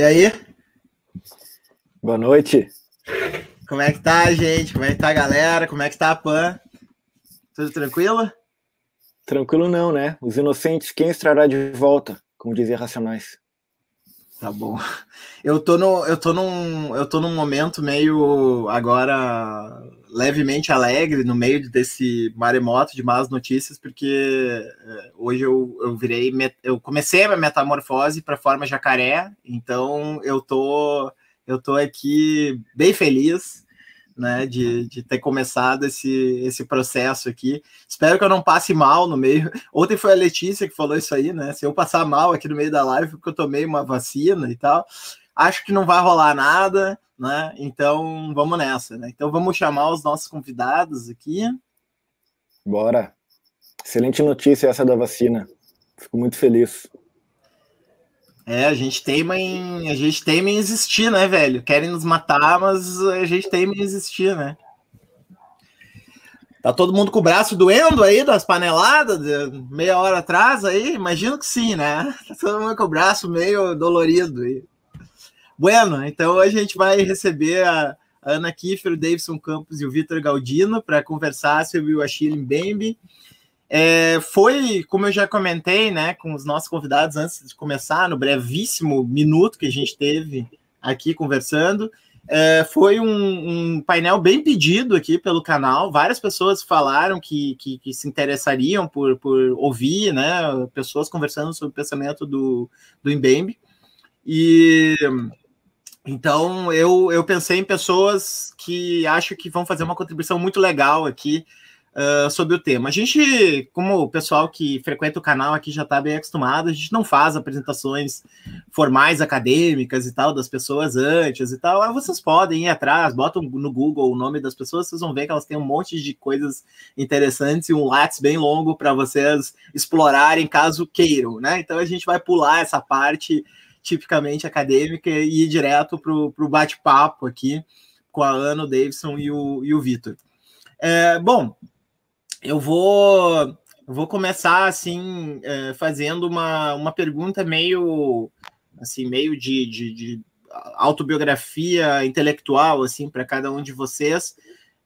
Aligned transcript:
E 0.00 0.02
aí? 0.02 0.32
Boa 2.02 2.16
noite. 2.16 2.66
Como 3.68 3.82
é 3.82 3.92
que 3.92 3.98
tá, 3.98 4.32
gente? 4.32 4.72
Como 4.72 4.82
é 4.82 4.92
que 4.92 4.98
tá 4.98 5.10
a 5.10 5.12
galera? 5.12 5.66
Como 5.66 5.82
é 5.82 5.90
que 5.90 5.98
tá 5.98 6.10
a 6.10 6.16
Pan? 6.16 6.58
Tudo 7.54 7.70
tranquilo? 7.70 8.32
Tranquilo 9.26 9.68
não, 9.68 9.92
né? 9.92 10.16
Os 10.22 10.38
inocentes, 10.38 10.90
quem 10.90 11.10
estará 11.10 11.46
de 11.46 11.72
volta, 11.72 12.18
como 12.38 12.54
dizia 12.54 12.78
Racionais. 12.78 13.36
Tá 14.40 14.50
bom. 14.50 14.78
Eu 15.44 15.60
tô, 15.60 15.76
no, 15.76 16.06
eu, 16.06 16.16
tô 16.16 16.32
num, 16.32 16.96
eu 16.96 17.06
tô 17.06 17.20
num 17.20 17.34
momento 17.34 17.82
meio 17.82 18.70
agora 18.70 19.82
levemente 20.12 20.72
alegre 20.72 21.24
no 21.24 21.34
meio 21.34 21.70
desse 21.70 22.32
maremoto 22.36 22.94
de 22.94 23.02
más 23.02 23.28
notícias, 23.28 23.78
porque 23.78 24.62
é, 24.84 25.12
hoje 25.16 25.42
eu, 25.42 25.76
eu 25.80 25.96
virei, 25.96 26.32
eu 26.62 26.80
comecei 26.80 27.24
a 27.24 27.36
metamorfose 27.36 28.22
para 28.22 28.36
forma 28.36 28.66
jacaré, 28.66 29.30
então 29.44 30.20
eu 30.22 30.40
tô, 30.40 31.12
eu 31.46 31.60
tô 31.60 31.74
aqui 31.76 32.60
bem 32.74 32.92
feliz, 32.92 33.64
né, 34.16 34.44
de, 34.44 34.86
de 34.86 35.02
ter 35.02 35.18
começado 35.18 35.86
esse, 35.86 36.42
esse 36.44 36.64
processo 36.64 37.28
aqui. 37.28 37.62
Espero 37.88 38.18
que 38.18 38.24
eu 38.24 38.28
não 38.28 38.42
passe 38.42 38.74
mal 38.74 39.08
no 39.08 39.16
meio. 39.16 39.50
Ontem 39.72 39.96
foi 39.96 40.12
a 40.12 40.16
Letícia 40.16 40.68
que 40.68 40.76
falou 40.76 40.96
isso 40.96 41.14
aí, 41.14 41.32
né? 41.32 41.54
Se 41.54 41.64
eu 41.64 41.72
passar 41.72 42.04
mal 42.04 42.32
aqui 42.32 42.46
no 42.46 42.54
meio 42.54 42.70
da 42.70 42.84
live, 42.84 43.12
porque 43.12 43.30
eu 43.30 43.34
tomei 43.34 43.64
uma 43.64 43.82
vacina 43.82 44.50
e 44.50 44.56
tal, 44.56 44.86
acho 45.34 45.64
que 45.64 45.72
não 45.72 45.86
vai 45.86 46.00
rolar 46.00 46.34
nada 46.34 46.98
né? 47.20 47.52
Então 47.58 48.32
vamos 48.34 48.56
nessa, 48.56 48.96
né? 48.96 49.10
Então 49.10 49.30
vamos 49.30 49.54
chamar 49.54 49.90
os 49.90 50.02
nossos 50.02 50.26
convidados 50.26 51.10
aqui. 51.10 51.42
Bora. 52.64 53.14
Excelente 53.84 54.22
notícia 54.22 54.68
essa 54.68 54.84
da 54.86 54.96
vacina. 54.96 55.46
Fico 55.98 56.16
muito 56.16 56.36
feliz. 56.36 56.88
É, 58.46 58.64
a 58.64 58.74
gente 58.74 59.04
teima 59.04 59.38
em 59.38 59.90
a 59.90 59.94
gente 59.94 60.24
teima 60.24 60.48
em 60.48 60.56
existir, 60.56 61.10
né, 61.10 61.28
velho? 61.28 61.62
Querem 61.62 61.90
nos 61.90 62.04
matar, 62.04 62.58
mas 62.58 62.98
a 63.02 63.26
gente 63.26 63.50
teima 63.50 63.74
em 63.74 63.82
existir, 63.82 64.34
né? 64.34 64.56
Tá 66.62 66.72
todo 66.72 66.92
mundo 66.92 67.10
com 67.10 67.18
o 67.18 67.22
braço 67.22 67.56
doendo 67.56 68.02
aí 68.02 68.24
das 68.24 68.44
paneladas, 68.44 69.18
meia 69.70 69.98
hora 69.98 70.18
atrás 70.18 70.64
aí? 70.64 70.94
Imagino 70.94 71.38
que 71.38 71.46
sim, 71.46 71.76
né? 71.76 72.14
Tá 72.28 72.34
todo 72.40 72.60
mundo 72.60 72.76
com 72.76 72.84
o 72.84 72.88
braço 72.88 73.30
meio 73.30 73.74
dolorido 73.74 74.42
aí. 74.42 74.64
Bueno, 75.60 76.02
então 76.06 76.38
a 76.38 76.48
gente 76.48 76.74
vai 76.74 77.02
receber 77.02 77.66
a 77.66 77.94
Ana 78.22 78.50
Kiefer, 78.50 78.92
o 78.92 78.96
Davidson 78.96 79.38
Campos 79.38 79.78
e 79.78 79.84
o 79.84 79.90
Vitor 79.90 80.18
Galdino 80.18 80.82
para 80.82 81.02
conversar 81.02 81.66
sobre 81.66 81.94
o 81.94 82.00
Achille 82.00 82.34
Mbembe. 82.34 82.98
É, 83.68 84.18
foi, 84.22 84.82
como 84.84 85.04
eu 85.04 85.12
já 85.12 85.28
comentei, 85.28 85.90
né, 85.90 86.14
com 86.14 86.32
os 86.32 86.46
nossos 86.46 86.66
convidados 86.66 87.18
antes 87.18 87.46
de 87.46 87.54
começar, 87.54 88.08
no 88.08 88.16
brevíssimo 88.16 89.04
minuto 89.04 89.58
que 89.58 89.66
a 89.66 89.70
gente 89.70 89.98
teve 89.98 90.48
aqui 90.80 91.12
conversando, 91.12 91.92
é, 92.26 92.66
foi 92.72 92.98
um, 92.98 93.74
um, 93.76 93.82
painel 93.82 94.18
bem 94.18 94.42
pedido 94.42 94.96
aqui 94.96 95.18
pelo 95.18 95.42
canal. 95.42 95.92
Várias 95.92 96.18
pessoas 96.18 96.62
falaram 96.62 97.20
que, 97.20 97.54
que, 97.56 97.78
que, 97.80 97.92
se 97.92 98.08
interessariam 98.08 98.88
por, 98.88 99.18
por 99.18 99.38
ouvir, 99.58 100.10
né, 100.14 100.40
pessoas 100.72 101.10
conversando 101.10 101.52
sobre 101.52 101.72
o 101.72 101.74
pensamento 101.74 102.24
do, 102.24 102.66
do 103.02 103.14
Mbembe. 103.14 103.58
E 104.24 104.96
então, 106.06 106.72
eu, 106.72 107.12
eu 107.12 107.22
pensei 107.24 107.58
em 107.58 107.64
pessoas 107.64 108.54
que 108.56 109.06
acho 109.06 109.36
que 109.36 109.50
vão 109.50 109.66
fazer 109.66 109.84
uma 109.84 109.94
contribuição 109.94 110.38
muito 110.38 110.58
legal 110.58 111.04
aqui 111.04 111.44
uh, 111.94 112.30
sobre 112.30 112.54
o 112.54 112.58
tema. 112.58 112.88
A 112.88 112.92
gente, 112.92 113.68
como 113.72 113.98
o 113.98 114.08
pessoal 114.08 114.48
que 114.48 114.80
frequenta 114.82 115.18
o 115.18 115.22
canal 115.22 115.52
aqui 115.52 115.70
já 115.70 115.82
está 115.82 116.00
bem 116.00 116.16
acostumado, 116.16 116.68
a 116.68 116.72
gente 116.72 116.92
não 116.92 117.04
faz 117.04 117.36
apresentações 117.36 118.22
formais 118.70 119.20
acadêmicas 119.20 120.06
e 120.06 120.14
tal 120.14 120.32
das 120.32 120.48
pessoas 120.48 120.96
antes 120.96 121.52
e 121.52 121.58
tal. 121.58 121.82
Ah, 121.82 121.92
vocês 121.92 122.20
podem 122.20 122.64
ir 122.64 122.68
atrás, 122.68 123.14
botam 123.14 123.42
no 123.42 123.72
Google 123.72 124.10
o 124.10 124.16
nome 124.16 124.40
das 124.40 124.54
pessoas, 124.54 124.88
vocês 124.88 125.00
vão 125.00 125.12
ver 125.14 125.26
que 125.26 125.32
elas 125.32 125.44
têm 125.44 125.56
um 125.56 125.64
monte 125.64 126.00
de 126.00 126.14
coisas 126.14 126.64
interessantes 126.96 127.68
e 127.68 127.74
um 127.74 127.84
látis 127.84 128.20
bem 128.20 128.38
longo 128.38 128.76
para 128.76 128.94
vocês 128.94 129.54
explorarem 129.74 130.46
caso 130.46 130.86
queiram, 130.86 131.40
né? 131.40 131.60
Então 131.60 131.78
a 131.78 131.84
gente 131.84 132.06
vai 132.06 132.18
pular 132.18 132.60
essa 132.60 132.80
parte 132.80 133.44
tipicamente 133.82 134.46
acadêmica 134.46 135.10
e 135.10 135.44
ir 135.44 135.48
direto 135.48 135.98
para 135.98 136.12
o 136.12 136.48
bate-papo 136.48 137.26
aqui 137.26 137.64
com 138.10 138.22
a 138.22 138.30
Ana, 138.30 138.64
o 138.64 138.66
Davidson 138.66 139.18
e 139.18 139.30
o, 139.30 139.64
e 139.64 139.74
o 139.74 139.80
Vitor. 139.80 140.16
É, 140.78 141.18
bom, 141.18 141.56
eu 142.42 142.58
vou, 142.58 143.56
vou 143.86 144.06
começar 144.06 144.66
assim 144.66 145.40
é, 145.42 145.74
fazendo 145.74 146.26
uma, 146.26 146.74
uma 146.74 146.92
pergunta 146.92 147.44
meio 147.44 148.30
assim 148.80 149.06
meio 149.06 149.38
de, 149.38 149.66
de, 149.66 149.92
de 149.92 150.20
autobiografia 150.74 152.04
intelectual 152.04 152.82
assim 152.82 153.08
para 153.10 153.24
cada 153.24 153.52
um 153.52 153.62
de 153.62 153.72
vocês, 153.72 154.34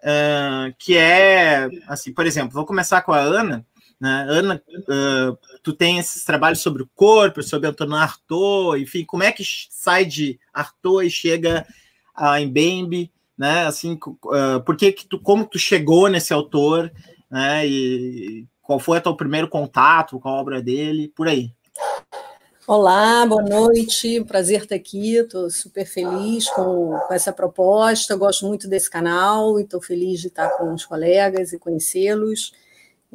é, 0.03 0.75
que 0.79 0.97
é 0.97 1.69
assim, 1.87 2.13
por 2.13 2.27
exemplo, 2.27 2.53
vou 2.53 2.67
começar 2.67 3.03
com 3.03 3.13
a 3.13 3.21
Ana. 3.21 3.65
Né? 4.01 4.27
Ana, 4.29 4.63
uh, 4.71 5.39
tu 5.65 5.73
tem 5.73 5.99
esses 5.99 6.25
trabalhos 6.25 6.61
sobre 6.61 6.83
o 6.83 6.91
corpo, 6.95 7.43
sobre 7.43 7.67
Antonin 7.67 7.95
Artaud, 7.95 8.81
enfim, 8.81 9.03
como 9.03 9.23
é 9.23 9.33
que 9.33 9.43
sai 9.71 10.05
de 10.05 10.39
Artaud 10.53 11.05
e 11.07 11.11
chega 11.11 11.67
a 12.15 12.39
Mbembe, 12.39 13.11
né? 13.37 13.67
Assim, 13.67 13.99
uh, 14.05 14.63
por 14.65 14.77
que, 14.77 14.93
que 14.93 15.07
tu, 15.07 15.19
como 15.19 15.47
tu 15.47 15.59
chegou 15.59 16.09
nesse 16.09 16.35
autor, 16.35 16.93
né? 17.31 17.67
E 17.67 18.47
qual 18.63 18.79
foi 18.79 18.99
o 18.99 19.01
teu 19.01 19.17
primeiro 19.17 19.49
contato 19.49 20.21
com 20.21 20.29
a 20.29 20.39
obra 20.39 20.61
dele, 20.61 21.09
por 21.09 21.27
aí. 21.27 21.51
Olá, 22.67 23.27
boa 23.27 23.43
noite, 23.43 24.23
prazer 24.25 24.63
estar 24.63 24.75
aqui, 24.75 25.17
estou 25.17 25.51
super 25.51 25.87
feliz 25.87 26.49
com, 26.51 26.99
com 27.07 27.15
essa 27.15 27.33
proposta, 27.33 28.17
gosto 28.17 28.47
muito 28.47 28.69
desse 28.69 28.89
canal 28.91 29.59
e 29.59 29.65
estou 29.65 29.83
feliz 29.83 30.21
de 30.21 30.29
estar 30.29 30.49
com 30.51 30.73
os 30.73 30.85
colegas 30.85 31.53
e 31.53 31.59
conhecê-los 31.59 32.53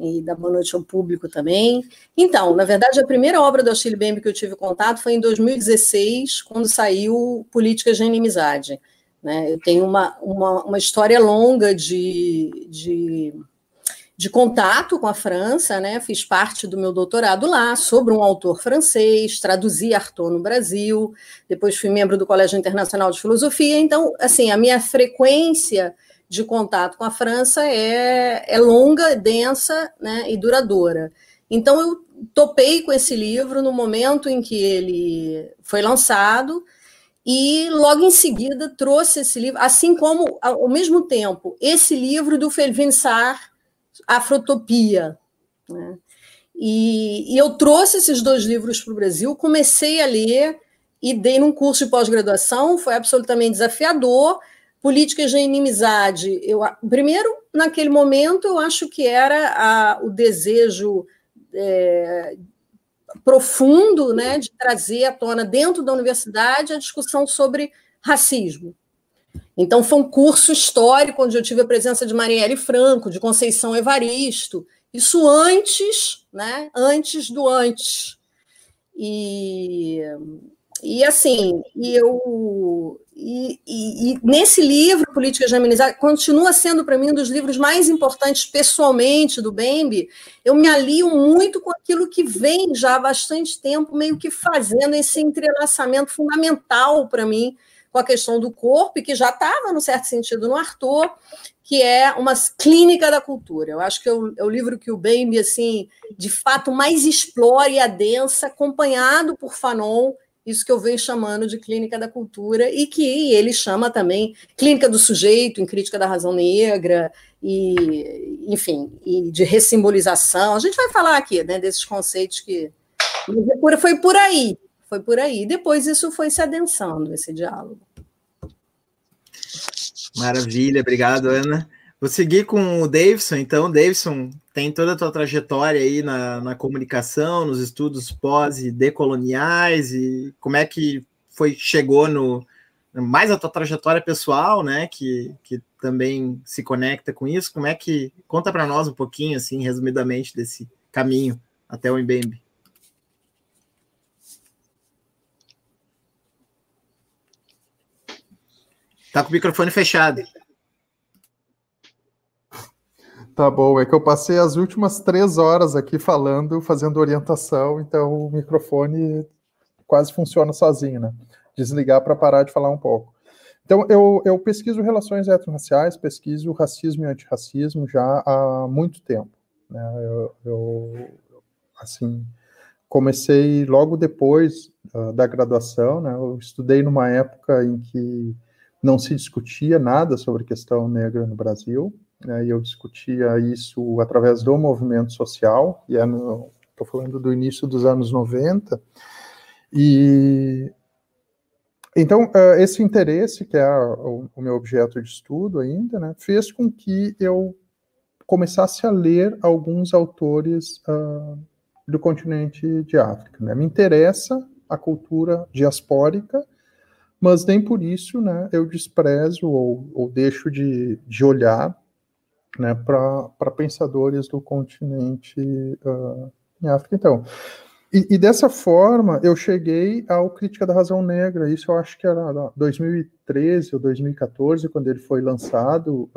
e 0.00 0.22
dar 0.22 0.34
boa 0.34 0.52
noite 0.52 0.74
ao 0.74 0.82
público 0.82 1.28
também. 1.28 1.84
Então, 2.16 2.56
na 2.56 2.64
verdade, 2.64 2.98
a 2.98 3.06
primeira 3.06 3.40
obra 3.40 3.62
do 3.62 3.70
Achille 3.70 3.96
Mbembe 3.96 4.20
que 4.20 4.28
eu 4.28 4.32
tive 4.32 4.56
contato 4.56 5.02
foi 5.02 5.12
em 5.12 5.20
2016, 5.20 6.42
quando 6.42 6.68
saiu 6.68 7.46
Políticas 7.50 7.98
de 7.98 8.04
Inimizade. 8.04 8.80
Né? 9.22 9.52
Eu 9.52 9.60
tenho 9.60 9.84
uma, 9.84 10.16
uma, 10.22 10.64
uma 10.64 10.78
história 10.78 11.20
longa 11.20 11.74
de, 11.74 12.66
de, 12.70 13.34
de, 14.16 14.30
contato 14.30 14.98
com 14.98 15.06
a 15.06 15.12
França, 15.12 15.78
né? 15.78 16.00
fiz 16.00 16.24
parte 16.24 16.66
do 16.66 16.78
meu 16.78 16.90
doutorado 16.90 17.46
lá 17.46 17.76
sobre 17.76 18.14
um 18.14 18.22
autor 18.22 18.62
francês, 18.62 19.38
traduzi 19.38 19.92
Artaud 19.92 20.32
no 20.32 20.42
Brasil, 20.42 21.12
depois 21.46 21.76
fui 21.76 21.90
membro 21.90 22.16
do 22.16 22.26
Colégio 22.26 22.58
Internacional 22.58 23.10
de 23.10 23.20
Filosofia, 23.20 23.78
então, 23.78 24.14
assim, 24.18 24.50
a 24.50 24.56
minha 24.56 24.80
frequência 24.80 25.94
de 26.30 26.44
contato 26.44 26.96
com 26.96 27.02
a 27.02 27.10
França 27.10 27.66
é, 27.66 28.44
é 28.46 28.58
longa, 28.60 29.16
densa 29.16 29.92
né, 30.00 30.30
e 30.30 30.36
duradoura. 30.36 31.10
Então, 31.50 31.80
eu 31.80 32.04
topei 32.32 32.82
com 32.82 32.92
esse 32.92 33.16
livro 33.16 33.60
no 33.60 33.72
momento 33.72 34.28
em 34.28 34.40
que 34.40 34.54
ele 34.54 35.50
foi 35.60 35.82
lançado 35.82 36.64
e 37.26 37.68
logo 37.70 38.04
em 38.04 38.12
seguida 38.12 38.68
trouxe 38.68 39.20
esse 39.20 39.40
livro, 39.40 39.60
assim 39.60 39.96
como, 39.96 40.38
ao 40.40 40.68
mesmo 40.68 41.02
tempo, 41.02 41.56
esse 41.60 41.96
livro 41.96 42.38
do 42.38 42.48
Felvin 42.48 42.92
Sarr, 42.92 43.50
Afrotopia. 44.06 45.18
Né? 45.68 45.98
E, 46.54 47.34
e 47.34 47.36
eu 47.36 47.50
trouxe 47.50 47.96
esses 47.96 48.22
dois 48.22 48.44
livros 48.44 48.80
para 48.80 48.92
o 48.92 48.96
Brasil, 48.96 49.34
comecei 49.34 50.00
a 50.00 50.06
ler 50.06 50.60
e 51.02 51.12
dei 51.12 51.40
num 51.40 51.50
curso 51.50 51.84
de 51.84 51.90
pós-graduação, 51.90 52.78
foi 52.78 52.94
absolutamente 52.94 53.52
desafiador, 53.52 54.38
Políticas 54.80 55.30
de 55.30 55.38
inimizade. 55.38 56.40
Eu, 56.42 56.60
primeiro, 56.88 57.28
naquele 57.52 57.90
momento, 57.90 58.46
eu 58.46 58.58
acho 58.58 58.88
que 58.88 59.06
era 59.06 59.54
a, 59.54 60.00
o 60.02 60.10
desejo 60.10 61.06
é, 61.52 62.36
profundo 63.24 64.14
né, 64.14 64.38
de 64.38 64.50
trazer 64.52 65.04
à 65.04 65.12
tona, 65.12 65.44
dentro 65.44 65.82
da 65.82 65.92
universidade, 65.92 66.72
a 66.72 66.78
discussão 66.78 67.26
sobre 67.26 67.72
racismo. 68.00 68.74
Então, 69.56 69.82
foi 69.82 69.98
um 69.98 70.10
curso 70.10 70.52
histórico 70.52 71.22
onde 71.22 71.36
eu 71.36 71.42
tive 71.42 71.60
a 71.60 71.66
presença 71.66 72.06
de 72.06 72.14
Marielle 72.14 72.56
Franco, 72.56 73.10
de 73.10 73.20
Conceição 73.20 73.76
Evaristo, 73.76 74.66
isso 74.92 75.28
antes, 75.28 76.26
né, 76.32 76.70
antes 76.74 77.30
do 77.30 77.48
antes. 77.48 78.18
E, 78.96 80.00
e 80.82 81.04
assim, 81.04 81.62
eu 81.76 83.00
e, 83.22 83.60
e, 83.66 84.20
nesse 84.22 84.62
livro, 84.62 85.12
Políticas 85.12 85.50
de 85.50 85.56
Amenizade, 85.56 85.98
continua 85.98 86.54
sendo 86.54 86.84
para 86.84 86.96
mim 86.96 87.10
um 87.10 87.14
dos 87.14 87.28
livros 87.28 87.58
mais 87.58 87.88
importantes 87.88 88.46
pessoalmente 88.46 89.42
do 89.42 89.52
Bembe. 89.52 90.08
Eu 90.42 90.54
me 90.54 90.66
alio 90.66 91.10
muito 91.10 91.60
com 91.60 91.70
aquilo 91.70 92.08
que 92.08 92.22
vem 92.24 92.74
já 92.74 92.94
há 92.94 92.98
bastante 92.98 93.60
tempo, 93.60 93.94
meio 93.94 94.16
que 94.16 94.30
fazendo 94.30 94.94
esse 94.94 95.20
entrelaçamento 95.20 96.10
fundamental 96.10 97.08
para 97.08 97.26
mim 97.26 97.56
com 97.92 97.98
a 97.98 98.04
questão 98.04 98.38
do 98.40 98.50
corpo, 98.50 99.00
e 99.00 99.02
que 99.02 99.16
já 99.16 99.30
estava, 99.30 99.72
no 99.72 99.80
certo 99.80 100.04
sentido, 100.04 100.48
no 100.48 100.56
Arthur, 100.56 101.10
que 101.62 101.82
é 101.82 102.12
uma 102.12 102.34
clínica 102.56 103.10
da 103.10 103.20
cultura. 103.20 103.72
Eu 103.72 103.80
acho 103.80 104.02
que 104.02 104.08
é 104.08 104.12
o, 104.12 104.32
é 104.38 104.44
o 104.44 104.48
livro 104.48 104.78
que 104.78 104.92
o 104.92 104.96
Bembe, 104.96 105.38
assim, 105.38 105.88
de 106.16 106.30
fato, 106.30 106.70
mais 106.70 107.04
explora 107.04 107.68
e 107.68 107.80
adensa, 107.80 108.46
acompanhado 108.46 109.36
por 109.36 109.54
Fanon 109.54 110.12
isso 110.50 110.64
que 110.64 110.72
eu 110.72 110.80
venho 110.80 110.98
chamando 110.98 111.46
de 111.46 111.58
clínica 111.58 111.98
da 111.98 112.08
cultura, 112.08 112.70
e 112.70 112.86
que 112.86 113.32
ele 113.32 113.52
chama 113.52 113.90
também 113.90 114.34
clínica 114.56 114.88
do 114.88 114.98
sujeito, 114.98 115.60
em 115.60 115.66
crítica 115.66 115.98
da 115.98 116.06
razão 116.06 116.32
negra, 116.32 117.12
e, 117.42 118.44
enfim, 118.46 118.92
e 119.04 119.30
de 119.30 119.44
ressimbolização. 119.44 120.54
A 120.54 120.58
gente 120.58 120.76
vai 120.76 120.90
falar 120.90 121.16
aqui 121.16 121.42
né, 121.42 121.58
desses 121.58 121.84
conceitos 121.84 122.40
que. 122.40 122.70
Foi 123.80 123.98
por 124.00 124.16
aí, 124.16 124.58
foi 124.88 125.00
por 125.00 125.18
aí. 125.18 125.46
Depois 125.46 125.86
isso 125.86 126.10
foi 126.10 126.30
se 126.30 126.42
adensando, 126.42 127.14
esse 127.14 127.32
diálogo. 127.32 127.80
Maravilha, 130.16 130.80
obrigado, 130.80 131.28
Ana. 131.28 131.68
Vou 132.00 132.08
seguir 132.08 132.44
com 132.44 132.82
o 132.82 132.88
Davidson, 132.88 133.36
então. 133.36 133.70
Davidson, 133.70 134.30
tem 134.60 134.70
toda 134.70 134.92
a 134.92 134.96
tua 134.96 135.10
trajetória 135.10 135.80
aí 135.80 136.02
na, 136.02 136.38
na 136.42 136.54
comunicação, 136.54 137.46
nos 137.46 137.60
estudos 137.60 138.12
pós 138.12 138.58
e 138.58 138.70
decoloniais, 138.70 139.94
e 139.94 140.34
como 140.38 140.54
é 140.54 140.66
que 140.66 141.02
foi, 141.30 141.54
chegou 141.58 142.06
no. 142.08 142.46
Mais 142.92 143.30
a 143.30 143.38
tua 143.38 143.48
trajetória 143.48 144.02
pessoal, 144.02 144.62
né? 144.62 144.86
Que, 144.86 145.34
que 145.42 145.62
também 145.80 146.42
se 146.44 146.62
conecta 146.62 147.10
com 147.10 147.26
isso. 147.26 147.50
Como 147.54 147.66
é 147.66 147.74
que. 147.74 148.12
Conta 148.28 148.52
para 148.52 148.66
nós 148.66 148.86
um 148.86 148.92
pouquinho, 148.92 149.38
assim, 149.38 149.62
resumidamente, 149.62 150.36
desse 150.36 150.68
caminho 150.92 151.40
até 151.66 151.90
o 151.90 151.98
Embembe. 151.98 152.42
Tá 159.10 159.22
com 159.22 159.30
o 159.30 159.32
microfone 159.32 159.70
fechado. 159.70 160.20
Tá 163.40 163.50
bom, 163.50 163.80
é 163.80 163.86
que 163.86 163.94
eu 163.94 164.02
passei 164.02 164.38
as 164.38 164.56
últimas 164.56 165.00
três 165.00 165.38
horas 165.38 165.74
aqui 165.74 165.98
falando, 165.98 166.60
fazendo 166.60 167.00
orientação, 167.00 167.80
então 167.80 168.26
o 168.26 168.30
microfone 168.30 169.26
quase 169.86 170.12
funciona 170.12 170.52
sozinho, 170.52 171.00
né? 171.00 171.14
Desligar 171.56 172.04
para 172.04 172.14
parar 172.14 172.42
de 172.42 172.52
falar 172.52 172.68
um 172.68 172.76
pouco. 172.76 173.14
Então, 173.64 173.86
eu, 173.88 174.20
eu 174.26 174.38
pesquiso 174.38 174.82
relações 174.82 175.26
étnico-raciais, 175.26 175.96
pesquiso 175.96 176.52
racismo 176.52 177.04
e 177.04 177.06
antirracismo 177.06 177.88
já 177.88 178.22
há 178.26 178.68
muito 178.68 179.00
tempo. 179.00 179.30
Né? 179.70 179.90
Eu, 180.04 180.34
eu, 180.44 181.08
assim, 181.80 182.22
comecei 182.90 183.64
logo 183.64 183.96
depois 183.96 184.70
uh, 184.92 185.14
da 185.14 185.26
graduação, 185.26 186.02
né? 186.02 186.12
Eu 186.12 186.36
estudei 186.38 186.82
numa 186.82 187.08
época 187.08 187.64
em 187.64 187.80
que 187.80 188.36
não 188.82 188.98
se 188.98 189.14
discutia 189.14 189.78
nada 189.78 190.18
sobre 190.18 190.44
questão 190.44 190.86
negra 190.86 191.26
no 191.26 191.34
Brasil, 191.34 191.90
né, 192.24 192.44
e 192.44 192.50
eu 192.50 192.60
discutia 192.60 193.38
isso 193.38 194.00
através 194.00 194.42
do 194.42 194.56
movimento 194.58 195.12
social, 195.12 195.84
e 195.88 195.94
estou 195.94 196.52
é 196.80 196.84
falando 196.84 197.18
do 197.18 197.32
início 197.32 197.66
dos 197.66 197.84
anos 197.84 198.12
90, 198.12 198.80
e 199.72 200.72
então 201.96 202.30
é, 202.34 202.62
esse 202.62 202.82
interesse, 202.82 203.44
que 203.44 203.56
é 203.56 203.68
o, 203.68 204.28
o 204.34 204.42
meu 204.42 204.54
objeto 204.54 205.02
de 205.02 205.08
estudo 205.08 205.58
ainda, 205.58 205.98
né, 205.98 206.14
fez 206.18 206.52
com 206.52 206.70
que 206.70 207.16
eu 207.18 207.56
começasse 208.26 208.86
a 208.86 208.90
ler 208.90 209.36
alguns 209.42 209.92
autores 209.92 210.80
uh, 210.88 211.36
do 211.88 211.98
continente 211.98 212.84
de 212.84 212.96
África. 212.96 213.44
Né? 213.44 213.56
Me 213.56 213.64
interessa 213.64 214.46
a 214.68 214.78
cultura 214.78 215.48
diaspórica, 215.52 216.46
mas 217.20 217.44
nem 217.44 217.60
por 217.60 217.82
isso 217.82 218.20
né, 218.20 218.48
eu 218.52 218.66
desprezo 218.66 219.48
ou, 219.48 219.90
ou 219.92 220.08
deixo 220.08 220.48
de, 220.48 220.96
de 221.08 221.24
olhar 221.24 221.76
né, 222.60 222.74
para 222.74 223.50
pensadores 223.50 224.28
do 224.28 224.40
continente 224.40 225.40
uh, 225.84 226.30
em 226.62 226.68
África. 226.68 226.94
Então, 226.94 227.24
e, 227.92 228.06
e, 228.10 228.18
dessa 228.18 228.48
forma 228.48 229.18
eu 229.24 229.34
cheguei 229.34 230.04
ao 230.08 230.30
Crítica 230.30 230.66
da 230.66 230.74
Razão 230.74 231.02
Negra, 231.02 231.50
isso 231.50 231.72
eu 231.72 231.76
acho 231.76 231.98
que 231.98 232.06
era 232.06 232.52
2013 232.54 233.74
ou 233.74 233.80
2014, 233.80 234.68
quando 234.68 234.88
ele 234.88 235.00
foi 235.00 235.20
lançado, 235.20 236.08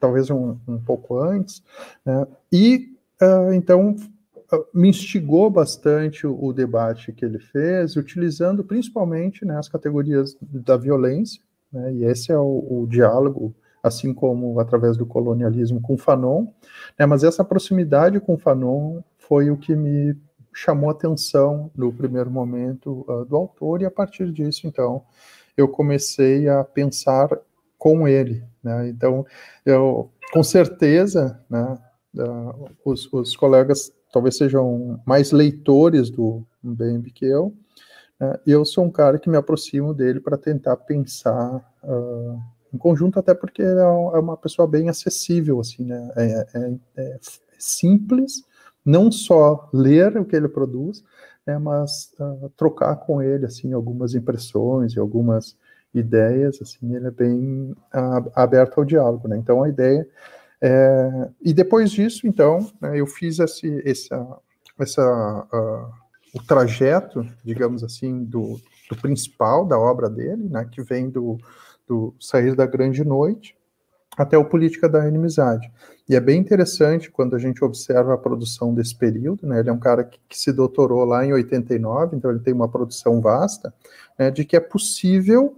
talvez 0.00 0.30
um, 0.30 0.56
um, 0.66 0.78
pouco 0.78 1.18
antes, 1.18 1.62
né, 2.04 2.26
e 2.52 2.92
então 3.54 3.94
me 4.74 4.88
instigou 4.88 5.48
bastante 5.48 6.26
o, 6.26 6.36
o, 6.44 6.52
debate 6.52 7.12
que 7.12 7.24
ele 7.24 7.38
fez, 7.38 7.96
utilizando 7.96 8.62
principalmente 8.62 9.44
né, 9.44 9.56
as 9.56 9.68
categorias 9.68 10.36
da 10.40 10.76
violência, 10.76 11.40
né, 11.72 11.94
e 11.94 12.04
esse 12.04 12.30
é 12.30 12.38
o, 12.38 12.66
o, 12.68 12.86
diálogo, 12.88 13.54
assim 13.82 14.12
como 14.12 14.58
através 14.58 14.96
do 14.96 15.06
colonialismo 15.06 15.80
com 15.80 15.96
Fanon, 15.96 16.46
né, 16.98 17.06
mas 17.06 17.22
essa 17.22 17.44
proximidade 17.44 18.20
com 18.20 18.36
Fanon 18.36 19.00
foi 19.18 19.50
o 19.50 19.56
que 19.56 19.74
me 19.74 20.16
chamou 20.52 20.88
a 20.88 20.92
atenção 20.92 21.70
no 21.76 21.92
primeiro 21.92 22.30
momento 22.30 23.04
uh, 23.08 23.24
do 23.24 23.36
autor, 23.36 23.82
e 23.82 23.84
a 23.84 23.90
partir 23.90 24.32
disso, 24.32 24.66
então, 24.66 25.02
eu 25.56 25.68
comecei 25.68 26.48
a 26.48 26.64
pensar 26.64 27.28
com 27.78 28.08
ele. 28.08 28.42
Né, 28.62 28.88
então, 28.88 29.24
eu, 29.64 30.10
com 30.32 30.42
certeza, 30.42 31.38
né, 31.48 31.78
uh, 32.16 32.70
os, 32.84 33.12
os 33.12 33.36
colegas 33.36 33.92
talvez 34.12 34.36
sejam 34.36 34.98
mais 35.04 35.30
leitores 35.30 36.08
do 36.08 36.42
Mbembe 36.62 37.10
que 37.10 37.26
eu. 37.26 37.52
Né? 38.18 38.38
Eu 38.46 38.64
sou 38.64 38.84
um 38.84 38.90
cara 38.90 39.18
que 39.18 39.28
me 39.28 39.36
aproximo 39.36 39.92
dele 39.92 40.20
para 40.20 40.38
tentar 40.38 40.76
pensar 40.78 41.56
uh, 41.84 42.40
em 42.72 42.78
conjunto, 42.78 43.18
até 43.18 43.34
porque 43.34 43.62
é, 43.62 43.66
é 43.66 44.18
uma 44.18 44.36
pessoa 44.36 44.66
bem 44.66 44.88
acessível, 44.88 45.60
assim, 45.60 45.84
né? 45.84 46.10
É, 46.16 46.46
é, 46.54 46.74
é, 46.96 47.18
simples, 47.58 48.44
não 48.84 49.10
só 49.10 49.68
ler 49.72 50.16
o 50.16 50.24
que 50.24 50.36
ele 50.36 50.48
produz, 50.48 51.02
né, 51.46 51.58
mas 51.58 52.12
uh, 52.20 52.50
trocar 52.56 52.96
com 52.96 53.22
ele, 53.22 53.46
assim, 53.46 53.72
algumas 53.72 54.14
impressões 54.14 54.94
e 54.94 54.98
algumas 54.98 55.56
ideias, 55.94 56.60
assim, 56.60 56.94
ele 56.94 57.06
é 57.06 57.10
bem 57.10 57.74
uh, 57.94 58.30
aberto 58.34 58.78
ao 58.78 58.84
diálogo, 58.84 59.26
né? 59.28 59.36
Então 59.36 59.62
a 59.62 59.68
ideia 59.68 60.06
é, 60.60 61.28
e 61.42 61.52
depois 61.52 61.90
disso, 61.90 62.26
então, 62.26 62.70
né, 62.80 62.98
eu 62.98 63.06
fiz 63.06 63.38
esse, 63.38 63.82
essa, 63.88 64.38
essa, 64.78 65.46
uh, 65.52 65.92
o 66.34 66.42
trajeto, 66.42 67.26
digamos 67.44 67.84
assim, 67.84 68.24
do, 68.24 68.60
do, 68.88 68.96
principal 68.96 69.66
da 69.66 69.78
obra 69.78 70.08
dele, 70.08 70.48
né, 70.48 70.66
que 70.70 70.82
vem 70.82 71.10
do, 71.10 71.38
do 71.86 72.14
Sair 72.20 72.54
da 72.54 72.66
Grande 72.66 73.04
Noite 73.04 73.56
até 74.16 74.38
o 74.38 74.44
Política 74.44 74.88
da 74.88 75.06
Inimizade. 75.06 75.70
E 76.08 76.16
é 76.16 76.20
bem 76.20 76.40
interessante 76.40 77.10
quando 77.10 77.36
a 77.36 77.38
gente 77.38 77.62
observa 77.62 78.14
a 78.14 78.18
produção 78.18 78.74
desse 78.74 78.96
período, 78.96 79.46
né, 79.46 79.60
ele 79.60 79.68
é 79.68 79.72
um 79.72 79.78
cara 79.78 80.04
que, 80.04 80.18
que 80.28 80.38
se 80.38 80.52
doutorou 80.52 81.04
lá 81.04 81.24
em 81.24 81.32
89, 81.32 82.16
então 82.16 82.30
ele 82.30 82.40
tem 82.40 82.54
uma 82.54 82.68
produção 82.68 83.20
vasta, 83.20 83.74
né, 84.18 84.30
de 84.30 84.44
que 84.44 84.56
é 84.56 84.60
possível 84.60 85.56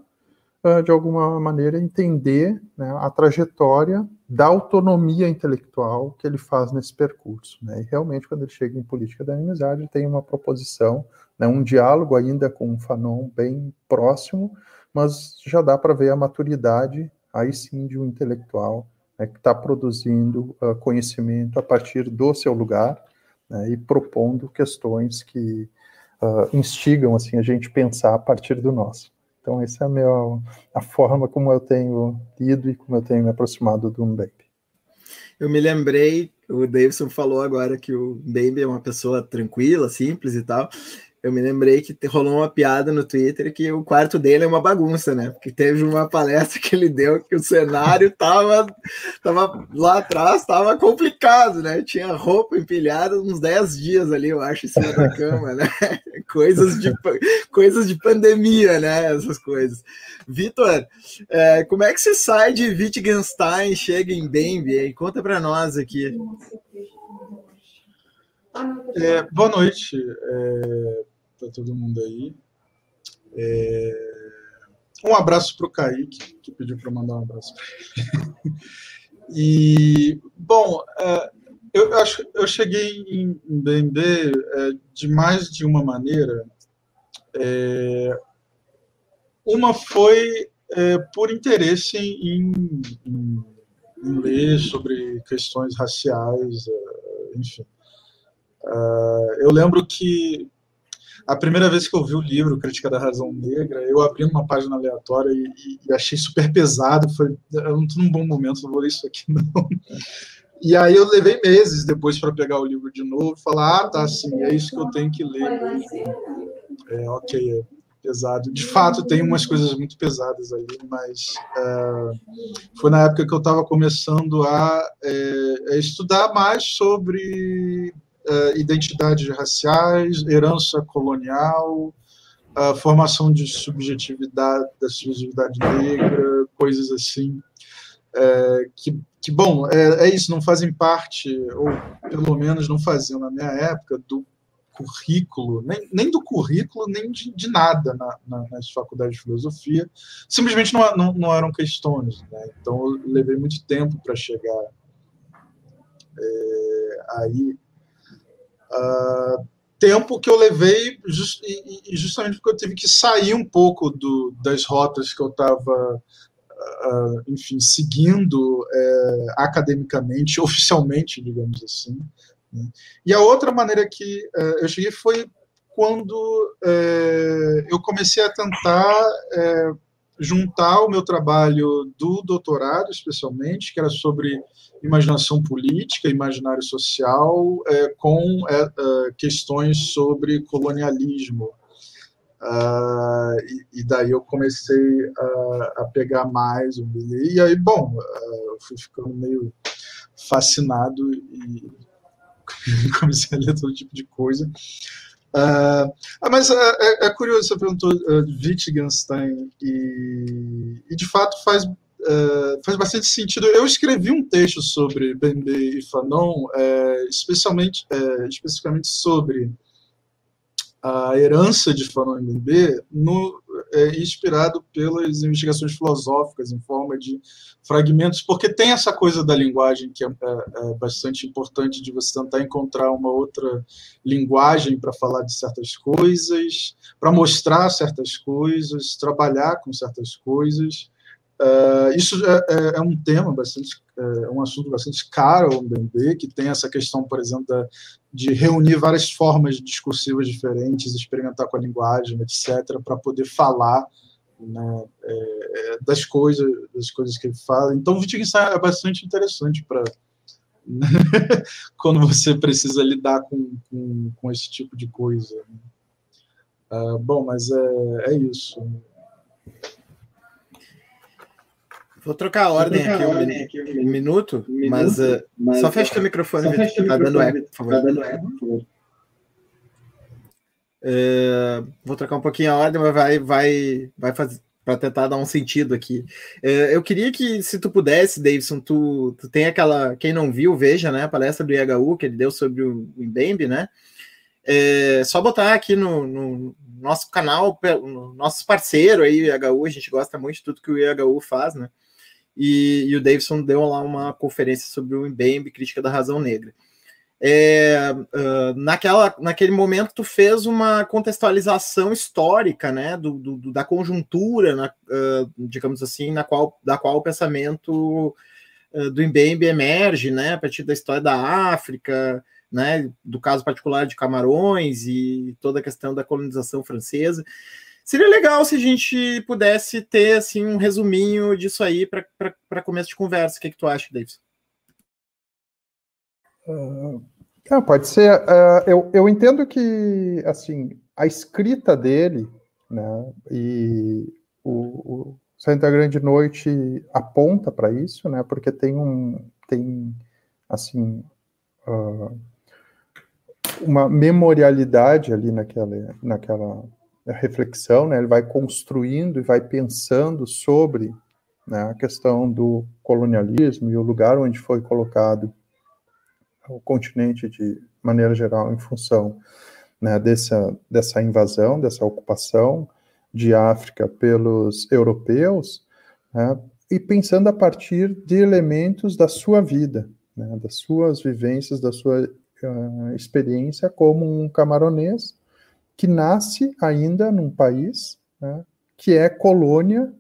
de 0.85 0.91
alguma 0.91 1.39
maneira, 1.39 1.79
entender 1.79 2.61
né, 2.77 2.91
a 3.01 3.09
trajetória 3.11 4.07
da 4.29 4.47
autonomia 4.47 5.29
intelectual 5.29 6.15
que 6.19 6.27
ele 6.27 6.37
faz 6.37 6.73
nesse 6.73 6.93
percurso. 6.93 7.59
Né? 7.63 7.83
E 7.83 7.85
realmente, 7.85 8.29
quando 8.29 8.43
ele 8.43 8.51
chega 8.51 8.79
em 8.79 8.83
política 8.83 9.25
da 9.25 9.41
ele 9.41 9.89
tem 9.89 10.07
uma 10.07 10.21
proposição, 10.21 11.05
né, 11.39 11.47
um 11.47 11.63
diálogo 11.63 12.17
ainda 12.17 12.51
com 12.51 12.75
o 12.75 12.79
Fanon 12.79 13.31
bem 13.35 13.73
próximo, 13.89 14.53
mas 14.93 15.37
já 15.47 15.63
dá 15.63 15.77
para 15.77 15.95
ver 15.95 16.11
a 16.11 16.17
maturidade, 16.17 17.11
aí 17.33 17.53
sim, 17.53 17.87
de 17.87 17.99
um 17.99 18.07
intelectual 18.07 18.87
né, 19.19 19.27
que 19.27 19.37
está 19.37 19.55
produzindo 19.55 20.57
uh, 20.63 20.75
conhecimento 20.77 21.59
a 21.59 21.63
partir 21.63 22.09
do 22.09 22.35
seu 22.35 22.53
lugar 22.53 23.03
né, 23.49 23.71
e 23.71 23.77
propondo 23.77 24.49
questões 24.49 25.23
que 25.23 25.69
uh, 26.23 26.57
instigam 26.57 27.15
assim, 27.15 27.37
a 27.37 27.43
gente 27.43 27.71
pensar 27.71 28.15
a 28.15 28.19
partir 28.19 28.57
do 28.57 28.73
nosso. 28.73 29.13
Então, 29.41 29.63
essa 29.63 29.85
é 29.85 29.87
a, 29.87 29.89
minha, 29.89 30.41
a 30.75 30.81
forma 30.81 31.27
como 31.27 31.53
eu 31.53 31.61
tenho 31.61 32.21
lido 32.39 32.69
e 32.69 32.75
como 32.75 32.97
eu 32.97 33.03
tenho 33.03 33.25
me 33.25 33.31
aproximado 33.31 33.91
do 33.91 34.05
Mbembe. 34.05 34.33
Eu 35.41 35.49
me 35.49 35.61
lembrei, 35.61 36.33
o 36.51 36.67
Davidson 36.67 37.09
falou 37.09 37.41
agora 37.41 37.79
que 37.79 37.95
o 37.95 38.21
Mbembe 38.27 38.61
é 38.61 38.67
uma 38.67 38.81
pessoa 38.81 39.23
tranquila, 39.23 39.89
simples 39.89 40.35
e 40.35 40.43
tal 40.43 40.69
eu 41.23 41.33
me 41.33 41.41
lembrei 41.41 41.81
que 41.81 41.97
rolou 42.07 42.39
uma 42.39 42.49
piada 42.49 42.93
no 42.93 43.05
Twitter 43.05 43.53
que 43.53 43.73
o 43.73 43.83
quarto 43.83 44.19
dele 44.19 44.45
é 44.45 44.47
uma 44.47 44.61
bagunça, 44.61 45.15
né? 45.15 45.31
Porque 45.31 45.51
teve 45.51 45.83
uma 45.83 46.09
palestra 46.09 46.61
que 46.61 46.75
ele 46.75 46.89
deu 46.89 47.23
que 47.25 47.35
o 47.35 47.43
cenário 47.43 48.11
tava, 48.17 48.67
tava 49.23 49.67
lá 49.75 49.99
atrás, 49.99 50.45
tava 50.45 50.77
complicado, 50.77 51.61
né? 51.61 51.83
Tinha 51.83 52.13
roupa 52.13 52.57
empilhada 52.57 53.21
uns 53.21 53.41
10 53.41 53.79
dias 53.79 54.13
ali, 54.13 54.29
eu 54.29 54.41
acho, 54.41 54.67
em 54.67 54.69
cima 54.69 54.93
da 54.93 55.09
cama, 55.17 55.55
né? 55.55 55.69
Coisas 56.31 56.79
de, 56.79 56.93
coisas 57.51 57.89
de 57.89 57.97
pandemia, 57.97 58.79
né? 58.79 59.15
Essas 59.15 59.39
coisas. 59.39 59.83
Vitor, 60.27 60.87
é, 61.31 61.65
como 61.65 61.83
é 61.83 61.93
que 61.93 62.01
você 62.01 62.15
sai 62.15 62.53
de 62.53 62.69
Wittgenstein 62.69 63.75
chega 63.75 64.13
em 64.13 64.29
Bembe? 64.29 64.93
Conta 64.93 65.23
para 65.23 65.41
nós 65.41 65.79
aqui. 65.79 66.15
É, 68.97 69.23
boa 69.31 69.49
noite 69.49 69.97
é, 69.97 71.05
para 71.39 71.51
todo 71.51 71.75
mundo 71.75 72.01
aí. 72.01 72.35
É, 73.37 74.11
um 75.05 75.15
abraço 75.15 75.57
para 75.57 75.67
o 75.67 75.71
Kaique, 75.71 76.35
que 76.43 76.51
pediu 76.51 76.77
para 76.77 76.91
mandar 76.91 77.15
um 77.15 77.23
abraço 77.23 77.55
para 77.55 77.65
ele. 77.65 78.55
E, 79.31 80.19
bom, 80.35 80.83
é, 80.99 81.31
eu 81.75 81.93
acho 81.99 82.27
eu 82.33 82.47
cheguei 82.47 83.05
em 83.07 83.39
BNB 83.47 84.01
é, 84.01 84.71
de 84.95 85.07
mais 85.07 85.51
de 85.51 85.67
uma 85.67 85.85
maneira. 85.85 86.47
É, 87.35 88.19
uma 89.45 89.75
foi 89.75 90.49
por 91.15 91.31
interesse 91.31 91.99
em, 91.99 92.53
em, 93.05 93.45
em, 94.03 94.19
ler 94.21 94.59
sobre 94.59 95.23
questões 95.29 95.77
raciais, 95.77 96.65
enfim. 97.37 97.67
É, 98.67 99.45
eu 99.45 99.51
lembro 99.51 99.85
que 99.87 100.49
a 101.27 101.37
primeira 101.37 101.69
vez 101.69 101.87
que 101.87 101.95
eu 101.95 102.05
vi 102.05 102.15
o 102.15 102.23
livro 102.23 102.59
Crítica 102.59 102.89
da 102.89 102.99
Razão 102.99 103.33
Negra, 103.33 103.83
eu 103.83 104.01
abri 104.01 104.25
uma 104.25 104.47
página 104.47 104.77
aleatória 104.77 105.31
e, 105.31 105.79
e 105.87 105.93
achei 105.93 106.17
super 106.17 106.51
pesado. 106.51 107.09
Foi, 107.15 107.37
eu 107.53 107.77
não 107.77 107.85
estou 107.85 108.03
num 108.03 108.11
bom 108.11 108.27
momento, 108.27 108.63
não 108.63 108.71
vou 108.71 108.81
ler 108.81 108.89
isso 108.89 109.07
aqui, 109.07 109.25
não. 109.29 109.69
E 110.63 110.75
aí 110.75 110.97
eu 110.97 111.07
levei 111.09 111.39
meses 111.45 111.85
depois 111.85 112.19
para 112.19 112.35
pegar 112.35 112.59
o 112.59 112.65
livro 112.65 112.91
de 112.91 113.05
novo 113.05 113.35
e 113.37 113.43
falar, 113.43 113.77
ah, 113.77 113.89
tá, 113.89 114.09
sim, 114.09 114.43
é 114.43 114.55
isso 114.55 114.71
que 114.71 114.81
eu 114.81 114.91
tenho 114.91 115.11
que 115.11 115.23
ler. 115.23 115.61
É, 116.91 117.11
ok, 117.11 117.61
é 117.61 117.79
pesado. 118.03 118.53
De 118.53 118.65
fato, 118.65 119.05
tem 119.05 119.23
umas 119.23 119.45
coisas 119.45 119.75
muito 119.75 119.99
pesadas 119.99 120.53
ali, 120.53 120.67
mas 120.89 121.35
é, 121.57 122.13
foi 122.81 122.91
na 122.91 123.05
época 123.05 123.27
que 123.27 123.35
eu 123.35 123.39
estava 123.39 123.65
começando 123.65 124.43
a, 124.45 124.91
é, 125.05 125.79
estudar 125.79 126.33
mais 126.33 126.65
sobre 126.65 127.93
é, 128.29 128.59
identidades 128.59 129.29
raciais, 129.37 130.25
herança 130.27 130.83
colonial, 130.83 131.95
a 132.55 132.75
formação 132.75 133.33
de 133.33 133.47
subjetividade, 133.47 134.65
da 134.81 134.89
subjetividade 134.89 135.59
negra, 135.59 136.47
coisas 136.57 136.91
assim 136.91 137.41
é, 138.15 138.71
que, 138.75 139.01
que, 139.21 139.31
bom, 139.31 139.67
é, 139.69 140.07
é, 140.07 140.15
isso, 140.15 140.31
não 140.31 140.41
fazem 140.41 140.73
parte, 140.73 141.31
ou 141.55 141.67
pelo 142.09 142.37
menos 142.37 142.69
não 142.69 142.79
faziam 142.79 143.21
na 143.21 143.31
minha 143.31 143.51
época, 143.51 143.99
do 144.09 144.25
currículo, 144.73 145.61
nem, 145.63 145.89
nem 145.93 146.11
do 146.11 146.23
currículo, 146.23 146.87
nem 146.89 147.11
de, 147.11 147.33
de 147.35 147.51
nada 147.51 147.95
na, 147.95 148.17
na, 148.27 148.45
nas 148.51 148.71
faculdades 148.71 149.17
de 149.17 149.23
filosofia, 149.23 149.91
simplesmente 150.29 150.73
não, 150.73 150.97
não, 150.97 151.13
não 151.13 151.35
eram 151.35 151.51
questões. 151.51 152.23
Né? 152.31 152.51
Então, 152.61 152.77
eu 152.87 153.01
levei 153.07 153.37
muito 153.37 153.65
tempo 153.65 154.01
para 154.05 154.15
chegar 154.15 154.65
é, 156.19 157.07
aí. 157.19 157.57
Uh, 158.71 159.47
tempo 159.79 160.19
que 160.19 160.29
eu 160.29 160.37
levei 160.37 160.99
just, 161.07 161.41
e, 161.43 161.97
justamente 161.97 162.37
porque 162.37 162.51
eu 162.51 162.57
tive 162.57 162.75
que 162.75 162.89
sair 162.89 163.33
um 163.33 163.45
pouco 163.45 163.91
do, 163.91 164.35
das 164.43 164.65
rotas 164.65 165.15
que 165.15 165.23
eu 165.23 165.29
estava 165.29 166.03
uh, 166.59 167.23
enfim, 167.27 167.61
seguindo 167.61 168.61
uh, 168.61 169.31
academicamente, 169.37 170.41
oficialmente, 170.43 171.23
digamos 171.23 171.63
assim. 171.63 171.99
Né? 172.53 172.69
E 173.07 173.13
a 173.13 173.21
outra 173.21 173.53
maneira 173.53 173.89
que 173.89 174.27
uh, 174.37 174.59
eu 174.61 174.69
cheguei 174.69 174.91
foi 174.91 175.31
quando 175.69 176.57
eh, 176.65 177.65
eu 177.71 177.81
comecei 177.81 178.21
a 178.25 178.33
tentar 178.33 179.01
juntar 180.19 180.81
o 180.81 180.89
meu 180.89 181.03
trabalho 181.03 181.93
do 181.99 182.23
doutorado, 182.23 182.91
especialmente, 182.91 183.73
que 183.73 183.81
era 183.81 183.89
sobre 183.89 184.41
imaginação 184.83 185.43
política, 185.43 186.09
imaginário 186.09 186.63
social, 186.63 187.59
com 187.99 188.43
questões 189.17 189.93
sobre 189.93 190.45
colonialismo. 190.45 191.53
Uh, 192.41 193.35
e, 193.73 193.81
e, 193.81 193.85
daí 193.85 194.13
eu 194.13 194.21
comecei 194.21 194.77
a, 195.19 195.73
a 195.79 195.85
pegar 195.93 196.25
mais. 196.27 196.77
E 196.77 197.41
aí, 197.41 197.57
bom, 197.57 197.97
uh, 197.97 198.53
eu 198.53 198.59
fui 198.61 198.79
ficando 198.79 199.13
meio 199.13 199.53
fascinado 200.29 201.11
e 201.13 201.69
comecei 203.01 203.37
a 203.37 203.41
ler 203.41 203.59
todo 203.59 203.75
tipo 203.75 203.93
de 203.93 204.05
coisa. 204.05 204.49
Uh, 205.35 205.93
mas 206.31 206.51
é, 206.51 207.07
é, 207.07 207.11
curioso, 207.11 207.49
você 207.49 207.59
perguntou 207.59 207.93
uh, 207.93 208.25
Wittgenstein, 208.43 209.51
e, 209.61 210.83
e 210.91 210.97
de 210.97 211.07
fato 211.07 211.43
faz, 211.45 211.65
uh, 211.65 212.61
faz 212.65 212.77
bastante 212.79 213.07
sentido. 213.07 213.47
Eu 213.47 213.67
escrevi 213.67 214.11
um 214.11 214.27
texto 214.27 214.63
sobre 214.63 215.15
Bembe 215.15 215.79
e 215.79 215.83
Fanon, 215.83 216.47
especialmente, 217.09 217.87
especificamente 218.29 218.89
sobre 218.89 219.51
a 220.83 221.19
herança 221.19 221.75
de 221.75 221.85
Fanon 221.91 222.21
Mbembe 222.21 222.81
no, 222.91 223.43
é 223.73 224.01
inspirado 224.01 224.65
pelas 224.73 225.23
investigações 225.23 225.77
filosóficas 225.77 226.53
em 226.53 226.61
forma 226.61 226.99
de 226.99 227.21
fragmentos, 227.67 228.23
porque 228.23 228.49
tem 228.49 228.71
essa 228.71 228.93
coisa 228.93 229.25
da 229.25 229.35
linguagem 229.35 229.91
que 229.95 230.05
é, 230.05 230.09
é, 230.09 230.71
é 230.71 230.75
bastante 230.75 231.27
importante 231.27 231.83
de 231.83 231.93
você 231.93 232.21
tentar 232.21 232.41
encontrar 232.41 232.91
uma 232.91 233.11
outra 233.11 233.65
linguagem 234.05 234.79
para 234.79 234.93
falar 234.93 235.23
de 235.23 235.35
certas 235.35 235.77
coisas, 235.77 236.77
para 236.99 237.13
mostrar 237.13 237.69
certas 237.71 238.17
coisas, 238.17 238.97
trabalhar 238.97 239.57
com 239.57 239.73
certas 239.73 240.17
coisas. 240.17 240.91
Uh, 241.41 241.95
isso 241.97 242.17
é, 242.27 242.47
é, 242.51 242.79
é, 242.79 242.81
um 242.81 242.97
tema 242.97 243.33
bastante, 243.33 243.81
é 243.97 244.29
um 244.29 244.43
assunto 244.43 244.69
bastante 244.71 245.09
caro 245.09 245.55
ao 245.55 245.63
MBB, 245.63 246.17
que 246.17 246.27
tem 246.27 246.49
essa 246.49 246.69
questão, 246.69 247.05
por 247.05 247.21
exemplo, 247.21 247.47
da, 247.47 247.65
de 248.13 248.33
reunir 248.33 248.75
várias 248.75 249.13
formas 249.13 249.57
discursivas 249.57 250.27
diferentes, 250.27 250.95
experimentar 250.95 251.47
com 251.47 251.57
a 251.57 251.61
linguagem, 251.61 252.21
etc., 252.21 252.81
para 252.85 252.97
poder 252.97 253.25
falar 253.25 253.87
né, 254.41 254.85
é, 255.05 255.79
das 255.83 256.05
coisas, 256.05 256.51
das 256.75 256.91
coisas 256.91 257.17
que 257.17 257.29
ele 257.29 257.37
fala. 257.47 257.73
Então, 257.73 257.95
o 257.95 258.01
Wittgenstein 258.01 258.55
é 258.55 258.59
bastante 258.59 259.07
interessante 259.07 259.65
para 259.65 259.85
quando 261.79 262.01
você 262.01 262.37
precisa 262.37 262.83
lidar 262.83 263.23
com, 263.23 263.57
com, 263.71 264.13
com, 264.17 264.33
esse 264.33 264.51
tipo 264.51 264.77
de 264.77 264.89
coisa. 264.89 265.41
Uh, 266.71 266.99
bom, 266.99 267.25
mas 267.25 267.49
é, 267.51 268.13
é 268.13 268.17
isso. 268.17 268.61
Vou 272.09 272.15
trocar 272.15 272.45
a 272.45 272.51
ordem, 272.51 272.83
trocar 272.83 272.95
aqui, 272.95 273.05
a 273.05 273.09
ordem 273.09 273.43
um, 273.43 273.45
aqui 273.45 273.61
um, 273.61 273.85
minuto, 273.85 274.47
minuto 274.49 274.71
mas, 274.71 274.99
uh, 274.99 275.23
mas, 275.37 275.61
só 275.61 275.71
fecha 275.71 276.01
o 276.01 276.03
microfone, 276.03 276.45
só 276.45 276.53
fecha 276.55 276.87
tá, 276.87 276.97
dando 276.97 277.21
eco, 277.21 277.43
por 277.43 277.55
favor. 277.55 277.71
Tá 277.71 277.81
dando 277.81 278.03
eco, 278.03 278.31
por 278.31 278.41
favor. 278.41 278.67
Uh, 280.83 281.73
vou 281.85 281.97
trocar 281.97 282.17
um 282.17 282.23
pouquinho 282.23 282.51
a 282.51 282.57
ordem, 282.57 282.81
mas 282.81 282.95
vai, 282.95 283.19
vai, 283.19 283.91
vai 283.99 284.15
fazer 284.15 284.41
para 284.65 284.79
tentar 284.79 285.09
dar 285.09 285.19
um 285.19 285.27
sentido 285.27 285.75
aqui. 285.75 286.03
Uh, 286.43 286.73
eu 286.73 286.83
queria 286.83 287.13
que, 287.13 287.43
se 287.43 287.59
tu 287.59 287.69
pudesse, 287.69 288.23
Davidson, 288.23 288.59
tu, 288.59 289.15
tu 289.21 289.29
tem 289.29 289.45
aquela. 289.45 289.95
Quem 289.95 290.15
não 290.15 290.33
viu, 290.33 290.57
veja, 290.57 290.91
né? 290.91 291.03
A 291.03 291.09
palestra 291.09 291.45
do 291.45 291.53
IHU 291.53 291.99
que 291.99 292.07
ele 292.07 292.17
deu 292.17 292.31
sobre 292.31 292.63
o 292.63 292.89
Embembe, 292.97 293.47
né? 293.47 293.69
É, 294.47 295.03
só 295.05 295.21
botar 295.21 295.53
aqui 295.53 295.77
no, 295.77 296.07
no, 296.07 296.57
nosso 296.81 297.11
canal, 297.11 297.61
no 297.83 298.15
nosso 298.15 298.47
parceiro 298.47 299.03
aí, 299.03 299.31
o 299.31 299.47
IHU, 299.47 299.67
a 299.67 299.69
gente 299.69 299.91
gosta 299.91 300.19
muito 300.19 300.37
de 300.37 300.45
tudo 300.45 300.63
que 300.63 300.71
o 300.71 300.79
IHU 300.79 301.21
faz, 301.21 301.55
né? 301.55 301.69
E, 302.39 302.87
e 302.89 302.95
o 302.95 303.01
Davidson 303.01 303.43
deu 303.43 303.65
lá 303.65 303.83
uma 303.83 304.13
conferência 304.13 304.69
sobre 304.69 304.97
o 304.97 305.05
Mbembe, 305.09 305.51
crítica 305.51 305.83
da 305.83 305.91
razão 305.91 306.21
negra. 306.21 306.55
É, 307.21 307.93
uh, 307.93 308.55
naquela, 308.55 309.13
naquele 309.19 309.51
momento 309.51 309.93
tu 309.93 310.05
fez 310.05 310.47
uma 310.47 310.85
contextualização 310.85 311.93
histórica, 311.93 312.71
né, 312.71 312.97
do, 312.97 313.11
do 313.15 313.53
da 313.53 313.65
conjuntura, 313.65 314.55
na, 314.55 314.67
uh, 314.67 315.29
digamos 315.37 315.83
assim, 315.83 316.13
na 316.13 316.23
qual, 316.23 316.57
da 316.63 316.79
qual 316.79 316.97
o 316.97 317.03
pensamento 317.03 318.15
uh, 318.73 318.91
do 318.93 319.03
Mbembe 319.03 319.47
emerge, 319.47 320.13
né, 320.13 320.35
a 320.35 320.39
partir 320.39 320.63
da 320.63 320.73
história 320.73 321.03
da 321.03 321.17
África, 321.53 322.25
né, 322.53 322.89
do 323.05 323.21
caso 323.21 323.45
particular 323.45 323.85
de 323.85 323.97
Camarões 323.97 324.87
e 324.87 325.37
toda 325.41 325.59
a 325.59 325.63
questão 325.63 325.93
da 325.93 326.05
colonização 326.05 326.63
francesa. 326.63 327.25
Seria 327.89 328.07
legal 328.07 328.45
se 328.45 328.55
a 328.55 328.59
gente 328.59 329.23
pudesse 329.23 329.81
ter 329.81 330.19
assim 330.19 330.45
um 330.45 330.59
resuminho 330.59 331.35
disso 331.35 331.65
aí 331.65 331.87
para 331.87 332.63
começo 332.63 332.91
de 332.91 332.95
conversa. 332.95 333.39
O 333.39 333.41
que, 333.41 333.51
que 333.51 333.57
tu 333.57 333.67
acha, 333.67 333.89
Davis? 333.91 334.21
Uh, 336.47 337.03
pode 337.67 337.89
ser. 337.89 338.13
Uh, 338.13 338.63
eu, 338.67 338.91
eu 338.93 339.09
entendo 339.09 339.47
que 339.47 340.23
assim 340.27 340.79
a 340.95 341.07
escrita 341.07 341.75
dele, 341.75 342.29
né, 342.71 343.13
e 343.31 344.13
o, 344.45 344.53
o 344.53 345.21
Santa 345.39 345.71
Grande 345.71 345.99
Noite 345.99 346.85
aponta 346.93 347.51
para 347.51 347.73
isso, 347.73 348.07
né, 348.11 348.23
porque 348.23 348.53
tem 348.53 348.77
um 348.77 349.19
tem 349.49 349.97
assim 350.47 351.03
uh, 351.67 352.21
uma 353.63 353.89
memorialidade 353.89 355.11
ali 355.11 355.33
naquela 355.33 355.97
naquela 356.03 356.69
reflexão, 357.13 357.89
né, 357.89 357.99
ele 357.99 358.07
vai 358.07 358.23
construindo 358.23 359.19
e 359.19 359.23
vai 359.23 359.41
pensando 359.41 360.27
sobre 360.27 360.93
né, 361.47 361.63
a 361.63 361.75
questão 361.75 362.31
do 362.31 362.67
colonialismo 362.83 363.71
e 363.71 363.77
o 363.77 363.83
lugar 363.83 364.19
onde 364.19 364.39
foi 364.39 364.61
colocado 364.61 365.33
o 366.49 366.61
continente 366.61 367.29
de 367.29 367.61
maneira 367.83 368.15
geral 368.15 368.53
em 368.53 368.59
função 368.59 369.19
né, 369.81 369.99
dessa, 369.99 370.57
dessa 370.71 371.03
invasão, 371.03 371.61
dessa 371.61 371.85
ocupação 371.85 372.69
de 373.13 373.35
África 373.35 373.89
pelos 373.89 374.71
europeus, 374.71 375.67
né, 376.13 376.39
e 376.71 376.79
pensando 376.79 377.29
a 377.29 377.33
partir 377.33 377.95
de 378.05 378.17
elementos 378.17 378.97
da 378.97 379.09
sua 379.09 379.41
vida, 379.41 379.89
né, 380.17 380.39
das 380.43 380.57
suas 380.57 381.03
vivências, 381.03 381.61
da 381.61 381.73
sua 381.73 382.03
uh, 382.03 382.95
experiência 382.95 383.71
como 383.71 384.23
um 384.23 384.29
camaronês 384.29 385.18
que 385.79 385.87
nasce 385.87 386.53
ainda 386.61 387.13
num 387.13 387.31
país 387.31 387.97
né, 388.21 388.45
que 388.77 388.95
é 388.95 389.09
colônia 389.09 389.95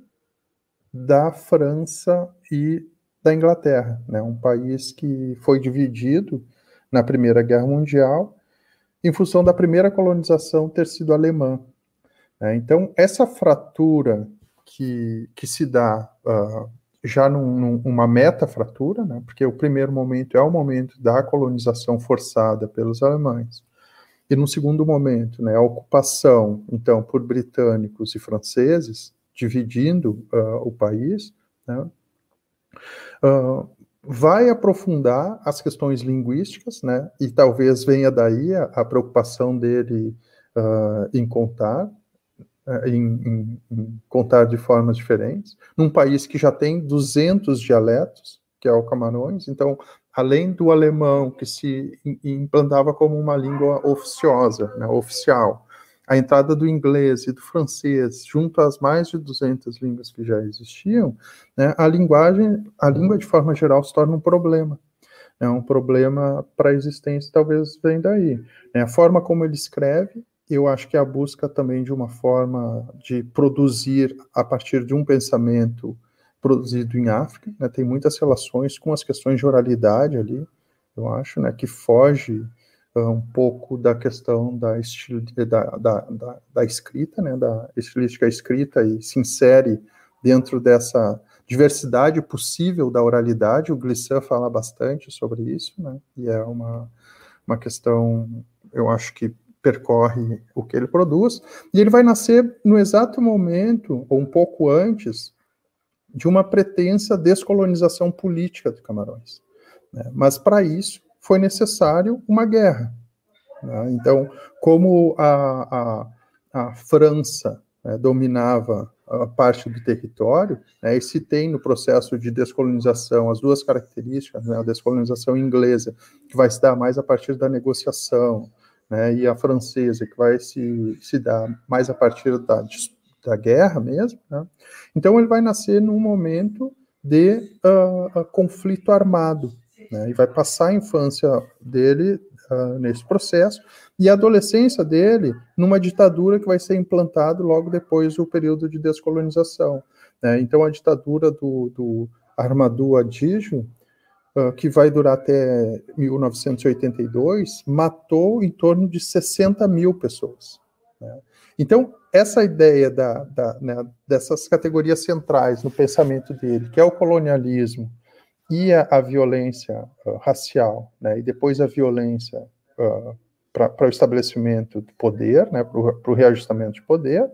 da 0.92 1.30
França 1.30 2.28
e 2.50 2.84
da 3.22 3.32
Inglaterra, 3.32 4.02
né, 4.08 4.20
um 4.20 4.34
país 4.34 4.90
que 4.90 5.38
foi 5.40 5.60
dividido 5.60 6.44
na 6.90 7.02
Primeira 7.04 7.42
Guerra 7.42 7.66
Mundial 7.66 8.36
em 9.04 9.12
função 9.12 9.44
da 9.44 9.54
primeira 9.54 9.88
colonização 9.88 10.68
ter 10.68 10.88
sido 10.88 11.14
alemã. 11.14 11.60
Né. 12.40 12.56
Então, 12.56 12.92
essa 12.96 13.24
fratura 13.24 14.28
que, 14.64 15.30
que 15.36 15.46
se 15.46 15.64
dá 15.64 16.10
uh, 16.26 16.68
já 17.04 17.28
num, 17.28 17.80
numa 17.84 18.08
meta-fratura, 18.08 19.04
né, 19.04 19.22
porque 19.24 19.46
o 19.46 19.52
primeiro 19.52 19.92
momento 19.92 20.36
é 20.36 20.40
o 20.40 20.50
momento 20.50 21.00
da 21.00 21.22
colonização 21.22 22.00
forçada 22.00 22.66
pelos 22.66 23.00
alemães, 23.00 23.62
e 24.30 24.36
no 24.36 24.46
segundo 24.46 24.84
momento, 24.84 25.42
né, 25.42 25.56
a 25.56 25.60
ocupação, 25.60 26.62
então, 26.70 27.02
por 27.02 27.22
britânicos 27.22 28.14
e 28.14 28.18
franceses, 28.18 29.14
dividindo 29.34 30.26
uh, 30.32 30.56
o 30.66 30.70
país, 30.70 31.32
né, 31.66 31.86
uh, 33.24 33.68
vai 34.02 34.50
aprofundar 34.50 35.40
as 35.44 35.62
questões 35.62 36.02
linguísticas, 36.02 36.82
né, 36.82 37.10
e 37.18 37.30
talvez 37.30 37.84
venha 37.84 38.10
daí 38.10 38.54
a, 38.54 38.64
a 38.64 38.84
preocupação 38.84 39.56
dele 39.56 40.14
uh, 40.56 41.08
em 41.16 41.26
contar, 41.26 41.90
em, 42.84 42.96
em, 42.96 43.62
em, 43.70 44.00
contar 44.10 44.44
de 44.44 44.58
formas 44.58 44.94
diferentes, 44.98 45.56
num 45.74 45.88
país 45.88 46.26
que 46.26 46.36
já 46.36 46.52
tem 46.52 46.78
200 46.78 47.58
dialetos, 47.58 48.42
que 48.60 48.68
é 48.68 48.72
o 48.72 48.82
Camarões, 48.82 49.48
então, 49.48 49.78
além 50.18 50.50
do 50.50 50.72
alemão, 50.72 51.30
que 51.30 51.46
se 51.46 51.96
implantava 52.24 52.92
como 52.92 53.16
uma 53.16 53.36
língua 53.36 53.80
oficiosa, 53.86 54.66
né, 54.76 54.84
oficial, 54.84 55.64
a 56.08 56.16
entrada 56.16 56.56
do 56.56 56.66
inglês 56.66 57.28
e 57.28 57.32
do 57.32 57.40
francês, 57.40 58.26
junto 58.26 58.60
às 58.60 58.80
mais 58.80 59.10
de 59.10 59.16
200 59.16 59.80
línguas 59.80 60.10
que 60.10 60.24
já 60.24 60.40
existiam, 60.40 61.16
né, 61.56 61.72
a 61.78 61.86
linguagem, 61.86 62.64
a 62.80 62.90
língua 62.90 63.16
de 63.16 63.24
forma 63.24 63.54
geral 63.54 63.84
se 63.84 63.94
torna 63.94 64.16
um 64.16 64.20
problema. 64.20 64.76
É 65.38 65.48
um 65.48 65.62
problema 65.62 66.44
para 66.56 66.70
a 66.70 66.74
existência, 66.74 67.30
talvez 67.32 67.78
vem 67.80 68.00
daí. 68.00 68.42
É, 68.74 68.80
a 68.80 68.88
forma 68.88 69.20
como 69.20 69.44
ele 69.44 69.54
escreve, 69.54 70.24
eu 70.50 70.66
acho 70.66 70.88
que 70.88 70.96
é 70.96 71.00
a 71.00 71.04
busca 71.04 71.48
também 71.48 71.84
de 71.84 71.92
uma 71.92 72.08
forma 72.08 72.88
de 73.04 73.22
produzir 73.22 74.16
a 74.34 74.42
partir 74.42 74.84
de 74.84 74.94
um 74.94 75.04
pensamento 75.04 75.96
produzido 76.40 76.96
em 76.98 77.08
África, 77.08 77.52
né, 77.58 77.68
tem 77.68 77.84
muitas 77.84 78.18
relações 78.18 78.78
com 78.78 78.92
as 78.92 79.02
questões 79.02 79.38
de 79.38 79.46
oralidade 79.46 80.16
ali, 80.16 80.46
eu 80.96 81.08
acho, 81.08 81.40
né, 81.40 81.52
que 81.52 81.66
foge 81.66 82.44
um 82.96 83.20
pouco 83.20 83.76
da 83.76 83.94
questão 83.94 84.56
da, 84.56 84.74
da, 85.46 85.76
da, 85.76 86.00
da, 86.00 86.38
da, 86.52 86.64
escrita, 86.64 87.22
né, 87.22 87.36
da 87.36 87.70
estilística 87.76 88.26
escrita 88.26 88.82
e 88.82 89.00
se 89.02 89.20
insere 89.20 89.80
dentro 90.22 90.58
dessa 90.58 91.20
diversidade 91.46 92.20
possível 92.20 92.90
da 92.90 93.02
oralidade. 93.02 93.72
O 93.72 93.76
Glissant 93.76 94.22
fala 94.22 94.50
bastante 94.50 95.10
sobre 95.12 95.42
isso, 95.42 95.74
né, 95.78 95.98
e 96.16 96.28
é 96.28 96.42
uma, 96.42 96.90
uma 97.46 97.56
questão, 97.56 98.44
eu 98.72 98.88
acho 98.88 99.14
que 99.14 99.34
percorre 99.62 100.40
o 100.54 100.62
que 100.62 100.76
ele 100.76 100.86
produz, 100.86 101.40
e 101.74 101.80
ele 101.80 101.90
vai 101.90 102.02
nascer 102.02 102.58
no 102.64 102.78
exato 102.78 103.20
momento, 103.20 104.06
ou 104.08 104.18
um 104.20 104.26
pouco 104.26 104.70
antes, 104.70 105.32
de 106.18 106.26
uma 106.26 106.42
pretensa 106.42 107.16
descolonização 107.16 108.10
política 108.10 108.72
de 108.72 108.82
Camarões. 108.82 109.40
Né? 109.92 110.10
Mas, 110.12 110.36
para 110.36 110.62
isso, 110.62 111.00
foi 111.20 111.38
necessário 111.38 112.20
uma 112.26 112.44
guerra. 112.44 112.92
Né? 113.62 113.92
Então, 113.92 114.28
como 114.60 115.14
a, 115.16 116.08
a, 116.52 116.60
a 116.70 116.74
França 116.74 117.62
né, 117.84 117.96
dominava 117.96 118.92
a 119.06 119.26
parte 119.26 119.70
do 119.70 119.82
território, 119.82 120.60
né, 120.82 120.96
e 120.96 121.00
se 121.00 121.20
tem 121.20 121.48
no 121.48 121.60
processo 121.60 122.18
de 122.18 122.30
descolonização 122.30 123.30
as 123.30 123.40
duas 123.40 123.62
características, 123.62 124.44
né, 124.44 124.58
a 124.58 124.62
descolonização 124.62 125.36
inglesa, 125.36 125.94
que 126.28 126.36
vai 126.36 126.50
se 126.50 126.60
dar 126.60 126.76
mais 126.76 126.98
a 126.98 127.02
partir 127.02 127.34
da 127.34 127.48
negociação, 127.48 128.50
né, 128.90 129.14
e 129.14 129.26
a 129.26 129.36
francesa, 129.36 130.04
que 130.04 130.16
vai 130.16 130.38
se, 130.38 130.98
se 131.00 131.18
dar 131.18 131.48
mais 131.68 131.88
a 131.88 131.94
partir 131.94 132.36
da, 132.38 132.62
da 133.28 133.36
guerra 133.36 133.78
mesmo. 133.78 134.18
Né? 134.30 134.46
Então, 134.96 135.18
ele 135.18 135.28
vai 135.28 135.40
nascer 135.40 135.80
num 135.80 136.00
momento 136.00 136.72
de 137.04 137.38
uh, 137.64 138.24
conflito 138.32 138.90
armado, 138.90 139.52
né, 139.90 140.10
e 140.10 140.12
vai 140.12 140.26
passar 140.26 140.68
a 140.68 140.74
infância 140.74 141.30
dele 141.60 142.20
uh, 142.50 142.78
nesse 142.78 143.06
processo, 143.06 143.60
e 143.98 144.08
a 144.08 144.14
adolescência 144.14 144.84
dele 144.84 145.34
numa 145.56 145.78
ditadura 145.78 146.40
que 146.40 146.46
vai 146.46 146.58
ser 146.58 146.76
implantada 146.76 147.42
logo 147.42 147.70
depois 147.70 148.16
do 148.16 148.26
período 148.26 148.68
de 148.68 148.78
descolonização. 148.78 149.82
Né? 150.22 150.40
Então, 150.40 150.64
a 150.64 150.70
ditadura 150.70 151.30
do, 151.30 151.70
do 151.74 152.08
Armadou 152.36 152.96
Adígio, 152.96 153.68
uh, 154.36 154.52
que 154.52 154.68
vai 154.68 154.90
durar 154.90 155.14
até 155.14 155.82
1982, 155.96 157.62
matou 157.66 158.42
em 158.42 158.50
torno 158.50 158.88
de 158.88 159.00
60 159.00 159.68
mil 159.68 159.94
pessoas. 159.94 160.58
Né? 161.00 161.20
Então, 161.58 161.94
essa 162.12 162.44
ideia 162.44 162.90
da, 162.90 163.24
da, 163.24 163.58
né, 163.60 163.86
dessas 164.06 164.46
categorias 164.46 165.02
centrais 165.04 165.62
no 165.62 165.70
pensamento 165.70 166.32
dele, 166.32 166.68
que 166.70 166.80
é 166.80 166.84
o 166.84 166.90
colonialismo, 166.90 167.90
e 168.50 168.72
a, 168.72 168.86
a 168.90 169.00
violência 169.00 169.84
uh, 170.06 170.16
racial, 170.16 170.92
né, 171.00 171.18
e 171.18 171.22
depois 171.22 171.60
a 171.60 171.66
violência 171.66 172.40
uh, 172.78 173.14
para 173.52 173.86
o 173.86 173.90
estabelecimento 173.90 174.80
do 174.80 174.92
poder, 174.94 175.50
né, 175.52 175.64
para 175.64 176.10
o 176.10 176.14
reajustamento 176.14 176.72
de 176.72 176.82
poder, 176.82 177.24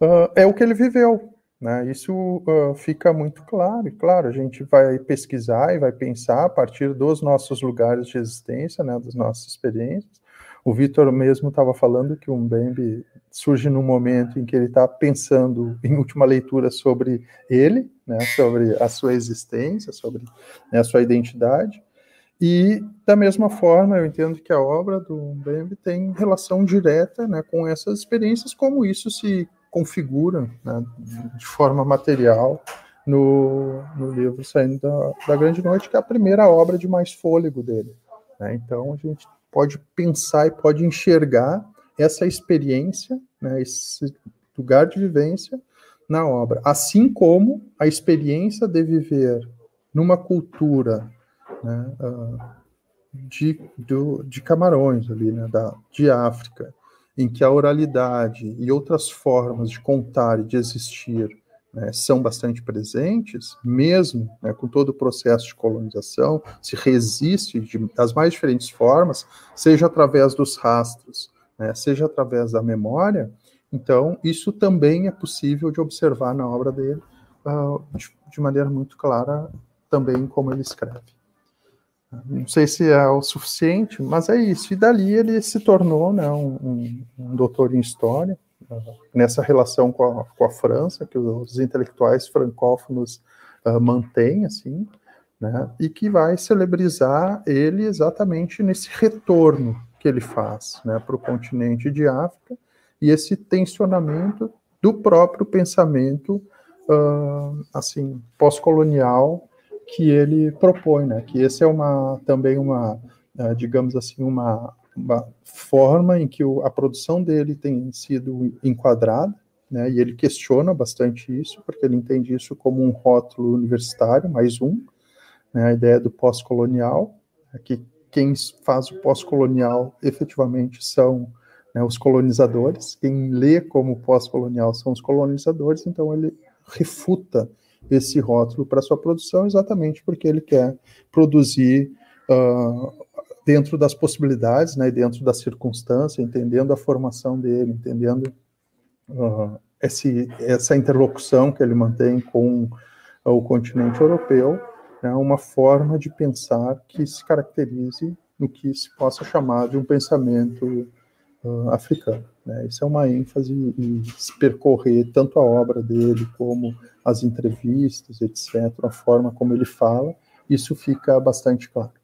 uh, 0.00 0.30
é 0.34 0.46
o 0.46 0.54
que 0.54 0.62
ele 0.62 0.74
viveu. 0.74 1.34
Né, 1.60 1.90
isso 1.90 2.42
fica 2.76 3.12
muito 3.12 3.42
claro, 3.42 3.86
e 3.86 3.90
claro, 3.90 4.28
a 4.28 4.32
gente 4.32 4.64
vai 4.64 4.98
pesquisar 4.98 5.74
e 5.74 5.78
vai 5.78 5.92
pensar 5.92 6.46
a 6.46 6.48
partir 6.48 6.94
dos 6.94 7.20
nossos 7.20 7.60
lugares 7.60 8.06
de 8.06 8.16
existência, 8.16 8.82
né, 8.82 8.98
das 8.98 9.14
nossas 9.14 9.48
experiências. 9.48 10.20
O 10.64 10.74
Vitor 10.74 11.10
mesmo 11.10 11.48
estava 11.48 11.72
falando 11.72 12.16
que 12.16 12.30
o 12.30 12.36
Mbembe 12.36 13.04
surge 13.30 13.70
num 13.70 13.82
momento 13.82 14.38
em 14.38 14.44
que 14.44 14.54
ele 14.54 14.66
está 14.66 14.86
pensando 14.86 15.78
em 15.82 15.96
última 15.96 16.24
leitura 16.24 16.70
sobre 16.70 17.24
ele, 17.48 17.90
né, 18.06 18.20
sobre 18.36 18.76
a 18.82 18.88
sua 18.88 19.14
existência, 19.14 19.92
sobre 19.92 20.22
né, 20.72 20.80
a 20.80 20.84
sua 20.84 21.02
identidade. 21.02 21.82
E, 22.40 22.82
da 23.06 23.14
mesma 23.14 23.50
forma, 23.50 23.98
eu 23.98 24.06
entendo 24.06 24.40
que 24.40 24.52
a 24.52 24.60
obra 24.60 24.98
do 24.98 25.16
Mbembe 25.16 25.76
tem 25.76 26.12
relação 26.12 26.64
direta 26.64 27.28
né, 27.28 27.42
com 27.42 27.68
essas 27.68 27.98
experiências, 27.98 28.54
como 28.54 28.84
isso 28.84 29.10
se 29.10 29.46
configura 29.70 30.50
né, 30.64 30.84
de 31.36 31.46
forma 31.46 31.84
material 31.84 32.62
no, 33.06 33.82
no 33.96 34.12
livro 34.12 34.42
Saindo 34.42 34.78
da, 34.78 35.12
da, 35.28 35.36
Grande 35.36 35.62
Noite, 35.62 35.88
que 35.88 35.96
é 35.96 35.98
a 35.98 36.02
primeira 36.02 36.48
obra 36.48 36.78
de 36.78 36.88
mais 36.88 37.12
fôlego 37.12 37.62
dele. 37.62 37.94
Né? 38.38 38.54
Então, 38.54 38.92
a 38.92 38.96
gente 38.96 39.26
pode 39.50 39.78
pensar 39.94 40.46
e 40.46 40.50
pode 40.50 40.84
enxergar 40.84 41.64
essa 41.98 42.26
experiência, 42.26 43.20
né, 43.40 43.60
esse 43.60 44.14
lugar 44.56 44.86
de 44.86 44.98
vivência 44.98 45.60
na 46.08 46.26
obra, 46.26 46.60
assim 46.64 47.12
como 47.12 47.62
a 47.78 47.86
experiência 47.86 48.66
de 48.66 48.82
viver 48.82 49.48
numa 49.92 50.16
cultura 50.16 51.10
né, 51.62 51.92
uh, 52.00 52.38
de, 53.12 53.60
do, 53.76 54.22
de 54.24 54.40
Camarões 54.40 55.10
ali, 55.10 55.30
né, 55.30 55.46
da, 55.48 55.74
de 55.92 56.10
África, 56.10 56.74
em 57.16 57.28
que 57.28 57.44
a 57.44 57.50
oralidade 57.50 58.56
e 58.58 58.70
outras 58.72 59.10
formas 59.10 59.70
de 59.70 59.80
contar 59.80 60.40
e 60.40 60.44
de 60.44 60.56
existir 60.56 61.28
né, 61.72 61.92
são 61.92 62.20
bastante 62.20 62.62
presentes, 62.62 63.56
mesmo 63.64 64.30
né, 64.42 64.52
com 64.52 64.66
todo 64.66 64.90
o 64.90 64.94
processo 64.94 65.46
de 65.46 65.54
colonização, 65.54 66.42
se 66.60 66.76
resiste 66.76 67.60
de, 67.60 67.78
das 67.94 68.12
mais 68.12 68.32
diferentes 68.32 68.68
formas, 68.68 69.26
seja 69.54 69.86
através 69.86 70.34
dos 70.34 70.56
rastros, 70.56 71.30
né, 71.58 71.74
seja 71.74 72.06
através 72.06 72.52
da 72.52 72.62
memória, 72.62 73.30
então 73.72 74.18
isso 74.24 74.52
também 74.52 75.06
é 75.06 75.12
possível 75.12 75.70
de 75.70 75.80
observar 75.80 76.34
na 76.34 76.46
obra 76.48 76.72
dele 76.72 77.00
uh, 77.44 77.82
de, 77.94 78.10
de, 78.30 78.40
maneira 78.40 78.68
muito 78.68 78.96
clara, 78.96 79.50
também 79.88 80.26
como 80.26 80.52
ele 80.52 80.62
escreve. 80.62 81.00
Não 82.26 82.48
sei 82.48 82.66
se 82.66 82.90
é 82.90 83.06
o 83.06 83.22
suficiente, 83.22 84.02
mas 84.02 84.28
é 84.28 84.36
isso. 84.36 84.72
E 84.72 84.76
dali 84.76 85.12
ele 85.12 85.40
se 85.40 85.60
tornou 85.60 86.12
né, 86.12 86.28
um, 86.28 86.56
um, 86.60 87.06
um 87.16 87.36
doutor 87.36 87.72
em 87.72 87.78
história, 87.78 88.36
nessa 89.14 89.42
relação 89.42 89.92
com 89.92 90.20
a, 90.20 90.24
com 90.24 90.44
a, 90.44 90.50
França, 90.50 91.06
que 91.06 91.18
os 91.18 91.58
intelectuais 91.58 92.28
francófonos 92.28 93.22
uh, 93.64 93.80
mantêm, 93.80 94.44
assim, 94.44 94.86
né, 95.40 95.70
e 95.80 95.88
que 95.88 96.10
vai 96.10 96.36
celebrizar 96.36 97.42
ele 97.46 97.84
exatamente 97.84 98.62
nesse 98.62 98.88
retorno 98.92 99.76
que 99.98 100.06
ele 100.06 100.20
faz 100.20 100.80
né, 100.84 100.98
para 100.98 101.16
o 101.16 101.18
continente 101.18 101.90
de 101.90 102.06
África 102.06 102.56
e 103.00 103.10
esse 103.10 103.36
tensionamento 103.36 104.52
do 104.82 104.94
próprio 104.94 105.46
pensamento 105.46 106.42
uh, 106.88 107.64
assim 107.72 108.22
pós-colonial 108.38 109.48
que 109.94 110.08
ele 110.08 110.52
propõe, 110.52 111.06
né? 111.06 111.20
Que 111.22 111.42
esse 111.42 111.62
é 111.64 111.66
uma 111.66 112.20
também 112.24 112.58
uma, 112.58 112.94
uh, 113.38 113.54
digamos 113.56 113.96
assim, 113.96 114.22
uma, 114.22 114.74
forma 115.44 116.18
em 116.18 116.26
que 116.26 116.44
o, 116.44 116.62
a 116.62 116.70
produção 116.70 117.22
dele 117.22 117.54
tem 117.54 117.90
sido 117.92 118.52
enquadrada, 118.62 119.34
né? 119.70 119.90
E 119.90 120.00
ele 120.00 120.14
questiona 120.14 120.74
bastante 120.74 121.38
isso, 121.38 121.62
porque 121.64 121.84
ele 121.86 121.96
entende 121.96 122.34
isso 122.34 122.56
como 122.56 122.82
um 122.82 122.90
rótulo 122.90 123.54
universitário, 123.54 124.28
mais 124.28 124.60
um, 124.60 124.82
né? 125.54 125.66
A 125.66 125.72
ideia 125.72 126.00
do 126.00 126.10
pós-colonial, 126.10 127.14
é 127.54 127.58
que 127.58 127.80
quem 128.10 128.34
faz 128.64 128.90
o 128.90 129.00
pós-colonial 129.00 129.96
efetivamente 130.02 130.84
são 130.84 131.32
né, 131.74 131.82
os 131.82 131.96
colonizadores, 131.96 132.96
quem 132.96 133.30
lê 133.30 133.60
como 133.60 134.00
pós-colonial 134.00 134.74
são 134.74 134.92
os 134.92 135.00
colonizadores, 135.00 135.86
então 135.86 136.12
ele 136.12 136.36
refuta 136.66 137.48
esse 137.90 138.20
rótulo 138.20 138.66
para 138.66 138.82
sua 138.82 139.00
produção 139.00 139.46
exatamente 139.46 140.02
porque 140.04 140.28
ele 140.28 140.40
quer 140.40 140.76
produzir 141.10 141.90
uh, 142.28 142.92
dentro 143.44 143.78
das 143.78 143.94
possibilidades, 143.94 144.76
né, 144.76 144.90
dentro 144.90 145.24
da 145.24 145.32
circunstância, 145.32 146.22
entendendo 146.22 146.72
a 146.72 146.76
formação 146.76 147.38
dele, 147.38 147.72
entendendo 147.72 148.32
uh, 149.08 149.58
esse, 149.82 150.28
essa 150.40 150.76
interlocução 150.76 151.50
que 151.50 151.62
ele 151.62 151.74
mantém 151.74 152.20
com 152.20 152.68
o 153.24 153.42
continente 153.42 154.00
europeu, 154.00 154.60
é 155.02 155.12
uma 155.14 155.38
forma 155.38 155.98
de 155.98 156.10
pensar 156.10 156.82
que 156.86 157.06
se 157.06 157.24
caracterize 157.24 158.16
no 158.38 158.48
que 158.48 158.74
se 158.74 158.94
possa 158.96 159.24
chamar 159.24 159.68
de 159.68 159.76
um 159.76 159.84
pensamento 159.84 160.88
uh, 161.42 161.70
africano. 161.70 162.24
Né? 162.44 162.66
Isso 162.66 162.84
é 162.84 162.86
uma 162.86 163.08
ênfase 163.08 163.52
em 163.52 164.02
se 164.16 164.38
percorrer 164.38 165.10
tanto 165.12 165.38
a 165.38 165.42
obra 165.42 165.82
dele 165.82 166.26
como 166.36 166.74
as 167.04 167.22
entrevistas, 167.22 168.20
etc., 168.20 168.72
a 168.82 168.90
forma 168.90 169.30
como 169.30 169.54
ele 169.54 169.64
fala, 169.64 170.14
isso 170.48 170.74
fica 170.74 171.18
bastante 171.20 171.70
claro. 171.70 171.99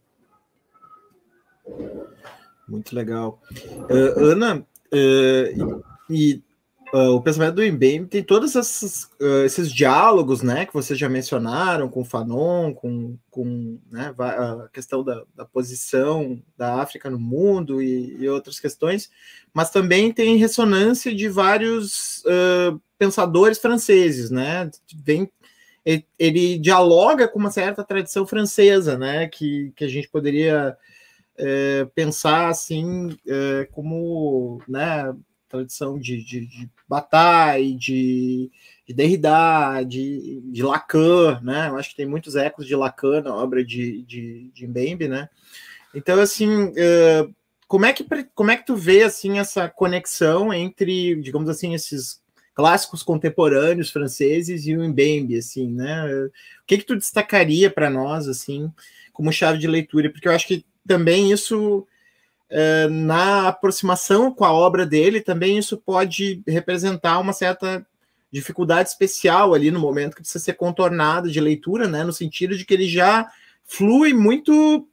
Muito 2.68 2.94
legal. 2.94 3.40
Uh, 3.88 4.24
Ana, 4.24 4.58
uh, 4.58 5.84
e 6.10 6.42
uh, 6.92 7.10
o 7.14 7.22
pensamento 7.22 7.54
do 7.54 7.62
Mbembe 7.62 8.08
tem 8.08 8.24
todos 8.24 8.56
esses, 8.56 9.08
esses 9.44 9.72
diálogos, 9.72 10.42
né, 10.42 10.66
que 10.66 10.74
vocês 10.74 10.98
já 10.98 11.08
mencionaram 11.08 11.88
com 11.88 12.00
o 12.00 12.04
Fanon, 12.04 12.74
com, 12.74 13.16
com 13.30 13.78
né, 13.90 14.12
a 14.18 14.68
questão 14.72 15.04
da, 15.04 15.22
da 15.34 15.44
posição 15.44 16.42
da 16.56 16.80
África 16.80 17.08
no 17.08 17.20
mundo 17.20 17.80
e, 17.80 18.16
e, 18.20 18.28
outras 18.28 18.58
questões, 18.58 19.10
mas 19.54 19.70
também 19.70 20.12
tem 20.12 20.36
ressonância 20.36 21.14
de 21.14 21.28
vários 21.28 22.24
pensadores 22.98 23.58
franceses, 23.58 24.30
né, 24.30 24.70
vem 25.04 25.30
ele, 26.18 26.58
dialoga 26.58 27.28
com 27.28 27.38
uma 27.38 27.50
certa 27.50 27.84
tradição 27.84 28.26
francesa, 28.26 28.98
né, 28.98 29.28
que, 29.28 29.72
que 29.76 29.84
a 29.84 29.88
gente 29.88 30.08
poderia 30.08 30.76
é, 31.38 31.84
pensar 31.94 32.48
assim 32.48 33.16
é, 33.26 33.68
como 33.72 34.60
né, 34.68 35.14
tradição 35.48 35.98
de, 35.98 36.22
de, 36.22 36.46
de 36.46 36.70
Bataille, 36.88 37.74
de, 37.74 38.50
de 38.86 38.94
Derrida, 38.94 39.82
de, 39.82 40.40
de 40.44 40.62
Lacan, 40.62 41.40
né? 41.42 41.68
Eu 41.68 41.76
acho 41.76 41.90
que 41.90 41.96
tem 41.96 42.06
muitos 42.06 42.36
ecos 42.36 42.66
de 42.66 42.74
Lacan 42.74 43.22
na 43.22 43.34
obra 43.34 43.64
de, 43.64 44.02
de, 44.02 44.50
de 44.52 44.66
Mbembe, 44.66 45.08
né? 45.08 45.28
Então, 45.94 46.20
assim, 46.20 46.48
uh, 46.48 47.34
como, 47.66 47.86
é 47.86 47.92
que, 47.92 48.04
como 48.34 48.50
é 48.50 48.56
que 48.56 48.66
tu 48.66 48.76
vê, 48.76 49.02
assim, 49.02 49.38
essa 49.38 49.68
conexão 49.68 50.52
entre, 50.52 51.16
digamos 51.22 51.48
assim, 51.48 51.74
esses 51.74 52.20
clássicos 52.54 53.02
contemporâneos 53.02 53.90
franceses 53.90 54.66
e 54.66 54.76
o 54.76 54.88
Mbembe, 54.88 55.36
assim, 55.36 55.70
né? 55.70 56.04
O 56.24 56.66
que 56.66 56.78
que 56.78 56.84
tu 56.84 56.96
destacaria 56.96 57.70
para 57.70 57.90
nós, 57.90 58.28
assim, 58.28 58.72
como 59.12 59.32
chave 59.32 59.58
de 59.58 59.66
leitura? 59.66 60.10
Porque 60.10 60.28
eu 60.28 60.32
acho 60.32 60.46
que 60.46 60.64
também 60.86 61.32
isso 61.32 61.86
é, 62.48 62.88
na 62.88 63.48
aproximação 63.48 64.32
com 64.32 64.44
a 64.44 64.52
obra 64.52 64.86
dele, 64.86 65.20
também 65.20 65.58
isso 65.58 65.76
pode 65.76 66.42
representar 66.46 67.18
uma 67.18 67.32
certa 67.32 67.86
dificuldade 68.30 68.88
especial 68.88 69.54
ali 69.54 69.70
no 69.70 69.80
momento 69.80 70.14
que 70.14 70.22
precisa 70.22 70.44
ser 70.44 70.54
contornado 70.54 71.30
de 71.30 71.40
leitura, 71.40 71.88
né? 71.88 72.04
No 72.04 72.12
sentido 72.12 72.56
de 72.56 72.64
que 72.64 72.74
ele 72.74 72.88
já 72.88 73.28
flui 73.64 74.12
muito 74.12 74.86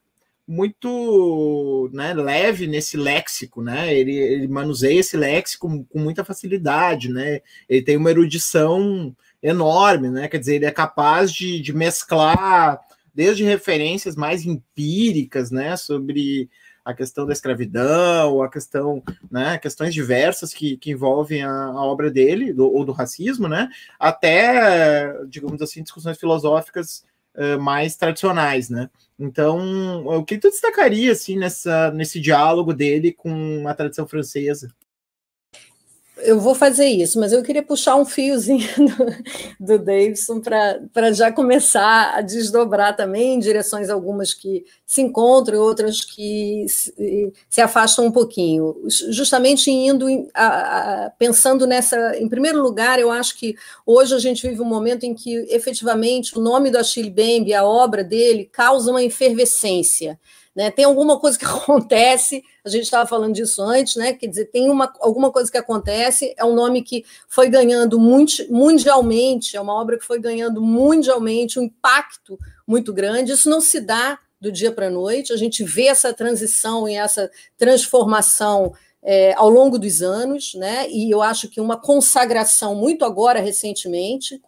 muito 0.46 1.90
né, 1.94 2.14
leve 2.14 2.68
nesse 2.68 2.98
léxico, 2.98 3.62
né? 3.62 3.94
Ele, 3.94 4.14
ele 4.14 4.48
manuseia 4.48 5.00
esse 5.00 5.16
léxico 5.16 5.68
com, 5.70 5.84
com 5.86 6.00
muita 6.00 6.26
facilidade, 6.26 7.10
né? 7.10 7.40
Ele 7.70 7.82
tem 7.82 7.96
uma 7.96 8.12
erudição 8.12 9.16
enorme, 9.42 10.10
né? 10.10 10.28
Quer 10.28 10.40
dizer, 10.40 10.56
ele 10.56 10.66
é 10.66 10.72
capaz 10.72 11.32
de, 11.32 11.62
de 11.62 11.74
mesclar 11.74 12.80
desde 13.14 13.44
referências 13.44 14.16
mais 14.16 14.46
empíricas, 14.46 15.52
né, 15.52 15.78
sobre 15.78 16.50
a 16.84 16.94
questão 16.94 17.26
da 17.26 17.32
escravidão, 17.32 18.42
a 18.42 18.50
questão, 18.50 19.02
né, 19.32 19.58
questões 19.58 19.94
diversas 19.94 20.54
que, 20.54 20.76
que 20.78 20.92
envolvem 20.92 21.44
a, 21.44 21.50
a 21.50 21.86
obra 21.86 22.12
dele, 22.12 22.52
do, 22.52 22.70
ou 22.72 22.84
do 22.84 22.92
racismo, 22.92 23.48
né, 23.48 23.70
até, 24.00 25.14
digamos 25.28 25.62
assim, 25.62 25.84
discussões 25.84 26.18
filosóficas 26.18 27.06
uh, 27.36 27.60
mais 27.60 27.96
tradicionais, 27.96 28.70
né. 28.70 28.90
Então, 29.18 30.06
o 30.06 30.26
que 30.26 30.38
tu 30.38 30.50
destacaria, 30.50 31.12
assim, 31.12 31.38
nessa, 31.38 31.92
nesse 31.92 32.20
diálogo 32.20 32.74
dele 32.74 33.14
com 33.14 33.68
a 33.68 33.74
tradição 33.74 34.08
francesa? 34.08 34.68
Eu 36.26 36.40
vou 36.40 36.56
fazer 36.56 36.86
isso, 36.86 37.20
mas 37.20 37.34
eu 37.34 37.44
queria 37.44 37.64
puxar 37.64 37.96
um 37.96 38.06
fiozinho 38.06 38.68
do, 39.60 39.78
do 39.78 39.80
Davidson 39.80 40.40
para 40.40 41.12
já 41.12 41.32
começar 41.32 42.16
a 42.16 42.22
desdobrar 42.22 42.96
também 42.96 43.36
em 43.36 43.40
direções 43.40 43.90
algumas 43.90 44.34
que 44.34 44.66
se 44.86 45.02
encontram 45.02 45.56
e 45.56 45.60
outras 45.60 46.02
que 46.02 46.66
se, 46.68 47.34
se 47.50 47.62
afastam 47.62 48.06
um 48.06 48.12
pouquinho. 48.12 48.76
Justamente 49.10 49.72
indo 49.72 50.08
a, 50.34 51.06
a, 51.06 51.10
pensando 51.12 51.66
nessa. 51.66 52.18
Em 52.18 52.30
primeiro 52.30 52.62
lugar, 52.62 53.00
eu 53.00 53.12
acho 53.12 53.38
que 53.38 53.56
hoje 53.86 54.16
a 54.16 54.20
gente 54.20 54.48
vive 54.48 54.62
um 54.62 54.66
momento 54.66 55.04
em 55.04 55.14
que 55.14 55.36
efetivamente 55.50 56.38
o 56.38 56.42
nome 56.42 56.70
do 56.70 56.78
Achille 56.78 57.10
Mbembe, 57.10 57.54
a 57.54 57.66
obra 57.66 58.04
dele, 58.04 58.50
causa 58.52 58.92
uma 58.92 59.04
efervescência. 59.04 60.20
Né? 60.56 60.70
Tem 60.70 60.86
alguma 60.86 61.20
coisa 61.20 61.38
que 61.38 61.46
acontece, 61.46 62.44
a 62.64 62.70
gente 62.70 62.84
estava 62.84 63.08
falando 63.08 63.34
disso 63.34 63.62
antes, 63.62 63.96
né? 63.96 64.14
Quer 64.14 64.28
dizer, 64.28 64.46
tem 64.46 64.70
uma, 64.70 64.92
alguma 65.00 65.32
coisa 65.32 65.52
que 65.52 65.58
acontece, 65.58 66.34
é 66.38 66.46
um 66.46 66.54
nome 66.54 66.84
que 66.84 67.04
foi 67.28 67.50
ganhando 67.50 68.00
mundialmente, 68.00 69.58
é 69.58 69.62
uma 69.62 69.74
obra 69.74 69.98
que 69.98 70.06
foi 70.06 70.20
ganhando 70.20 70.62
mundialmente 70.62 71.60
um 71.60 71.64
impacto 71.64 72.38
muito 72.68 72.94
grande. 72.94 73.32
Isso 73.32 73.50
não 73.50 73.62
se 73.62 73.80
dá 73.82 74.20
do 74.40 74.52
dia 74.52 74.72
para 74.72 74.88
a 74.88 74.92
noite, 74.92 75.32
a 75.32 75.38
gente 75.38 75.64
vê 75.64 75.88
essa 75.88 76.14
transição 76.14 76.88
e 76.88 76.96
essa 76.96 77.32
transformação 77.58 78.74
é, 79.04 79.34
ao 79.34 79.50
longo 79.50 79.78
dos 79.78 80.02
anos, 80.02 80.54
né? 80.56 80.90
E 80.90 81.12
eu 81.12 81.22
acho 81.22 81.50
que 81.50 81.60
uma 81.60 81.76
consagração 81.76 82.74
muito 82.74 83.04
agora 83.04 83.42
recentemente, 83.42 84.42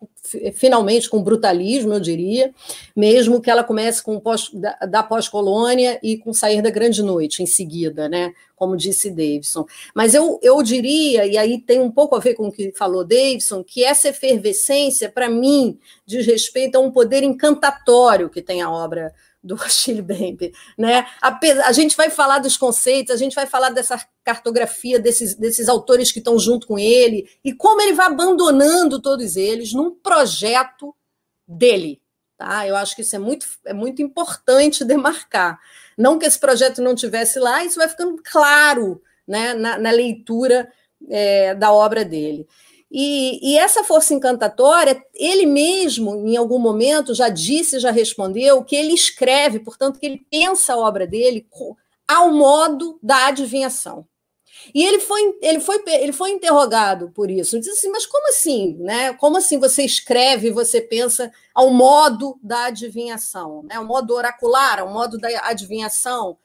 finalmente 0.54 1.10
com 1.10 1.22
brutalismo, 1.22 1.94
eu 1.94 2.00
diria, 2.00 2.54
mesmo 2.96 3.42
que 3.42 3.52
ela 3.52 3.66
comece 3.66 4.02
com 4.02 4.18
pós, 4.20 4.50
da, 4.54 4.74
da 4.88 5.04
pós-colônia 5.04 6.00
e 6.02 6.18
com 6.18 6.32
sair 6.34 6.62
da 6.62 6.70
grande 6.70 7.04
noite 7.04 7.44
em 7.44 7.46
seguida, 7.46 8.08
né? 8.08 8.34
Como 8.56 8.78
disse 8.78 9.10
Davidson. 9.10 9.66
Mas 9.94 10.14
eu, 10.14 10.40
eu 10.42 10.64
diria, 10.64 11.26
e 11.26 11.38
aí 11.38 11.60
tem 11.60 11.82
um 11.82 11.92
pouco 11.92 12.16
a 12.16 12.20
ver 12.20 12.36
com 12.36 12.48
o 12.48 12.52
que 12.52 12.72
falou 12.72 13.04
Davidson, 13.04 13.62
que 13.62 13.84
essa 13.84 14.08
efervescência, 14.08 15.10
para 15.10 15.28
mim, 15.28 15.78
diz 16.06 16.26
respeito 16.26 16.78
a 16.78 16.80
um 16.80 16.92
poder 16.92 17.24
encantatório 17.24 18.30
que 18.30 18.42
tem 18.42 18.62
a 18.62 18.72
obra 18.72 19.14
do 19.46 19.56
Achille 19.62 20.02
Bembe, 20.02 20.54
né? 20.78 21.06
A, 21.22 21.40
a, 21.66 21.72
gente 21.72 21.96
vai 21.96 22.10
falar 22.10 22.40
dos 22.40 22.58
conceitos, 22.58 23.14
a 23.14 23.18
gente 23.18 23.36
vai 23.36 23.46
falar 23.46 23.70
dessa 23.70 24.04
cartografia 24.24 25.00
desses, 25.00 25.36
desses 25.36 25.70
autores 25.70 26.12
que 26.12 26.20
estão 26.20 26.38
junto 26.40 26.66
com 26.66 26.80
ele 26.80 27.30
e 27.44 27.54
como 27.54 27.80
ele 27.80 27.94
vai 27.94 28.08
abandonando 28.08 29.00
todos 29.00 29.36
eles 29.36 29.72
num 29.72 29.92
projeto 29.92 30.96
dele, 31.48 32.02
tá? 32.36 32.68
Eu 32.68 32.76
acho 32.76 32.96
que 32.96 33.04
isso 33.04 33.16
é 33.16 33.20
muito, 33.20 33.46
é 33.66 33.74
muito 33.74 34.02
importante 34.02 34.84
demarcar. 34.84 35.60
Não 35.96 36.18
que 36.18 36.26
esse 36.26 36.40
projeto 36.40 36.82
não 36.82 36.96
tivesse 36.96 37.40
lá, 37.40 37.64
isso 37.64 37.78
vai 37.78 37.88
ficando 37.88 38.20
claro, 38.24 39.02
né? 39.28 39.54
Na, 39.54 39.78
na 39.78 39.92
leitura 39.92 40.68
é, 41.08 41.54
da 41.54 41.72
obra 41.72 42.04
dele. 42.04 42.48
E, 42.98 43.52
e, 43.52 43.58
essa 43.58 43.84
força 43.84 44.14
encantatória, 44.14 45.04
ele 45.14 45.46
mesmo, 45.46 46.16
em 46.26 46.38
algum 46.38 46.58
momento, 46.58 47.14
já 47.14 47.28
disse, 47.28 47.78
já 47.78 47.92
respondeu 47.92 48.64
que 48.64 48.74
ele 48.74 48.94
escreve, 48.94 49.60
portanto, 49.60 50.00
que 50.00 50.06
ele 50.06 50.26
pensa 50.32 50.72
a 50.72 50.78
obra 50.78 51.06
dele 51.06 51.46
ao 52.08 52.32
modo 52.32 52.98
da 53.04 53.28
adivinhação. 53.28 54.08
E 54.74 54.82
ele 54.82 55.00
foi, 55.00 55.38
ele 55.42 55.60
foi, 55.60 55.84
ele 55.88 56.14
foi 56.14 56.32
interrogado 56.32 57.12
por 57.14 57.30
isso. 57.30 57.58
Ele 57.58 57.64
disse 57.64 57.80
assim, 57.80 57.90
mas 57.90 58.06
como 58.06 58.30
assim? 58.30 58.78
Né? 58.80 59.14
Como 59.16 59.36
assim 59.36 59.60
você 59.60 59.84
escreve, 59.84 60.50
você 60.50 60.80
pensa 60.80 61.30
ao 61.54 61.72
modo 61.72 62.40
da 62.42 62.68
adivinhação, 62.68 63.62
né? 63.64 63.76
ao 63.76 63.84
modo 63.84 64.14
oracular, 64.14 64.80
ao 64.80 64.90
modo 64.90 65.18
da 65.18 65.28
adivinhação? 65.50 66.38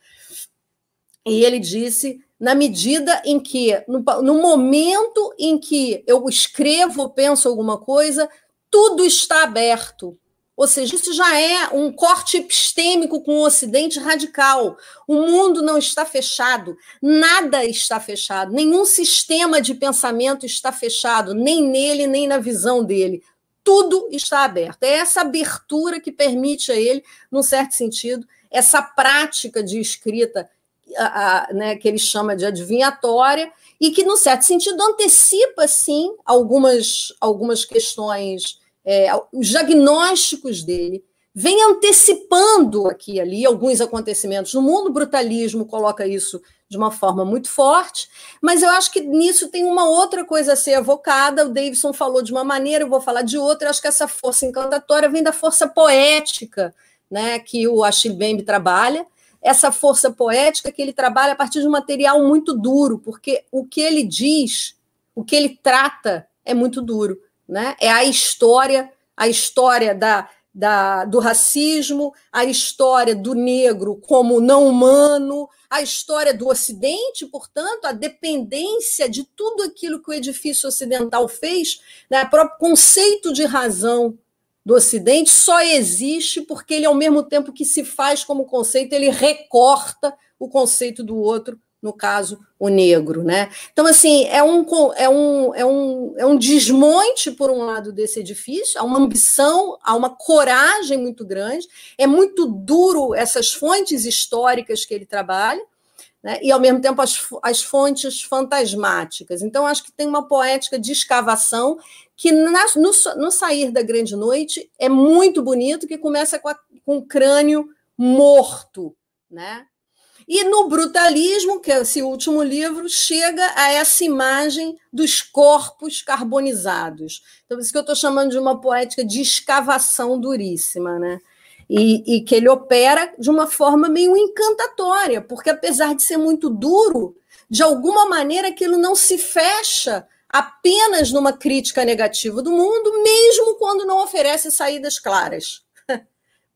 E 1.24 1.44
ele 1.44 1.60
disse 1.60 2.20
na 2.40 2.54
medida 2.54 3.20
em 3.24 3.38
que, 3.38 3.84
no, 3.86 4.00
no 4.22 4.34
momento 4.40 5.34
em 5.38 5.58
que 5.58 6.02
eu 6.06 6.26
escrevo, 6.26 7.10
penso 7.10 7.46
alguma 7.46 7.76
coisa, 7.76 8.28
tudo 8.70 9.04
está 9.04 9.44
aberto. 9.44 10.16
Ou 10.56 10.66
seja, 10.66 10.94
isso 10.94 11.12
já 11.12 11.38
é 11.38 11.68
um 11.68 11.92
corte 11.92 12.38
epistêmico 12.38 13.22
com 13.22 13.38
o 13.38 13.46
Ocidente 13.46 13.98
radical. 13.98 14.76
O 15.06 15.14
mundo 15.14 15.62
não 15.62 15.78
está 15.78 16.04
fechado, 16.04 16.76
nada 17.00 17.64
está 17.64 17.98
fechado, 17.98 18.52
nenhum 18.52 18.84
sistema 18.84 19.60
de 19.60 19.74
pensamento 19.74 20.44
está 20.44 20.70
fechado, 20.70 21.34
nem 21.34 21.62
nele, 21.62 22.06
nem 22.06 22.26
na 22.26 22.38
visão 22.38 22.84
dele. 22.84 23.22
Tudo 23.64 24.08
está 24.10 24.44
aberto. 24.44 24.82
É 24.82 24.96
essa 24.96 25.22
abertura 25.22 26.00
que 26.00 26.12
permite 26.12 26.72
a 26.72 26.76
ele, 26.76 27.02
num 27.30 27.42
certo 27.42 27.72
sentido, 27.72 28.26
essa 28.50 28.82
prática 28.82 29.62
de 29.62 29.78
escrita 29.78 30.48
a, 30.96 31.48
a, 31.48 31.52
né, 31.52 31.76
que 31.76 31.88
ele 31.88 31.98
chama 31.98 32.36
de 32.36 32.44
adivinhatória, 32.44 33.50
e 33.80 33.90
que, 33.90 34.04
num 34.04 34.16
certo 34.16 34.42
sentido, 34.42 34.82
antecipa, 34.82 35.66
sim, 35.66 36.14
algumas, 36.24 37.14
algumas 37.20 37.64
questões, 37.64 38.58
é, 38.84 39.08
os 39.32 39.48
diagnósticos 39.48 40.62
dele, 40.62 41.02
vem 41.34 41.62
antecipando 41.62 42.88
aqui 42.88 43.14
e 43.14 43.20
ali 43.20 43.46
alguns 43.46 43.80
acontecimentos 43.80 44.52
no 44.52 44.60
mundo. 44.60 44.88
O 44.88 44.92
brutalismo 44.92 45.64
coloca 45.64 46.06
isso 46.06 46.42
de 46.68 46.76
uma 46.76 46.90
forma 46.90 47.24
muito 47.24 47.48
forte, 47.48 48.08
mas 48.40 48.62
eu 48.62 48.68
acho 48.68 48.92
que 48.92 49.00
nisso 49.00 49.48
tem 49.48 49.64
uma 49.64 49.88
outra 49.88 50.24
coisa 50.24 50.52
a 50.52 50.56
ser 50.56 50.72
evocada. 50.72 51.46
O 51.46 51.48
Davidson 51.48 51.92
falou 51.92 52.22
de 52.22 52.32
uma 52.32 52.44
maneira, 52.44 52.84
eu 52.84 52.88
vou 52.88 53.00
falar 53.00 53.22
de 53.22 53.38
outra. 53.38 53.66
Eu 53.66 53.70
acho 53.70 53.80
que 53.80 53.88
essa 53.88 54.06
força 54.06 54.44
encantatória 54.44 55.08
vem 55.08 55.22
da 55.22 55.32
força 55.32 55.66
poética 55.66 56.74
né, 57.10 57.38
que 57.40 57.66
o 57.66 57.82
Achille 57.82 58.14
Mbembe 58.14 58.42
trabalha, 58.44 59.04
essa 59.42 59.72
força 59.72 60.10
poética 60.10 60.70
que 60.70 60.82
ele 60.82 60.92
trabalha 60.92 61.32
a 61.32 61.36
partir 61.36 61.60
de 61.60 61.66
um 61.66 61.70
material 61.70 62.22
muito 62.24 62.54
duro, 62.54 62.98
porque 62.98 63.44
o 63.50 63.64
que 63.64 63.80
ele 63.80 64.02
diz, 64.02 64.76
o 65.14 65.24
que 65.24 65.34
ele 65.34 65.58
trata 65.62 66.26
é 66.44 66.52
muito 66.52 66.82
duro, 66.82 67.20
né? 67.48 67.74
É 67.80 67.90
a 67.90 68.04
história, 68.04 68.92
a 69.16 69.28
história 69.28 69.94
da, 69.94 70.28
da, 70.52 71.04
do 71.04 71.18
racismo, 71.18 72.12
a 72.32 72.44
história 72.44 73.14
do 73.14 73.34
negro 73.34 73.96
como 73.96 74.40
não 74.40 74.66
humano, 74.66 75.48
a 75.68 75.80
história 75.80 76.34
do 76.34 76.48
Ocidente, 76.48 77.24
portanto, 77.26 77.84
a 77.84 77.92
dependência 77.92 79.08
de 79.08 79.24
tudo 79.24 79.62
aquilo 79.62 80.02
que 80.02 80.10
o 80.10 80.14
edifício 80.14 80.68
ocidental 80.68 81.28
fez, 81.28 81.80
né? 82.10 82.24
o 82.24 82.30
próprio 82.30 82.58
conceito 82.58 83.32
de 83.32 83.44
razão 83.44 84.18
do 84.70 84.76
Ocidente 84.76 85.30
só 85.30 85.60
existe 85.60 86.42
porque 86.42 86.74
ele, 86.74 86.86
ao 86.86 86.94
mesmo 86.94 87.24
tempo 87.24 87.52
que 87.52 87.64
se 87.64 87.82
faz 87.82 88.22
como 88.22 88.44
conceito, 88.44 88.92
ele 88.92 89.10
recorta 89.10 90.16
o 90.38 90.48
conceito 90.48 91.02
do 91.02 91.16
outro, 91.16 91.58
no 91.82 91.92
caso, 91.92 92.38
o 92.56 92.68
negro. 92.68 93.24
Né? 93.24 93.50
Então, 93.72 93.84
assim, 93.84 94.26
é 94.26 94.40
um, 94.44 94.64
é, 94.94 95.08
um, 95.08 95.54
é, 95.56 95.66
um, 95.66 96.14
é 96.18 96.24
um 96.24 96.38
desmonte, 96.38 97.32
por 97.32 97.50
um 97.50 97.64
lado, 97.64 97.92
desse 97.92 98.20
edifício, 98.20 98.80
há 98.80 98.84
uma 98.84 99.00
ambição, 99.00 99.76
há 99.82 99.96
uma 99.96 100.10
coragem 100.10 100.98
muito 100.98 101.26
grande, 101.26 101.66
é 101.98 102.06
muito 102.06 102.46
duro 102.46 103.12
essas 103.12 103.52
fontes 103.52 104.04
históricas 104.04 104.84
que 104.84 104.94
ele 104.94 105.04
trabalha, 105.04 105.64
né? 106.22 106.38
e, 106.42 106.52
ao 106.52 106.60
mesmo 106.60 106.80
tempo, 106.80 107.00
as, 107.00 107.18
as 107.42 107.62
fontes 107.62 108.22
fantasmáticas. 108.22 109.42
Então, 109.42 109.66
acho 109.66 109.84
que 109.84 109.92
tem 109.92 110.06
uma 110.06 110.26
poética 110.26 110.78
de 110.78 110.92
escavação 110.92 111.78
que 112.16 112.30
na, 112.30 112.66
no, 112.76 112.90
no, 113.16 113.30
sair 113.30 113.70
da 113.70 113.82
grande 113.82 114.14
noite 114.14 114.70
é 114.78 114.88
muito 114.88 115.42
bonito, 115.42 115.86
que 115.86 115.96
começa 115.96 116.38
com, 116.38 116.48
a, 116.48 116.58
com 116.84 116.98
o 116.98 117.06
crânio 117.06 117.68
morto, 117.96 118.94
né? 119.30 119.66
E 120.28 120.44
no 120.44 120.68
brutalismo, 120.68 121.58
que 121.60 121.72
é 121.72 121.80
esse 121.80 122.02
último 122.02 122.40
livro, 122.40 122.88
chega 122.88 123.52
a 123.56 123.72
essa 123.72 124.04
imagem 124.04 124.78
dos 124.92 125.20
corpos 125.22 126.02
carbonizados. 126.02 127.22
Então, 127.44 127.56
por 127.56 127.62
isso 127.62 127.72
que 127.72 127.78
eu 127.78 127.80
estou 127.80 127.96
chamando 127.96 128.30
de 128.30 128.38
uma 128.38 128.60
poética 128.60 129.04
de 129.04 129.20
escavação 129.20 130.20
duríssima, 130.20 131.00
né? 131.00 131.18
E, 131.72 132.16
e 132.16 132.24
que 132.24 132.34
ele 132.34 132.48
opera 132.48 133.14
de 133.16 133.30
uma 133.30 133.46
forma 133.46 133.88
meio 133.88 134.16
encantatória, 134.16 135.20
porque 135.20 135.50
apesar 135.50 135.94
de 135.94 136.02
ser 136.02 136.16
muito 136.16 136.50
duro, 136.50 137.16
de 137.48 137.62
alguma 137.62 138.08
maneira 138.08 138.48
aquilo 138.48 138.76
não 138.76 138.96
se 138.96 139.16
fecha 139.16 140.04
apenas 140.28 141.10
numa 141.10 141.32
crítica 141.32 141.84
negativa 141.84 142.40
do 142.40 142.50
mundo, 142.50 143.02
mesmo 143.02 143.56
quando 143.56 143.84
não 143.84 144.02
oferece 144.02 144.50
saídas 144.50 144.98
claras. 144.98 145.64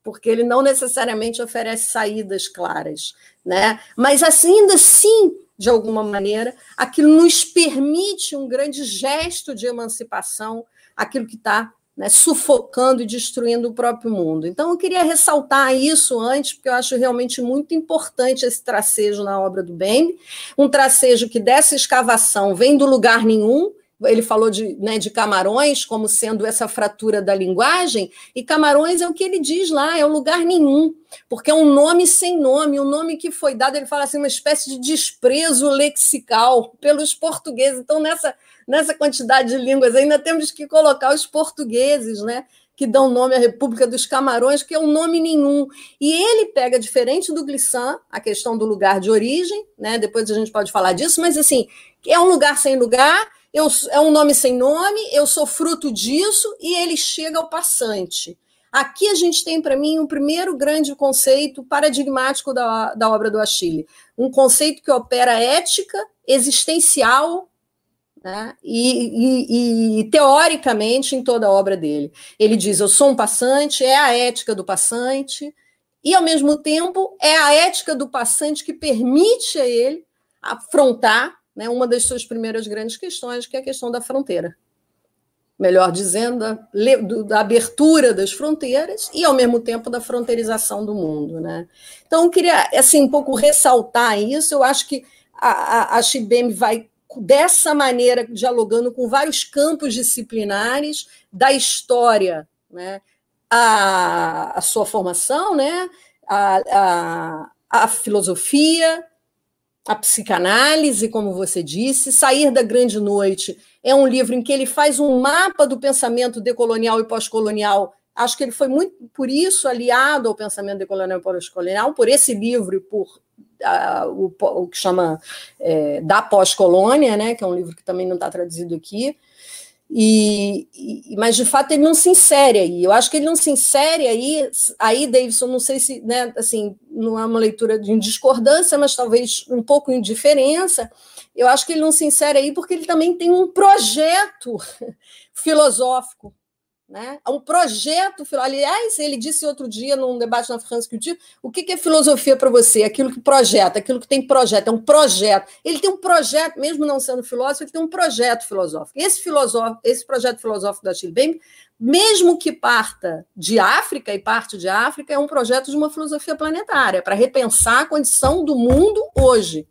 Porque 0.03 0.31
ele 0.31 0.45
não 0.45 0.63
necessariamente 0.63 1.43
oferece 1.43 1.91
saídas 1.91 2.47
claras, 2.47 3.15
né? 3.45 3.81
Mas 3.97 4.23
assim, 4.23 4.61
ainda 4.61 4.75
assim, 4.75 5.37
de 5.59 5.69
alguma 5.69 6.05
maneira, 6.05 6.55
aquilo 6.77 7.09
nos 7.09 7.45
permite 7.45 8.37
um 8.37 8.47
grande 8.47 8.85
gesto 8.85 9.55
de 9.55 9.67
emancipação, 9.67 10.65
aquilo 10.97 11.27
que 11.27 11.37
está 11.37 11.73
né, 11.97 12.09
sufocando 12.09 13.03
e 13.03 13.07
destruindo 13.07 13.69
o 13.69 13.73
próprio 13.73 14.11
mundo. 14.11 14.47
Então, 14.47 14.71
eu 14.71 14.77
queria 14.77 15.03
ressaltar 15.03 15.75
isso 15.75 16.19
antes, 16.19 16.55
porque 16.55 16.69
eu 16.69 16.75
acho 16.75 16.97
realmente 16.97 17.41
muito 17.41 17.75
importante 17.75 18.45
esse 18.45 18.63
tracejo 18.63 19.23
na 19.23 19.41
obra 19.41 19.63
do 19.63 19.73
Bembe, 19.73 20.19
um 20.59 20.69
tracejo 20.69 21.29
que 21.29 21.39
dessa 21.39 21.77
escavação 21.77 22.55
vem 22.55 22.77
do 22.77 22.85
lugar 22.85 23.25
nenhum, 23.25 23.73
ele 24.03 24.23
falou 24.23 24.51
de, 24.51 24.75
né, 24.75 24.99
de 24.99 25.09
Camarões 25.09 25.85
como 25.85 26.09
sendo 26.09 26.45
essa 26.45 26.67
fratura 26.67 27.23
da 27.23 27.35
linguagem, 27.35 28.11
e 28.35 28.43
Camarões 28.43 29.01
é 29.01 29.09
o 29.09 29.15
que 29.15 29.23
ele 29.23 29.39
diz 29.39 29.71
lá, 29.71 29.97
é 29.97 30.05
o 30.05 30.09
lugar 30.09 30.41
nenhum, 30.41 30.93
porque 31.29 31.51
é 31.51 31.55
um 31.55 31.73
nome 31.73 32.09
sem 32.09 32.37
nome, 32.37 32.81
um 32.81 32.85
nome 32.85 33.17
que 33.17 33.31
foi 33.31 33.55
dado, 33.55 33.77
ele 33.77 33.87
fala 33.87 34.03
assim, 34.03 34.19
uma 34.19 34.27
espécie 34.27 34.71
de 34.71 34.81
desprezo 34.81 35.71
lexical 35.71 36.75
pelos 36.81 37.15
portugueses. 37.15 37.79
Então, 37.79 38.01
nessa 38.01 38.35
nessa 38.67 38.95
quantidade 38.95 39.51
de 39.51 39.59
línguas, 39.59 39.95
ainda 39.95 40.19
temos 40.19 40.51
que 40.51 40.67
colocar 40.67 41.15
os 41.15 41.27
portugueses, 41.27 42.23
né? 42.23 42.45
que 42.77 42.87
dão 42.87 43.09
nome 43.09 43.35
à 43.35 43.39
República 43.39 43.87
dos 43.87 44.05
Camarões, 44.05 44.63
que 44.63 44.75
é 44.75 44.79
um 44.79 44.89
nome 44.89 45.21
nenhum. 45.21 45.67
E 46.01 46.13
ele 46.13 46.47
pega, 46.47 46.79
diferente 46.79 47.33
do 47.33 47.45
Glissant, 47.45 47.99
a 48.11 48.19
questão 48.19 48.59
do 48.59 48.65
lugar 48.65 49.01
de 49.01 49.11
origem, 49.11 49.67
né? 49.79 49.99
depois 49.99 50.31
a 50.31 50.35
gente 50.35 50.51
pode 50.51 50.73
falar 50.73 50.93
disso, 50.93 51.21
mas 51.21 51.39
assim, 51.39 51.69
é 52.07 52.19
um 52.19 52.29
lugar 52.29 52.59
sem 52.59 52.77
lugar, 52.77 53.29
eu, 53.53 53.69
é 53.91 54.01
um 54.01 54.11
nome 54.11 54.35
sem 54.35 54.57
nome, 54.57 55.01
eu 55.13 55.27
sou 55.27 55.47
fruto 55.47 55.93
disso, 55.93 56.57
e 56.61 56.75
ele 56.83 56.97
chega 56.97 57.39
ao 57.39 57.49
passante. 57.49 58.37
Aqui 58.73 59.09
a 59.09 59.15
gente 59.15 59.45
tem, 59.45 59.63
para 59.63 59.77
mim, 59.77 60.01
o 60.01 60.03
um 60.03 60.07
primeiro 60.09 60.57
grande 60.57 60.97
conceito 60.97 61.63
paradigmático 61.63 62.53
da, 62.53 62.93
da 62.95 63.09
obra 63.09 63.31
do 63.31 63.39
Achille. 63.39 63.87
Um 64.19 64.29
conceito 64.29 64.83
que 64.83 64.91
opera 64.91 65.39
ética 65.39 65.97
existencial 66.27 67.49
né? 68.25 68.57
E, 68.65 69.99
e, 69.99 70.01
e, 70.01 70.05
teoricamente 70.11 71.15
em 71.15 71.23
toda 71.23 71.47
a 71.47 71.51
obra 71.51 71.77
dele. 71.77 72.11
Ele 72.39 72.57
diz: 72.57 72.81
Eu 72.81 72.89
sou 72.89 73.11
um 73.11 73.17
passante, 73.17 73.85
é 73.85 73.97
a 73.97 74.17
ética 74.17 74.55
do 74.55 74.65
passante, 74.65 75.55
e 76.03 76.15
ao 76.15 76.23
mesmo 76.23 76.57
tempo 76.57 77.15
é 77.21 77.37
a 77.37 77.53
ética 77.53 77.95
do 77.95 78.09
passante 78.09 78.65
que 78.65 78.73
permite 78.73 79.59
a 79.59 79.67
ele 79.67 80.07
afrontar 80.41 81.37
né, 81.55 81.69
uma 81.69 81.87
das 81.87 82.05
suas 82.05 82.25
primeiras 82.25 82.67
grandes 82.67 82.97
questões, 82.97 83.47
que 83.47 83.59
é 83.59 83.61
a 83.61 83.65
questão 83.65 83.91
da 83.91 84.01
fronteira. 84.01 84.57
Melhor 85.59 85.93
dizendo, 85.93 86.39
da, 86.39 86.59
da 87.27 87.41
abertura 87.41 88.13
das 88.13 88.33
fronteiras 88.33 89.09
e, 89.15 89.25
ao 89.25 89.35
mesmo 89.35 89.61
tempo, 89.61 89.89
da 89.89 90.01
fronteirização 90.01 90.85
do 90.85 90.95
mundo. 90.95 91.41
Né? 91.41 91.69
Então, 92.07 92.25
eu 92.25 92.31
queria 92.31 92.69
assim, 92.75 93.03
um 93.03 93.09
pouco 93.09 93.35
ressaltar 93.37 94.19
isso. 94.21 94.53
Eu 94.53 94.65
acho 94.65 94.89
que 94.89 95.05
a, 95.35 95.97
a, 95.97 95.99
a 95.99 96.03
vai 96.53 96.89
dessa 97.21 97.75
maneira, 97.75 98.27
dialogando 98.27 98.93
com 98.93 99.09
vários 99.09 99.45
campos 99.45 99.95
disciplinares 99.95 101.07
da 101.33 101.53
história, 101.53 102.49
né? 102.71 103.01
a, 103.51 104.59
a 104.59 104.61
sua 104.61 104.85
formação, 104.85 105.55
né? 105.55 105.89
a, 106.29 106.57
a, 106.71 107.51
a 107.71 107.89
filosofia, 107.89 109.05
a 109.87 109.95
psicanálise, 109.95 111.09
como 111.09 111.35
você 111.35 111.63
disse, 111.63 112.13
Sair 112.13 112.51
da 112.51 112.63
Grande 112.63 112.99
Noite 112.99 113.59
é 113.83 113.95
um 113.95 114.07
livro 114.07 114.35
em 114.35 114.43
que 114.43 114.53
ele 114.53 114.67
faz 114.67 114.99
um 114.99 115.21
mapa 115.21 115.67
do 115.67 115.79
pensamento 115.79 116.41
decolonial 116.41 117.01
e 117.01 117.05
pós-colonial. 117.05 117.95
Acho 118.15 118.37
que 118.37 118.45
ele 118.45 118.53
foi 118.53 118.69
muito 118.69 118.95
por 119.13 119.29
isso 119.29 119.69
aliado 119.69 120.29
ao 120.29 120.35
pensamento 120.35 120.79
decolonial 120.79 121.19
e 121.19 121.23
pós-colonial, 121.23 121.93
por 121.93 122.09
esse 122.09 122.33
livro 122.33 122.77
e 122.77 122.81
por 122.81 123.21
o, 124.09 124.33
o, 124.41 124.69
que 124.69 124.77
chama 124.77 125.21
é, 125.59 126.01
Da 126.01 126.23
Pós-Colônia, 126.23 127.17
né, 127.17 127.35
que 127.35 127.43
é 127.43 127.47
um 127.47 127.55
livro 127.55 127.75
que 127.75 127.83
também 127.83 128.07
não 128.07 128.15
está 128.15 128.31
traduzido 128.31 128.75
aqui. 128.75 129.17
E, 129.91 130.67
e, 130.75 131.17
mas 131.17 131.37
de 131.37 131.45
fato 131.45 131.73
ele 131.73 131.83
não 131.83 131.95
se 131.95 132.09
insere 132.09 132.59
aí. 132.59 132.83
Eu 132.83 132.91
acho 132.91 133.11
que 133.11 133.19
ele 133.19 133.27
não 133.27 133.37
se 133.37 133.51
insere 133.51 134.09
aí. 134.09 134.51
Aí, 134.79 135.07
Davidson, 135.07 135.47
não 135.47 135.61
sei 135.61 135.79
se, 135.79 136.01
né, 136.01 136.33
assim, 136.37 136.77
não 136.91 137.19
é 137.19 137.25
uma 137.25 137.39
leitura 137.39 137.79
de 137.79 137.97
discordância, 137.99 138.79
mas 138.79 138.97
talvez 138.97 139.45
um 139.49 139.63
pouco 139.63 139.93
em 139.93 140.01
diferença. 140.01 140.91
Eu 141.37 141.49
acho 141.49 141.67
que 141.67 141.73
ele 141.73 141.81
não 141.81 141.93
se 141.93 142.05
insere 142.05 142.39
aí 142.39 142.53
porque 142.53 142.75
ele 142.75 142.87
também 142.87 143.17
tem 143.17 143.31
um 143.31 143.49
projeto 143.49 144.57
filosófico 145.35 146.35
Né? 146.87 147.19
É 147.27 147.31
um 147.31 147.41
projeto, 147.41 148.27
aliás, 148.39 148.99
ele 148.99 149.17
disse 149.17 149.47
outro 149.47 149.67
dia 149.67 149.97
num 149.97 150.19
debate 150.19 150.51
na 150.51 150.59
France 150.59 150.87
Culture, 150.87 151.19
o 151.43 151.51
que 151.51 151.73
é 151.73 151.79
filosofia 151.79 152.37
para 152.37 152.51
você? 152.51 152.83
Aquilo 152.83 153.11
que 153.11 153.21
projeta, 153.21 153.79
aquilo 153.79 153.99
que 153.99 154.07
tem 154.07 154.27
projeto, 154.27 154.69
é 154.69 154.71
um 154.71 154.81
projeto. 154.81 155.51
Ele 155.65 155.79
tem 155.79 155.89
um 155.89 155.97
projeto, 155.97 156.61
mesmo 156.61 156.85
não 156.85 157.01
sendo 157.01 157.25
filósofo, 157.25 157.65
ele 157.65 157.71
tem 157.71 157.81
um 157.81 157.89
projeto 157.89 158.47
filosófico. 158.47 158.99
Esse, 158.99 159.21
filosófico, 159.23 159.81
esse 159.83 160.07
projeto 160.07 160.41
filosófico 160.41 160.85
da 160.85 160.93
Mbembe, 160.93 161.41
mesmo 161.81 162.39
que 162.39 162.53
parta 162.53 163.27
de 163.35 163.59
África 163.59 164.13
e 164.13 164.19
parte 164.19 164.59
de 164.59 164.69
África, 164.69 165.13
é 165.15 165.19
um 165.19 165.27
projeto 165.27 165.71
de 165.71 165.77
uma 165.77 165.89
filosofia 165.89 166.37
planetária, 166.37 167.03
para 167.03 167.15
repensar 167.15 167.81
a 167.81 167.87
condição 167.87 168.45
do 168.45 168.55
mundo 168.55 169.03
hoje. 169.19 169.67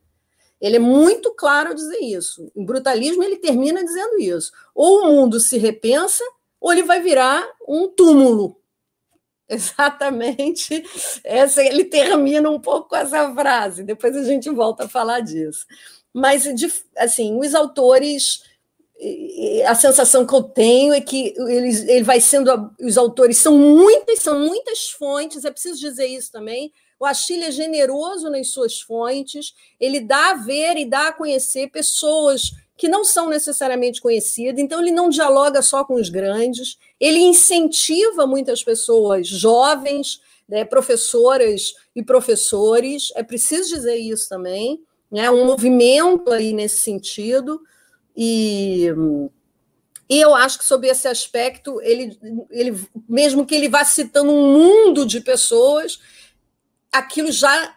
Ele 0.60 0.78
é 0.78 0.80
muito 0.80 1.32
claro 1.36 1.72
a 1.72 1.74
dizer 1.74 2.00
isso. 2.00 2.50
Em 2.56 2.66
brutalismo, 2.66 3.24
ele 3.24 3.38
termina 3.38 3.84
dizendo 3.84 4.18
isso. 4.18 4.52
Ou 4.74 5.02
o 5.02 5.08
mundo 5.08 5.40
se 5.40 5.58
repensa, 5.58 6.24
ou 6.64 6.72
ele 6.72 6.84
vai 6.84 7.02
virar 7.02 7.46
um 7.68 7.90
túmulo. 7.90 8.58
Exatamente. 9.50 10.82
Essa, 11.22 11.62
ele 11.62 11.84
termina 11.84 12.50
um 12.50 12.60
pouco 12.60 12.90
com 12.90 12.96
essa 12.96 13.34
frase, 13.36 13.84
depois 13.84 14.16
a 14.16 14.24
gente 14.24 14.50
volta 14.50 14.86
a 14.86 14.90
falar 14.90 15.20
disso. 15.20 15.66
Mas, 16.14 16.46
assim, 16.96 17.38
os 17.38 17.54
autores, 17.54 18.44
a 19.68 19.76
sensação 19.76 20.26
que 20.26 20.34
eu 20.34 20.44
tenho 20.44 20.94
é 20.94 21.02
que 21.02 21.34
eles, 21.38 21.86
ele 21.86 22.04
vai 22.04 22.22
sendo. 22.22 22.72
Os 22.80 22.98
autores 22.98 23.38
são 23.38 23.58
muitas, 23.58 24.20
são 24.20 24.40
muitas 24.40 24.90
fontes, 24.90 25.44
é 25.44 25.52
preciso 25.52 25.80
dizer 25.80 26.06
isso 26.06 26.32
também. 26.32 26.72
O 26.98 27.06
Achille 27.06 27.44
é 27.44 27.52
generoso 27.52 28.30
nas 28.30 28.52
suas 28.52 28.80
fontes, 28.80 29.54
ele 29.78 30.00
dá 30.00 30.32
a 30.32 30.36
ver 30.36 30.78
e 30.78 30.86
dá 30.86 31.10
a 31.10 31.14
conhecer 31.14 31.68
pessoas 31.70 32.52
que 32.76 32.90
não 32.90 33.04
são 33.04 33.30
necessariamente 33.30 34.02
conhecidas, 34.02 34.60
então 34.60 34.82
ele 34.82 34.92
não 34.92 35.10
dialoga 35.10 35.62
só 35.62 35.84
com 35.84 35.96
os 35.96 36.10
grandes, 36.10 36.78
ele 37.00 37.20
incentiva 37.20 38.26
muitas 38.26 38.64
pessoas 38.64 39.28
jovens, 39.28 40.22
né, 40.48 40.66
professoras 40.66 41.74
e 41.96 42.04
professores, 42.04 43.12
é 43.16 43.24
preciso 43.24 43.76
dizer 43.76 43.96
isso 43.96 44.28
também, 44.28 44.82
né, 45.12 45.30
um 45.30 45.46
movimento 45.46 46.32
aí 46.32 46.52
nesse 46.52 46.78
sentido, 46.78 47.62
e, 48.16 48.88
e 50.10 50.20
eu 50.20 50.34
acho 50.34 50.58
que 50.58 50.66
sobre 50.66 50.88
esse 50.90 51.08
aspecto, 51.08 51.80
ele, 51.82 52.18
ele, 52.50 52.76
mesmo 53.08 53.46
que 53.46 53.56
ele 53.56 53.70
vá 53.70 53.86
citando 53.86 54.32
um 54.32 54.54
mundo 54.54 55.06
de 55.06 55.22
pessoas, 55.22 56.00
aquilo 56.92 57.32
já, 57.32 57.76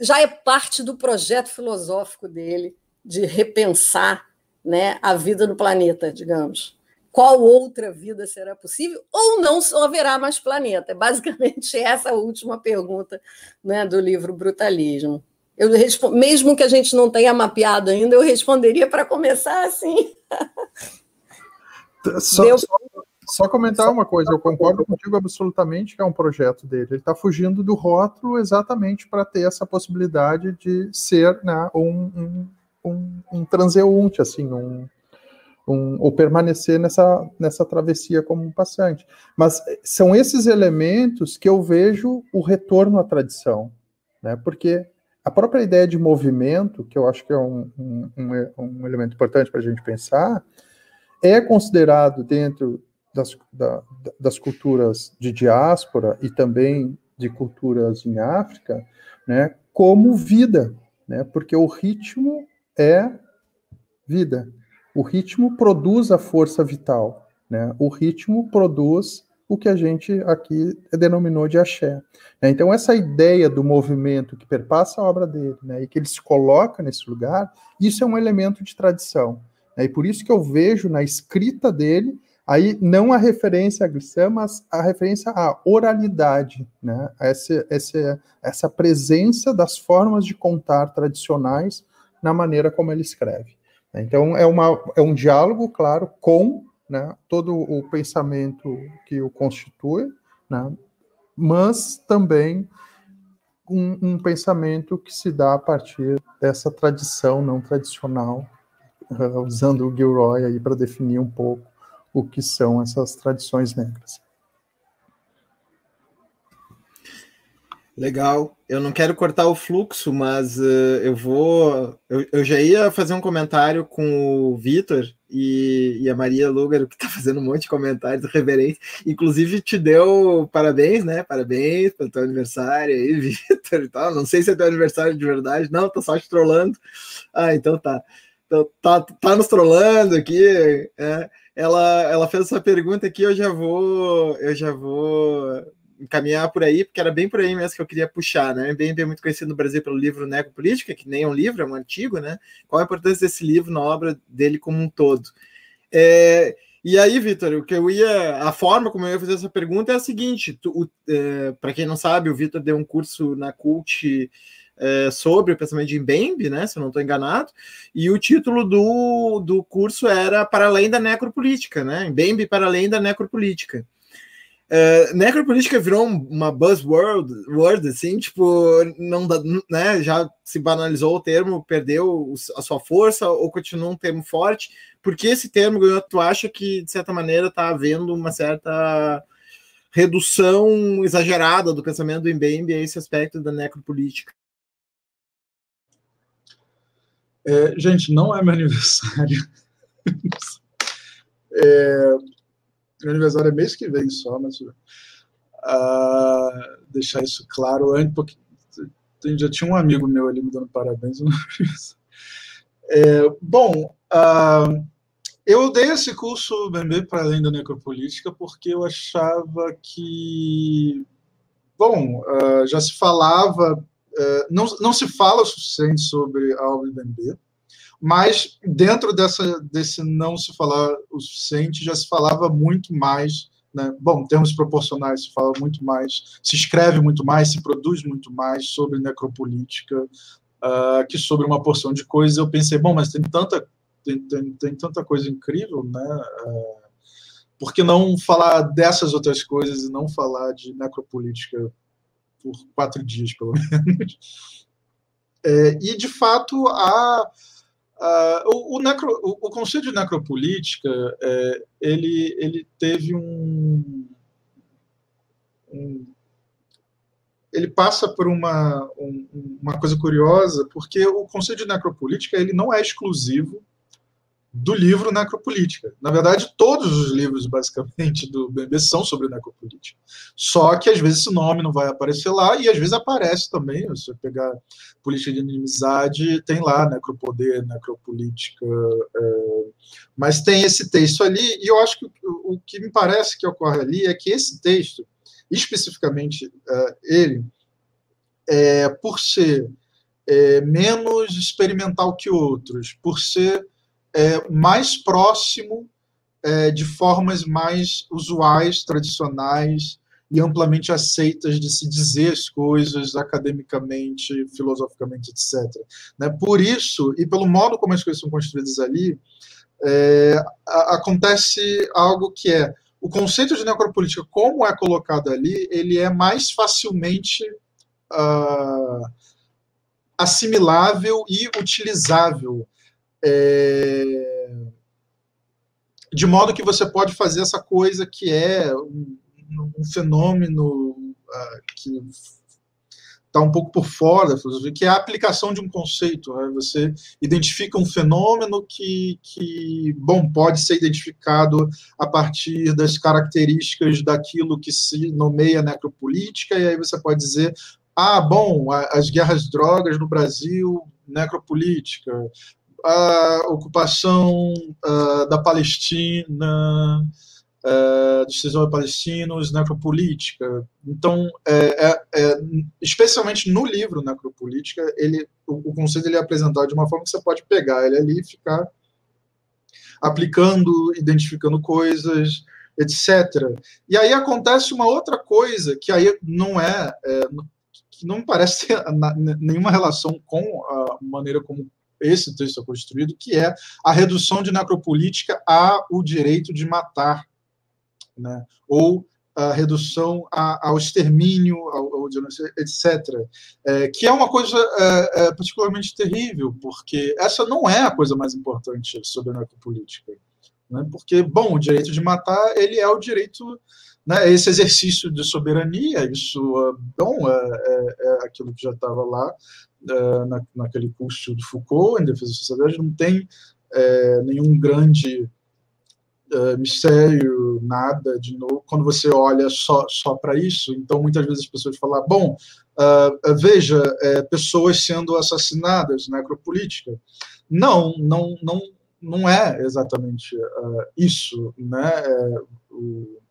já 0.00 0.20
é 0.20 0.26
parte 0.26 0.82
do 0.82 0.96
projeto 0.96 1.48
filosófico 1.48 2.26
dele, 2.26 2.74
de 3.04 3.26
repensar 3.26 4.26
né, 4.64 4.98
a 5.02 5.14
vida 5.14 5.46
no 5.46 5.56
planeta, 5.56 6.12
digamos. 6.12 6.76
Qual 7.10 7.40
outra 7.40 7.92
vida 7.92 8.26
será 8.26 8.56
possível? 8.56 9.02
Ou 9.12 9.40
não 9.40 9.60
haverá 9.82 10.18
mais 10.18 10.38
planeta? 10.38 10.92
É 10.92 10.94
basicamente 10.94 11.76
essa 11.76 12.10
a 12.10 12.14
última 12.14 12.58
pergunta 12.58 13.20
né, 13.62 13.86
do 13.86 14.00
livro 14.00 14.32
Brutalismo. 14.32 15.22
Eu 15.58 15.68
mesmo 16.12 16.56
que 16.56 16.62
a 16.62 16.68
gente 16.68 16.96
não 16.96 17.10
tenha 17.10 17.34
mapeado 17.34 17.90
ainda, 17.90 18.16
eu 18.16 18.22
responderia 18.22 18.88
para 18.88 19.04
começar 19.04 19.66
assim. 19.66 20.14
Só, 22.18 22.42
Deu... 22.42 22.58
só, 22.58 22.66
só, 23.28 23.48
comentar 23.48 23.88
uma 23.88 24.04
coisa, 24.04 24.32
eu 24.32 24.38
concordo 24.38 24.84
contigo 24.84 25.14
absolutamente 25.16 25.94
que 25.94 26.02
é 26.02 26.04
um 26.04 26.12
projeto 26.12 26.66
dele. 26.66 26.88
Ele 26.90 26.98
está 26.98 27.14
fugindo 27.14 27.62
do 27.62 27.74
rótulo 27.74 28.38
exatamente 28.38 29.06
para 29.06 29.24
ter 29.24 29.46
essa 29.46 29.66
possibilidade 29.66 30.52
de 30.58 30.88
ser 30.92 31.38
né, 31.44 31.70
um, 31.74 32.10
um 32.16 32.46
um, 32.84 33.20
um 33.32 33.44
transeunte, 33.44 34.20
assim, 34.20 34.46
um, 34.52 34.86
um, 35.66 35.96
ou 36.00 36.12
permanecer 36.12 36.78
nessa, 36.78 37.28
nessa 37.38 37.64
travessia 37.64 38.22
como 38.22 38.42
um 38.42 38.50
passante. 38.50 39.06
Mas 39.36 39.62
são 39.82 40.14
esses 40.14 40.46
elementos 40.46 41.36
que 41.36 41.48
eu 41.48 41.62
vejo 41.62 42.22
o 42.32 42.40
retorno 42.40 42.98
à 42.98 43.04
tradição, 43.04 43.70
né? 44.22 44.36
porque 44.36 44.86
a 45.24 45.30
própria 45.30 45.62
ideia 45.62 45.86
de 45.86 45.98
movimento, 45.98 46.84
que 46.84 46.98
eu 46.98 47.08
acho 47.08 47.24
que 47.24 47.32
é 47.32 47.38
um, 47.38 47.70
um, 47.78 48.52
um 48.58 48.86
elemento 48.86 49.14
importante 49.14 49.50
para 49.50 49.60
a 49.60 49.62
gente 49.62 49.82
pensar, 49.82 50.44
é 51.22 51.40
considerado 51.40 52.24
dentro 52.24 52.82
das, 53.14 53.36
da, 53.52 53.82
das 54.18 54.38
culturas 54.38 55.14
de 55.20 55.30
diáspora 55.30 56.18
e 56.20 56.28
também 56.28 56.98
de 57.16 57.28
culturas 57.28 58.04
em 58.04 58.18
África, 58.18 58.84
né, 59.28 59.54
como 59.72 60.14
vida, 60.14 60.74
né, 61.06 61.22
porque 61.22 61.54
o 61.54 61.66
ritmo 61.66 62.48
é 62.78 63.10
vida. 64.06 64.48
O 64.94 65.02
ritmo 65.02 65.56
produz 65.56 66.10
a 66.10 66.18
força 66.18 66.62
vital, 66.62 67.28
né? 67.48 67.74
O 67.78 67.88
ritmo 67.88 68.48
produz 68.50 69.24
o 69.52 69.58
que 69.58 69.68
a 69.68 69.76
gente 69.76 70.12
aqui 70.22 70.78
denominou 70.92 71.46
de 71.46 71.58
axé. 71.58 72.00
Né? 72.40 72.48
Então, 72.48 72.72
essa 72.72 72.94
ideia 72.94 73.50
do 73.50 73.62
movimento 73.62 74.34
que 74.34 74.46
perpassa 74.46 74.98
a 74.98 75.04
obra 75.04 75.26
dele, 75.26 75.58
né, 75.62 75.82
e 75.82 75.86
que 75.86 75.98
ele 75.98 76.08
se 76.08 76.22
coloca 76.22 76.82
nesse 76.82 77.08
lugar, 77.08 77.52
isso 77.78 78.02
é 78.02 78.06
um 78.06 78.16
elemento 78.16 78.64
de 78.64 78.74
tradição. 78.74 79.42
Né? 79.76 79.84
E 79.84 79.88
por 79.90 80.06
isso 80.06 80.24
que 80.24 80.32
eu 80.32 80.42
vejo 80.42 80.88
na 80.88 81.02
escrita 81.02 81.70
dele, 81.70 82.18
aí 82.46 82.78
não 82.80 83.12
a 83.12 83.18
referência 83.18 83.84
a 83.84 83.88
Glissam, 83.90 84.30
mas 84.30 84.64
a 84.72 84.80
referência 84.80 85.30
à 85.36 85.60
oralidade, 85.66 86.66
né? 86.82 87.10
essa, 87.20 87.66
essa, 87.68 88.22
essa 88.42 88.70
presença 88.70 89.52
das 89.52 89.76
formas 89.76 90.24
de 90.24 90.32
contar 90.32 90.86
tradicionais 90.94 91.84
na 92.22 92.32
maneira 92.32 92.70
como 92.70 92.92
ele 92.92 93.02
escreve. 93.02 93.56
Então, 93.94 94.36
é, 94.36 94.46
uma, 94.46 94.82
é 94.96 95.02
um 95.02 95.12
diálogo, 95.12 95.68
claro, 95.68 96.10
com 96.20 96.64
né, 96.88 97.14
todo 97.28 97.54
o 97.54 97.82
pensamento 97.90 98.78
que 99.06 99.20
o 99.20 99.28
constitui, 99.28 100.08
né, 100.48 100.72
mas 101.36 101.96
também 101.96 102.68
um, 103.68 103.98
um, 104.02 104.18
pensamento 104.18 104.98
que 104.98 105.14
se 105.14 105.32
dá 105.32 105.54
a 105.54 105.58
partir 105.58 106.20
dessa 106.40 106.70
tradição 106.70 107.42
não 107.42 107.60
tradicional, 107.60 108.46
uh, 109.10 109.40
usando 109.40 109.86
o 109.86 109.96
Gilroy 109.96 110.44
aí 110.44 110.60
para 110.60 110.74
definir 110.74 111.18
um 111.18 111.30
pouco 111.30 111.66
o 112.12 112.22
que 112.22 112.42
são 112.42 112.82
essas 112.82 113.14
tradições 113.14 113.74
negras. 113.74 114.20
Legal. 117.96 118.56
Eu 118.72 118.80
não 118.80 118.90
quero 118.90 119.14
cortar 119.14 119.46
o 119.48 119.54
fluxo, 119.54 120.10
mas 120.14 120.58
uh, 120.58 120.98
eu 121.02 121.14
vou. 121.14 121.94
Eu, 122.08 122.26
eu, 122.32 122.42
já 122.42 122.58
ia 122.58 122.90
fazer 122.90 123.12
um 123.12 123.20
comentário 123.20 123.84
com 123.84 124.50
o 124.50 124.56
Vitor 124.56 125.04
e, 125.28 125.98
e, 126.00 126.08
a 126.08 126.16
Maria 126.16 126.48
Lúgaro, 126.48 126.88
que 126.88 126.94
está 126.94 127.06
fazendo 127.12 127.38
um 127.38 127.44
monte 127.44 127.62
de 127.62 127.68
comentários 127.68 128.24
reverentes. 128.32 128.80
Inclusive, 129.06 129.60
te 129.60 129.76
deu 129.76 130.48
parabéns, 130.50 131.04
né? 131.04 131.22
Parabéns 131.22 131.92
pelo 131.92 132.10
teu 132.10 132.22
aniversário 132.22 132.94
aí, 132.94 133.12
Vitor 133.20 133.82
e 133.82 133.88
tal. 133.90 134.14
Não 134.14 134.24
sei 134.24 134.42
se 134.42 134.52
é 134.52 134.56
teu 134.56 134.66
aniversário 134.66 135.18
de 135.18 135.24
verdade. 135.26 135.70
Não, 135.70 135.90
tô 135.90 136.00
só 136.00 136.18
te 136.18 136.26
trollando. 136.26 136.78
Ah, 137.34 137.54
então 137.54 137.76
tá. 137.76 138.02
Então, 138.46 138.66
tá, 138.80 139.02
tá 139.02 139.36
nos 139.36 139.48
trollando 139.48 140.16
aqui. 140.16 140.90
É. 140.98 141.28
Ela, 141.54 142.04
ela 142.04 142.26
fez 142.26 142.46
essa 142.46 142.58
pergunta 142.58 143.06
aqui, 143.06 143.22
eu 143.22 143.34
já 143.34 143.50
vou. 143.50 144.34
Eu 144.38 144.54
já 144.54 144.72
vou 144.72 145.62
encaminhar 146.02 146.50
por 146.50 146.64
aí, 146.64 146.84
porque 146.84 147.00
era 147.00 147.12
bem 147.12 147.28
por 147.28 147.40
aí 147.40 147.54
mesmo 147.54 147.76
que 147.76 147.82
eu 147.82 147.86
queria 147.86 148.08
puxar, 148.08 148.54
né? 148.54 148.74
Bem, 148.74 148.92
bem 148.94 149.06
muito 149.06 149.22
conhecido 149.22 149.48
no 149.48 149.56
Brasil 149.56 149.80
pelo 149.80 149.96
livro 149.96 150.26
Necropolítica, 150.26 150.94
que 150.94 151.08
nem 151.08 151.22
é 151.22 151.28
um 151.28 151.32
livro, 151.32 151.62
é 151.62 151.64
um 151.64 151.74
artigo, 151.74 152.18
né? 152.18 152.38
Qual 152.66 152.80
a 152.80 152.84
importância 152.84 153.26
desse 153.26 153.46
livro 153.46 153.70
na 153.70 153.80
obra 153.80 154.18
dele 154.26 154.58
como 154.58 154.78
um 154.78 154.88
todo? 154.88 155.30
É, 155.92 156.56
e 156.84 156.98
aí, 156.98 157.20
Vitor, 157.20 157.52
o 157.54 157.64
que 157.64 157.74
eu 157.74 157.88
ia, 157.88 158.38
a 158.38 158.52
forma 158.52 158.90
como 158.90 159.06
eu 159.06 159.12
ia 159.12 159.20
fazer 159.20 159.34
essa 159.34 159.48
pergunta 159.48 159.92
é 159.92 159.94
a 159.94 160.00
seguinte: 160.00 160.58
é, 161.08 161.52
para 161.60 161.72
quem 161.72 161.86
não 161.86 161.96
sabe, 161.96 162.28
o 162.28 162.34
Vitor 162.34 162.60
deu 162.60 162.76
um 162.76 162.84
curso 162.84 163.36
na 163.36 163.52
Cult 163.52 164.28
é, 164.76 165.10
sobre 165.12 165.52
o 165.52 165.56
pensamento 165.56 165.88
de 165.88 166.00
Mbembe, 166.00 166.50
né? 166.50 166.66
Se 166.66 166.78
eu 166.78 166.80
não 166.80 166.88
estou 166.88 167.00
enganado, 167.00 167.52
e 167.94 168.10
o 168.10 168.18
título 168.18 168.64
do, 168.64 169.40
do 169.40 169.62
curso 169.62 170.08
era 170.08 170.44
Para 170.44 170.66
Além 170.66 170.90
da 170.90 170.98
Necropolítica, 170.98 171.84
né? 171.84 172.10
Mbembe 172.10 172.48
para 172.48 172.66
Além 172.66 172.88
da 172.88 173.00
Necropolítica. 173.00 173.86
Uh, 174.72 175.14
necropolítica 175.14 175.78
virou 175.78 176.06
uma 176.06 176.50
buzzword, 176.50 177.30
word, 177.46 177.86
assim, 177.86 178.18
tipo, 178.18 178.82
não 178.98 179.26
dá, 179.26 179.38
né, 179.70 180.02
já 180.02 180.30
se 180.42 180.58
banalizou 180.58 181.14
o 181.14 181.20
termo, 181.20 181.62
perdeu 181.62 182.32
a 182.56 182.62
sua 182.62 182.80
força 182.80 183.28
ou 183.28 183.50
continua 183.50 183.90
um 183.90 183.96
termo 183.96 184.22
forte? 184.22 184.70
Porque 185.02 185.26
esse 185.26 185.50
termo 185.50 185.78
tu 186.08 186.18
acha 186.18 186.48
que, 186.48 186.82
de 186.82 186.90
certa 186.90 187.12
maneira, 187.12 187.48
está 187.48 187.68
havendo 187.68 188.14
uma 188.14 188.32
certa 188.32 189.22
redução 189.90 191.04
exagerada 191.04 191.74
do 191.74 191.82
pensamento 191.82 192.22
do 192.22 192.34
Mbembe 192.34 192.72
a 192.72 192.80
esse 192.80 192.98
aspecto 192.98 193.42
da 193.42 193.52
necropolítica? 193.52 194.32
É, 197.46 197.74
gente, 197.78 198.10
não 198.10 198.34
é 198.34 198.42
meu 198.42 198.54
aniversário. 198.54 199.38
é, 201.52 202.16
meu 203.04 203.12
aniversário 203.12 203.48
é 203.48 203.52
mês 203.52 203.76
que 203.76 203.88
vem 203.88 204.08
só, 204.08 204.38
mas 204.38 204.60
uh, 204.60 204.72
deixar 206.88 207.22
isso 207.22 207.46
claro 207.48 207.94
antes, 207.94 208.14
porque 208.14 208.36
já 209.38 209.48
tinha 209.48 209.70
um 209.70 209.76
amigo 209.76 210.06
meu 210.06 210.28
ali 210.28 210.42
me 210.42 210.50
dando 210.50 210.68
parabéns. 210.68 211.18
É, 212.94 213.22
bom, 213.40 213.94
uh, 214.12 214.86
eu 215.46 215.72
dei 215.72 215.90
esse 215.90 216.14
curso 216.14 216.70
BMB 216.70 217.06
para 217.06 217.22
além 217.22 217.40
da 217.40 217.50
necropolítica 217.50 218.30
porque 218.30 218.74
eu 218.74 218.84
achava 218.84 219.74
que, 219.80 221.06
bom, 221.78 222.20
uh, 222.20 222.66
já 222.66 222.78
se 222.80 222.98
falava, 222.98 223.74
uh, 223.74 224.46
não, 224.50 224.66
não 224.80 224.92
se 224.92 225.08
fala 225.08 225.40
o 225.40 225.46
suficiente 225.46 226.02
sobre 226.02 226.52
a 226.54 226.68
obra 226.68 226.90
do 226.90 226.94
BMB, 226.94 227.38
mas 228.02 228.58
dentro 228.66 229.12
dessa, 229.12 229.60
desse 229.60 230.02
não 230.02 230.36
se 230.36 230.52
falar 230.56 230.92
o 231.08 231.20
suficiente, 231.20 231.84
já 231.84 231.94
se 231.94 232.08
falava 232.08 232.48
muito 232.48 232.92
mais, 232.92 233.48
né? 233.72 233.94
bom, 234.00 234.26
termos 234.26 234.52
proporcionais, 234.52 235.26
se 235.26 235.32
fala 235.32 235.52
muito 235.60 235.84
mais, 235.84 236.38
se 236.42 236.56
escreve 236.56 237.00
muito 237.00 237.24
mais, 237.24 237.52
se 237.52 237.62
produz 237.62 238.02
muito 238.02 238.32
mais 238.32 238.70
sobre 238.70 238.98
necropolítica 238.98 240.02
uh, 240.02 241.06
que 241.08 241.16
sobre 241.16 241.46
uma 241.46 241.62
porção 241.62 241.92
de 241.92 242.04
coisas. 242.04 242.38
Eu 242.38 242.50
pensei, 242.50 242.76
bom, 242.76 242.92
mas 242.92 243.10
tem 243.10 243.22
tanta 243.22 243.64
tem, 244.04 244.18
tem, 244.26 244.52
tem 244.54 244.74
tanta 244.74 245.04
coisa 245.04 245.30
incrível, 245.30 245.84
né? 245.84 246.20
É, 246.44 246.82
por 247.56 247.72
que 247.72 247.84
não 247.84 248.18
falar 248.18 248.62
dessas 248.62 249.14
outras 249.14 249.44
coisas 249.44 249.84
e 249.84 249.92
não 249.92 250.08
falar 250.08 250.52
de 250.54 250.74
necropolítica 250.74 251.72
por 252.42 252.52
quatro 252.74 253.00
dias, 253.04 253.32
pelo 253.36 253.52
menos? 253.86 254.66
É, 255.44 255.78
e, 255.80 255.96
de 255.96 256.08
fato, 256.08 256.66
a, 256.66 257.30
a 258.02 258.42
o, 258.46 258.76
o, 258.76 258.82
necro, 258.82 259.08
o, 259.22 259.30
o, 259.46 259.50
conceito 259.50 259.84
de 259.84 259.94
necropolítica 259.94 260.90
é, 261.22 261.64
ele, 261.80 262.36
ele 262.38 262.66
teve 262.78 263.14
um, 263.14 264.08
um 265.72 266.06
ele 267.52 267.68
passa 267.68 268.08
por 268.08 268.26
uma, 268.26 268.90
um, 268.98 269.58
uma 269.60 269.78
coisa 269.78 269.96
curiosa, 269.96 270.66
porque 270.72 271.06
o 271.06 271.26
conceito 271.26 271.60
de 271.60 271.68
necropolítica 271.68 272.38
ele 272.38 272.52
não 272.52 272.72
é 272.72 272.80
exclusivo 272.80 273.62
do 274.52 274.74
livro 274.74 275.10
Necropolítica. 275.10 275.94
Na 276.00 276.10
verdade, 276.10 276.52
todos 276.58 276.92
os 276.92 277.12
livros, 277.12 277.46
basicamente, 277.46 278.30
do 278.30 278.50
BNB 278.50 278.78
são 278.80 279.02
sobre 279.02 279.28
necropolítica. 279.28 279.98
Só 280.36 280.78
que, 280.78 280.90
às 280.90 281.00
vezes, 281.00 281.20
esse 281.20 281.32
nome 281.32 281.62
não 281.62 281.72
vai 281.72 281.88
aparecer 281.88 282.28
lá, 282.30 282.56
e 282.56 282.68
às 282.68 282.76
vezes 282.76 282.92
aparece 282.92 283.50
também. 283.50 283.82
Se 283.96 284.06
você 284.06 284.14
pegar 284.20 284.52
política 285.02 285.32
de 285.32 285.38
inimizade, 285.40 286.42
tem 286.42 286.60
lá 286.60 286.88
necropoder, 286.88 287.66
necropolítica. 287.66 288.66
É... 289.16 289.64
Mas 290.14 290.42
tem 290.42 290.62
esse 290.62 290.90
texto 290.90 291.24
ali, 291.24 291.40
e 291.40 291.70
eu 291.70 291.78
acho 291.78 291.98
que 291.98 292.06
o, 292.22 292.52
o, 292.52 292.60
que 292.66 292.78
me 292.78 292.90
parece 292.90 293.38
que 293.38 293.46
ocorre 293.46 293.80
ali 293.80 294.06
é 294.06 294.12
que 294.12 294.30
esse 294.30 294.60
texto, 294.60 295.06
especificamente 295.50 296.52
é, 296.68 296.96
ele, 297.04 297.44
é, 298.46 298.88
por 298.90 299.18
ser 299.18 299.70
é, 300.26 300.60
menos 300.60 301.36
experimental 301.36 302.14
que 302.14 302.28
outros, 302.28 302.96
por 303.02 303.18
ser 303.18 303.66
é, 304.14 304.48
mais 304.50 304.96
próximo 304.96 305.88
é, 306.42 306.70
de 306.70 306.84
formas 306.84 307.44
mais 307.44 308.06
usuais, 308.10 308.84
tradicionais 308.84 309.98
e 310.30 310.40
amplamente 310.40 310.90
aceitas 310.90 311.60
de 311.60 311.70
se 311.70 311.88
dizer 311.88 312.32
as 312.32 312.48
coisas 312.48 313.14
academicamente, 313.14 314.46
filosoficamente, 314.56 315.30
etc. 315.30 315.70
Né? 316.18 316.30
Por 316.40 316.60
isso, 316.60 317.14
e 317.18 317.26
pelo 317.26 317.46
modo 317.46 317.78
como 317.78 317.92
as 317.92 318.02
coisas 318.02 318.20
são 318.20 318.30
construídas 318.30 318.78
ali, 318.78 319.18
é, 319.84 320.42
a, 320.66 320.96
acontece 320.96 321.88
algo 321.94 322.30
que 322.30 322.50
é 322.50 322.72
o 323.00 323.08
conceito 323.08 323.56
de 323.56 323.64
necropolítica, 323.64 324.24
como 324.30 324.64
é 324.64 324.76
colocado 324.76 325.28
ali, 325.28 325.68
ele 325.72 325.98
é 325.98 326.08
mais 326.08 326.52
facilmente 326.52 327.44
uh, 328.12 329.04
assimilável 330.16 331.24
e 331.28 331.48
utilizável 331.58 332.66
é, 333.24 334.32
de 336.12 336.26
modo 336.26 336.52
que 336.54 336.62
você 336.62 336.84
pode 336.84 337.14
fazer 337.14 337.40
essa 337.40 337.60
coisa 337.62 338.06
que 338.06 338.30
é 338.30 338.74
um, 338.76 339.18
um 339.78 339.84
fenômeno 339.84 340.90
uh, 340.92 341.62
que 341.76 342.02
está 343.32 343.40
um 343.40 343.50
pouco 343.50 343.72
por 343.72 343.86
fora 343.86 344.36
que 344.76 344.84
é 344.84 344.88
a 344.88 344.96
aplicação 344.96 345.54
de 345.54 345.60
um 345.60 345.68
conceito. 345.68 346.34
Né? 346.34 346.50
Você 346.54 346.92
identifica 347.20 347.78
um 347.78 347.86
fenômeno 347.86 348.62
que, 348.68 349.18
que, 349.22 349.94
bom, 349.96 350.30
pode 350.30 350.60
ser 350.60 350.76
identificado 350.76 351.66
a 351.98 352.06
partir 352.06 352.76
das 352.76 352.98
características 352.98 354.02
daquilo 354.04 354.60
que 354.60 354.70
se 354.70 355.10
nomeia 355.12 355.62
necropolítica, 355.62 356.58
e 356.58 356.68
aí 356.68 356.76
você 356.76 357.00
pode 357.00 357.20
dizer, 357.20 357.54
ah, 357.96 358.20
bom, 358.20 358.70
as 358.70 359.08
guerras 359.08 359.48
drogas 359.50 359.98
no 359.98 360.08
Brasil, 360.08 360.82
necropolítica 361.08 362.12
a 362.84 363.42
ocupação 363.48 364.52
uh, 364.84 365.28
da 365.28 365.38
Palestina, 365.38 367.06
uh, 367.64 368.26
dos 368.26 368.40
territórios 368.42 368.70
palestinos, 368.70 369.52
necropolítica. 369.52 370.68
Então, 370.86 371.28
é, 371.46 371.86
é, 371.86 372.02
é, 372.14 372.40
especialmente 372.80 373.50
no 373.50 373.64
livro 373.64 374.02
Necropolítica, 374.02 374.82
ele, 374.96 375.28
o, 375.46 375.70
o, 375.70 375.74
conceito 375.74 376.06
ele 376.08 376.16
é 376.16 376.20
apresentado 376.20 376.66
de 376.66 376.74
uma 376.74 376.88
forma 376.88 377.04
que 377.04 377.10
você 377.10 377.22
pode 377.22 377.44
pegar 377.48 377.86
ele 377.86 377.98
ali 377.98 378.20
e 378.20 378.24
ficar 378.24 378.66
aplicando, 380.00 380.92
identificando 380.96 381.60
coisas, 381.60 382.44
etc. 382.78 383.56
E 383.88 383.96
aí 383.96 384.12
acontece 384.12 384.74
uma 384.74 384.86
outra 384.86 385.16
coisa 385.18 385.76
que 385.80 385.92
aí 385.92 386.18
não 386.22 386.60
é, 386.60 386.92
é 387.04 387.28
não 388.02 388.24
parece 388.24 388.66
ter 388.66 388.82
nenhuma 389.38 389.70
relação 389.70 390.20
com 390.26 390.64
a 390.64 390.98
maneira 391.00 391.40
como 391.40 391.70
esse 392.02 392.34
texto 392.36 392.60
é 392.60 392.64
construído, 392.64 393.16
que 393.18 393.36
é 393.36 393.54
a 393.84 393.92
redução 393.92 394.42
de 394.42 394.52
necropolítica 394.52 395.40
ao 395.46 396.02
direito 396.02 396.52
de 396.52 396.66
matar, 396.66 397.26
né? 398.16 398.44
ou 398.68 399.06
a 399.34 399.52
redução 399.52 400.26
a, 400.30 400.68
ao 400.68 400.76
extermínio, 400.76 401.56
ao, 401.70 401.94
ao 401.94 402.08
etc. 402.58 403.00
É, 403.66 403.88
que 403.88 404.06
é 404.06 404.12
uma 404.12 404.28
coisa 404.28 404.56
é, 404.78 405.22
é, 405.22 405.34
particularmente 405.34 405.94
terrível, 405.94 406.54
porque 406.60 407.14
essa 407.18 407.46
não 407.46 407.68
é 407.68 407.80
a 407.80 407.90
coisa 407.90 408.14
mais 408.14 408.34
importante 408.34 409.00
sobre 409.04 409.34
a 409.34 409.40
necropolítica. 409.40 410.12
Né? 410.70 410.86
Porque, 410.90 411.22
bom, 411.22 411.54
o 411.54 411.58
direito 411.58 411.90
de 411.90 412.00
matar 412.00 412.56
ele 412.56 412.78
é 412.78 412.88
o 412.88 412.98
direito 412.98 413.58
né, 414.06 414.30
esse 414.30 414.48
exercício 414.50 415.10
de 415.10 415.24
soberania, 415.24 416.10
isso, 416.10 416.40
bom, 416.96 417.28
é, 417.28 417.60
é, 417.66 417.96
é 418.00 418.26
aquilo 418.26 418.52
que 418.54 418.62
já 418.62 418.70
estava 418.70 419.04
lá, 419.04 419.32
uh, 419.90 420.26
na, 420.26 420.40
naquele 420.54 420.90
curso 420.98 421.34
de 421.34 421.44
Foucault, 421.44 422.02
em 422.02 422.06
Defesa 422.06 422.30
da 422.30 422.36
Sociedade, 422.36 422.78
não 422.78 422.92
tem 422.92 423.28
é, 423.72 424.22
nenhum 424.22 424.58
grande 424.58 425.28
uh, 426.32 426.58
mistério, 426.58 427.60
nada 427.62 428.18
de 428.18 428.36
novo, 428.36 428.62
quando 428.66 428.84
você 428.84 429.08
olha 429.08 429.48
só, 429.48 429.86
só 429.88 430.14
para 430.14 430.38
isso. 430.38 430.74
Então, 430.74 431.02
muitas 431.02 431.24
vezes 431.24 431.44
as 431.44 431.50
pessoas 431.50 431.76
falam, 431.76 432.04
bom, 432.06 432.36
uh, 432.78 433.34
veja, 433.36 433.82
é, 434.02 434.22
pessoas 434.22 434.84
sendo 434.84 435.16
assassinadas, 435.16 436.08
necropolítica. 436.08 436.92
Não, 437.48 437.94
não, 437.98 438.36
não, 438.42 438.60
não 439.00 439.28
é 439.28 439.60
exatamente 439.62 440.36
uh, 440.36 440.82
isso, 440.96 441.54
né? 441.56 441.90
É, 442.04 442.38
o... 442.70 443.21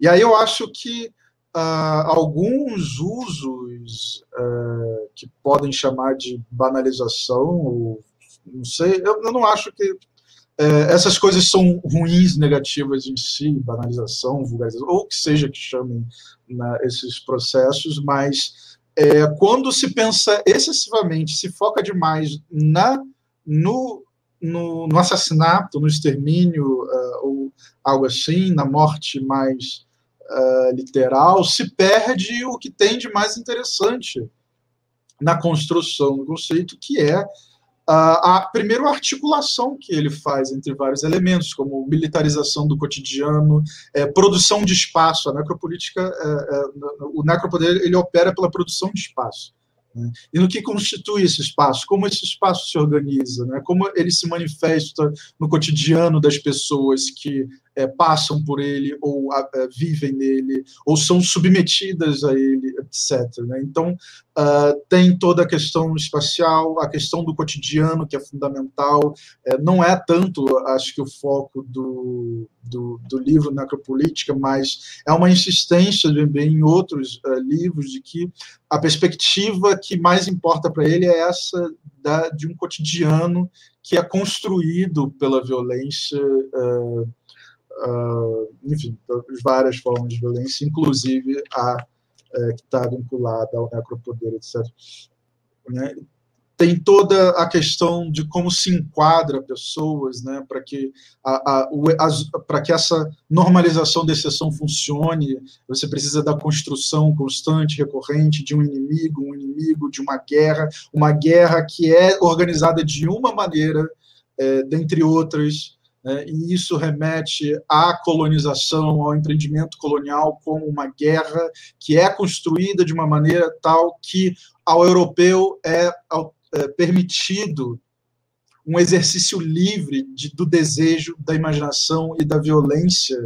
E 0.00 0.08
aí 0.08 0.20
eu 0.20 0.36
acho 0.36 0.70
que 0.72 1.06
uh, 1.56 2.06
alguns 2.06 2.98
usos 2.98 4.24
uh, 4.38 5.08
que 5.14 5.28
podem 5.42 5.72
chamar 5.72 6.14
de 6.16 6.40
banalização, 6.50 7.44
ou, 7.44 8.04
não 8.46 8.64
sei, 8.64 9.00
eu, 9.04 9.22
eu 9.22 9.32
não 9.32 9.46
acho 9.46 9.72
que 9.72 9.92
uh, 9.92 10.90
essas 10.90 11.18
coisas 11.18 11.50
são 11.50 11.80
ruins, 11.84 12.36
negativas 12.36 13.06
em 13.06 13.16
si, 13.16 13.50
banalização, 13.60 14.44
vulgarização, 14.44 14.88
ou 14.88 15.06
que 15.06 15.14
seja 15.14 15.48
que 15.48 15.58
chamem 15.58 16.06
né, 16.48 16.78
esses 16.82 17.18
processos, 17.20 18.02
mas 18.02 18.74
é, 18.96 19.26
quando 19.38 19.72
se 19.72 19.92
pensa 19.92 20.42
excessivamente, 20.46 21.36
se 21.36 21.50
foca 21.50 21.82
demais 21.82 22.38
na 22.48 23.02
no, 23.44 24.04
no, 24.40 24.86
no 24.86 24.98
assassinato, 24.98 25.80
no 25.80 25.86
extermínio, 25.86 26.64
uh, 26.64 27.26
ou 27.26 27.33
algo 27.82 28.06
assim, 28.06 28.52
na 28.52 28.64
morte 28.64 29.20
mais 29.20 29.86
uh, 30.30 30.74
literal, 30.74 31.44
se 31.44 31.70
perde 31.70 32.44
o 32.44 32.58
que 32.58 32.70
tem 32.70 32.98
de 32.98 33.12
mais 33.12 33.36
interessante 33.36 34.28
na 35.20 35.40
construção 35.40 36.16
do 36.16 36.26
conceito, 36.26 36.76
que 36.80 37.00
é 37.00 37.20
uh, 37.20 37.24
a 37.86 38.48
primeira 38.52 38.88
articulação 38.88 39.76
que 39.80 39.94
ele 39.94 40.10
faz 40.10 40.52
entre 40.52 40.74
vários 40.74 41.02
elementos, 41.02 41.54
como 41.54 41.86
militarização 41.86 42.66
do 42.66 42.76
cotidiano, 42.76 43.62
é, 43.94 44.06
produção 44.06 44.64
de 44.64 44.72
espaço. 44.72 45.30
A 45.30 45.34
necropolítica, 45.34 46.00
é, 46.00 46.56
é, 46.56 46.64
o 47.12 47.22
necropoder, 47.24 47.82
ele 47.82 47.96
opera 47.96 48.34
pela 48.34 48.50
produção 48.50 48.90
de 48.92 49.00
espaço. 49.00 49.54
Né? 49.94 50.10
E 50.32 50.38
no 50.38 50.48
que 50.48 50.62
constitui 50.62 51.22
esse 51.22 51.40
espaço? 51.40 51.84
Como 51.86 52.06
esse 52.06 52.24
espaço 52.24 52.68
se 52.68 52.78
organiza? 52.78 53.46
Né? 53.46 53.60
Como 53.64 53.90
ele 53.94 54.10
se 54.10 54.26
manifesta 54.26 55.12
no 55.38 55.48
cotidiano 55.48 56.20
das 56.20 56.38
pessoas 56.38 57.10
que 57.10 57.46
é, 57.76 57.86
passam 57.86 58.42
por 58.44 58.60
ele 58.60 58.96
ou 59.00 59.28
é, 59.32 59.68
vivem 59.76 60.12
nele 60.12 60.64
ou 60.86 60.96
são 60.96 61.20
submetidas 61.20 62.24
a 62.24 62.32
ele, 62.32 62.74
etc. 62.78 63.44
Né? 63.46 63.60
Então 63.62 63.96
uh, 64.38 64.80
tem 64.88 65.16
toda 65.18 65.42
a 65.42 65.48
questão 65.48 65.94
espacial, 65.96 66.80
a 66.80 66.88
questão 66.88 67.24
do 67.24 67.34
cotidiano 67.34 68.06
que 68.06 68.16
é 68.16 68.20
fundamental. 68.20 69.14
É, 69.46 69.58
não 69.58 69.82
é 69.82 69.96
tanto, 69.96 70.58
acho 70.68 70.94
que 70.94 71.02
o 71.02 71.06
foco 71.06 71.62
do, 71.62 72.48
do, 72.62 73.00
do, 73.08 73.18
livro 73.18 73.52
Necropolítica, 73.52 74.34
mas 74.34 75.00
é 75.06 75.12
uma 75.12 75.30
insistência 75.30 76.12
também 76.12 76.52
em 76.52 76.62
outros 76.62 77.20
uh, 77.26 77.40
livros 77.40 77.90
de 77.90 78.00
que 78.00 78.30
a 78.68 78.78
perspectiva 78.78 79.76
que 79.76 79.96
mais 79.98 80.28
importa 80.28 80.70
para 80.70 80.88
ele 80.88 81.06
é 81.06 81.28
essa 81.28 81.72
da, 82.02 82.28
de 82.28 82.46
um 82.46 82.54
cotidiano 82.54 83.50
que 83.82 83.96
é 83.96 84.02
construído 84.02 85.10
pela 85.12 85.44
violência. 85.44 86.20
Uh, 86.20 87.08
uh, 87.86 88.48
enfim, 88.64 88.96
várias 89.42 89.76
formas 89.78 90.08
de 90.08 90.20
violência, 90.20 90.64
inclusive 90.64 91.42
a 91.52 91.84
é, 92.36 92.52
que 92.52 92.62
está 92.62 92.86
vinculada 92.88 93.56
ao 93.56 93.70
necropoder, 93.72 94.34
etc. 94.34 94.56
Né? 95.68 95.94
Tem 96.56 96.78
toda 96.78 97.30
a 97.30 97.48
questão 97.48 98.10
de 98.10 98.26
como 98.28 98.50
se 98.50 98.74
enquadra 98.74 99.42
pessoas, 99.42 100.22
né, 100.22 100.44
para 100.48 100.62
que, 100.62 100.92
a, 101.24 101.66
a, 101.66 102.60
que 102.60 102.72
essa 102.72 103.10
normalização 103.28 104.06
da 104.06 104.12
exceção 104.12 104.52
funcione. 104.52 105.36
Você 105.68 105.88
precisa 105.88 106.22
da 106.22 106.36
construção 106.36 107.14
constante, 107.14 107.78
recorrente 107.78 108.44
de 108.44 108.54
um 108.54 108.62
inimigo, 108.62 109.22
um 109.22 109.34
inimigo, 109.34 109.90
de 109.90 110.00
uma 110.00 110.16
guerra, 110.16 110.68
uma 110.92 111.10
guerra 111.10 111.64
que 111.64 111.94
é 111.94 112.18
organizada 112.20 112.84
de 112.84 113.08
uma 113.08 113.34
maneira, 113.34 113.88
é, 114.38 114.62
dentre 114.62 115.02
outras, 115.02 115.76
né, 116.04 116.24
e 116.26 116.52
isso 116.52 116.76
remete 116.76 117.58
à 117.68 117.98
colonização, 118.04 119.02
ao 119.02 119.14
empreendimento 119.14 119.78
colonial 119.78 120.38
como 120.44 120.66
uma 120.66 120.86
guerra 120.86 121.40
que 121.80 121.96
é 121.96 122.08
construída 122.10 122.84
de 122.84 122.92
uma 122.92 123.06
maneira 123.06 123.50
tal 123.62 123.98
que 124.02 124.34
ao 124.64 124.84
europeu 124.84 125.58
é, 125.64 125.90
é 126.54 126.68
permitido 126.68 127.80
um 128.66 128.78
exercício 128.78 129.38
livre 129.38 130.04
de, 130.14 130.34
do 130.34 130.46
desejo, 130.46 131.14
da 131.18 131.34
imaginação 131.34 132.14
e 132.18 132.24
da 132.24 132.38
violência 132.38 133.18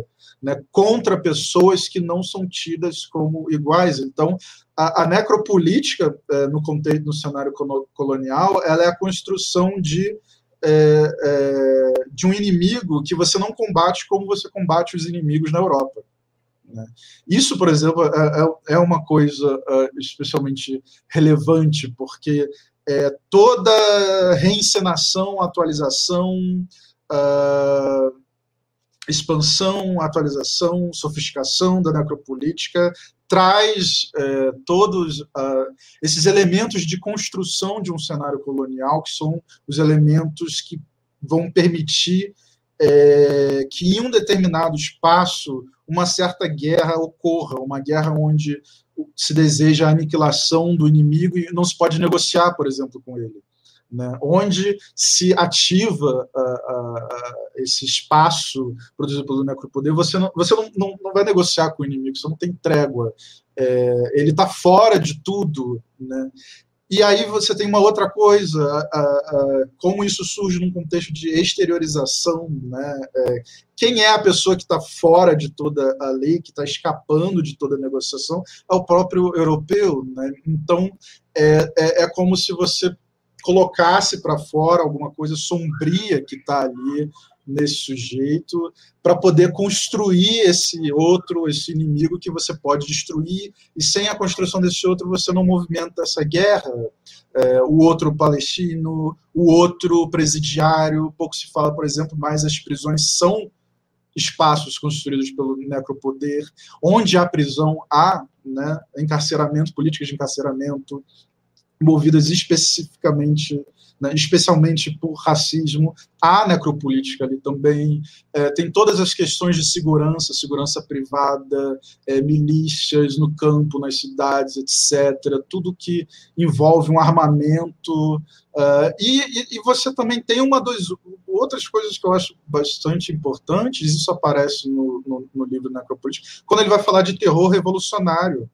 né, 0.42 0.60
contra 0.70 1.20
pessoas 1.20 1.88
que 1.88 2.00
não 2.00 2.22
são 2.22 2.48
tidas 2.48 3.06
como 3.06 3.50
iguais. 3.50 3.98
Então, 3.98 4.36
a, 4.76 5.02
a 5.02 5.06
necropolítica, 5.06 6.16
é, 6.30 6.46
no 6.48 6.62
contexto 6.62 7.04
no 7.04 7.12
cenário 7.12 7.52
colonial, 7.94 8.62
ela 8.64 8.84
é 8.84 8.86
a 8.86 8.96
construção 8.96 9.80
de 9.80 10.16
é, 10.64 11.12
é, 11.24 11.92
de 12.11 12.26
um 12.26 12.32
inimigo 12.32 13.02
que 13.02 13.14
você 13.14 13.38
não 13.38 13.52
combate 13.52 14.06
como 14.09 14.26
você 14.26 14.48
combate 14.50 14.96
os 14.96 15.06
inimigos 15.06 15.52
na 15.52 15.59
Europa. 15.59 16.02
Né? 16.64 16.84
Isso, 17.26 17.56
por 17.56 17.68
exemplo, 17.68 18.04
é, 18.04 18.72
é, 18.72 18.74
é 18.74 18.78
uma 18.78 19.04
coisa 19.04 19.61
é, 19.68 19.90
especialmente 19.98 20.82
relevante, 21.09 21.88
porque 21.96 22.48
é, 22.88 23.14
toda 23.30 24.34
reencenação, 24.34 25.42
atualização, 25.42 26.30
uh, 27.12 28.27
expansão, 29.09 30.00
atualização, 30.00 30.92
sofisticação 30.92 31.80
da 31.80 31.92
necropolítica 31.92 32.92
traz 33.26 34.11
é, 34.16 34.52
todos 34.64 35.20
uh, 35.20 35.66
esses 36.02 36.24
elementos 36.24 36.82
de 36.82 36.98
construção 36.98 37.80
de 37.80 37.92
um 37.92 37.98
cenário 37.98 38.38
colonial, 38.40 39.02
que 39.02 39.11
são 39.11 39.42
os 39.66 39.78
elementos 39.78 40.62
que 40.62 40.80
vão 41.22 41.50
permitir 41.50 42.34
é, 42.80 43.66
que 43.70 43.96
em 43.96 44.00
um 44.00 44.11
determinado 44.11 44.76
espaço 44.76 45.64
uma 45.86 46.06
certa 46.06 46.46
guerra 46.46 46.94
ocorra, 46.96 47.61
uma 47.61 47.80
guerra 47.80 48.12
onde 48.12 48.62
se 49.14 49.34
deseja 49.34 49.88
a 49.88 49.90
aniquilação 49.90 50.74
do 50.74 50.88
inimigo 50.88 51.38
e 51.38 51.52
não 51.52 51.64
se 51.64 51.76
pode 51.76 51.98
negociar, 51.98 52.52
por 52.54 52.66
exemplo, 52.66 53.02
com 53.04 53.18
ele 53.18 53.42
né, 53.91 54.18
onde 54.22 54.76
se 54.95 55.32
ativa 55.34 56.28
uh, 56.34 56.41
uh, 56.41 57.09
esse 57.57 57.84
espaço 57.84 58.74
produzido 58.97 59.24
pelo 59.24 59.45
necropoder, 59.45 59.95
você 59.95 60.18
não, 60.18 60.30
você 60.34 60.55
não, 60.55 60.70
não, 60.76 60.97
não 61.03 61.12
vai 61.12 61.24
negociar 61.24 61.70
com 61.72 61.82
o 61.82 61.86
inimigo, 61.86 62.16
você 62.16 62.28
não 62.28 62.36
tem 62.36 62.53
trégua, 62.53 63.12
é, 63.57 64.20
ele 64.20 64.30
está 64.30 64.47
fora 64.47 64.99
de 64.99 65.20
tudo. 65.22 65.82
Né? 65.99 66.30
E 66.91 67.03
aí 67.03 67.26
você 67.26 67.55
tem 67.55 67.66
uma 67.66 67.80
outra 67.80 68.09
coisa, 68.09 68.64
uh, 68.64 69.70
como 69.76 70.03
isso 70.03 70.24
surge 70.24 70.59
num 70.59 70.72
contexto 70.72 71.12
de 71.12 71.28
exteriorização, 71.28 72.49
né? 72.62 73.01
É, 73.14 73.43
quem 73.76 74.01
é 74.01 74.09
a 74.09 74.18
pessoa 74.18 74.57
que 74.57 74.62
está 74.62 74.80
fora 74.80 75.36
de 75.36 75.51
toda 75.51 75.95
a 76.01 76.11
lei, 76.11 76.41
que 76.41 76.49
está 76.49 76.64
escapando 76.64 77.43
de 77.43 77.59
toda 77.59 77.76
a 77.76 77.78
negociação, 77.78 78.43
é 78.70 78.74
o 78.74 78.84
próprio 78.84 79.36
europeu, 79.36 80.03
né? 80.16 80.32
Então 80.47 80.91
é, 81.36 81.70
é, 81.76 82.05
é 82.05 82.09
como 82.09 82.34
se 82.34 82.53
você 82.53 82.97
colocasse 83.49 84.20
para 84.20 84.38
fora 84.38 84.82
alguma 84.82 85.11
coisa 85.11 85.34
sombria 85.34 86.22
que 86.22 86.36
está 86.36 86.64
ali 86.64 87.11
nesse 87.46 87.76
sujeito, 87.76 88.70
para 89.03 89.16
poder 89.16 89.53
construir 89.53 90.40
esse 90.40 90.92
outro, 90.92 91.49
esse 91.49 91.72
inimigo 91.72 92.18
que 92.18 92.30
você 92.30 92.55
pode 92.55 92.86
destruir, 92.86 93.55
e 93.74 93.82
sem 93.82 94.07
a 94.07 94.14
construção 94.14 94.61
desse 94.61 94.86
outro 94.86 95.09
você 95.09 95.32
não 95.32 95.46
movimenta 95.46 96.03
essa 96.03 96.22
guerra. 96.22 96.70
É, 97.34 97.62
o 97.62 97.78
outro 97.78 98.14
palestino, 98.14 99.16
o 99.34 99.51
outro 99.51 100.11
presidiário, 100.11 101.14
pouco 101.16 101.34
se 101.34 101.51
fala, 101.51 101.74
por 101.74 101.86
exemplo, 101.86 102.18
mas 102.18 102.44
as 102.44 102.59
prisões 102.59 103.16
são 103.16 103.51
espaços 104.14 104.78
construídos 104.78 105.30
pelo 105.30 105.57
necropoder, 105.57 106.44
onde 106.84 107.16
há 107.16 107.26
prisão, 107.26 107.78
há 107.90 108.26
né, 108.44 108.78
encarceramento, 108.99 109.72
políticas 109.72 110.09
de 110.09 110.14
encarceramento, 110.14 111.03
movidas 111.80 112.28
especificamente, 112.30 113.64
né, 114.00 114.12
especialmente 114.14 114.96
por 114.98 115.12
racismo. 115.14 115.94
Há 116.20 116.46
necropolítica 116.48 117.24
ali 117.24 117.36
também. 117.38 118.02
É, 118.32 118.50
tem 118.50 118.70
todas 118.70 119.00
as 119.00 119.14
questões 119.14 119.56
de 119.56 119.64
segurança, 119.64 120.34
segurança 120.34 120.82
privada, 120.82 121.78
é, 122.06 122.20
milícias 122.20 123.18
no 123.18 123.34
campo, 123.34 123.78
nas 123.78 124.00
cidades, 124.00 124.56
etc. 124.56 125.16
Tudo 125.48 125.74
que 125.76 126.06
envolve 126.36 126.90
um 126.90 127.00
armamento. 127.00 128.16
Uh, 128.54 128.90
e, 128.98 129.56
e, 129.56 129.62
você 129.62 129.94
também 129.94 130.20
tem 130.20 130.40
uma 130.40 130.60
das 130.60 130.88
outras 131.28 131.68
coisas 131.68 131.96
que 131.96 132.04
eu 132.04 132.12
acho 132.12 132.34
bastante 132.44 133.12
importantes, 133.12 133.94
isso 133.94 134.10
aparece 134.10 134.68
no, 134.68 135.00
no, 135.06 135.28
no 135.32 135.44
livro 135.44 135.70
Necropolítica, 135.70 136.26
quando 136.44 136.60
ele 136.60 136.70
vai 136.70 136.82
falar 136.82 137.02
de 137.02 137.16
terror 137.16 137.48
revolucionário 137.48 138.50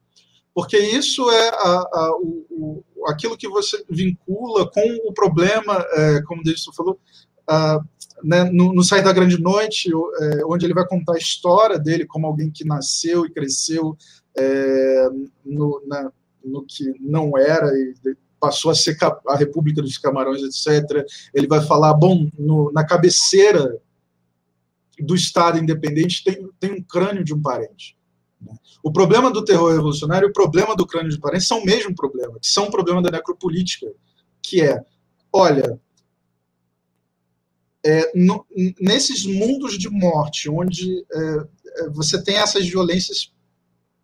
porque 0.55 0.77
isso 0.79 1.29
é 1.29 1.49
a, 1.49 1.89
a, 1.91 2.11
o, 2.49 2.81
aquilo 3.07 3.37
que 3.37 3.49
você 3.49 3.83
vincula 3.89 4.71
com 4.71 4.97
o 5.05 5.13
problema, 5.13 5.85
é, 5.91 6.21
como 6.21 6.39
o 6.39 6.43
Davidson 6.45 6.71
falou, 6.71 6.97
a, 7.45 7.81
né, 8.23 8.45
no, 8.45 8.73
no 8.73 8.81
Sair 8.81 9.03
da 9.03 9.11
Grande 9.11 9.37
Noite, 9.37 9.91
é, 9.91 10.45
onde 10.45 10.65
ele 10.65 10.73
vai 10.73 10.87
contar 10.87 11.15
a 11.15 11.17
história 11.17 11.77
dele 11.77 12.05
como 12.05 12.25
alguém 12.25 12.49
que 12.49 12.63
nasceu 12.63 13.25
e 13.25 13.31
cresceu 13.31 13.97
é, 14.37 15.09
no, 15.45 15.83
na, 15.85 16.09
no 16.41 16.63
que 16.63 16.85
não 17.01 17.37
era 17.37 17.67
e 17.77 17.93
passou 18.39 18.71
a 18.71 18.75
ser 18.75 18.97
a 19.27 19.35
República 19.35 19.81
dos 19.81 19.97
Camarões, 19.97 20.41
etc. 20.41 21.05
Ele 21.33 21.47
vai 21.47 21.61
falar, 21.65 21.93
bom, 21.95 22.29
no, 22.39 22.71
na 22.71 22.85
cabeceira 22.85 23.77
do 24.97 25.15
Estado 25.15 25.59
independente 25.59 26.23
tem, 26.23 26.49
tem 26.61 26.71
um 26.71 26.81
crânio 26.81 27.25
de 27.25 27.33
um 27.33 27.41
parente. 27.41 27.97
O 28.83 28.91
problema 28.91 29.31
do 29.31 29.43
terror 29.43 29.71
revolucionário 29.71 30.27
e 30.27 30.29
o 30.29 30.33
problema 30.33 30.75
do 30.75 30.85
crânio 30.85 31.11
de 31.11 31.19
parentes 31.19 31.47
são 31.47 31.59
o 31.59 31.65
mesmo 31.65 31.95
problema, 31.95 32.39
que 32.39 32.47
são 32.47 32.67
o 32.67 32.71
problema 32.71 33.01
da 33.01 33.09
necropolítica, 33.09 33.91
que 34.41 34.61
é, 34.61 34.83
olha, 35.33 35.79
é, 37.85 38.11
no, 38.15 38.45
nesses 38.79 39.25
mundos 39.25 39.77
de 39.77 39.89
morte, 39.89 40.49
onde 40.49 41.05
é, 41.11 41.83
é 41.83 41.89
você 41.89 42.21
tem 42.23 42.37
essas 42.37 42.67
violências 42.67 43.31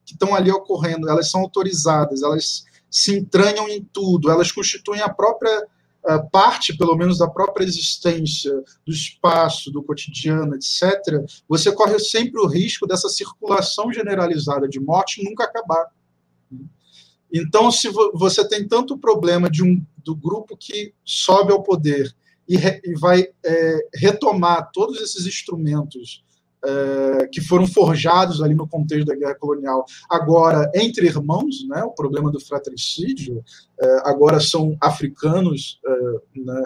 que 0.06 0.14
estão 0.14 0.36
ali 0.36 0.52
ocorrendo, 0.52 1.10
elas 1.10 1.30
são 1.30 1.42
autorizadas, 1.42 2.22
elas 2.22 2.64
se 2.90 3.18
entranham 3.18 3.70
em 3.70 3.84
tudo, 3.84 4.30
elas 4.30 4.52
constituem 4.52 5.02
a 5.02 5.10
própria 5.10 5.68
parte, 6.32 6.76
pelo 6.76 6.96
menos, 6.96 7.20
da 7.20 7.28
própria 7.28 7.64
existência, 7.64 8.52
do 8.86 8.92
espaço, 8.92 9.72
do 9.72 9.84
cotidiano, 9.84 10.56
etc., 10.56 11.24
você 11.48 11.72
corre 11.72 12.00
sempre 12.00 12.42
o 12.42 12.48
risco 12.48 12.88
dessa 12.88 13.10
circulação 13.10 13.92
generalizada 13.94 14.68
de 14.68 14.80
morte 14.80 15.24
nunca 15.24 15.44
acabar. 15.44 15.88
Então, 17.32 17.72
se 17.72 17.90
você 18.14 18.46
tem 18.48 18.68
tanto 18.68 18.98
problema 18.98 19.50
de 19.50 19.64
um, 19.64 19.86
do 19.98 20.16
grupo 20.16 20.58
que 20.58 20.94
sobe 21.06 21.54
ao 21.54 21.64
poder 21.64 22.14
e, 22.48 22.58
re, 22.58 22.82
e 22.84 22.94
vai 23.00 23.28
é, 23.46 23.88
retomar 23.96 24.70
todos 24.74 25.00
esses 25.00 25.26
instrumentos 25.26 26.24
é, 26.64 27.28
que 27.32 27.42
foram 27.42 27.68
forjados 27.68 28.42
ali 28.42 28.54
no 28.54 28.68
contexto 28.68 29.08
da 29.08 29.16
guerra 29.16 29.36
colonial, 29.36 29.86
agora 30.10 30.70
entre 30.76 31.08
irmãos, 31.08 31.68
né, 31.68 31.84
o 31.84 31.92
problema 31.92 32.32
do 32.32 32.40
fratricídio, 32.40 33.44
é, 33.80 34.10
agora 34.10 34.40
são 34.40 34.78
africanos 34.80 35.80
é, 35.86 36.40
né, 36.40 36.64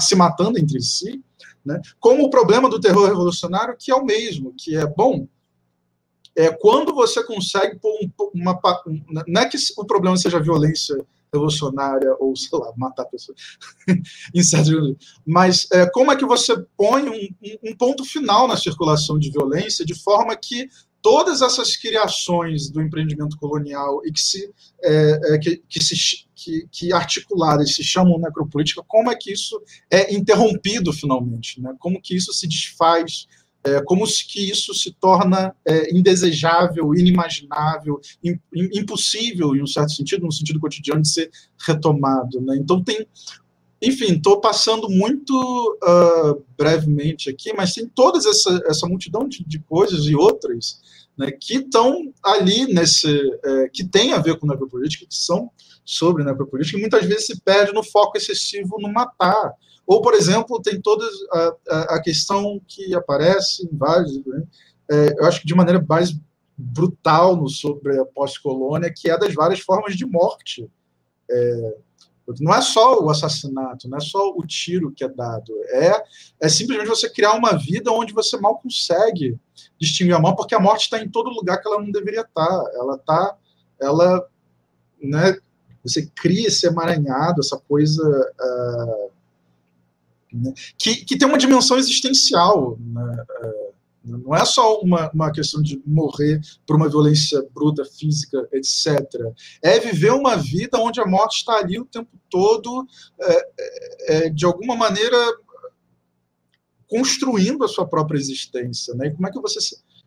se 0.00 0.14
matando 0.14 0.58
entre 0.58 0.80
si, 0.80 1.22
né? 1.64 1.80
como 2.00 2.24
o 2.24 2.30
problema 2.30 2.68
do 2.68 2.80
terror 2.80 3.08
revolucionário, 3.08 3.76
que 3.78 3.90
é 3.90 3.94
o 3.94 4.04
mesmo, 4.04 4.54
que 4.56 4.76
é, 4.76 4.86
bom, 4.86 5.26
é 6.36 6.50
quando 6.50 6.94
você 6.94 7.22
consegue 7.24 7.78
pôr 7.78 7.92
um, 8.02 8.10
uma... 8.34 8.58
Não 9.26 9.42
é 9.42 9.48
que 9.48 9.56
o 9.76 9.84
problema 9.84 10.16
seja 10.16 10.40
violência 10.40 10.96
revolucionária 11.32 12.14
ou, 12.18 12.34
sei 12.36 12.58
lá, 12.58 12.72
matar 12.76 13.06
pessoas, 13.06 13.38
em 14.34 14.42
mas 15.26 15.66
é, 15.72 15.86
como 15.90 16.12
é 16.12 16.16
que 16.16 16.26
você 16.26 16.54
põe 16.76 17.08
um, 17.08 17.68
um 17.70 17.76
ponto 17.76 18.04
final 18.04 18.46
na 18.46 18.56
circulação 18.56 19.18
de 19.18 19.30
violência 19.30 19.84
de 19.84 19.94
forma 19.94 20.36
que 20.36 20.68
todas 21.02 21.42
essas 21.42 21.76
criações 21.76 22.70
do 22.70 22.80
empreendimento 22.80 23.36
colonial 23.36 24.00
e 24.06 24.12
que 24.12 24.20
se, 24.20 24.48
é, 24.82 25.34
é, 25.34 25.38
que, 25.38 25.60
que, 25.68 25.82
se 25.82 25.96
que, 26.34 26.68
que, 26.70 26.92
articuladas 26.92 27.74
se 27.74 27.82
chamam 27.82 28.18
necropolítica, 28.18 28.82
como 28.86 29.10
é 29.10 29.16
que 29.16 29.32
isso 29.32 29.60
é 29.90 30.14
interrompido 30.14 30.92
finalmente? 30.92 31.60
Né? 31.60 31.74
Como 31.80 32.00
que 32.00 32.16
isso 32.16 32.32
se 32.32 32.46
desfaz? 32.46 33.26
É, 33.64 33.80
como 33.82 34.04
que 34.06 34.50
isso 34.50 34.74
se 34.74 34.92
torna 34.92 35.54
é, 35.66 35.94
indesejável, 35.94 36.94
inimaginável, 36.94 38.00
in, 38.22 38.38
impossível, 38.52 39.54
em 39.54 39.62
um 39.62 39.66
certo 39.66 39.92
sentido, 39.92 40.26
no 40.26 40.32
sentido 40.32 40.58
cotidiano, 40.58 41.02
de 41.02 41.08
ser 41.08 41.30
retomado? 41.64 42.40
Né? 42.40 42.56
Então 42.56 42.82
tem 42.82 43.06
enfim, 43.84 44.14
estou 44.14 44.40
passando 44.40 44.88
muito 44.88 45.34
uh, 45.82 46.44
brevemente 46.56 47.28
aqui, 47.28 47.52
mas 47.52 47.74
tem 47.74 47.84
toda 47.88 48.16
essa, 48.16 48.62
essa 48.66 48.86
multidão 48.86 49.26
de, 49.26 49.44
de 49.44 49.58
coisas 49.58 50.04
e 50.04 50.14
outras 50.14 50.80
né, 51.18 51.32
que 51.32 51.54
estão 51.54 52.12
ali 52.22 52.72
nesse. 52.72 53.08
É, 53.44 53.68
que 53.68 53.84
tem 53.84 54.12
a 54.12 54.20
ver 54.20 54.38
com 54.38 54.46
necropolítica, 54.46 55.04
que 55.04 55.14
são 55.14 55.50
sobre 55.84 56.22
necropolítica, 56.22 56.78
e 56.78 56.80
muitas 56.80 57.04
vezes 57.04 57.26
se 57.26 57.40
perde 57.40 57.72
no 57.72 57.82
foco 57.82 58.16
excessivo 58.16 58.78
no 58.80 58.92
matar. 58.92 59.52
Ou, 59.86 60.00
por 60.00 60.14
exemplo, 60.14 60.60
tem 60.62 60.80
toda 60.80 61.04
a, 61.68 61.96
a, 61.96 62.02
questão 62.02 62.60
que 62.66 62.94
aparece 62.94 63.66
em 63.66 63.76
vários. 63.76 64.24
Né, 64.24 64.42
é, 64.90 65.14
eu 65.18 65.24
acho 65.26 65.40
que 65.40 65.46
de 65.46 65.54
maneira 65.54 65.84
mais 65.86 66.16
brutal 66.56 67.36
no, 67.36 67.48
sobre 67.48 67.98
a 67.98 68.04
pós-colônia, 68.04 68.92
que 68.94 69.10
é 69.10 69.18
das 69.18 69.34
várias 69.34 69.60
formas 69.60 69.96
de 69.96 70.06
morte. 70.06 70.70
É, 71.30 71.76
não 72.40 72.54
é 72.54 72.62
só 72.62 73.00
o 73.00 73.10
assassinato, 73.10 73.88
não 73.88 73.98
é 73.98 74.00
só 74.00 74.30
o 74.30 74.46
tiro 74.46 74.92
que 74.92 75.04
é 75.04 75.08
dado, 75.08 75.52
é, 75.68 76.02
é 76.40 76.48
simplesmente 76.48 76.88
você 76.88 77.10
criar 77.10 77.32
uma 77.32 77.58
vida 77.58 77.90
onde 77.90 78.12
você 78.12 78.38
mal 78.38 78.58
consegue 78.58 79.36
distinguir 79.78 80.14
a 80.14 80.20
morte, 80.20 80.36
porque 80.36 80.54
a 80.54 80.60
morte 80.60 80.82
está 80.82 81.02
em 81.02 81.08
todo 81.08 81.30
lugar 81.30 81.60
que 81.60 81.68
ela 81.68 81.80
não 81.80 81.90
deveria 81.90 82.20
estar. 82.20 82.46
Tá. 82.46 82.70
Ela 82.74 82.94
está, 82.94 83.36
ela, 83.80 84.28
né, 85.02 85.36
você 85.82 86.06
cria 86.14 86.46
esse 86.46 86.66
emaranhado, 86.66 87.40
essa 87.40 87.58
coisa 87.58 88.02
uh, 88.02 89.10
né, 90.32 90.52
que, 90.78 91.04
que 91.04 91.16
tem 91.16 91.28
uma 91.28 91.38
dimensão 91.38 91.76
existencial, 91.76 92.78
né, 92.80 93.24
uh, 93.44 93.72
não 94.04 94.34
é 94.34 94.44
só 94.44 94.80
uma, 94.80 95.10
uma 95.12 95.30
questão 95.30 95.62
de 95.62 95.80
morrer 95.86 96.40
por 96.66 96.76
uma 96.76 96.88
violência 96.88 97.40
bruta, 97.54 97.84
física, 97.84 98.48
etc. 98.52 98.98
É 99.62 99.78
viver 99.78 100.12
uma 100.12 100.36
vida 100.36 100.78
onde 100.78 101.00
a 101.00 101.06
morte 101.06 101.38
está 101.38 101.54
ali 101.54 101.78
o 101.78 101.84
tempo 101.84 102.10
todo, 102.28 102.86
é, 103.20 103.48
é, 103.58 104.26
é, 104.26 104.28
de 104.30 104.44
alguma 104.44 104.74
maneira 104.74 105.16
construindo 106.88 107.64
a 107.64 107.68
sua 107.68 107.86
própria 107.86 108.18
existência. 108.18 108.92
Né? 108.94 109.06
E 109.06 109.14
como 109.14 109.26
é 109.26 109.30
que 109.30 109.40
você 109.40 109.60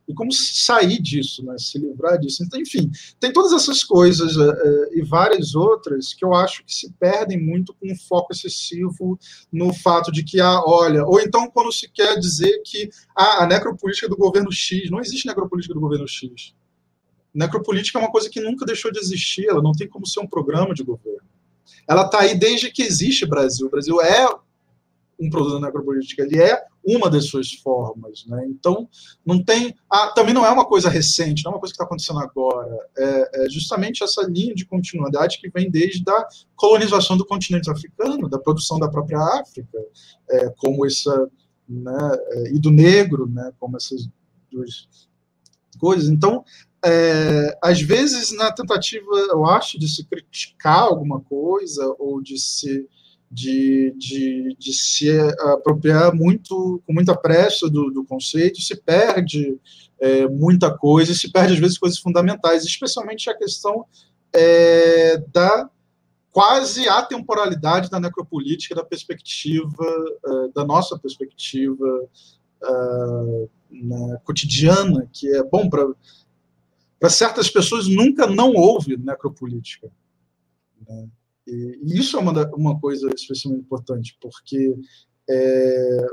e 0.07 0.13
como 0.13 0.31
sair 0.31 1.01
disso, 1.01 1.43
né? 1.43 1.57
se 1.57 1.77
livrar 1.79 2.19
disso. 2.19 2.43
Então, 2.43 2.59
enfim, 2.59 2.91
tem 3.19 3.33
todas 3.33 3.53
essas 3.53 3.83
coisas 3.83 4.35
uh, 4.37 4.53
e 4.93 5.01
várias 5.01 5.55
outras 5.55 6.13
que 6.13 6.23
eu 6.23 6.33
acho 6.33 6.63
que 6.63 6.73
se 6.73 6.91
perdem 6.93 7.41
muito 7.41 7.73
com 7.73 7.91
um 7.91 7.95
foco 7.95 8.31
excessivo 8.31 9.19
no 9.51 9.73
fato 9.73 10.11
de 10.11 10.23
que, 10.23 10.39
ah, 10.39 10.61
olha, 10.65 11.03
ou 11.05 11.19
então 11.19 11.49
quando 11.49 11.71
se 11.71 11.89
quer 11.89 12.19
dizer 12.19 12.61
que 12.63 12.89
ah, 13.15 13.43
a 13.43 13.47
necropolítica 13.47 14.07
do 14.07 14.15
governo 14.15 14.51
X, 14.51 14.89
não 14.91 14.99
existe 14.99 15.27
necropolítica 15.27 15.73
do 15.73 15.79
governo 15.79 16.07
X. 16.07 16.53
Necropolítica 17.33 17.99
é 17.99 18.01
uma 18.01 18.11
coisa 18.11 18.29
que 18.29 18.39
nunca 18.39 18.65
deixou 18.65 18.91
de 18.91 18.99
existir, 18.99 19.47
ela 19.47 19.61
não 19.61 19.73
tem 19.73 19.87
como 19.87 20.07
ser 20.07 20.19
um 20.19 20.27
programa 20.27 20.73
de 20.73 20.83
governo. 20.83 21.27
Ela 21.87 22.05
está 22.05 22.21
aí 22.21 22.37
desde 22.37 22.71
que 22.71 22.83
existe 22.83 23.25
Brasil. 23.25 23.67
O 23.67 23.69
Brasil 23.69 23.99
é 24.01 24.27
um 25.19 25.29
produto 25.29 25.59
da 25.59 25.67
necropolítica, 25.67 26.23
ele 26.23 26.41
é 26.41 26.61
uma 26.85 27.09
das 27.09 27.25
suas 27.25 27.51
formas. 27.51 28.25
Né? 28.27 28.45
Então, 28.49 28.87
não 29.25 29.43
tem. 29.43 29.75
Ah, 29.89 30.11
também 30.15 30.33
não 30.33 30.45
é 30.45 30.51
uma 30.51 30.65
coisa 30.65 30.89
recente, 30.89 31.43
não 31.43 31.51
é 31.51 31.55
uma 31.55 31.59
coisa 31.59 31.73
que 31.73 31.75
está 31.75 31.85
acontecendo 31.85 32.19
agora. 32.19 32.77
É, 32.97 33.45
é, 33.45 33.49
justamente 33.49 34.03
essa 34.03 34.21
linha 34.23 34.53
de 34.53 34.65
continuidade 34.65 35.39
que 35.39 35.49
vem 35.49 35.69
desde 35.69 36.03
a 36.09 36.27
colonização 36.55 37.17
do 37.17 37.25
continente 37.25 37.69
africano, 37.69 38.29
da 38.29 38.39
produção 38.39 38.77
da 38.77 38.89
própria 38.89 39.19
África, 39.19 39.79
é, 40.29 40.49
como 40.57 40.85
essa. 40.85 41.29
Né, 41.67 42.17
é, 42.29 42.53
e 42.53 42.59
do 42.59 42.69
negro, 42.69 43.27
né, 43.27 43.51
como 43.59 43.75
essas 43.75 44.07
duas 44.51 44.87
coisas. 45.79 46.09
Então, 46.09 46.45
é, 46.85 47.57
às 47.63 47.81
vezes, 47.81 48.31
na 48.31 48.51
tentativa, 48.51 49.09
eu 49.31 49.43
acho, 49.47 49.79
de 49.79 49.87
se 49.87 50.05
criticar 50.05 50.83
alguma 50.83 51.19
coisa 51.21 51.95
ou 51.97 52.21
de 52.21 52.37
se 52.37 52.87
de, 53.35 53.93
de, 53.97 54.55
de 54.57 54.73
se 54.73 55.11
apropriar 55.53 56.15
muito, 56.15 56.81
com 56.87 56.93
muita 56.93 57.13
pressa 57.13 57.69
do, 57.69 57.91
do 57.91 58.05
conceito, 58.05 58.61
se 58.61 58.77
perde 58.77 59.59
é, 59.99 60.25
muita 60.27 60.75
coisa, 60.75 61.13
se 61.13 61.29
perde 61.29 61.53
às 61.53 61.59
vezes 61.59 61.77
coisas 61.77 61.99
fundamentais, 61.99 62.63
especialmente 62.63 63.29
a 63.29 63.37
questão 63.37 63.85
é, 64.33 65.17
da 65.33 65.69
quase 66.31 66.87
atemporalidade 66.87 67.89
da 67.89 67.99
necropolítica, 67.99 68.73
da 68.73 68.85
perspectiva, 68.85 69.85
é, 70.25 70.47
da 70.55 70.63
nossa 70.63 70.97
perspectiva 70.97 72.07
é, 72.63 73.47
né, 73.69 74.17
cotidiana, 74.23 75.09
que 75.11 75.27
é 75.35 75.43
bom 75.43 75.69
para 75.69 75.85
para 76.97 77.09
certas 77.09 77.49
pessoas 77.49 77.87
nunca 77.87 78.25
não 78.25 78.53
houve 78.53 78.95
necropolítica. 78.95 79.91
Né? 80.87 81.09
E, 81.47 81.79
isso 81.83 82.17
é 82.17 82.19
uma, 82.19 82.47
uma 82.55 82.79
coisa 82.79 83.09
especialmente 83.15 83.63
importante, 83.63 84.17
porque 84.21 84.75
é, 85.29 86.07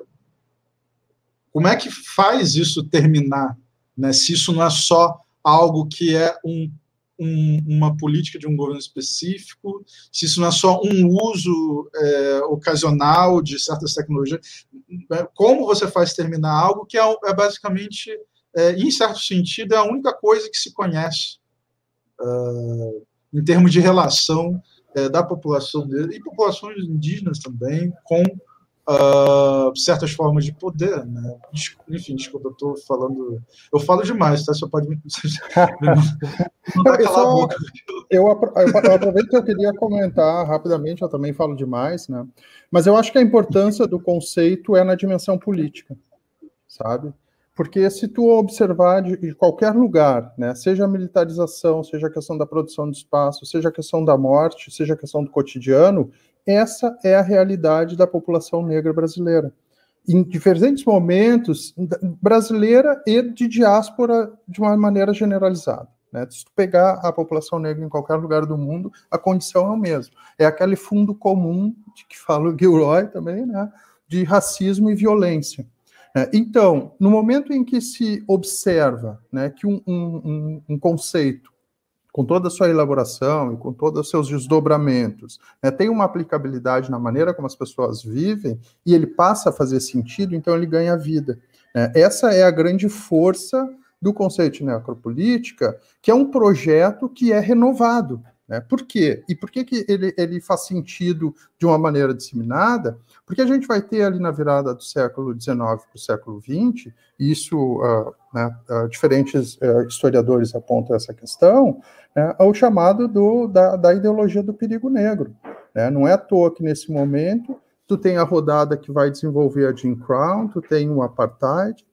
como 1.51 1.69
é 1.69 1.77
que 1.77 1.91
faz 1.91 2.55
isso 2.55 2.83
terminar? 2.85 3.57
Né, 3.97 4.13
se 4.13 4.33
isso 4.33 4.53
não 4.53 4.65
é 4.65 4.71
só 4.71 5.21
algo 5.45 5.87
que 5.87 6.17
é 6.17 6.35
um, 6.45 6.73
um, 7.19 7.63
uma 7.67 7.97
política 7.97 8.39
de 8.39 8.47
um 8.47 8.57
governo 8.57 8.81
específico, 8.81 9.85
se 10.11 10.25
isso 10.25 10.41
não 10.41 10.49
é 10.49 10.51
só 10.51 10.81
um 10.83 11.09
uso 11.09 11.91
é, 11.95 12.41
ocasional 12.45 13.43
de 13.43 13.59
certas 13.59 13.93
tecnologias, 13.93 14.67
né, 15.11 15.27
como 15.35 15.67
você 15.67 15.87
faz 15.87 16.15
terminar 16.15 16.53
algo 16.53 16.87
que 16.87 16.97
é, 16.97 17.17
é 17.25 17.35
basicamente, 17.35 18.11
é, 18.57 18.73
em 18.73 18.91
certo 18.91 19.19
sentido, 19.19 19.75
é 19.75 19.77
a 19.77 19.85
única 19.85 20.13
coisa 20.15 20.49
que 20.51 20.57
se 20.57 20.73
conhece 20.73 21.39
uh, 22.21 23.07
em 23.33 23.45
termos 23.45 23.73
de 23.73 23.81
relação 23.81 24.61
é, 24.95 25.09
da 25.09 25.23
população 25.23 25.87
dele, 25.87 26.17
e 26.17 26.21
populações 26.21 26.85
indígenas 26.85 27.39
também, 27.39 27.93
com 28.05 28.23
uh, 28.89 29.77
certas 29.77 30.13
formas 30.13 30.45
de 30.45 30.53
poder. 30.53 31.05
Né? 31.05 31.37
Enfim, 31.89 32.17
desculpa, 32.17 32.49
eu 32.49 32.53
estou 32.53 32.77
falando. 32.87 33.41
Eu 33.73 33.81
falo 33.81 34.03
demais, 34.03 34.45
tá? 34.45 34.53
Você 34.53 34.67
pode 34.69 34.89
me. 34.89 34.97
não 36.75 36.83
dá 36.83 36.95
aquela 36.95 37.25
boca. 37.33 37.57
Eu, 38.11 38.25
eu 38.25 38.95
aproveito 38.95 39.29
que 39.29 39.37
eu 39.37 39.45
queria 39.45 39.73
comentar 39.75 40.47
rapidamente, 40.47 41.03
eu 41.03 41.09
também 41.09 41.33
falo 41.33 41.55
demais, 41.55 42.09
né? 42.09 42.27
Mas 42.71 42.87
eu 42.87 42.97
acho 42.97 43.13
que 43.13 43.19
a 43.19 43.23
importância 43.23 43.87
do 43.87 44.01
conceito 44.01 44.77
é 44.77 44.85
na 44.85 44.95
dimensão 44.95 45.39
política, 45.39 45.97
sabe? 46.67 47.13
Porque 47.55 47.89
se 47.91 48.09
tu 48.09 48.31
observar 48.31 49.03
de, 49.03 49.17
de, 49.17 49.35
qualquer 49.35 49.75
lugar, 49.75 50.33
né, 50.39 50.55
seja 50.55 50.85
a 50.85 50.89
militarização, 50.89 51.85
seja 51.85 52.07
a 52.07 52.11
questão 52.11 52.39
da 52.39 52.47
produção 52.47 52.91
de 52.91 52.97
espaço, 52.97 53.45
seja 53.45 53.69
a 53.69 53.73
questão 53.73 54.05
da 54.05 54.17
morte, 54.17 54.71
seja 54.71 54.95
a 54.95 54.97
questão 54.97 55.23
do 55.23 55.31
cotidiano, 55.31 56.11
essa 56.47 56.97
é 57.05 57.15
a 57.15 57.23
realidade 57.23 57.97
da 57.97 58.07
população 58.07 58.65
negra 58.65 58.93
brasileira. 58.93 59.53
Em 60.09 60.23
diferentes 60.23 60.85
momentos, 60.85 61.75
brasileira 62.21 63.01
e 63.07 63.23
de 63.23 63.47
diáspora 63.47 64.33
de 64.49 64.61
uma 64.61 64.77
maneira 64.77 65.13
generalizada. 65.13 65.89
Né? 66.11 66.27
Se 66.29 66.45
tu 66.45 66.51
pegar 66.57 66.95
a 67.03 67.13
população 67.13 67.59
negra 67.59 67.85
em 67.85 67.89
qualquer 67.89 68.17
lugar 68.17 68.45
do 68.45 68.59
mundo, 68.59 68.91
a 69.11 69.17
condição 69.17 69.67
é 69.67 69.71
o 69.71 69.77
mesmo. 69.77 70.15
É 70.39 70.45
aquele 70.45 70.75
fundo 70.75 71.15
comum 71.15 71.75
de 71.95 72.07
que 72.07 72.19
fala 72.19 72.49
o 72.49 72.59
Gilroy 72.59 73.07
também, 73.09 73.47
né? 73.47 73.71
de 74.09 74.25
racismo 74.25 74.91
e 74.91 74.95
violência. 74.95 75.67
É, 76.15 76.29
então, 76.33 76.95
no 77.01 77.11
momento 77.11 77.53
em 77.53 77.65
que 77.65 77.81
se 77.81 78.23
observa 78.27 79.21
né, 79.33 79.49
que 79.49 79.67
um, 79.67 79.81
um, 79.87 80.63
um, 80.69 80.79
conceito, 80.79 81.51
com 82.13 82.25
toda 82.25 82.49
a 82.49 82.51
sua 82.51 82.69
elaboração 82.69 83.55
e 83.55 83.57
com 83.57 83.73
todos 83.73 84.01
os 84.01 84.11
seus 84.11 84.29
desdobramentos, 84.29 85.41
né, 85.63 85.71
tem 85.71 85.89
uma 85.89 86.05
aplicabilidade 86.05 86.91
na 86.91 86.99
maneira 86.99 87.33
como 87.33 87.47
as 87.47 87.57
pessoas 87.57 88.03
vivem 88.03 88.61
e 88.85 88.95
ele 88.95 89.07
passa 89.07 89.49
a 89.49 89.53
fazer 89.53 89.81
sentido, 89.81 90.35
então 90.35 90.55
ele 90.55 90.67
ganha 90.67 90.99
vida. 90.99 91.39
Né. 91.75 91.91
Essa 91.95 92.33
é 92.35 92.43
a 92.43 92.51
grande 92.51 92.91
força 92.91 93.67
do 94.01 94.13
conceito 94.13 94.59
de 94.59 94.65
necropolítica, 94.65 95.79
que 96.03 96.11
é 96.11 96.15
um 96.15 96.31
projeto 96.31 97.09
que 97.09 97.33
é 97.33 97.39
renovado. 97.39 98.23
Né? 98.53 98.61
Por 98.61 98.83
quê? 98.83 99.25
E 99.27 99.35
por 99.35 99.51
que, 99.51 99.65
que 99.65 99.87
ele, 99.89 100.15
ele 100.15 100.39
faz 100.39 100.67
sentido 100.67 101.35
de 101.59 101.65
uma 101.65 101.79
maneira 101.79 102.13
disseminada? 102.13 102.99
Porque 103.25 103.41
a 103.41 103.47
gente 103.47 103.67
vai 103.67 103.81
ter 103.81 104.03
ali 104.03 104.19
na 104.19 104.31
virada 104.31 104.75
do 104.75 104.83
século 104.83 105.33
XIX 105.33 105.57
para 105.57 105.79
o 105.95 105.99
século 105.99 106.39
XX, 106.39 106.93
isso 107.19 107.57
uh, 107.57 108.15
né, 108.35 108.55
uh, 108.69 108.87
diferentes 108.91 109.55
uh, 109.55 109.87
historiadores 109.89 110.55
apontam 110.55 110.95
essa 110.95 111.15
questão, 111.15 111.81
né, 112.15 112.37
o 112.41 112.53
chamado 112.53 113.09
do, 113.09 113.47
da, 113.47 113.75
da, 113.75 113.95
ideologia 113.95 114.43
do 114.43 114.53
perigo 114.53 114.91
negro. 114.91 115.35
Né? 115.75 115.89
Não 115.89 116.07
é 116.07 116.13
à 116.13 116.19
toa 116.19 116.55
que 116.55 116.63
nesse 116.63 116.93
momento 116.93 117.59
tu 117.87 117.97
tem 117.97 118.19
a 118.19 118.23
rodada 118.23 118.77
que 118.77 118.93
vai 118.93 119.11
desenvolver 119.11 119.67
a 119.67 119.75
Jim 119.75 119.95
Crown, 119.95 120.49
tu 120.49 120.61
tem 120.61 120.91
o 120.91 121.01
apartheid, 121.01 121.87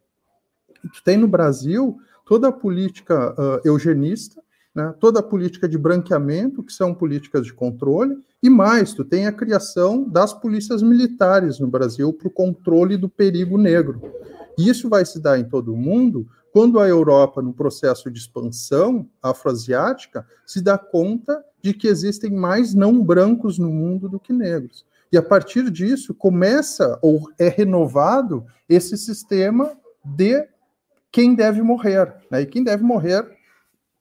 tu 0.93 1.01
tem 1.05 1.15
no 1.15 1.27
Brasil 1.27 1.97
toda 2.25 2.49
a 2.49 2.51
política 2.51 3.33
eugenista, 3.63 4.41
né, 4.79 4.95
toda 4.97 5.19
a 5.19 5.23
política 5.23 5.67
de 5.67 5.77
branqueamento, 5.77 6.63
que 6.63 6.71
são 6.71 6.93
políticas 6.95 7.45
de 7.45 7.53
controle, 7.53 8.17
e 8.41 8.49
mais, 8.49 8.93
tu 8.93 9.03
tem 9.03 9.27
a 9.27 9.31
criação 9.31 10.07
das 10.07 10.33
polícias 10.33 10.81
militares 10.81 11.59
no 11.59 11.67
Brasil 11.67 12.13
para 12.13 12.29
o 12.29 12.31
controle 12.31 12.95
do 12.95 13.09
perigo 13.09 13.57
negro. 13.57 14.01
Isso 14.57 14.87
vai 14.87 15.05
se 15.05 15.19
dar 15.19 15.37
em 15.37 15.43
todo 15.43 15.73
o 15.73 15.77
mundo 15.77 16.25
quando 16.53 16.79
a 16.79 16.87
Europa, 16.87 17.41
no 17.41 17.53
processo 17.53 18.09
de 18.09 18.19
expansão 18.19 19.05
afroasiática, 19.21 20.25
se 20.45 20.61
dá 20.61 20.77
conta 20.77 21.43
de 21.61 21.73
que 21.73 21.87
existem 21.87 22.31
mais 22.31 22.73
não 22.73 23.03
brancos 23.03 23.59
no 23.59 23.69
mundo 23.69 24.07
do 24.07 24.19
que 24.19 24.31
negros. 24.31 24.85
E 25.11 25.17
a 25.17 25.21
partir 25.21 25.69
disso 25.69 26.13
começa 26.13 26.97
ou 27.01 27.29
é 27.37 27.49
renovado 27.49 28.45
esse 28.69 28.97
sistema 28.97 29.73
de 30.03 30.47
quem 31.11 31.35
deve 31.35 31.61
morrer. 31.61 32.13
Né? 32.31 32.41
E 32.41 32.45
quem 32.45 32.63
deve 32.63 32.83
morrer 32.83 33.38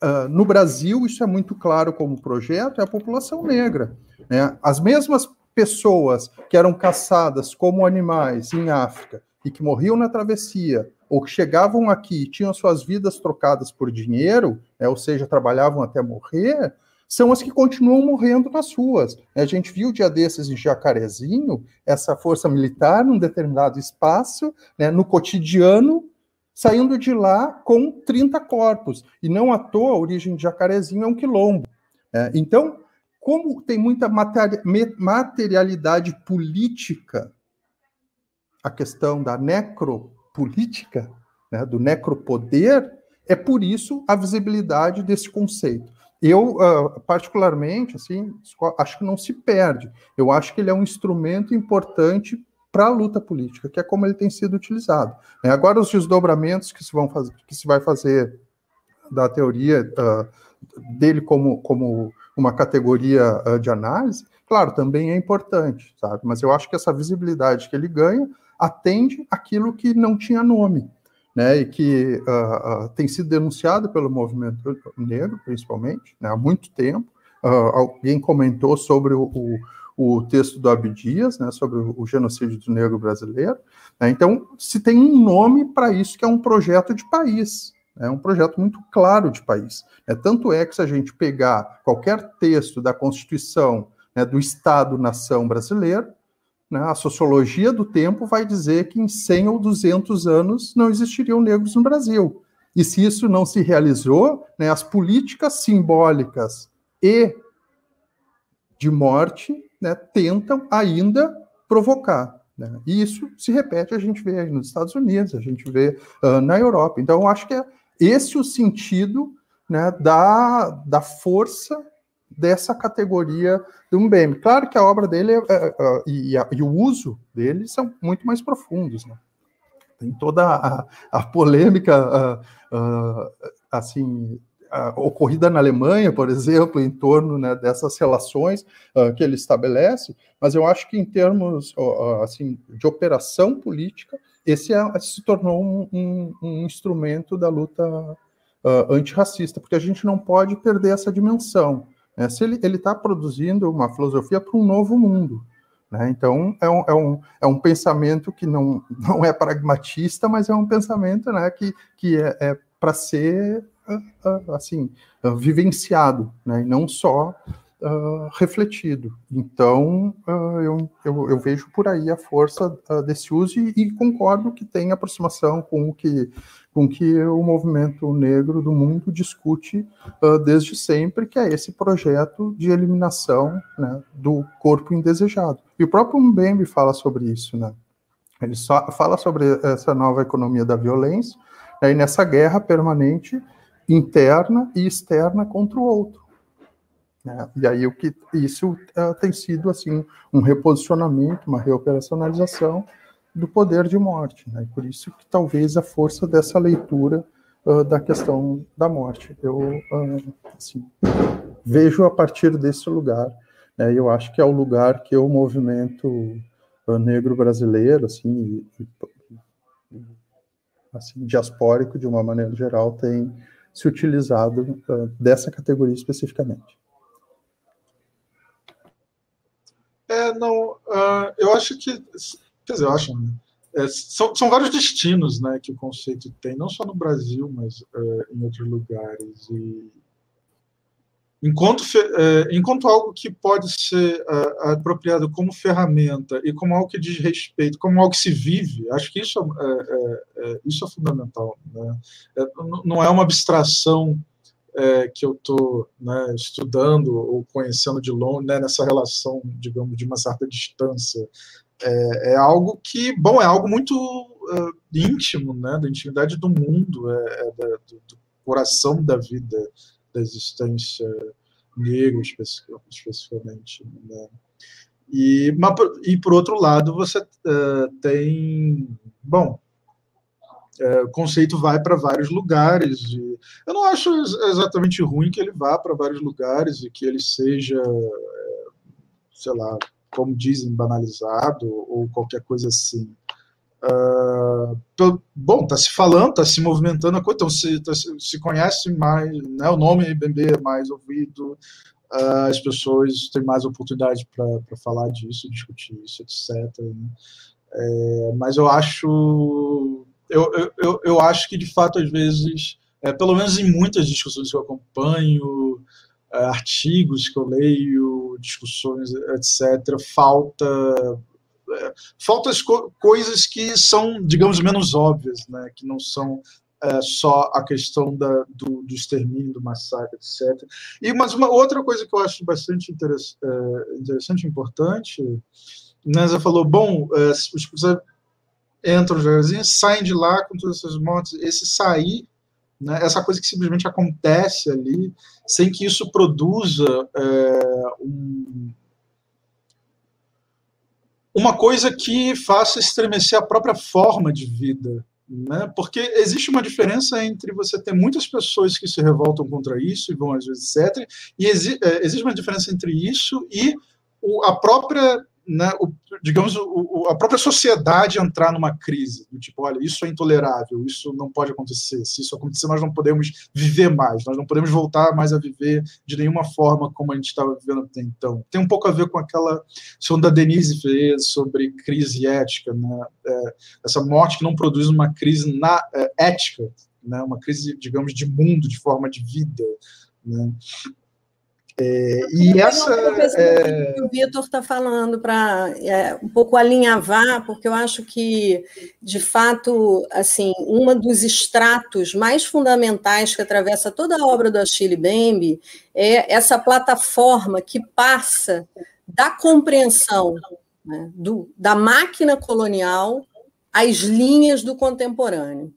Uh, 0.02 0.28
no 0.28 0.44
Brasil, 0.44 1.04
isso 1.06 1.24
é 1.24 1.26
muito 1.26 1.54
claro 1.54 1.92
como 1.92 2.20
projeto, 2.20 2.80
é 2.80 2.84
a 2.84 2.86
população 2.86 3.42
negra. 3.42 3.96
Né? 4.30 4.56
As 4.62 4.78
mesmas 4.78 5.28
pessoas 5.54 6.30
que 6.48 6.56
eram 6.56 6.72
caçadas 6.72 7.54
como 7.54 7.84
animais 7.84 8.52
em 8.52 8.70
África 8.70 9.22
e 9.44 9.50
que 9.50 9.62
morriam 9.62 9.96
na 9.96 10.08
travessia, 10.08 10.88
ou 11.08 11.22
que 11.22 11.30
chegavam 11.30 11.90
aqui 11.90 12.22
e 12.22 12.30
tinham 12.30 12.54
suas 12.54 12.84
vidas 12.84 13.18
trocadas 13.18 13.72
por 13.72 13.90
dinheiro, 13.90 14.60
né? 14.78 14.88
ou 14.88 14.96
seja, 14.96 15.26
trabalhavam 15.26 15.82
até 15.82 16.00
morrer, 16.00 16.74
são 17.08 17.32
as 17.32 17.42
que 17.42 17.50
continuam 17.50 18.04
morrendo 18.04 18.50
nas 18.50 18.74
ruas. 18.74 19.16
A 19.34 19.46
gente 19.46 19.72
viu 19.72 19.90
dia 19.90 20.10
desses 20.10 20.50
em 20.50 20.56
Jacarezinho, 20.56 21.64
essa 21.86 22.14
força 22.14 22.48
militar 22.48 23.02
num 23.04 23.18
determinado 23.18 23.78
espaço, 23.78 24.54
né, 24.78 24.90
no 24.90 25.04
cotidiano, 25.04 26.04
saindo 26.58 26.98
de 26.98 27.14
lá 27.14 27.52
com 27.52 27.92
30 28.04 28.40
corpos. 28.40 29.04
E 29.22 29.28
não 29.28 29.52
à 29.52 29.60
toa, 29.60 29.92
a 29.92 29.98
origem 29.98 30.34
de 30.34 30.42
Jacarezinho 30.42 31.04
é 31.04 31.06
um 31.06 31.14
quilombo. 31.14 31.68
É, 32.12 32.32
então, 32.34 32.80
como 33.20 33.62
tem 33.62 33.78
muita 33.78 34.08
materialidade 34.08 36.18
política, 36.26 37.32
a 38.60 38.68
questão 38.68 39.22
da 39.22 39.38
necropolítica, 39.38 41.08
né, 41.52 41.64
do 41.64 41.78
necropoder, 41.78 42.90
é 43.28 43.36
por 43.36 43.62
isso 43.62 44.04
a 44.08 44.16
visibilidade 44.16 45.04
desse 45.04 45.30
conceito. 45.30 45.92
Eu, 46.20 46.56
uh, 46.56 47.00
particularmente, 47.06 47.94
assim, 47.94 48.34
acho 48.80 48.98
que 48.98 49.04
não 49.04 49.16
se 49.16 49.32
perde. 49.32 49.88
Eu 50.16 50.32
acho 50.32 50.52
que 50.52 50.60
ele 50.60 50.70
é 50.70 50.74
um 50.74 50.82
instrumento 50.82 51.54
importante 51.54 52.36
para 52.70 52.86
a 52.86 52.90
luta 52.90 53.20
política, 53.20 53.68
que 53.68 53.80
é 53.80 53.82
como 53.82 54.06
ele 54.06 54.14
tem 54.14 54.30
sido 54.30 54.54
utilizado. 54.54 55.14
É, 55.44 55.50
agora, 55.50 55.80
os 55.80 55.90
desdobramentos 55.90 56.72
que 56.72 56.84
se, 56.84 56.92
vão 56.92 57.08
fazer, 57.08 57.32
que 57.46 57.54
se 57.54 57.66
vai 57.66 57.80
fazer 57.80 58.38
da 59.10 59.28
teoria 59.28 59.90
uh, 59.98 60.28
dele 60.98 61.20
como, 61.20 61.62
como 61.62 62.12
uma 62.36 62.52
categoria 62.52 63.42
uh, 63.46 63.58
de 63.58 63.70
análise, 63.70 64.24
claro, 64.46 64.72
também 64.74 65.10
é 65.10 65.16
importante, 65.16 65.94
sabe? 66.00 66.20
Mas 66.24 66.42
eu 66.42 66.52
acho 66.52 66.68
que 66.68 66.76
essa 66.76 66.92
visibilidade 66.92 67.68
que 67.68 67.76
ele 67.76 67.88
ganha 67.88 68.28
atende 68.58 69.26
aquilo 69.30 69.72
que 69.72 69.94
não 69.94 70.18
tinha 70.18 70.42
nome, 70.42 70.90
né? 71.34 71.56
E 71.56 71.64
que 71.64 72.22
uh, 72.22 72.88
tem 72.90 73.08
sido 73.08 73.28
denunciado 73.28 73.88
pelo 73.88 74.10
movimento 74.10 74.76
negro, 74.96 75.40
principalmente, 75.44 76.16
né? 76.20 76.28
há 76.28 76.36
muito 76.36 76.70
tempo. 76.72 77.06
alguém 77.42 78.20
comentou 78.20 78.76
sobre 78.76 79.14
o, 79.14 79.22
o 79.22 79.58
o 80.00 80.22
texto 80.22 80.60
do 80.60 80.70
Abdias, 80.70 81.40
né, 81.40 81.50
sobre 81.50 81.80
o, 81.80 82.06
genocídio 82.06 82.56
do 82.56 82.72
negro 82.72 82.96
brasileiro. 83.00 83.56
Né, 83.98 84.08
então, 84.08 84.46
se 84.56 84.78
tem 84.78 84.96
um 84.96 85.24
nome 85.24 85.64
para 85.74 85.92
isso, 85.92 86.16
que 86.16 86.24
é 86.24 86.28
um 86.28 86.38
projeto 86.38 86.94
de 86.94 87.04
país, 87.10 87.72
é 87.98 88.08
um 88.08 88.16
projeto 88.16 88.60
muito 88.60 88.78
claro 88.92 89.28
de 89.28 89.42
país. 89.42 89.84
É, 90.06 90.14
tanto 90.14 90.52
é 90.52 90.64
que 90.64 90.76
se 90.76 90.80
a 90.80 90.86
gente 90.86 91.12
pegar 91.12 91.80
qualquer 91.84 92.30
texto 92.38 92.80
da 92.80 92.94
Constituição 92.94 93.88
né, 94.14 94.24
do 94.24 94.38
Estado-nação 94.38 95.48
brasileiro, 95.48 96.06
né, 96.70 96.78
a 96.78 96.94
sociologia 96.94 97.72
do 97.72 97.84
tempo 97.84 98.24
vai 98.24 98.46
dizer 98.46 98.88
que 98.88 99.00
em 99.00 99.08
100 99.08 99.48
ou 99.48 99.58
200 99.58 100.28
anos 100.28 100.76
não 100.76 100.88
existiriam 100.88 101.40
negros 101.40 101.74
no 101.74 101.82
Brasil. 101.82 102.44
E 102.76 102.84
se 102.84 103.04
isso 103.04 103.28
não 103.28 103.44
se 103.44 103.62
realizou, 103.62 104.46
né, 104.56 104.70
as 104.70 104.84
políticas 104.84 105.54
simbólicas 105.54 106.70
e 107.02 107.34
de 108.78 108.92
morte 108.92 109.67
né, 109.80 109.94
tentam 109.94 110.66
ainda 110.70 111.34
provocar. 111.68 112.38
Né? 112.56 112.80
E 112.86 113.00
isso 113.00 113.28
se 113.36 113.52
repete, 113.52 113.94
a 113.94 113.98
gente 113.98 114.22
vê 114.22 114.44
nos 114.46 114.68
Estados 114.68 114.94
Unidos, 114.94 115.34
a 115.34 115.40
gente 115.40 115.70
vê 115.70 115.98
uh, 116.22 116.40
na 116.40 116.58
Europa. 116.58 117.00
Então, 117.00 117.20
eu 117.20 117.28
acho 117.28 117.46
que 117.46 117.54
é 117.54 117.64
esse 118.00 118.36
o 118.36 118.44
sentido 118.44 119.32
né, 119.68 119.92
da, 120.00 120.70
da 120.86 121.00
força 121.00 121.80
dessa 122.30 122.74
categoria 122.74 123.62
do 123.90 124.00
Mbembe. 124.00 124.40
Claro 124.40 124.68
que 124.68 124.78
a 124.78 124.84
obra 124.84 125.06
dele 125.06 125.32
é, 125.32 125.36
é, 125.36 125.74
é, 125.78 126.02
e, 126.06 126.36
a, 126.36 126.48
e, 126.52 126.62
o 126.62 126.68
uso 126.68 127.18
dele 127.34 127.66
são 127.66 127.92
muito 128.02 128.26
mais 128.26 128.42
profundos. 128.42 129.06
Né? 129.06 129.16
Tem 129.98 130.12
toda 130.12 130.46
a, 130.46 130.86
a 131.10 131.22
polêmica 131.22 132.40
uh, 132.72 133.30
uh, 134.72 135.00
ocorrida 135.00 135.50
na 135.50 135.58
Alemanha, 135.58 136.12
por 136.12 136.28
exemplo, 136.28 136.80
em 136.80 136.90
torno 136.90 137.38
né, 137.38 137.54
dessas 137.54 137.98
relações 137.98 138.64
uh, 138.94 139.14
que 139.14 139.22
ele 139.22 139.34
estabelece, 139.34 140.16
mas 140.40 140.54
eu 140.54 140.66
acho 140.66 140.88
que 140.88 140.98
em 140.98 141.04
termos 141.04 141.74
uh, 141.76 142.22
assim 142.22 142.58
de 142.68 142.86
operação 142.86 143.60
política, 143.60 144.18
esse 144.46 144.72
é, 144.72 144.98
se 145.00 145.22
tornou 145.22 145.62
um, 145.62 145.88
um, 145.92 146.34
um, 146.42 146.66
instrumento 146.66 147.36
da 147.36 147.48
luta 147.48 147.86
uh, 147.86 148.92
antirracista, 148.92 149.60
porque 149.60 149.74
a 149.74 149.80
gente 149.80 150.06
não 150.06 150.16
pode 150.16 150.56
perder 150.56 150.94
essa 150.94 151.12
dimensão. 151.12 151.86
Né? 152.16 152.28
Se 152.28 152.44
ele 152.44 152.56
está 152.76 152.94
produzindo 152.94 153.70
uma 153.70 153.94
filosofia 153.94 154.40
para 154.40 154.58
um 154.58 154.64
novo 154.64 154.98
mundo, 154.98 155.42
né? 155.90 156.10
Então, 156.10 156.54
é 156.60 156.68
um, 156.68 156.84
é, 156.86 156.94
um, 156.94 157.20
é 157.42 157.46
um 157.46 157.58
pensamento 157.58 158.30
que 158.30 158.46
não, 158.46 158.82
não 158.90 159.24
é 159.24 159.32
pragmatista, 159.32 160.28
mas 160.28 160.48
é 160.48 160.54
um 160.54 160.66
pensamento 160.66 161.32
né, 161.32 161.50
que, 161.50 161.74
que 161.96 162.16
é, 162.20 162.36
é 162.40 162.58
para 162.78 162.92
ser 162.92 163.64
assim 164.54 164.90
vivenciado, 165.36 166.32
né, 166.44 166.62
e 166.62 166.64
não 166.64 166.86
só 166.86 167.34
uh, 167.80 168.28
refletido. 168.38 169.12
Então, 169.30 170.14
uh, 170.26 170.60
eu, 170.60 170.90
eu, 171.04 171.30
eu, 171.30 171.38
vejo 171.38 171.70
por 171.70 171.88
aí 171.88 172.10
a 172.10 172.16
força 172.16 172.66
uh, 172.90 173.02
desse 173.02 173.32
uso 173.32 173.58
e, 173.58 173.72
e, 173.76 173.90
concordo 173.92 174.52
que 174.52 174.64
tem 174.64 174.92
aproximação 174.92 175.62
com 175.62 175.88
o 175.88 175.94
que, 175.94 176.30
com 176.72 176.88
que 176.88 177.22
o 177.22 177.42
movimento 177.42 178.12
negro 178.12 178.60
do 178.62 178.72
mundo 178.72 179.10
discute 179.12 179.86
desde 180.44 180.76
sempre, 180.76 181.26
que 181.26 181.38
é 181.38 181.48
esse 181.48 181.72
projeto 181.72 182.54
de 182.58 182.70
eliminação 182.70 183.60
né, 183.78 184.02
do 184.14 184.44
corpo 184.60 184.94
indesejado. 184.94 185.58
E 185.78 185.84
o 185.84 185.88
próprio 185.88 186.20
Mbembe 186.20 186.64
fala 186.66 186.92
sobre 186.92 187.24
isso, 187.24 187.56
né? 187.56 187.72
Ele 188.40 188.54
fala 188.96 189.16
sobre 189.16 189.44
essa 189.64 189.92
nova 189.92 190.22
economia 190.22 190.64
da 190.64 190.76
violência, 190.76 191.36
né, 191.82 191.90
e 191.90 191.94
nessa 191.94 192.22
guerra 192.22 192.60
permanente 192.60 193.42
interna 193.88 194.70
e 194.74 194.86
externa 194.86 195.46
contra 195.46 195.78
o 195.78 195.82
outro. 195.82 196.22
Né? 197.24 197.48
E 197.56 197.66
aí 197.66 197.86
o 197.86 197.94
que 197.94 198.14
isso 198.34 198.70
uh, 198.70 199.14
tem 199.20 199.32
sido 199.32 199.70
assim 199.70 200.04
um 200.32 200.40
reposicionamento, 200.40 201.48
uma 201.48 201.60
reoperacionalização 201.60 202.84
do 203.34 203.48
poder 203.48 203.86
de 203.86 203.98
morte. 203.98 204.48
Né? 204.50 204.66
por 204.74 204.84
isso 204.84 205.10
que 205.12 205.26
talvez 205.26 205.76
a 205.76 205.82
força 205.82 206.26
dessa 206.26 206.58
leitura 206.58 207.24
uh, 207.64 207.84
da 207.84 208.00
questão 208.00 208.64
da 208.76 208.88
morte. 208.88 209.36
Eu 209.42 209.58
uh, 209.58 210.34
assim, 210.56 210.84
vejo 211.64 212.04
a 212.04 212.10
partir 212.10 212.56
desse 212.56 212.88
lugar. 212.88 213.30
Né? 213.76 213.92
Eu 213.92 214.10
acho 214.10 214.32
que 214.32 214.40
é 214.40 214.44
o 214.44 214.52
lugar 214.52 215.02
que 215.02 215.16
o 215.16 215.28
movimento 215.28 216.40
negro 216.98 217.36
brasileiro, 217.36 218.06
assim, 218.06 218.64
e, 218.80 218.88
assim, 220.94 221.26
diaspórico 221.26 221.98
de 221.98 222.06
uma 222.06 222.22
maneira 222.22 222.54
geral, 222.54 222.92
tem 222.92 223.30
se 223.72 223.86
utilizado 223.86 224.82
uh, 224.88 225.06
dessa 225.20 225.50
categoria 225.50 225.94
especificamente. 225.94 226.78
É, 230.08 230.32
não, 230.34 230.72
uh, 230.86 231.34
eu 231.36 231.52
acho 231.52 231.76
que, 231.78 232.02
quer 232.64 232.72
dizer, 232.72 232.86
eu 232.86 232.92
acho, 232.92 233.12
é, 233.74 233.86
são, 233.88 234.34
são 234.34 234.48
vários 234.48 234.70
destinos, 234.70 235.40
né, 235.40 235.60
que 235.62 235.70
o 235.70 235.76
conceito 235.76 236.30
tem, 236.40 236.56
não 236.56 236.68
só 236.68 236.84
no 236.84 236.94
Brasil, 236.94 237.50
mas 237.52 237.80
uh, 237.94 238.24
em 238.34 238.42
outros 238.42 238.66
lugares, 238.66 239.48
e 239.50 239.92
enquanto, 241.42 241.84
é, 241.96 242.56
enquanto 242.56 242.88
algo 242.88 243.12
que 243.12 243.30
pode 243.30 243.70
ser 243.70 244.24
é, 244.28 244.72
apropriado 244.72 245.30
como 245.30 245.52
ferramenta 245.52 246.40
e 246.44 246.52
como 246.52 246.74
algo 246.74 246.88
que 246.88 246.98
diz 246.98 247.18
respeito, 247.18 247.78
como 247.78 248.00
algo 248.00 248.12
que 248.12 248.18
se 248.18 248.30
vive, 248.30 248.90
acho 248.92 249.12
que 249.12 249.20
isso 249.20 249.38
é, 249.40 250.44
é, 250.44 250.52
é 250.52 250.60
isso 250.64 250.84
é 250.84 250.90
fundamental. 250.90 251.58
Né? 251.72 251.98
não 252.84 253.02
é 253.02 253.08
uma 253.08 253.22
abstração 253.22 254.18
que 255.12 255.26
eu 255.26 255.32
estou 255.32 255.88
né, 255.98 256.34
estudando 256.36 257.12
ou 257.12 257.44
conhecendo 257.52 258.00
de 258.00 258.12
longe, 258.12 258.46
né, 258.46 258.60
nessa 258.60 258.84
relação, 258.84 259.42
digamos, 259.44 259.96
de 259.96 260.04
uma 260.04 260.16
certa 260.16 260.46
distância. 260.46 261.28
É, 261.82 262.36
algo 262.36 262.78
que, 262.82 263.12
bom, 263.20 263.42
é 263.42 263.44
algo 263.44 263.68
muito 263.68 263.92
uh, 263.92 264.72
íntimo, 264.94 265.52
né, 265.52 265.80
da 265.82 265.88
intimidade 265.88 266.36
do 266.36 266.48
mundo, 266.48 267.10
é, 267.10 267.44
do, 267.88 267.96
do 268.08 268.18
coração 268.44 269.02
da 269.02 269.16
vida 269.16 269.58
da 270.12 270.20
existência 270.20 271.08
negra, 271.76 272.20
especificamente. 272.90 273.84
Né? 274.04 274.28
E, 275.10 275.54
mas, 275.58 275.74
e, 276.04 276.16
por 276.16 276.34
outro 276.34 276.60
lado, 276.60 276.94
você 276.94 277.18
uh, 277.18 277.88
tem. 278.02 278.88
Bom, 279.22 279.58
uh, 280.80 281.04
o 281.04 281.10
conceito 281.10 281.58
vai 281.58 281.80
para 281.82 281.96
vários 281.96 282.30
lugares. 282.30 283.00
E 283.00 283.38
eu 283.66 283.74
não 283.74 283.84
acho 283.84 284.10
exatamente 284.50 285.02
ruim 285.02 285.30
que 285.30 285.40
ele 285.40 285.52
vá 285.52 285.78
para 285.78 285.94
vários 285.94 286.20
lugares 286.20 286.82
e 286.82 286.90
que 286.90 287.06
ele 287.06 287.20
seja, 287.20 287.82
sei 289.32 289.52
lá, 289.54 289.78
como 290.10 290.36
dizem, 290.36 290.74
banalizado 290.74 291.66
ou 291.66 292.08
qualquer 292.08 292.42
coisa 292.42 292.68
assim. 292.68 293.14
Uh, 293.82 294.76
bom, 295.34 295.62
está 295.62 295.76
se 295.76 295.90
falando, 295.90 296.30
está 296.30 296.44
se 296.44 296.60
movimentando 296.60 297.16
a 297.16 297.22
coisa, 297.22 297.36
então 297.36 297.48
se, 297.48 297.80
tá, 297.80 297.92
se 297.94 298.40
conhece 298.40 298.92
mais, 298.92 299.30
né, 299.30 299.70
o 299.70 299.76
nome 299.76 300.10
IBB 300.10 300.54
é 300.54 300.60
mais 300.60 300.90
ouvido, 300.90 301.56
uh, 302.12 302.48
as 302.48 302.58
pessoas 302.58 303.28
têm 303.32 303.44
mais 303.44 303.64
oportunidade 303.64 304.26
para 304.34 304.76
falar 304.82 305.08
disso, 305.10 305.48
discutir 305.50 305.96
isso, 306.04 306.22
etc. 306.22 306.56
Né? 306.78 307.08
É, 307.72 308.32
mas 308.36 308.56
eu 308.56 308.66
acho, 308.66 310.06
eu, 310.28 310.72
eu, 310.78 311.00
eu 311.04 311.20
acho 311.20 311.48
que 311.48 311.56
de 311.56 311.72
fato 311.72 312.00
às 312.00 312.10
vezes, 312.10 312.78
é, 313.00 313.12
pelo 313.12 313.36
menos 313.36 313.58
em 313.58 313.70
muitas 313.70 314.08
discussões 314.08 314.50
que 314.50 314.56
eu 314.56 314.62
acompanho, 314.62 315.80
é, 316.32 316.44
artigos 316.44 317.28
que 317.28 317.38
eu 317.38 317.46
leio, 317.46 318.36
discussões, 318.40 319.12
etc., 319.12 320.00
falta 320.14 320.66
faltam 322.18 322.50
as 322.50 322.62
co 322.62 322.92
coisas 323.00 323.46
que 323.46 323.76
são, 323.76 324.22
digamos, 324.22 324.60
menos 324.60 324.94
óbvias, 324.94 325.46
né? 325.48 325.70
que 325.74 325.86
não 325.86 325.98
são 325.98 326.42
é, 326.82 327.00
só 327.02 327.50
a 327.54 327.64
questão 327.64 328.14
da, 328.14 328.44
do, 328.48 328.82
do 328.82 328.94
extermínio, 328.94 329.52
do 329.52 329.60
massacre, 329.60 330.16
etc. 330.16 330.68
E 331.02 331.12
mas 331.12 331.34
uma 331.34 331.48
outra 331.50 331.82
coisa 331.82 332.06
que 332.06 332.14
eu 332.14 332.20
acho 332.20 332.44
bastante 332.44 332.92
interess, 332.92 333.36
é, 333.42 333.96
interessante 333.96 334.46
importante, 334.46 335.22
Nasa 336.04 336.40
falou, 336.40 336.64
bom, 336.64 337.08
é, 337.14 337.30
os 337.30 337.66
policiais 337.66 337.98
entram 338.84 339.18
no 339.18 339.64
saem 339.64 340.02
de 340.02 340.14
lá 340.14 340.44
com 340.44 340.56
todas 340.56 340.78
essas 340.78 340.96
mortes, 340.98 341.34
esse 341.34 341.66
sair, 341.66 342.28
né, 342.80 342.98
essa 343.02 343.22
coisa 343.22 343.40
que 343.40 343.46
simplesmente 343.46 343.88
acontece 343.88 344.70
ali, 344.70 345.12
sem 345.46 345.70
que 345.70 345.84
isso 345.84 346.10
produza 346.12 346.86
é, 347.16 347.92
um, 348.00 348.70
uma 351.38 351.56
coisa 351.56 351.94
que 351.94 352.34
faça 352.34 352.80
estremecer 352.80 353.38
a 353.38 353.42
própria 353.42 353.74
forma 353.74 354.32
de 354.32 354.44
vida. 354.44 355.04
Né? 355.28 355.70
Porque 355.76 356.00
existe 356.00 356.50
uma 356.50 356.62
diferença 356.62 357.24
entre 357.24 357.52
você 357.52 357.80
ter 357.80 357.92
muitas 357.92 358.26
pessoas 358.26 358.76
que 358.76 358.88
se 358.88 359.00
revoltam 359.00 359.46
contra 359.46 359.80
isso 359.80 360.10
e 360.10 360.16
vão 360.16 360.32
às 360.32 360.44
vezes, 360.44 360.74
etc. 360.74 361.08
E 361.38 361.46
exi 361.46 361.78
é, 361.82 362.04
existe 362.04 362.24
uma 362.24 362.34
diferença 362.34 362.72
entre 362.72 362.90
isso 362.92 363.46
e 363.50 363.74
o, 364.20 364.44
a 364.44 364.56
própria 364.56 365.24
né, 365.48 365.72
o, 365.80 365.90
digamos, 366.22 366.54
o, 366.56 367.06
a 367.08 367.16
própria 367.16 367.38
sociedade 367.38 368.20
entrar 368.20 368.52
numa 368.52 368.76
crise, 368.76 369.26
do 369.32 369.38
tipo, 369.38 369.64
olha, 369.64 369.78
isso 369.80 370.04
é 370.04 370.08
intolerável, 370.08 370.84
isso 370.84 371.12
não 371.14 371.32
pode 371.32 371.52
acontecer, 371.52 372.04
se 372.04 372.20
isso 372.20 372.36
acontecer, 372.36 372.66
nós 372.66 372.82
não 372.82 372.92
podemos 372.92 373.48
viver 373.54 373.88
mais, 373.88 374.24
nós 374.26 374.36
não 374.36 374.44
podemos 374.44 374.68
voltar 374.68 375.16
mais 375.16 375.32
a 375.32 375.38
viver 375.38 375.82
de 376.04 376.16
nenhuma 376.18 376.44
forma 376.44 376.92
como 376.92 377.12
a 377.12 377.16
gente 377.16 377.28
estava 377.28 377.56
vivendo 377.58 377.80
até 377.80 378.02
então. 378.02 378.44
Tem 378.50 378.60
um 378.60 378.68
pouco 378.68 378.88
a 378.88 378.92
ver 378.92 379.08
com 379.08 379.18
aquela 379.18 379.64
questão 379.98 380.20
da 380.20 380.28
Denise 380.28 380.82
fez 380.82 381.28
sobre 381.28 381.72
crise 381.72 382.26
ética, 382.26 382.74
né, 382.74 383.00
é, 383.26 383.54
essa 383.86 384.04
morte 384.04 384.38
que 384.38 384.44
não 384.44 384.54
produz 384.54 384.88
uma 384.88 385.14
crise 385.14 385.58
na, 385.58 385.80
é, 385.94 386.12
ética, 386.18 386.70
né, 387.02 387.22
uma 387.22 387.40
crise, 387.40 387.74
digamos, 387.78 388.12
de 388.12 388.26
mundo, 388.26 388.68
de 388.68 388.78
forma 388.78 389.08
de 389.08 389.24
vida, 389.24 389.64
né, 390.22 390.52
é, 391.80 392.20
e 392.32 392.60
essa 392.60 392.92
é... 393.40 393.92
que 393.92 394.02
o 394.02 394.08
Vitor 394.08 394.42
está 394.42 394.60
falando 394.60 395.20
para 395.20 395.72
é, 395.80 396.18
um 396.20 396.28
pouco 396.28 396.56
alinhavar, 396.56 397.46
porque 397.46 397.68
eu 397.68 397.72
acho 397.72 398.04
que 398.04 398.64
de 399.00 399.20
fato 399.20 400.04
assim 400.10 400.52
uma 400.58 400.92
dos 400.92 401.22
estratos 401.22 402.14
mais 402.14 402.44
fundamentais 402.44 403.36
que 403.36 403.42
atravessa 403.42 403.92
toda 403.92 404.16
a 404.16 404.26
obra 404.26 404.50
do 404.50 404.58
Achille 404.58 404.96
Bembe 404.96 405.60
é 405.94 406.32
essa 406.34 406.58
plataforma 406.58 407.60
que 407.60 407.80
passa 407.94 408.68
da 409.06 409.30
compreensão 409.30 410.34
né, 410.84 411.10
do, 411.14 411.48
da 411.56 411.76
máquina 411.76 412.36
colonial 412.36 413.24
às 413.72 413.98
linhas 413.98 414.64
do 414.64 414.74
contemporâneo. 414.74 415.72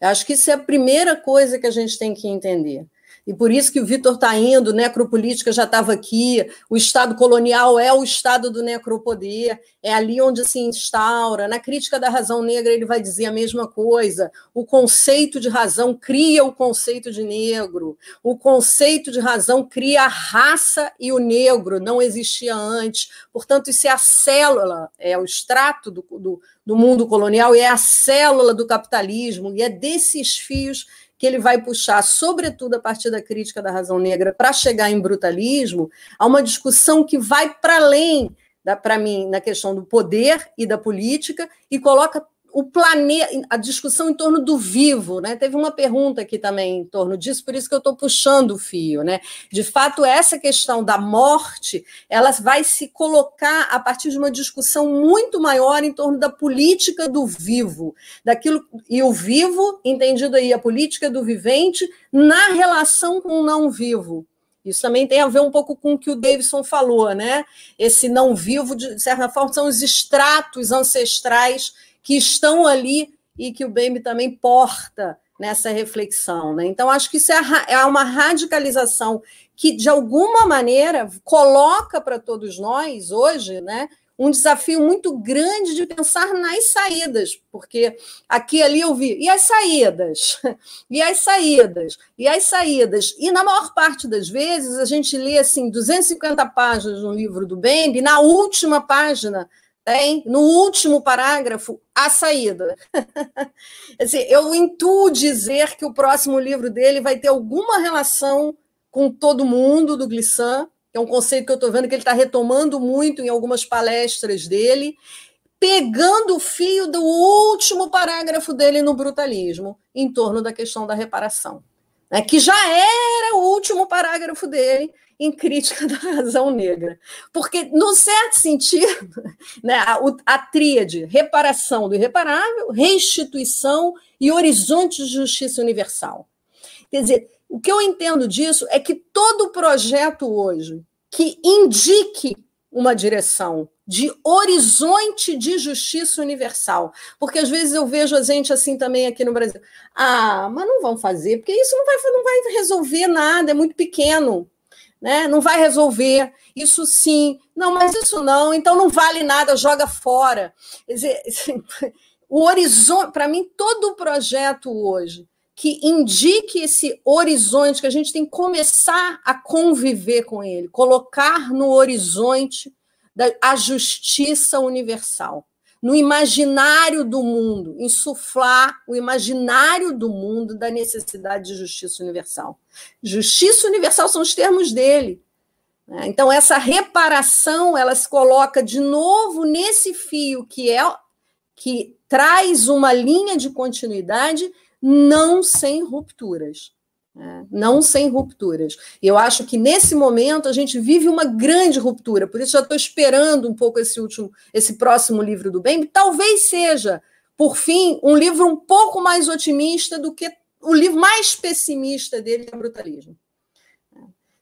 Eu 0.00 0.08
acho 0.08 0.24
que 0.24 0.32
isso 0.32 0.50
é 0.50 0.54
a 0.54 0.58
primeira 0.58 1.14
coisa 1.14 1.58
que 1.58 1.66
a 1.66 1.70
gente 1.70 1.98
tem 1.98 2.14
que 2.14 2.26
entender 2.26 2.86
e 3.24 3.32
por 3.32 3.52
isso 3.52 3.72
que 3.72 3.80
o 3.80 3.86
Vitor 3.86 4.14
está 4.14 4.36
indo, 4.36 4.72
necropolítica 4.72 5.52
já 5.52 5.62
estava 5.62 5.92
aqui, 5.92 6.44
o 6.68 6.76
Estado 6.76 7.14
colonial 7.14 7.78
é 7.78 7.92
o 7.92 8.02
Estado 8.02 8.50
do 8.50 8.62
necropoder, 8.62 9.60
é 9.80 9.94
ali 9.94 10.20
onde 10.20 10.44
se 10.44 10.58
instaura. 10.58 11.46
Na 11.46 11.60
crítica 11.60 12.00
da 12.00 12.08
razão 12.08 12.42
negra, 12.42 12.72
ele 12.72 12.84
vai 12.84 13.00
dizer 13.00 13.26
a 13.26 13.32
mesma 13.32 13.68
coisa. 13.68 14.32
O 14.52 14.64
conceito 14.64 15.38
de 15.38 15.48
razão 15.48 15.94
cria 15.94 16.44
o 16.44 16.52
conceito 16.52 17.12
de 17.12 17.22
negro, 17.22 17.96
o 18.24 18.36
conceito 18.36 19.12
de 19.12 19.20
razão 19.20 19.64
cria 19.64 20.02
a 20.02 20.08
raça 20.08 20.92
e 20.98 21.12
o 21.12 21.18
negro, 21.18 21.78
não 21.78 22.02
existia 22.02 22.56
antes. 22.56 23.08
Portanto, 23.32 23.70
isso 23.70 23.86
é 23.86 23.90
a 23.90 23.98
célula, 23.98 24.90
é 24.98 25.16
o 25.16 25.24
extrato 25.24 25.92
do, 25.92 26.04
do, 26.10 26.40
do 26.66 26.76
mundo 26.76 27.06
colonial, 27.06 27.54
e 27.54 27.60
é 27.60 27.68
a 27.68 27.76
célula 27.76 28.52
do 28.52 28.66
capitalismo, 28.66 29.54
e 29.54 29.62
é 29.62 29.68
desses 29.68 30.36
fios 30.36 30.86
que 31.22 31.26
ele 31.28 31.38
vai 31.38 31.62
puxar, 31.62 32.02
sobretudo 32.02 32.74
a 32.74 32.80
partir 32.80 33.08
da 33.08 33.22
crítica 33.22 33.62
da 33.62 33.70
razão 33.70 33.96
negra, 33.96 34.34
para 34.36 34.52
chegar 34.52 34.90
em 34.90 34.98
brutalismo, 34.98 35.88
a 36.18 36.26
uma 36.26 36.42
discussão 36.42 37.04
que 37.04 37.16
vai 37.16 37.54
para 37.54 37.76
além, 37.76 38.34
para 38.82 38.98
mim, 38.98 39.28
na 39.28 39.40
questão 39.40 39.72
do 39.72 39.84
poder 39.84 40.50
e 40.58 40.66
da 40.66 40.76
política, 40.76 41.48
e 41.70 41.78
coloca 41.78 42.26
o 42.52 42.64
planeta, 42.64 43.46
a 43.48 43.56
discussão 43.56 44.10
em 44.10 44.14
torno 44.14 44.38
do 44.38 44.58
vivo, 44.58 45.20
né? 45.20 45.34
Teve 45.36 45.56
uma 45.56 45.70
pergunta 45.70 46.20
aqui 46.20 46.38
também 46.38 46.80
em 46.80 46.84
torno 46.84 47.16
disso, 47.16 47.44
por 47.44 47.54
isso 47.54 47.68
que 47.68 47.74
eu 47.74 47.78
estou 47.78 47.96
puxando 47.96 48.52
o 48.52 48.58
fio, 48.58 49.02
né? 49.02 49.20
De 49.50 49.64
fato, 49.64 50.04
essa 50.04 50.38
questão 50.38 50.84
da 50.84 50.98
morte, 50.98 51.84
ela 52.08 52.30
vai 52.32 52.62
se 52.62 52.88
colocar 52.88 53.68
a 53.70 53.80
partir 53.80 54.10
de 54.10 54.18
uma 54.18 54.30
discussão 54.30 54.86
muito 54.86 55.40
maior 55.40 55.82
em 55.82 55.92
torno 55.92 56.18
da 56.18 56.28
política 56.28 57.08
do 57.08 57.26
vivo, 57.26 57.94
daquilo 58.22 58.62
e 58.88 59.02
o 59.02 59.12
vivo, 59.12 59.80
entendido 59.82 60.36
aí 60.36 60.52
a 60.52 60.58
política 60.58 61.10
do 61.10 61.24
vivente 61.24 61.88
na 62.12 62.48
relação 62.48 63.20
com 63.20 63.40
o 63.40 63.44
não 63.44 63.70
vivo. 63.70 64.26
Isso 64.64 64.80
também 64.82 65.08
tem 65.08 65.20
a 65.20 65.26
ver 65.26 65.40
um 65.40 65.50
pouco 65.50 65.74
com 65.74 65.94
o 65.94 65.98
que 65.98 66.10
o 66.10 66.14
Davidson 66.14 66.62
falou, 66.62 67.12
né? 67.14 67.44
Esse 67.78 68.08
não 68.08 68.34
vivo, 68.34 68.76
de 68.76 69.00
certa 69.00 69.28
forma, 69.28 69.52
são 69.52 69.66
os 69.66 69.82
estratos 69.82 70.70
ancestrais 70.70 71.72
que 72.02 72.16
estão 72.16 72.66
ali 72.66 73.14
e 73.38 73.52
que 73.52 73.64
o 73.64 73.70
Bembe 73.70 74.00
também 74.00 74.30
porta 74.30 75.18
nessa 75.38 75.70
reflexão. 75.70 76.54
Né? 76.54 76.66
Então, 76.66 76.90
acho 76.90 77.10
que 77.10 77.16
isso 77.16 77.32
é, 77.32 77.40
é 77.68 77.84
uma 77.84 78.04
radicalização 78.04 79.22
que, 79.56 79.72
de 79.72 79.88
alguma 79.88 80.46
maneira, 80.46 81.08
coloca 81.24 82.00
para 82.00 82.18
todos 82.18 82.58
nós 82.58 83.10
hoje 83.10 83.60
né, 83.60 83.88
um 84.18 84.30
desafio 84.30 84.80
muito 84.80 85.16
grande 85.18 85.74
de 85.74 85.86
pensar 85.86 86.32
nas 86.34 86.70
saídas, 86.70 87.40
porque 87.50 87.96
aqui 88.28 88.58
e 88.58 88.62
ali 88.62 88.80
eu 88.80 88.94
vi, 88.94 89.18
e 89.18 89.28
as 89.28 89.42
saídas? 89.42 90.40
E 90.88 91.00
as 91.00 91.18
saídas? 91.18 91.98
E 92.18 92.28
as 92.28 92.44
saídas? 92.44 93.16
E 93.18 93.32
na 93.32 93.42
maior 93.42 93.72
parte 93.74 94.06
das 94.06 94.28
vezes 94.28 94.78
a 94.78 94.84
gente 94.84 95.16
lê 95.16 95.38
assim 95.38 95.70
250 95.70 96.44
páginas 96.46 97.02
no 97.02 97.12
livro 97.12 97.46
do 97.46 97.56
Bembe, 97.56 98.02
na 98.02 98.20
última 98.20 98.80
página 98.80 99.48
tem 99.84 100.22
no 100.26 100.40
último 100.40 101.02
parágrafo 101.02 101.80
a 101.94 102.08
saída. 102.08 102.76
assim, 104.00 104.18
eu 104.28 104.54
intuo 104.54 105.10
dizer 105.10 105.76
que 105.76 105.84
o 105.84 105.92
próximo 105.92 106.38
livro 106.38 106.70
dele 106.70 107.00
vai 107.00 107.18
ter 107.18 107.28
alguma 107.28 107.78
relação 107.78 108.56
com 108.90 109.10
todo 109.10 109.44
mundo 109.44 109.96
do 109.96 110.06
Glissant, 110.06 110.68
que 110.90 110.98
é 110.98 111.00
um 111.00 111.06
conceito 111.06 111.46
que 111.46 111.52
eu 111.52 111.56
estou 111.56 111.72
vendo 111.72 111.88
que 111.88 111.94
ele 111.94 112.02
está 112.02 112.12
retomando 112.12 112.78
muito 112.78 113.22
em 113.22 113.28
algumas 113.28 113.64
palestras 113.64 114.46
dele, 114.46 114.96
pegando 115.58 116.36
o 116.36 116.40
fio 116.40 116.86
do 116.86 117.02
último 117.02 117.88
parágrafo 117.88 118.52
dele 118.52 118.82
no 118.82 118.94
brutalismo, 118.94 119.78
em 119.94 120.12
torno 120.12 120.42
da 120.42 120.52
questão 120.52 120.86
da 120.86 120.94
reparação. 120.94 121.64
Né, 122.12 122.20
que 122.20 122.38
já 122.38 122.68
era 122.68 123.36
o 123.36 123.54
último 123.54 123.86
parágrafo 123.86 124.46
dele 124.46 124.92
em 125.18 125.32
crítica 125.32 125.86
da 125.88 125.96
razão 125.96 126.50
negra. 126.50 127.00
Porque, 127.32 127.64
no 127.72 127.94
certo 127.94 128.34
sentido, 128.34 129.08
né, 129.64 129.76
a, 129.78 129.98
a 130.26 130.38
tríade 130.38 131.06
reparação 131.06 131.88
do 131.88 131.94
irreparável, 131.94 132.70
restituição 132.70 133.94
e 134.20 134.30
horizonte 134.30 135.02
de 135.02 135.10
justiça 135.10 135.62
universal. 135.62 136.28
Quer 136.90 137.00
dizer, 137.00 137.30
o 137.48 137.58
que 137.58 137.72
eu 137.72 137.80
entendo 137.80 138.28
disso 138.28 138.66
é 138.70 138.78
que 138.78 138.94
todo 138.94 139.50
projeto 139.50 140.30
hoje 140.30 140.82
que 141.10 141.38
indique 141.42 142.36
uma 142.72 142.94
direção 142.94 143.68
de 143.86 144.10
horizonte 144.24 145.36
de 145.36 145.58
justiça 145.58 146.22
universal. 146.22 146.92
Porque 147.18 147.38
às 147.38 147.50
vezes 147.50 147.74
eu 147.74 147.86
vejo 147.86 148.16
a 148.16 148.22
gente 148.22 148.52
assim 148.52 148.78
também 148.78 149.06
aqui 149.06 149.24
no 149.24 149.32
Brasil. 149.34 149.60
Ah, 149.94 150.48
mas 150.50 150.66
não 150.66 150.80
vão 150.80 150.96
fazer, 150.96 151.36
porque 151.38 151.52
isso 151.52 151.76
não 151.76 151.84
vai, 151.84 151.96
não 152.04 152.24
vai 152.24 152.52
resolver 152.54 153.06
nada, 153.06 153.50
é 153.50 153.54
muito 153.54 153.74
pequeno. 153.74 154.50
Né? 155.00 155.28
Não 155.28 155.40
vai 155.40 155.58
resolver. 155.60 156.32
Isso 156.56 156.86
sim. 156.86 157.38
Não, 157.54 157.74
mas 157.74 157.94
isso 157.94 158.22
não. 158.22 158.54
Então 158.54 158.74
não 158.76 158.88
vale 158.88 159.22
nada, 159.22 159.56
joga 159.56 159.86
fora. 159.86 160.54
Quer 160.86 160.94
dizer, 160.94 161.22
o 162.28 162.44
horizonte, 162.44 163.12
para 163.12 163.28
mim, 163.28 163.50
todo 163.56 163.88
o 163.88 163.94
projeto 163.96 164.70
hoje 164.70 165.28
que 165.62 165.78
indique 165.80 166.58
esse 166.58 167.00
horizonte, 167.04 167.80
que 167.80 167.86
a 167.86 167.90
gente 167.90 168.12
tem 168.12 168.24
que 168.24 168.32
começar 168.32 169.20
a 169.24 169.32
conviver 169.32 170.24
com 170.24 170.42
ele, 170.42 170.66
colocar 170.66 171.52
no 171.52 171.68
horizonte 171.68 172.74
da, 173.14 173.32
a 173.40 173.54
justiça 173.54 174.58
universal, 174.58 175.46
no 175.80 175.94
imaginário 175.94 177.04
do 177.04 177.22
mundo, 177.22 177.76
insuflar 177.78 178.76
o 178.88 178.96
imaginário 178.96 179.96
do 179.96 180.08
mundo 180.08 180.58
da 180.58 180.68
necessidade 180.68 181.52
de 181.52 181.56
justiça 181.56 182.02
universal. 182.02 182.58
Justiça 183.00 183.68
universal 183.68 184.08
são 184.08 184.20
os 184.20 184.34
termos 184.34 184.72
dele. 184.72 185.22
Né? 185.86 186.08
Então, 186.08 186.32
essa 186.32 186.58
reparação 186.58 187.78
ela 187.78 187.94
se 187.94 188.08
coloca 188.08 188.64
de 188.64 188.80
novo 188.80 189.44
nesse 189.44 189.94
fio 189.94 190.44
que 190.44 190.72
é 190.72 190.82
que 191.54 191.96
traz 192.08 192.68
uma 192.68 192.92
linha 192.92 193.36
de 193.36 193.50
continuidade 193.50 194.52
não 194.82 195.42
sem 195.42 195.84
rupturas. 195.84 196.72
Né? 197.14 197.46
Não 197.50 197.80
sem 197.80 198.08
rupturas. 198.08 198.76
Eu 199.00 199.16
acho 199.16 199.44
que 199.44 199.56
nesse 199.56 199.94
momento 199.94 200.48
a 200.48 200.52
gente 200.52 200.80
vive 200.80 201.08
uma 201.08 201.24
grande 201.24 201.78
ruptura, 201.78 202.26
por 202.26 202.40
isso 202.40 202.52
já 202.52 202.60
estou 202.60 202.76
esperando 202.76 203.48
um 203.48 203.54
pouco 203.54 203.78
esse 203.78 204.00
último, 204.00 204.32
esse 204.52 204.76
próximo 204.76 205.22
livro 205.22 205.50
do 205.50 205.60
bem. 205.60 205.86
Talvez 205.86 206.48
seja, 206.48 207.02
por 207.36 207.56
fim, 207.56 208.00
um 208.02 208.16
livro 208.16 208.46
um 208.46 208.56
pouco 208.56 209.00
mais 209.00 209.28
otimista 209.28 209.98
do 209.98 210.12
que 210.12 210.30
o 210.60 210.74
livro 210.74 210.98
mais 210.98 211.34
pessimista 211.34 212.20
dele, 212.20 212.44
que 212.44 212.54
é 212.54 212.56
o 212.56 212.60
Brutalismo. 212.60 213.16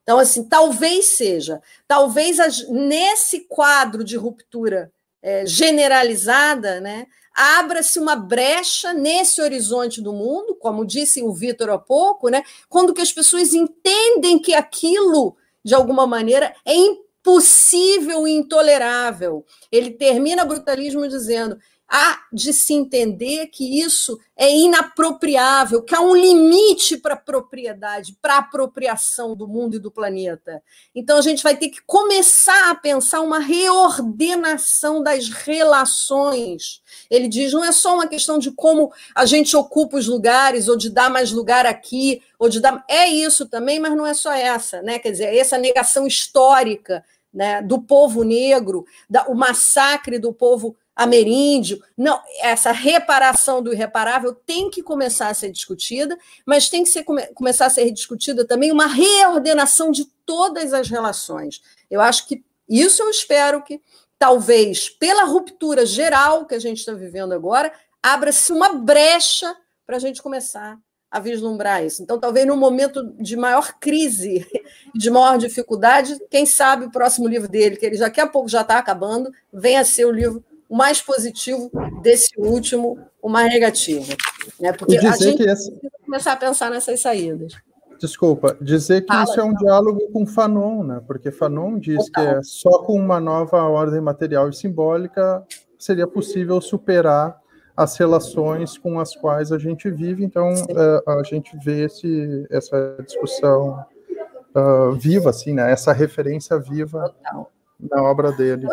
Então, 0.03 0.19
assim, 0.19 0.45
talvez 0.45 1.07
seja, 1.07 1.63
talvez 1.87 2.67
nesse 2.69 3.41
quadro 3.41 4.03
de 4.03 4.17
ruptura 4.17 4.93
é, 5.23 5.47
generalizada, 5.47 6.81
né, 6.81 7.07
abra-se 7.35 7.99
uma 7.99 8.17
brecha 8.17 8.93
nesse 8.93 9.41
horizonte 9.41 10.01
do 10.01 10.13
mundo, 10.13 10.55
como 10.55 10.85
disse 10.85 11.23
o 11.23 11.33
Vitor 11.33 11.71
há 11.71 11.79
pouco, 11.79 12.29
né? 12.29 12.43
quando 12.69 12.95
que 12.95 13.01
as 13.01 13.13
pessoas 13.13 13.53
entendem 13.53 14.39
que 14.39 14.55
aquilo, 14.55 15.37
de 15.65 15.75
alguma 15.75 16.07
maneira, 16.07 16.55
é 16.65 16.75
impossível 16.75 18.27
e 18.27 18.33
intolerável. 18.33 19.45
Ele 19.71 19.91
termina 19.91 20.45
o 20.45 20.49
brutalismo 20.49 21.07
dizendo: 21.07 21.59
há 21.91 22.21
de 22.33 22.53
se 22.53 22.73
entender 22.73 23.49
que 23.49 23.83
isso 23.83 24.21
é 24.37 24.49
inapropriável, 24.49 25.83
que 25.83 25.95
há 25.95 26.01
um 26.01 26.15
limite 26.15 26.97
para 26.97 27.15
a 27.15 27.17
propriedade, 27.17 28.17
para 28.23 28.37
a 28.37 28.39
apropriação 28.39 29.35
do 29.35 29.49
mundo 29.49 29.75
e 29.75 29.81
do 29.81 29.91
planeta. 29.91 30.63
Então 30.95 31.19
a 31.19 31.21
gente 31.21 31.43
vai 31.43 31.57
ter 31.57 31.69
que 31.69 31.83
começar 31.83 32.71
a 32.71 32.75
pensar 32.77 33.21
uma 33.21 33.41
reordenação 33.41 35.03
das 35.03 35.29
relações. 35.29 36.81
Ele 37.11 37.27
diz, 37.27 37.53
não 37.53 37.65
é 37.65 37.73
só 37.73 37.95
uma 37.95 38.07
questão 38.07 38.39
de 38.39 38.53
como 38.53 38.93
a 39.15 39.27
gente 39.27 39.57
ocupa 39.57 39.97
os 39.97 40.07
lugares 40.07 40.69
ou 40.69 40.77
de 40.77 40.89
dar 40.89 41.11
mais 41.11 41.33
lugar 41.33 41.67
aqui, 41.67 42.23
ou 42.39 42.49
de 42.49 42.61
dar 42.61 42.85
é 42.89 43.09
isso 43.09 43.47
também, 43.49 43.81
mas 43.81 43.97
não 43.97 44.07
é 44.07 44.15
só 44.15 44.33
essa, 44.33 44.81
né? 44.81 44.99
Quer 44.99 45.11
dizer, 45.11 45.37
essa 45.37 45.59
negação 45.59 46.07
histórica 46.07 47.05
né, 47.33 47.63
do 47.63 47.81
povo 47.81 48.23
negro, 48.23 48.85
da, 49.09 49.25
o 49.27 49.35
massacre 49.35 50.19
do 50.19 50.33
povo 50.33 50.77
ameríndio. 51.01 51.83
Não, 51.97 52.21
essa 52.43 52.73
reparação 52.73 53.63
do 53.63 53.73
irreparável 53.73 54.35
tem 54.35 54.69
que 54.69 54.83
começar 54.83 55.29
a 55.29 55.35
ser 55.35 55.51
discutida, 55.51 56.19
mas 56.45 56.69
tem 56.69 56.83
que 56.83 56.91
ser, 56.91 57.05
come, 57.05 57.27
começar 57.29 57.67
a 57.67 57.71
ser 57.71 57.91
discutida 57.91 58.45
também 58.45 58.71
uma 58.71 58.87
reordenação 58.87 59.91
de 59.91 60.05
todas 60.27 60.75
as 60.75 60.91
relações. 60.91 61.63
Eu 61.91 62.03
acho 62.03 62.29
que 62.29 62.45
isso 62.69 63.03
eu 63.03 63.09
espero 63.09 63.63
que, 63.63 63.81
talvez, 64.19 64.91
pela 64.91 65.25
ruptura 65.25 65.87
geral 65.87 66.45
que 66.45 66.55
a 66.55 66.59
gente 66.59 66.81
está 66.81 66.93
vivendo 66.93 67.33
agora, 67.33 67.73
abra-se 68.03 68.53
uma 68.53 68.75
brecha 68.75 69.57
para 69.87 69.97
a 69.97 70.01
gente 70.01 70.21
começar 70.21 70.79
a 71.11 71.19
vislumbrar 71.19 71.83
isso. 71.83 72.03
Então, 72.03 72.21
talvez 72.21 72.47
no 72.47 72.59
momento 72.59 73.03
de 73.19 73.37
maior 73.37 73.73
crise, 73.81 74.47
de 74.95 75.11
maior 75.11 75.39
dificuldade, 75.39 76.21
quem 76.31 76.45
sabe 76.45 76.85
o 76.85 76.91
próximo 76.91 77.27
livro 77.27 77.49
dele, 77.49 77.77
que 77.77 77.87
ele 77.87 77.97
daqui 77.97 78.21
a 78.21 78.27
pouco 78.27 78.51
já 78.51 78.61
está 78.61 78.79
acabando, 78.79 79.33
venha 79.51 79.81
a 79.81 79.85
ser 79.85 80.05
o 80.05 80.13
livro 80.13 80.45
o 80.71 80.77
mais 80.77 81.03
positivo 81.03 81.69
desse 82.01 82.31
último, 82.39 82.97
o 83.21 83.29
mais 83.29 83.53
negativo. 83.53 84.17
Né? 84.61 84.73
Porque 84.73 84.97
a 84.97 85.01
gente 85.01 85.43
esse... 85.43 85.73
precisa 85.73 85.91
começar 86.05 86.33
a 86.33 86.37
pensar 86.37 86.71
nessas 86.71 87.01
saídas. 87.01 87.55
Desculpa, 87.99 88.57
dizer 88.61 89.03
que 89.03 89.09
Fala, 89.09 89.25
isso 89.25 89.41
é 89.41 89.45
um 89.45 89.53
diálogo 89.53 90.01
com 90.13 90.25
Fanon, 90.25 90.85
né? 90.85 91.03
porque 91.07 91.33
Fanon 91.33 91.77
diz 91.77 92.07
Total. 92.07 92.25
que 92.25 92.31
é 92.31 92.43
só 92.45 92.85
com 92.85 92.95
uma 92.95 93.21
nova 93.21 93.61
ordem 93.65 94.01
material 94.01 94.49
e 94.49 94.55
simbólica 94.55 95.45
seria 95.77 96.07
possível 96.07 96.61
superar 96.61 97.39
as 97.77 97.97
relações 97.99 98.79
com 98.79 99.01
as 99.01 99.15
quais 99.17 99.51
a 99.51 99.59
gente 99.59 99.91
vive. 99.91 100.25
Então, 100.25 100.53
uh, 100.53 101.11
a 101.11 101.23
gente 101.25 101.57
vê 101.65 101.87
esse, 101.87 102.47
essa 102.49 102.97
discussão 103.05 103.85
uh, 104.55 104.93
viva, 104.93 105.31
assim, 105.31 105.53
né? 105.53 105.71
essa 105.73 105.93
referência 105.93 106.59
viva 106.59 107.03
Total. 107.09 107.51
na 107.81 108.03
obra 108.03 108.31
dele. 108.33 108.67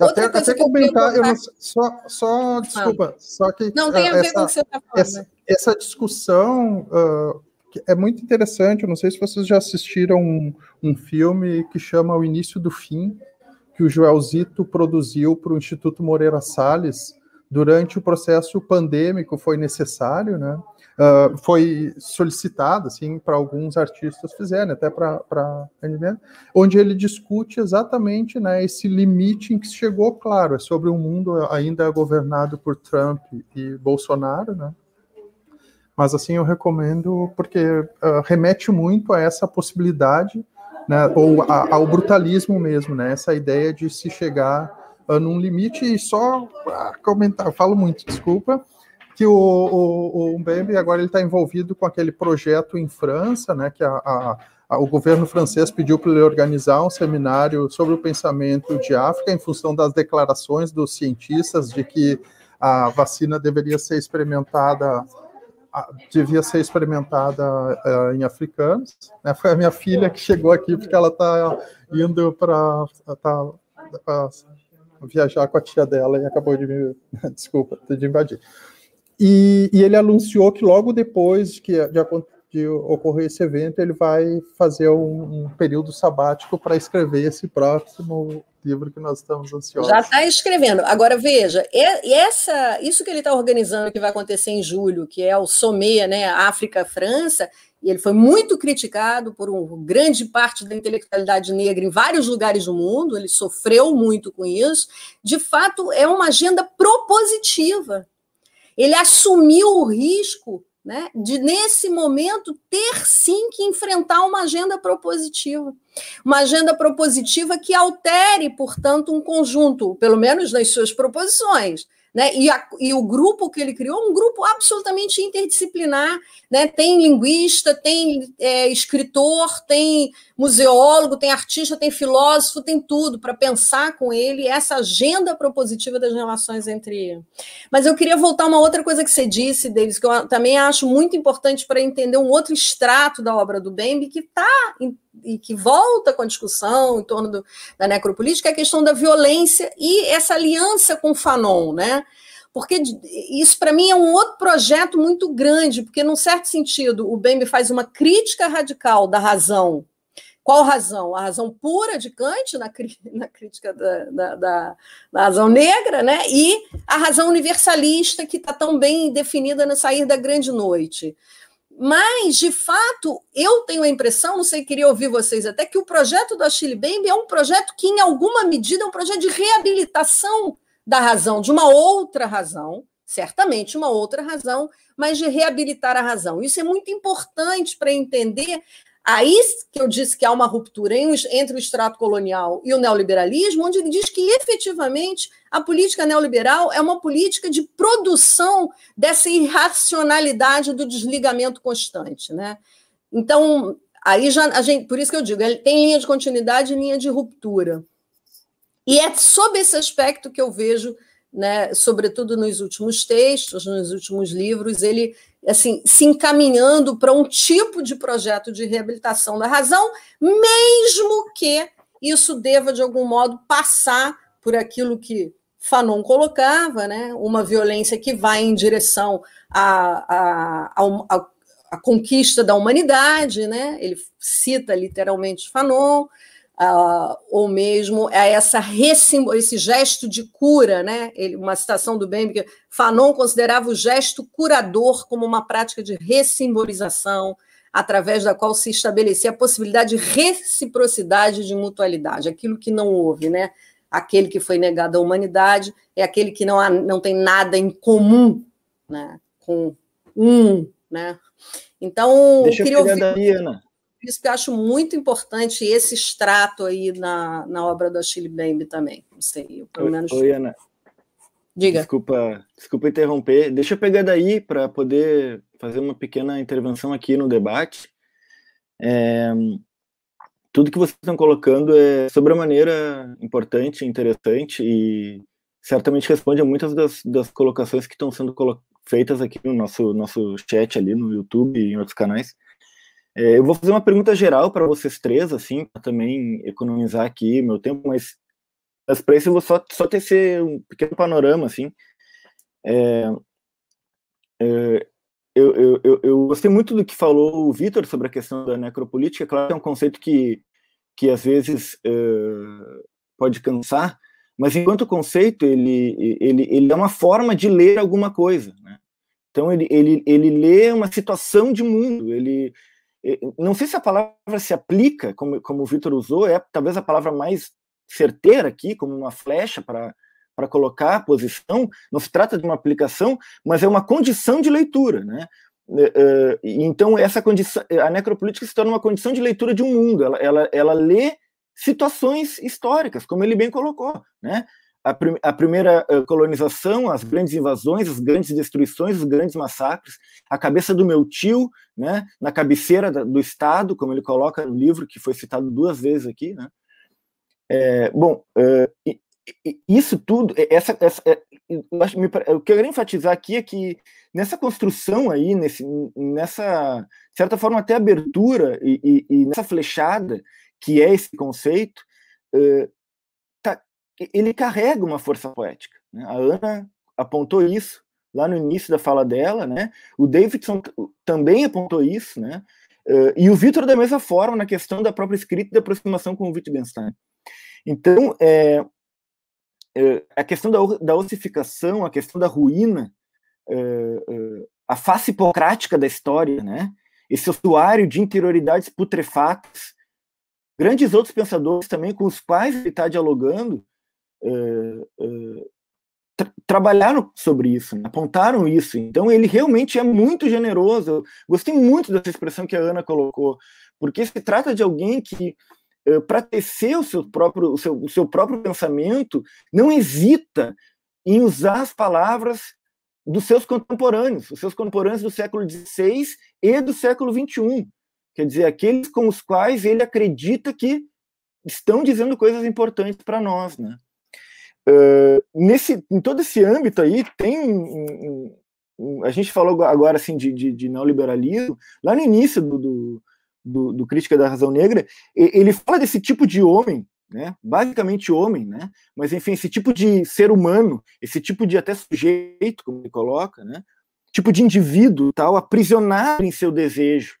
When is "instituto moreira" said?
15.58-16.40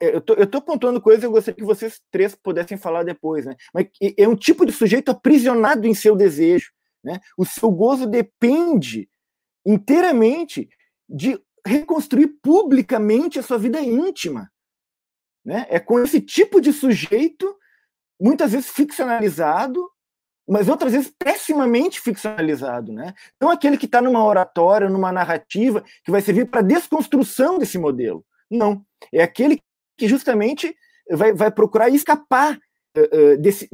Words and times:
eu 0.00 0.20
tô, 0.20 0.34
eu 0.34 0.46
tô 0.46 0.58
apontando 0.58 1.00
coisas, 1.00 1.24
eu 1.24 1.30
gostaria 1.30 1.56
que 1.56 1.64
vocês 1.64 2.00
três 2.10 2.34
pudessem 2.34 2.76
falar 2.76 3.02
depois, 3.02 3.44
né? 3.44 3.56
Mas 3.74 3.88
é 4.16 4.28
um 4.28 4.36
tipo 4.36 4.64
de 4.64 4.72
sujeito 4.72 5.10
aprisionado 5.10 5.86
em 5.86 5.94
seu 5.94 6.14
desejo, 6.14 6.70
né? 7.02 7.20
O 7.36 7.44
seu 7.44 7.70
gozo 7.70 8.06
depende 8.06 9.08
inteiramente 9.66 10.68
de 11.08 11.40
reconstruir 11.66 12.28
publicamente 12.42 13.38
a 13.38 13.42
sua 13.42 13.58
vida 13.58 13.80
íntima, 13.80 14.50
né? 15.44 15.66
É 15.68 15.80
com 15.80 15.98
esse 16.00 16.20
tipo 16.20 16.60
de 16.60 16.72
sujeito, 16.72 17.52
muitas 18.20 18.52
vezes 18.52 18.70
ficcionalizado, 18.70 19.90
mas 20.48 20.68
outras 20.68 20.92
vezes 20.92 21.12
pessimamente 21.18 22.00
ficcionalizado, 22.00 22.92
né? 22.92 23.14
Então 23.36 23.50
aquele 23.50 23.76
que 23.76 23.86
está 23.86 24.00
numa 24.00 24.24
oratória, 24.24 24.88
numa 24.88 25.10
narrativa 25.10 25.84
que 26.04 26.10
vai 26.10 26.20
servir 26.20 26.48
para 26.48 26.62
desconstrução 26.62 27.58
desse 27.58 27.78
modelo. 27.78 28.24
Não, 28.48 28.84
é 29.12 29.22
aquele 29.22 29.60
que 29.96 30.08
justamente 30.08 30.74
vai, 31.10 31.32
vai 31.32 31.50
procurar 31.50 31.88
escapar 31.88 32.58
uh, 32.96 33.36
desse, 33.38 33.68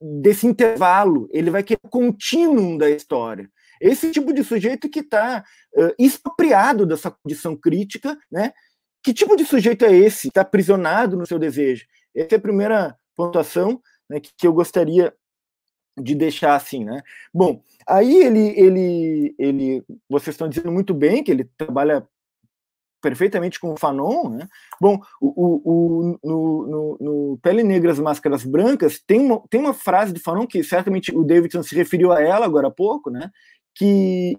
desse 0.00 0.46
intervalo, 0.46 1.28
ele 1.32 1.50
vai 1.50 1.62
querer 1.62 1.80
o 1.82 1.88
contínuo 1.88 2.78
da 2.78 2.90
história. 2.90 3.50
Esse 3.80 4.10
tipo 4.10 4.32
de 4.32 4.44
sujeito 4.44 4.88
que 4.88 5.00
está 5.00 5.44
uh, 5.76 5.94
expropriado 5.98 6.86
dessa 6.86 7.10
condição 7.10 7.56
crítica, 7.56 8.16
né? 8.30 8.52
Que 9.02 9.12
tipo 9.12 9.36
de 9.36 9.44
sujeito 9.44 9.84
é 9.84 9.92
esse? 9.92 10.28
Está 10.28 10.42
aprisionado 10.42 11.16
no 11.16 11.26
seu 11.26 11.38
desejo? 11.38 11.84
Essa 12.14 12.36
é 12.36 12.38
a 12.38 12.40
primeira 12.40 12.96
pontuação 13.16 13.80
né, 14.08 14.20
que, 14.20 14.30
que 14.36 14.46
eu 14.46 14.52
gostaria 14.52 15.12
de 16.00 16.14
deixar 16.14 16.54
assim, 16.54 16.84
né? 16.84 17.02
Bom, 17.34 17.62
aí 17.86 18.14
ele, 18.16 18.58
ele, 18.58 19.34
ele, 19.38 19.84
vocês 20.08 20.34
estão 20.34 20.48
dizendo 20.48 20.72
muito 20.72 20.94
bem 20.94 21.22
que 21.22 21.30
ele 21.30 21.50
trabalha 21.56 22.06
perfeitamente 23.02 23.60
com 23.60 23.72
o 23.72 23.76
Fanon, 23.76 24.30
né? 24.30 24.48
Bom, 24.80 24.98
o, 25.20 25.60
o, 25.64 26.18
no, 26.24 26.66
no, 26.66 26.98
no, 27.00 27.38
Pele 27.42 27.62
Negras 27.62 27.98
Máscaras 27.98 28.44
Brancas 28.44 29.02
tem 29.06 29.20
uma, 29.20 29.42
tem 29.50 29.60
uma 29.60 29.74
frase 29.74 30.12
do 30.12 30.20
Fanon 30.20 30.46
que 30.46 30.62
certamente 30.62 31.14
o 31.14 31.24
Davidson 31.24 31.62
se 31.62 31.74
referiu 31.74 32.12
a 32.12 32.22
ela 32.22 32.46
agora 32.46 32.68
há 32.68 32.70
pouco, 32.70 33.10
né? 33.10 33.30
Que, 33.74 34.38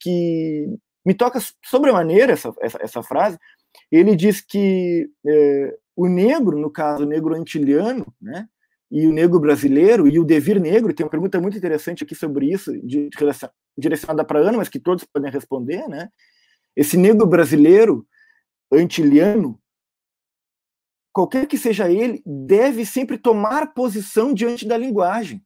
que 0.00 0.66
me 1.04 1.12
toca 1.12 1.40
sobremaneira 1.64 2.32
essa, 2.32 2.54
essa, 2.60 2.78
essa 2.80 3.02
frase. 3.02 3.38
Ele 3.90 4.14
diz 4.14 4.40
que 4.40 5.10
é, 5.26 5.76
o 5.96 6.06
negro, 6.06 6.58
no 6.58 6.70
caso 6.70 7.02
o 7.02 7.08
negro 7.08 7.34
antiliano, 7.34 8.06
né? 8.22 8.46
E 8.90 9.06
o 9.08 9.12
negro 9.12 9.40
brasileiro 9.40 10.06
e 10.06 10.20
o 10.20 10.24
devir 10.24 10.60
negro, 10.60 10.94
tem 10.94 11.04
uma 11.04 11.10
pergunta 11.10 11.40
muito 11.40 11.58
interessante 11.58 12.04
aqui 12.04 12.14
sobre 12.14 12.52
isso, 12.52 12.72
de, 12.86 13.10
direcionada 13.76 14.24
para 14.24 14.38
Ana, 14.38 14.58
mas 14.58 14.68
que 14.68 14.78
todos 14.78 15.04
podem 15.04 15.32
responder, 15.32 15.88
né? 15.88 16.08
Esse 16.76 16.96
negro 16.96 17.26
brasileiro, 17.26 18.06
antiliano, 18.72 19.60
qualquer 21.12 21.46
que 21.46 21.56
seja 21.56 21.90
ele, 21.90 22.22
deve 22.26 22.84
sempre 22.84 23.16
tomar 23.16 23.72
posição 23.72 24.34
diante 24.34 24.66
da 24.66 24.76
linguagem. 24.76 25.44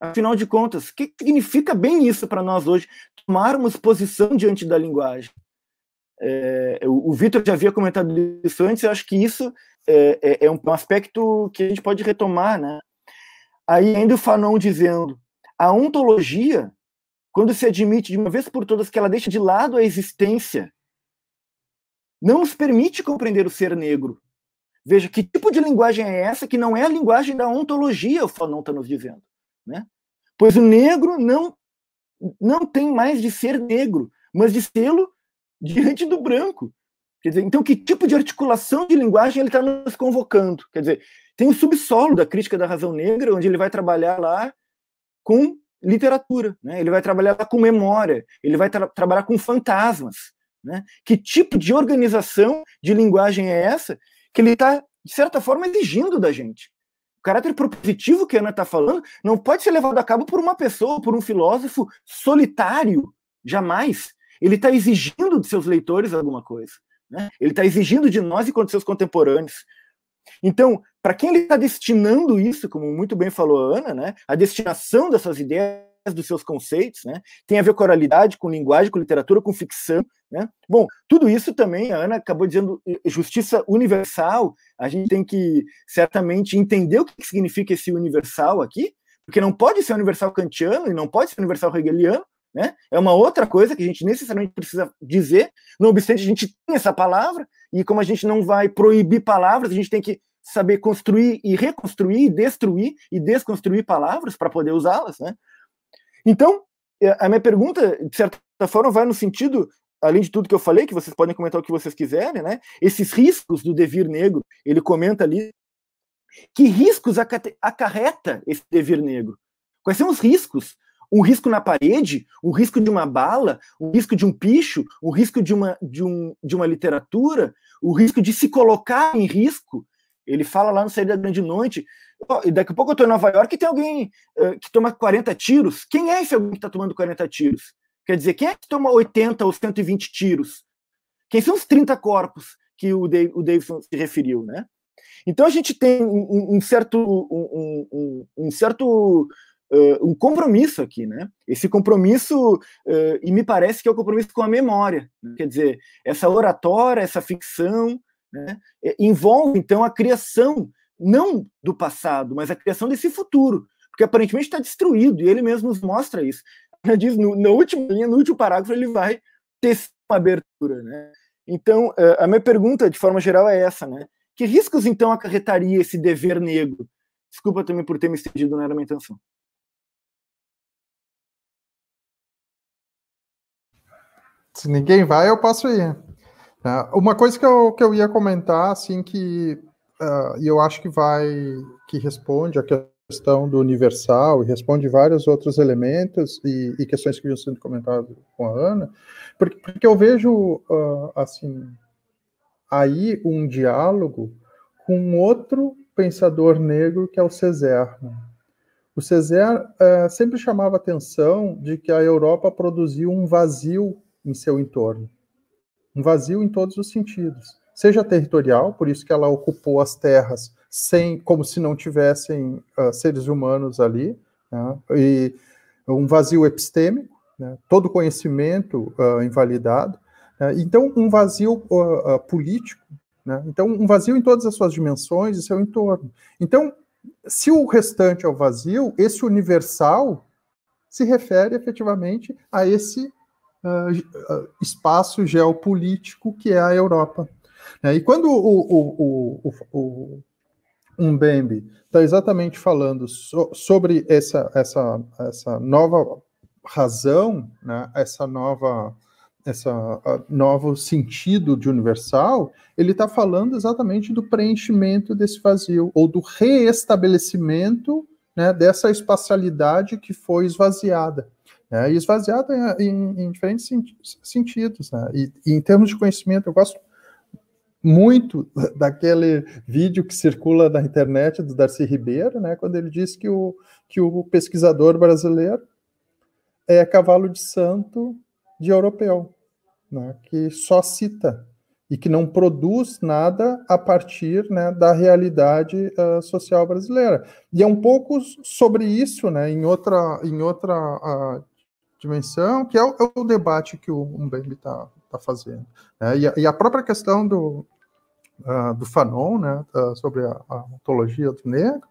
Afinal 0.00 0.36
de 0.36 0.46
contas, 0.46 0.88
o 0.88 0.94
que 0.94 1.12
significa 1.18 1.74
bem 1.74 2.06
isso 2.06 2.26
para 2.26 2.42
nós 2.42 2.66
hoje? 2.66 2.88
Tomarmos 3.26 3.76
posição 3.76 4.36
diante 4.36 4.64
da 4.64 4.78
linguagem. 4.78 5.30
É, 6.20 6.80
o, 6.84 7.12
Vitor 7.12 7.42
já 7.44 7.52
havia 7.52 7.70
comentado 7.70 8.12
isso 8.44 8.64
antes, 8.64 8.82
eu 8.82 8.90
acho 8.90 9.06
que 9.06 9.16
isso 9.16 9.52
é, 9.86 10.18
é, 10.22 10.46
é 10.46 10.50
um 10.50 10.60
aspecto 10.70 11.50
que 11.54 11.62
a 11.62 11.68
gente 11.68 11.82
pode 11.82 12.02
retomar. 12.02 12.60
Né? 12.60 12.80
Aí 13.68 13.94
ainda 13.94 14.14
o 14.14 14.18
Fanon 14.18 14.58
dizendo, 14.58 15.18
a 15.58 15.72
ontologia 15.72 16.72
quando 17.38 17.54
se 17.54 17.66
admite 17.66 18.10
de 18.10 18.18
uma 18.18 18.28
vez 18.28 18.48
por 18.48 18.64
todas 18.64 18.90
que 18.90 18.98
ela 18.98 19.08
deixa 19.08 19.30
de 19.30 19.38
lado 19.38 19.76
a 19.76 19.84
existência, 19.84 20.74
não 22.20 22.40
nos 22.40 22.52
permite 22.52 23.00
compreender 23.00 23.46
o 23.46 23.50
ser 23.50 23.76
negro. 23.76 24.20
Veja, 24.84 25.08
que 25.08 25.22
tipo 25.22 25.48
de 25.52 25.60
linguagem 25.60 26.04
é 26.04 26.22
essa 26.22 26.48
que 26.48 26.58
não 26.58 26.76
é 26.76 26.82
a 26.82 26.88
linguagem 26.88 27.36
da 27.36 27.46
ontologia, 27.46 28.24
o 28.24 28.28
Fanon 28.28 28.58
está 28.58 28.72
nos 28.72 28.88
dizendo. 28.88 29.22
Né? 29.64 29.86
Pois 30.36 30.56
o 30.56 30.60
negro 30.60 31.16
não, 31.16 31.56
não 32.40 32.66
tem 32.66 32.92
mais 32.92 33.22
de 33.22 33.30
ser 33.30 33.60
negro, 33.60 34.10
mas 34.34 34.52
de 34.52 34.60
sê-lo 34.60 35.08
diante 35.62 36.04
do 36.06 36.20
branco. 36.20 36.74
Quer 37.22 37.28
dizer, 37.28 37.42
então, 37.42 37.62
que 37.62 37.76
tipo 37.76 38.08
de 38.08 38.16
articulação 38.16 38.84
de 38.84 38.96
linguagem 38.96 39.42
ele 39.42 39.48
está 39.48 39.62
nos 39.62 39.94
convocando? 39.94 40.64
Quer 40.72 40.80
dizer, 40.80 41.02
tem 41.36 41.46
o 41.46 41.54
subsolo 41.54 42.16
da 42.16 42.26
crítica 42.26 42.58
da 42.58 42.66
razão 42.66 42.92
negra, 42.92 43.32
onde 43.32 43.46
ele 43.46 43.56
vai 43.56 43.70
trabalhar 43.70 44.18
lá 44.18 44.52
com 45.22 45.56
literatura, 45.82 46.56
né? 46.62 46.80
ele 46.80 46.90
vai 46.90 47.00
trabalhar 47.00 47.34
com 47.34 47.60
memória, 47.60 48.24
ele 48.42 48.56
vai 48.56 48.68
tra 48.68 48.86
trabalhar 48.86 49.22
com 49.22 49.38
fantasmas. 49.38 50.32
Né? 50.62 50.82
Que 51.04 51.16
tipo 51.16 51.56
de 51.56 51.72
organização 51.72 52.62
de 52.82 52.92
linguagem 52.94 53.50
é 53.50 53.62
essa 53.62 53.98
que 54.34 54.40
ele 54.40 54.50
está, 54.50 54.82
de 55.04 55.12
certa 55.12 55.40
forma, 55.40 55.66
exigindo 55.66 56.18
da 56.18 56.32
gente? 56.32 56.70
O 57.18 57.22
caráter 57.22 57.54
propositivo 57.54 58.26
que 58.26 58.36
a 58.36 58.40
Ana 58.40 58.50
está 58.50 58.64
falando 58.64 59.02
não 59.24 59.36
pode 59.36 59.62
ser 59.62 59.70
levado 59.70 59.98
a 59.98 60.04
cabo 60.04 60.24
por 60.24 60.38
uma 60.38 60.54
pessoa, 60.54 61.00
por 61.00 61.16
um 61.16 61.20
filósofo 61.20 61.86
solitário, 62.04 63.12
jamais. 63.44 64.12
Ele 64.40 64.54
está 64.54 64.70
exigindo 64.70 65.40
de 65.40 65.48
seus 65.48 65.66
leitores 65.66 66.14
alguma 66.14 66.42
coisa. 66.42 66.72
Né? 67.10 67.28
Ele 67.40 67.50
está 67.50 67.64
exigindo 67.64 68.08
de 68.10 68.20
nós 68.20 68.48
enquanto 68.48 68.70
seus 68.70 68.84
contemporâneos. 68.84 69.64
Então, 70.42 70.82
para 71.02 71.14
quem 71.14 71.30
ele 71.30 71.38
está 71.40 71.56
destinando 71.56 72.40
isso, 72.40 72.68
como 72.68 72.86
muito 72.92 73.14
bem 73.16 73.30
falou 73.30 73.74
a 73.74 73.78
Ana, 73.78 73.94
né, 73.94 74.14
a 74.26 74.34
destinação 74.34 75.10
dessas 75.10 75.38
ideias, 75.38 75.86
dos 76.14 76.26
seus 76.26 76.42
conceitos, 76.42 77.02
né, 77.04 77.20
tem 77.46 77.58
a 77.58 77.62
ver 77.62 77.74
com 77.74 77.82
oralidade, 77.82 78.38
com 78.38 78.48
linguagem, 78.48 78.90
com 78.90 78.98
literatura, 78.98 79.42
com 79.42 79.52
ficção. 79.52 80.04
Né? 80.30 80.46
Bom, 80.68 80.86
tudo 81.06 81.28
isso 81.28 81.54
também, 81.54 81.92
a 81.92 81.98
Ana 81.98 82.16
acabou 82.16 82.46
dizendo 82.46 82.82
justiça 83.04 83.64
universal, 83.66 84.54
a 84.78 84.88
gente 84.88 85.08
tem 85.08 85.24
que 85.24 85.64
certamente 85.86 86.56
entender 86.56 87.00
o 87.00 87.04
que 87.04 87.26
significa 87.26 87.72
esse 87.72 87.92
universal 87.92 88.60
aqui, 88.60 88.92
porque 89.26 89.40
não 89.40 89.52
pode 89.52 89.82
ser 89.82 89.94
universal 89.94 90.32
kantiano 90.32 90.90
e 90.90 90.94
não 90.94 91.06
pode 91.06 91.30
ser 91.30 91.40
universal 91.40 91.74
hegeliano, 91.76 92.24
né? 92.54 92.74
É 92.90 92.98
uma 92.98 93.12
outra 93.12 93.46
coisa 93.46 93.76
que 93.76 93.82
a 93.82 93.86
gente 93.86 94.04
necessariamente 94.04 94.54
precisa 94.54 94.90
dizer, 95.00 95.50
não 95.78 95.90
obstante 95.90 96.22
a 96.22 96.26
gente 96.26 96.48
tem 96.66 96.76
essa 96.76 96.92
palavra, 96.92 97.46
e 97.72 97.84
como 97.84 98.00
a 98.00 98.04
gente 98.04 98.26
não 98.26 98.42
vai 98.42 98.68
proibir 98.68 99.20
palavras, 99.20 99.70
a 99.70 99.74
gente 99.74 99.90
tem 99.90 100.00
que 100.00 100.20
saber 100.52 100.78
construir 100.78 101.40
e 101.44 101.54
reconstruir, 101.56 102.30
destruir 102.30 102.94
e 103.10 103.20
desconstruir 103.20 103.84
palavras 103.84 104.36
para 104.36 104.50
poder 104.50 104.72
usá-las, 104.72 105.18
né? 105.18 105.34
Então, 106.24 106.62
é, 107.02 107.16
a 107.20 107.28
minha 107.28 107.40
pergunta, 107.40 107.98
de 108.04 108.16
certa 108.16 108.38
forma, 108.66 108.90
vai 108.90 109.04
no 109.04 109.14
sentido, 109.14 109.68
além 110.02 110.22
de 110.22 110.30
tudo 110.30 110.48
que 110.48 110.54
eu 110.54 110.58
falei, 110.58 110.86
que 110.86 110.94
vocês 110.94 111.14
podem 111.14 111.34
comentar 111.34 111.60
o 111.60 111.64
que 111.64 111.70
vocês 111.70 111.94
quiserem, 111.94 112.42
né? 112.42 112.60
Esses 112.80 113.12
riscos 113.12 113.62
do 113.62 113.74
devir 113.74 114.08
negro, 114.08 114.44
ele 114.64 114.80
comenta 114.80 115.24
ali, 115.24 115.52
que 116.54 116.64
riscos 116.64 117.16
acarreta 117.18 118.42
esse 118.46 118.62
devir 118.70 119.02
negro? 119.02 119.38
Quais 119.82 119.96
são 119.96 120.08
os 120.10 120.20
riscos? 120.20 120.76
um 121.10 121.22
risco 121.22 121.48
na 121.48 121.60
parede, 121.60 122.26
um 122.44 122.50
risco 122.50 122.80
de 122.80 122.90
uma 122.90 123.06
bala, 123.06 123.58
um 123.80 123.90
risco 123.90 124.14
de 124.14 124.26
um 124.26 124.32
picho, 124.32 124.84
um 125.02 125.10
risco 125.10 125.42
de 125.42 125.54
uma, 125.54 125.76
de, 125.80 126.04
um, 126.04 126.34
de 126.42 126.54
uma 126.54 126.66
literatura, 126.66 127.54
o 127.82 127.92
risco 127.92 128.20
de 128.20 128.32
se 128.32 128.48
colocar 128.48 129.16
em 129.16 129.26
risco. 129.26 129.86
Ele 130.28 130.44
fala 130.44 130.70
lá 130.70 130.84
no 130.84 130.90
Saída 130.90 131.16
da 131.16 131.22
Grande 131.22 131.40
Noite, 131.40 131.84
oh, 132.28 132.40
e 132.44 132.50
daqui 132.50 132.72
a 132.72 132.74
pouco 132.74 132.90
eu 132.90 132.94
estou 132.94 133.06
em 133.06 133.10
Nova 133.10 133.30
York 133.30 133.54
e 133.54 133.58
tem 133.58 133.68
alguém 133.68 134.10
uh, 134.38 134.58
que 134.60 134.70
toma 134.70 134.92
40 134.92 135.34
tiros. 135.34 135.84
Quem 135.84 136.10
é 136.10 136.22
esse 136.22 136.34
alguém 136.34 136.50
que 136.50 136.58
está 136.58 136.70
tomando 136.70 136.94
40 136.94 137.26
tiros? 137.28 137.74
Quer 138.06 138.16
dizer, 138.16 138.34
quem 138.34 138.48
é 138.48 138.54
que 138.54 138.68
toma 138.68 138.90
80 138.90 139.44
ou 139.44 139.52
120 139.52 140.12
tiros? 140.12 140.64
Quem 141.28 141.40
são 141.40 141.54
os 141.54 141.64
30 141.64 141.96
corpos 141.96 142.56
que 142.76 142.92
o, 142.92 143.08
Dave, 143.08 143.32
o 143.34 143.42
Davidson 143.42 143.80
se 143.82 143.94
referiu, 143.96 144.44
né? 144.44 144.64
Então 145.26 145.44
a 145.44 145.50
gente 145.50 145.74
tem 145.74 146.02
um, 146.02 146.56
um 146.56 146.60
certo, 146.60 146.98
um, 146.98 147.86
um, 147.92 148.26
um 148.46 148.50
certo 148.50 149.28
uh, 149.70 150.08
um 150.08 150.14
compromisso 150.14 150.82
aqui, 150.82 151.06
né? 151.06 151.28
Esse 151.46 151.68
compromisso, 151.68 152.54
uh, 152.54 153.18
e 153.22 153.30
me 153.30 153.42
parece 153.42 153.82
que 153.82 153.88
é 153.88 153.92
o 153.92 153.94
compromisso 153.94 154.30
com 154.32 154.42
a 154.42 154.48
memória. 154.48 155.10
Né? 155.22 155.34
Quer 155.36 155.48
dizer, 155.48 155.78
essa 156.04 156.28
oratória, 156.28 157.02
essa 157.02 157.20
ficção, 157.20 158.00
né? 158.32 158.58
envolve 158.98 159.58
então 159.58 159.82
a 159.82 159.90
criação 159.90 160.70
não 160.98 161.46
do 161.62 161.74
passado, 161.74 162.34
mas 162.34 162.50
a 162.50 162.56
criação 162.56 162.88
desse 162.88 163.10
futuro, 163.10 163.66
porque 163.90 164.04
aparentemente 164.04 164.46
está 164.46 164.58
destruído 164.58 165.22
e 165.22 165.28
ele 165.28 165.42
mesmo 165.42 165.68
nos 165.68 165.80
mostra 165.80 166.22
isso. 166.22 166.42
Ele 166.86 166.96
diz 166.96 167.16
no, 167.16 167.34
no 167.34 167.50
último 167.54 167.88
no 167.88 168.16
último 168.16 168.36
parágrafo 168.36 168.72
ele 168.72 168.86
vai 168.86 169.20
ter 169.60 169.76
uma 170.08 170.16
abertura, 170.16 170.80
né? 170.80 171.12
Então, 171.44 171.92
a 172.18 172.26
minha 172.26 172.40
pergunta, 172.40 172.90
de 172.90 172.98
forma 172.98 173.20
geral, 173.20 173.48
é 173.48 173.58
essa, 173.58 173.86
né? 173.86 174.06
Que 174.36 174.44
riscos, 174.44 174.84
então, 174.86 175.10
acarretaria 175.10 175.80
esse 175.80 175.96
dever 175.98 176.40
negro? 176.40 176.86
Desculpa 177.30 177.64
também 177.64 177.84
por 177.84 177.98
ter 177.98 178.08
me 178.08 178.14
estendido, 178.16 178.54
não 178.54 178.62
era 178.62 178.74
minha 178.74 178.84
intenção. 178.84 179.18
Se 184.54 184.68
ninguém 184.68 185.04
vai, 185.04 185.28
eu 185.28 185.40
posso 185.40 185.68
ir. 185.68 185.96
É, 186.64 186.96
uma 186.96 187.14
coisa 187.14 187.38
que 187.38 187.46
eu, 187.46 187.72
que 187.72 187.82
eu 187.82 187.94
ia 187.94 188.08
comentar, 188.08 188.72
assim, 188.72 189.02
que 189.02 189.58
uh, 190.00 190.42
eu 190.42 190.60
acho 190.60 190.82
que 190.82 190.88
vai, 190.88 191.26
que 191.88 191.98
responde 191.98 192.58
a 192.58 192.64
questão 193.08 193.48
do 193.48 193.58
universal 193.58 194.42
e 194.42 194.46
responde 194.46 194.88
vários 194.88 195.26
outros 195.26 195.58
elementos 195.58 196.40
e, 196.44 196.74
e 196.78 196.86
questões 196.86 197.16
que 197.16 197.22
vinham 197.22 197.36
sendo 197.36 197.58
comentadas 197.60 198.08
com 198.36 198.46
a 198.46 198.50
Ana, 198.50 198.90
porque, 199.38 199.56
porque 199.58 199.86
eu 199.86 199.96
vejo, 199.96 200.60
uh, 200.68 201.12
assim, 201.14 201.66
aí 202.70 203.20
um 203.24 203.46
diálogo 203.46 204.32
com 204.86 205.18
outro 205.18 205.76
pensador 205.94 206.58
negro 206.58 207.08
que 207.08 207.18
é 207.18 207.22
o 207.22 207.30
Césaire. 207.30 207.90
Né? 208.02 208.12
O 208.94 209.00
Césaire 209.00 209.60
uh, 209.60 210.10
sempre 210.10 210.38
chamava 210.38 210.76
atenção 210.76 211.56
de 211.60 211.78
que 211.78 211.92
a 211.92 212.02
Europa 212.02 212.50
produziu 212.50 213.10
um 213.10 213.26
vazio 213.26 213.96
em 214.24 214.34
seu 214.34 214.58
entorno. 214.58 215.08
Um 215.94 216.02
vazio 216.02 216.42
em 216.42 216.48
todos 216.48 216.76
os 216.76 216.90
sentidos. 216.90 217.58
Seja 217.74 218.02
territorial, 218.02 218.74
por 218.74 218.88
isso 218.88 219.06
que 219.06 219.12
ela 219.12 219.28
ocupou 219.28 219.80
as 219.80 219.94
terras 219.94 220.52
sem, 220.68 221.18
como 221.18 221.44
se 221.44 221.60
não 221.60 221.74
tivessem 221.74 222.62
uh, 222.76 222.92
seres 222.92 223.26
humanos 223.26 223.80
ali, 223.80 224.18
né? 224.50 224.78
e 224.96 225.34
um 225.86 226.06
vazio 226.06 226.44
epistêmico, 226.44 227.16
né? 227.38 227.56
todo 227.68 227.88
conhecimento 227.88 228.92
uh, 228.98 229.22
invalidado. 229.22 229.98
Né? 230.38 230.54
Então, 230.58 230.92
um 230.96 231.08
vazio 231.08 231.62
uh, 231.70 232.18
político, 232.28 232.82
né? 233.24 233.42
então, 233.46 233.66
um 233.66 233.86
vazio 233.86 234.16
em 234.16 234.22
todas 234.22 234.44
as 234.44 234.54
suas 234.54 234.72
dimensões 234.72 235.38
e 235.38 235.42
seu 235.42 235.60
entorno. 235.60 236.10
Então, 236.40 236.72
se 237.26 237.50
o 237.50 237.66
restante 237.66 238.26
é 238.26 238.28
o 238.28 238.36
vazio, 238.36 238.92
esse 238.98 239.24
universal 239.24 240.26
se 240.88 241.04
refere 241.04 241.54
efetivamente 241.54 242.36
a 242.50 242.66
esse 242.66 243.12
uh, 243.64 244.48
espaço 244.62 245.26
geopolítico 245.26 246.36
que 246.36 246.52
é 246.52 246.60
a 246.60 246.74
Europa. 246.74 247.28
É, 247.82 247.94
e 247.94 248.00
quando 248.00 248.28
o, 248.28 248.60
o, 248.60 249.48
o, 249.48 249.52
o 249.72 250.22
Umbembe 250.98 251.70
está 251.86 252.02
exatamente 252.02 252.58
falando 252.58 253.06
so, 253.06 253.50
sobre 253.54 254.04
essa, 254.08 254.50
essa, 254.54 255.00
essa 255.20 255.60
nova 255.60 256.20
razão, 256.64 257.50
né, 257.62 257.90
essa 257.94 258.26
nova 258.26 258.94
essa 259.46 260.00
novo 260.28 260.76
sentido 260.76 261.56
de 261.56 261.70
universal, 261.70 262.52
ele 262.76 262.92
está 262.92 263.08
falando 263.08 263.56
exatamente 263.56 264.12
do 264.12 264.22
preenchimento 264.22 265.14
desse 265.14 265.40
vazio 265.40 265.90
ou 265.94 266.06
do 266.06 266.20
reestabelecimento 266.20 268.06
né, 268.36 268.52
dessa 268.52 268.90
espacialidade 268.90 269.96
que 269.96 270.12
foi 270.12 270.44
esvaziada. 270.44 271.28
Né, 271.70 271.92
e 271.92 271.96
esvaziada 271.96 272.76
em, 272.80 273.24
em 273.24 273.30
diferentes 273.30 273.68
sentidos. 274.22 274.90
Né, 274.90 275.10
e, 275.14 275.32
e, 275.46 275.52
em 275.52 275.60
termos 275.60 275.90
de 275.90 275.98
conhecimento, 275.98 276.48
eu 276.48 276.52
gosto 276.52 276.80
muito 277.82 278.50
daquele 278.76 279.44
vídeo 279.66 280.04
que 280.04 280.14
circula 280.14 280.68
na 280.68 280.80
internet 280.80 281.42
do 281.42 281.54
Darcy 281.54 281.84
Ribeiro, 281.84 282.40
né, 282.40 282.56
quando 282.56 282.76
ele 282.76 282.90
diz 282.90 283.16
que 283.16 283.28
o, 283.28 283.54
que 283.88 284.00
o 284.00 284.24
pesquisador 284.24 284.98
brasileiro 284.98 285.62
é 286.66 286.84
cavalo 286.84 287.28
de 287.28 287.40
santo 287.40 288.16
de 288.60 288.70
europeu, 288.70 289.34
né, 289.90 290.16
que 290.24 290.50
só 290.50 290.82
cita 290.82 291.46
e 291.90 291.96
que 291.96 292.08
não 292.08 292.26
produz 292.26 293.00
nada 293.00 293.64
a 293.66 293.78
partir 293.78 294.48
né, 294.50 294.70
da 294.72 294.92
realidade 294.92 295.90
uh, 295.98 296.20
social 296.20 296.66
brasileira. 296.66 297.24
E 297.50 297.62
é 297.62 297.66
um 297.66 297.80
pouco 297.80 298.20
sobre 298.42 298.84
isso, 298.84 299.30
né, 299.30 299.50
em 299.50 299.64
outra, 299.64 300.20
em 300.22 300.42
outra 300.42 300.74
uh, 300.74 301.44
dimensão, 301.98 302.64
que 302.64 302.78
é 302.78 302.82
o, 302.82 302.90
é 302.90 303.10
o, 303.14 303.24
debate 303.24 303.76
que 303.76 303.90
o 303.90 304.04
Mbembe 304.04 304.54
está 304.54 304.88
tá 305.10 305.18
fazendo. 305.18 305.66
Né? 306.00 306.18
E, 306.18 306.28
a, 306.28 306.34
e, 306.36 306.46
a, 306.46 306.52
própria 306.52 306.82
questão 306.82 307.26
do, 307.26 307.66
uh, 308.40 308.74
do 308.74 308.86
Fanon, 308.86 309.38
né, 309.38 309.64
sobre 309.96 310.24
a, 310.24 310.40
a, 310.48 310.64
ontologia 310.72 311.32
do 311.32 311.42
negro, 311.44 311.88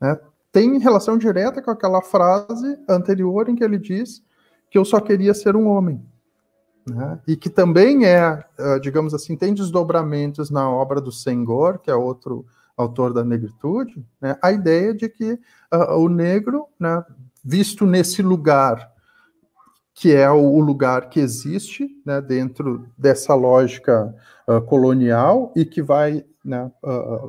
né, 0.00 0.18
tem 0.52 0.78
relação 0.78 1.18
direta 1.18 1.60
com 1.62 1.70
aquela 1.70 2.02
frase 2.02 2.78
anterior 2.88 3.48
em 3.48 3.56
que 3.56 3.64
ele 3.64 3.78
diz 3.78 4.22
que 4.70 4.78
eu 4.78 4.84
só 4.84 5.00
queria 5.00 5.34
ser 5.34 5.56
um 5.56 5.68
homem 5.68 6.04
né? 6.86 7.18
e 7.26 7.36
que 7.36 7.48
também 7.50 8.04
é, 8.04 8.44
uh, 8.58 8.80
digamos 8.80 9.14
assim, 9.14 9.36
tem 9.36 9.54
desdobramentos 9.54 10.50
na 10.50 10.68
obra 10.68 11.00
do 11.00 11.12
Senghor, 11.12 11.78
que 11.78 11.90
é 11.90 11.94
outro 11.94 12.44
autor 12.76 13.12
da 13.12 13.24
negritude, 13.24 14.04
né? 14.20 14.36
a 14.42 14.50
ideia 14.52 14.94
de 14.94 15.08
que 15.08 15.32
uh, 15.72 15.96
o 15.96 16.08
negro, 16.08 16.66
né, 16.78 17.04
visto 17.44 17.86
nesse 17.86 18.22
lugar, 18.22 18.90
que 20.00 20.14
é 20.16 20.30
o, 20.30 20.58
lugar 20.60 21.10
que 21.10 21.20
existe 21.20 21.86
né, 22.06 22.22
dentro 22.22 22.86
dessa 22.96 23.34
lógica 23.34 24.14
uh, 24.48 24.58
colonial 24.62 25.52
e 25.54 25.62
que 25.62 25.82
vai 25.82 26.24
né, 26.42 26.72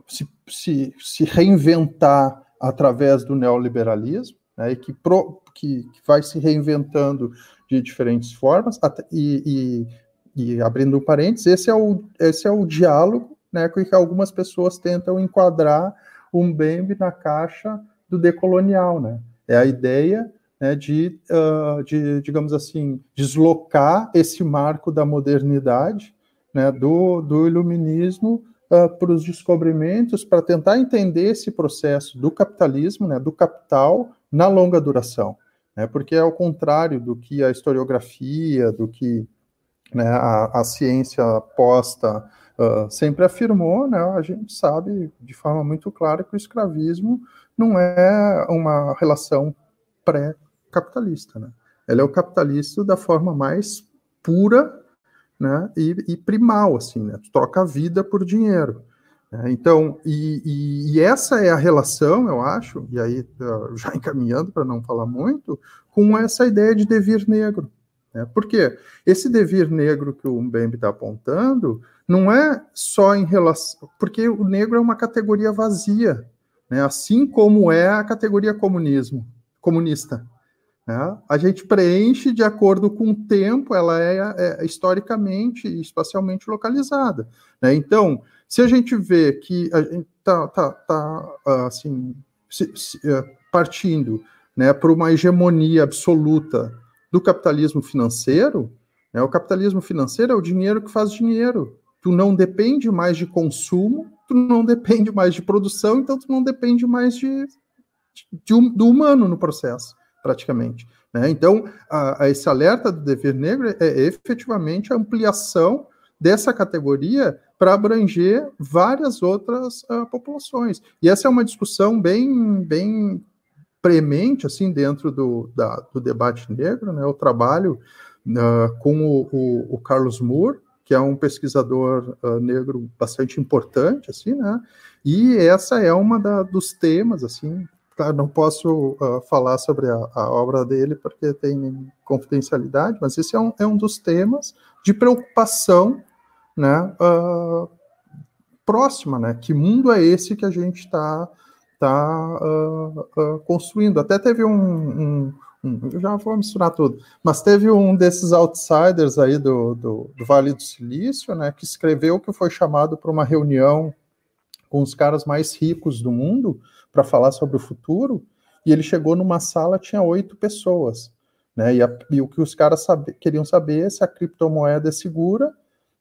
se, 0.08 0.26
se, 0.48 0.96
se, 0.98 1.26
reinventar 1.26 2.42
através 2.62 3.26
do 3.26 3.36
neoliberalismo, 3.36 4.38
né, 4.56 4.72
e 4.72 4.78
que, 4.78 4.94
pro, 4.94 5.42
que, 5.54 5.84
que 5.84 6.02
vai 6.08 6.24
se 6.24 6.40
reinventando 6.40 7.34
de 7.70 7.82
diferentes 7.82 8.32
formas, 8.32 8.80
e, 9.12 9.86
e, 10.34 10.54
e, 10.54 10.62
abrindo 10.62 10.98
um 10.98 11.04
parênteses, 11.04 11.48
esse 11.48 11.70
é 11.70 11.76
o, 11.76 12.06
esse 12.22 12.48
é 12.48 12.52
o 12.52 12.66
diálogo 12.66 13.38
né, 13.52 13.68
que 13.68 13.94
algumas 13.94 14.32
pessoas 14.32 14.78
tentam 14.78 15.20
enquadrar 15.20 15.94
o 16.32 16.42
Mbembe 16.42 16.96
na 16.98 17.12
caixa 17.12 17.82
do 18.08 18.18
decolonial, 18.18 19.02
né? 19.02 19.20
É 19.46 19.58
a 19.58 19.66
ideia 19.66 20.32
né, 20.62 20.76
de, 20.76 21.20
uh, 21.30 21.84
de, 21.84 22.22
digamos 22.22 22.54
assim, 22.54 23.02
deslocar 23.16 24.12
esse 24.14 24.44
marco 24.44 24.92
da 24.92 25.04
modernidade, 25.04 26.16
né, 26.54 26.72
do, 26.72 27.22
do 27.22 27.48
iluminismo 27.48 28.44
uh, 28.70 28.88
para 29.00 29.12
os 29.12 29.24
descobrimentos, 29.24 30.24
para 30.24 30.42
tentar 30.42 30.78
entender 30.78 31.32
esse 31.32 31.50
processo 31.52 32.18
do 32.20 32.30
capitalismo, 32.30 33.08
né, 33.08 33.20
do 33.20 33.32
capital 33.32 34.12
na 34.32 34.48
longa 34.48 34.80
duração 34.80 35.36
né, 35.76 35.88
porque 35.88 36.16
é 36.16 36.20
ao 36.20 36.32
contrário 36.32 37.00
do 37.00 37.16
que 37.16 37.44
a 37.44 37.50
historiografia, 37.50 38.72
do 38.72 38.88
que 38.88 39.28
né, 39.94 40.08
a, 40.08 40.60
a, 40.60 40.64
ciência 40.64 41.24
posta 41.56 42.24
uh, 42.58 42.90
sempre 42.90 43.26
afirmou, 43.26 43.88
né, 43.88 43.98
a 43.98 44.22
gente 44.22 44.54
sabe 44.54 45.12
de 45.20 45.34
forma 45.34 45.64
muito 45.64 45.92
clara 45.92 46.24
que 46.24 46.34
o 46.34 46.38
escravismo 46.38 47.22
não 47.58 47.78
é 47.78 48.46
uma 48.50 48.96
relação 49.00 49.56
pré-capitalista. 50.72 51.40
Né? 51.40 51.50
Ela 51.88 52.02
é 52.02 52.04
o 52.04 52.10
capitalista 52.10 52.84
da 52.84 52.96
forma 52.96 53.36
mais 53.36 53.84
pura 54.24 54.82
né, 55.40 55.70
e, 55.76 55.96
e 56.08 56.18
primal, 56.18 56.78
assim, 56.78 57.04
né? 57.04 57.20
troca 57.34 57.62
a 57.62 57.66
vida 57.66 58.04
por 58.04 58.24
dinheiro. 58.24 58.84
É, 59.32 59.50
então, 59.50 59.98
e, 60.06 60.42
e, 60.46 60.92
e, 60.94 61.00
essa 61.00 61.40
é 61.40 61.50
a 61.50 61.56
relação, 61.56 62.28
eu 62.28 62.42
acho, 62.42 62.86
e 62.92 63.00
aí 63.00 63.26
já 63.76 63.92
encaminhando 63.96 64.52
para 64.52 64.66
não 64.66 64.84
falar 64.84 65.06
muito, 65.06 65.58
com 65.90 66.18
essa 66.18 66.46
ideia 66.46 66.76
de 66.76 66.86
devir 66.86 67.28
negro. 67.28 67.72
Né? 68.14 68.26
Por 68.26 68.46
quê? 68.46 68.78
Esse 69.06 69.30
devir 69.30 69.72
negro 69.72 70.14
que 70.14 70.28
o 70.28 70.42
Mbembe 70.42 70.76
está 70.76 70.90
apontando 70.90 71.82
não 72.06 72.30
é 72.30 72.62
só 72.74 73.16
em 73.16 73.24
relação. 73.24 73.90
Porque 73.98 74.28
o 74.28 74.44
negro 74.44 74.78
é 74.78 74.82
uma 74.82 74.98
categoria 74.98 75.52
vazia, 75.52 76.28
né? 76.70 76.84
assim 76.84 77.26
como 77.26 77.72
é 77.72 77.88
a 77.88 78.04
categoria 78.04 78.54
comunismo, 78.54 79.26
comunista. 79.62 80.26
Né? 80.92 81.18
A 81.30 81.38
gente 81.38 81.66
preenche 81.66 82.34
de 82.34 82.44
acordo 82.44 82.90
com 82.90 83.12
o 83.12 83.16
tempo, 83.16 83.74
ela 83.74 84.02
é, 84.02 84.60
é 84.60 84.66
historicamente 84.66 85.68
e 85.68 85.80
espacialmente 85.80 86.50
localizada. 86.50 87.30
Né? 87.62 87.74
Então, 87.74 88.22
se 88.48 88.62
a 88.62 88.68
gente 88.68 88.96
vê 88.98 89.32
que 89.34 89.70
a 89.74 89.82
gente 89.82 90.08
está 90.20 90.48
tá, 90.50 90.72
tá, 90.72 91.38
assim, 91.66 92.14
se, 92.50 92.70
se, 92.76 93.00
é, 93.10 93.24
partindo 93.52 94.22
né, 94.56 94.74
para 94.74 94.92
uma 94.92 95.14
hegemonia 95.14 95.84
absoluta 95.84 96.78
do 97.10 97.22
capitalismo 97.22 97.82
financeiro, 97.82 98.70
né, 99.14 99.22
o 99.22 99.30
capitalismo 99.30 99.80
financeiro 99.80 100.34
é 100.34 100.36
o 100.36 100.42
dinheiro 100.42 100.82
que 100.82 100.92
faz 100.92 101.12
dinheiro. 101.12 101.80
Tu 102.02 102.12
não 102.12 102.36
depende 102.36 102.92
mais 102.92 103.16
de 103.16 103.26
consumo, 103.26 104.12
tu 104.28 104.34
não 104.34 104.66
depende 104.66 105.10
mais 105.10 105.34
de 105.34 105.42
produção, 105.42 106.00
então 106.00 106.20
tu 106.20 106.26
não 106.28 106.44
depende 106.44 106.86
mais 106.86 107.16
de, 107.16 107.46
de 108.44 108.70
do 108.72 108.90
humano 108.90 109.26
no 109.30 109.38
processo 109.38 109.96
praticamente. 110.22 110.88
Né? 111.14 111.30
Então, 111.30 111.66
a, 111.90 112.24
a 112.24 112.30
esse 112.30 112.48
alerta 112.48 112.92
do 112.92 113.02
dever 113.02 113.34
negro 113.34 113.70
é, 113.70 113.76
é 113.80 114.00
efetivamente 114.02 114.94
a 114.94 114.96
ampliação 114.96 115.88
dessa 116.20 116.54
categoria 116.54 117.40
para 117.58 117.74
abranger 117.74 118.48
várias 118.60 119.22
outras 119.22 119.84
uh, 119.84 120.06
populações. 120.10 120.82
E 121.02 121.10
essa 121.10 121.28
é 121.28 121.30
uma 121.30 121.44
discussão 121.44 122.00
bem, 122.00 122.64
bem 122.64 123.24
premente 123.82 124.46
assim 124.46 124.72
dentro 124.72 125.12
do, 125.12 125.52
da, 125.56 125.84
do 125.94 126.00
debate 126.00 126.52
negro. 126.52 126.94
Né? 126.94 127.04
Eu 127.04 127.14
trabalho 127.14 127.80
uh, 128.28 128.80
com 128.80 129.06
o, 129.06 129.30
o, 129.32 129.76
o, 129.76 129.78
Carlos 129.80 130.20
Moore, 130.22 130.60
que 130.86 130.94
é 130.94 131.00
um 131.00 131.16
pesquisador 131.16 132.16
uh, 132.24 132.40
negro 132.40 132.90
bastante 133.00 133.40
importante, 133.40 134.12
assim, 134.12 134.34
né? 134.34 134.60
E 135.04 135.36
essa 135.38 135.82
é 135.82 135.92
uma 135.92 136.20
da, 136.20 136.44
dos 136.44 136.74
temas, 136.74 137.24
assim, 137.24 137.68
não 138.14 138.28
posso 138.28 138.98
uh, 139.00 139.22
falar 139.30 139.58
sobre 139.58 139.90
a, 139.90 140.10
a, 140.16 140.32
obra 140.32 140.66
dele 140.66 140.96
porque 140.96 141.34
tem 141.34 141.92
confidencialidade, 142.04 142.98
mas 143.02 143.18
esse 143.18 143.36
é 143.36 143.40
um, 143.40 143.54
é 143.60 143.66
um 143.66 143.78
dos 143.78 143.98
temas 143.98 144.56
de 144.84 144.94
preocupação 144.94 146.02
né, 146.56 146.96
uh, 147.00 147.70
próxima, 148.66 149.20
né? 149.20 149.38
Que 149.40 149.54
mundo 149.54 149.92
é 149.92 150.04
esse 150.04 150.36
que 150.36 150.46
a 150.46 150.50
gente 150.50 150.86
está 150.86 151.28
tá, 151.80 152.40
uh, 152.42 153.40
construindo? 153.46 154.00
Até 154.00 154.18
teve 154.20 154.44
um, 154.44 154.52
um, 154.52 155.34
um, 155.64 155.90
Eu 155.92 156.00
já 156.00 156.16
vou 156.16 156.38
misturar 156.38 156.72
tudo, 156.72 157.00
mas 157.24 157.42
teve 157.42 157.70
um 157.70 157.96
desses 157.96 158.32
outsiders 158.32 159.18
aí 159.18 159.38
do, 159.38 159.76
do, 159.76 160.12
do 160.18 160.26
Vale 160.26 160.54
do 160.54 160.62
Silício, 160.62 161.36
né? 161.36 161.52
Que 161.52 161.66
escreveu 161.66 162.20
que 162.20 162.32
foi 162.32 162.50
chamado 162.50 162.96
para 162.98 163.12
uma 163.12 163.24
reunião 163.24 163.94
com 164.70 164.82
os 164.82 164.96
caras 164.96 165.26
mais 165.26 165.54
ricos 165.56 166.02
do 166.02 166.12
mundo 166.12 166.60
para 166.92 167.04
falar 167.04 167.32
sobre 167.32 167.56
o 167.56 167.60
futuro, 167.60 168.26
e 168.66 168.72
ele 168.72 168.84
chegou 168.84 169.16
numa 169.16 169.40
sala, 169.40 169.80
tinha 169.80 170.02
oito 170.02 170.36
pessoas. 170.36 171.12
Né? 171.56 171.76
E, 171.76 171.82
a, 171.82 171.90
e 172.10 172.22
o 172.22 172.28
que 172.28 172.42
os 172.42 172.56
caras 172.56 172.84
sabe, 172.84 173.14
queriam 173.14 173.44
saber 173.44 173.86
é 173.86 173.90
se 173.90 174.04
a 174.04 174.08
criptomoeda 174.08 174.90
é 174.90 174.92
segura 174.92 175.52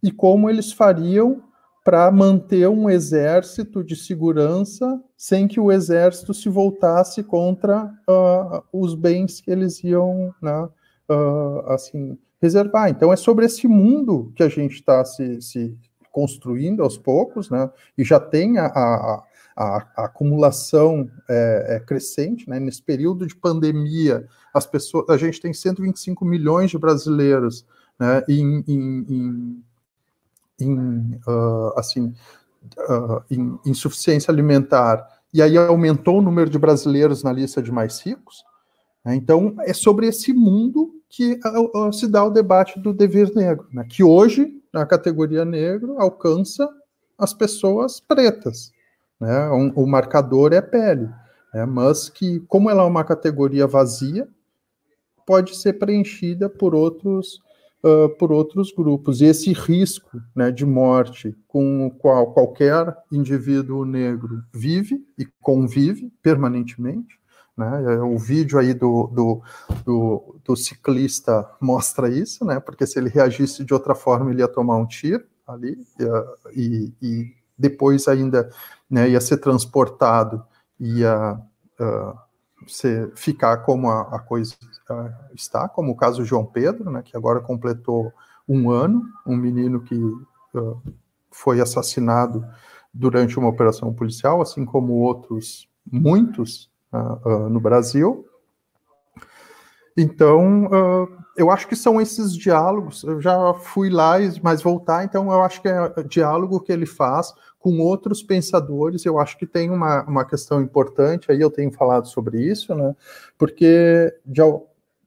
e 0.02 0.10
como 0.10 0.48
eles 0.48 0.72
fariam 0.72 1.42
para 1.84 2.10
manter 2.10 2.68
um 2.68 2.90
exército 2.90 3.82
de 3.82 3.96
segurança 3.96 5.02
sem 5.16 5.48
que 5.48 5.58
o 5.58 5.72
exército 5.72 6.34
se 6.34 6.48
voltasse 6.48 7.22
contra 7.22 7.86
uh, 8.08 8.62
os 8.72 8.94
bens 8.94 9.40
que 9.40 9.50
eles 9.50 9.82
iam 9.82 10.34
né, 10.42 10.68
uh, 11.10 11.72
assim 11.72 12.18
reservar. 12.40 12.90
Então 12.90 13.12
é 13.12 13.16
sobre 13.16 13.46
esse 13.46 13.66
mundo 13.66 14.32
que 14.36 14.42
a 14.42 14.48
gente 14.48 14.74
está 14.74 15.04
se, 15.04 15.40
se, 15.40 15.76
construindo 16.12 16.82
aos 16.82 16.96
poucos, 16.96 17.50
né? 17.50 17.70
E 17.96 18.02
já 18.02 18.18
tem 18.18 18.58
a, 18.58 18.66
a, 18.66 19.22
a, 19.60 19.86
a 19.94 20.04
acumulação 20.06 21.10
é, 21.28 21.76
é, 21.76 21.80
crescente, 21.80 22.48
né? 22.48 22.58
Nesse 22.58 22.82
período 22.82 23.26
de 23.26 23.36
pandemia, 23.36 24.26
as 24.54 24.64
pessoas, 24.64 25.10
a 25.10 25.18
gente 25.18 25.38
tem 25.38 25.52
125 25.52 26.24
milhões 26.24 26.70
de 26.70 26.78
brasileiros, 26.78 27.66
né? 27.98 28.24
Em, 28.26 28.64
em, 28.66 29.06
em, 29.08 29.64
em 30.60 31.20
uh, 31.28 31.74
assim, 31.76 32.14
uh, 32.88 33.22
em 33.30 33.58
insuficiência 33.66 34.32
alimentar, 34.32 35.06
e 35.32 35.42
aí 35.42 35.58
aumentou 35.58 36.18
o 36.18 36.22
número 36.22 36.48
de 36.48 36.58
brasileiros 36.58 37.22
na 37.22 37.30
lista 37.30 37.62
de 37.62 37.70
mais 37.70 38.00
ricos. 38.00 38.42
Né? 39.04 39.14
Então, 39.14 39.54
é 39.60 39.74
sobre 39.74 40.06
esse 40.06 40.32
mundo 40.32 40.94
que 41.06 41.38
uh, 41.44 41.92
se 41.92 42.08
dá 42.08 42.24
o 42.24 42.30
debate 42.30 42.80
do 42.80 42.94
dever 42.94 43.32
negro, 43.34 43.68
né? 43.72 43.84
que 43.88 44.02
hoje, 44.02 44.58
na 44.72 44.86
categoria 44.86 45.44
negro, 45.44 46.00
alcança 46.00 46.66
as 47.18 47.34
pessoas 47.34 48.00
pretas 48.00 48.72
né? 49.20 49.50
Um, 49.50 49.70
o 49.74 49.86
marcador 49.86 50.52
é 50.52 50.62
pele, 50.62 51.08
né? 51.52 51.66
mas 51.66 52.08
que, 52.08 52.40
como 52.48 52.70
ela 52.70 52.82
é 52.82 52.86
uma 52.86 53.04
categoria 53.04 53.66
vazia, 53.66 54.26
pode 55.26 55.56
ser 55.56 55.74
preenchida 55.74 56.48
por 56.48 56.74
outros, 56.74 57.38
uh, 57.84 58.08
por 58.18 58.32
outros 58.32 58.72
grupos. 58.72 59.20
E 59.20 59.26
esse 59.26 59.52
risco 59.52 60.20
né, 60.34 60.50
de 60.50 60.64
morte 60.64 61.36
com 61.46 61.86
o 61.86 61.90
qual 61.90 62.32
qualquer 62.32 62.96
indivíduo 63.12 63.84
negro 63.84 64.42
vive 64.52 65.04
e 65.18 65.26
convive 65.40 66.10
permanentemente, 66.22 67.20
né? 67.56 67.98
O 68.00 68.16
vídeo 68.16 68.58
aí 68.58 68.72
do, 68.72 69.06
do, 69.08 69.42
do, 69.84 70.40
do, 70.42 70.56
ciclista 70.56 71.46
mostra 71.60 72.08
isso, 72.08 72.44
né? 72.44 72.58
Porque 72.58 72.86
se 72.86 72.98
ele 72.98 73.10
reagisse 73.10 73.64
de 73.64 73.74
outra 73.74 73.94
forma, 73.94 74.30
ele 74.30 74.40
ia 74.40 74.48
tomar 74.48 74.76
um 74.78 74.86
tiro 74.86 75.24
ali 75.46 75.76
e, 76.56 76.92
e 77.02 77.34
depois 77.58 78.08
ainda 78.08 78.50
né, 78.90 79.08
ia 79.08 79.20
ser 79.20 79.36
transportado, 79.36 80.44
ia 80.78 81.40
uh, 81.78 82.18
ser, 82.66 83.12
ficar 83.14 83.58
como 83.58 83.88
a, 83.88 84.02
a 84.16 84.18
coisa 84.18 84.54
uh, 84.90 85.34
está, 85.34 85.68
como 85.68 85.92
o 85.92 85.96
caso 85.96 86.24
João 86.24 86.44
Pedro, 86.44 86.90
né, 86.90 87.02
que 87.02 87.16
agora 87.16 87.40
completou 87.40 88.12
um 88.48 88.70
ano, 88.70 89.02
um 89.24 89.36
menino 89.36 89.80
que 89.80 89.94
uh, 89.94 90.82
foi 91.30 91.60
assassinado 91.60 92.44
durante 92.92 93.38
uma 93.38 93.48
operação 93.48 93.94
policial, 93.94 94.42
assim 94.42 94.64
como 94.64 94.94
outros, 94.94 95.68
muitos 95.90 96.68
no 97.48 97.60
Brasil. 97.60 98.26
Então, 100.00 100.70
eu 101.36 101.50
acho 101.50 101.68
que 101.68 101.76
são 101.76 102.00
esses 102.00 102.34
diálogos. 102.34 103.04
Eu 103.04 103.20
já 103.20 103.52
fui 103.54 103.90
lá, 103.90 104.14
mas 104.42 104.62
voltar, 104.62 105.04
então 105.04 105.30
eu 105.30 105.42
acho 105.42 105.60
que 105.60 105.68
é 105.68 106.02
diálogo 106.08 106.60
que 106.60 106.72
ele 106.72 106.86
faz 106.86 107.34
com 107.58 107.78
outros 107.80 108.22
pensadores, 108.22 109.04
eu 109.04 109.18
acho 109.18 109.36
que 109.36 109.46
tem 109.46 109.68
uma, 109.68 110.02
uma 110.04 110.24
questão 110.24 110.62
importante, 110.62 111.30
aí 111.30 111.38
eu 111.38 111.50
tenho 111.50 111.70
falado 111.70 112.08
sobre 112.08 112.42
isso, 112.42 112.74
né? 112.74 112.96
Porque 113.36 114.14
já, 114.34 114.44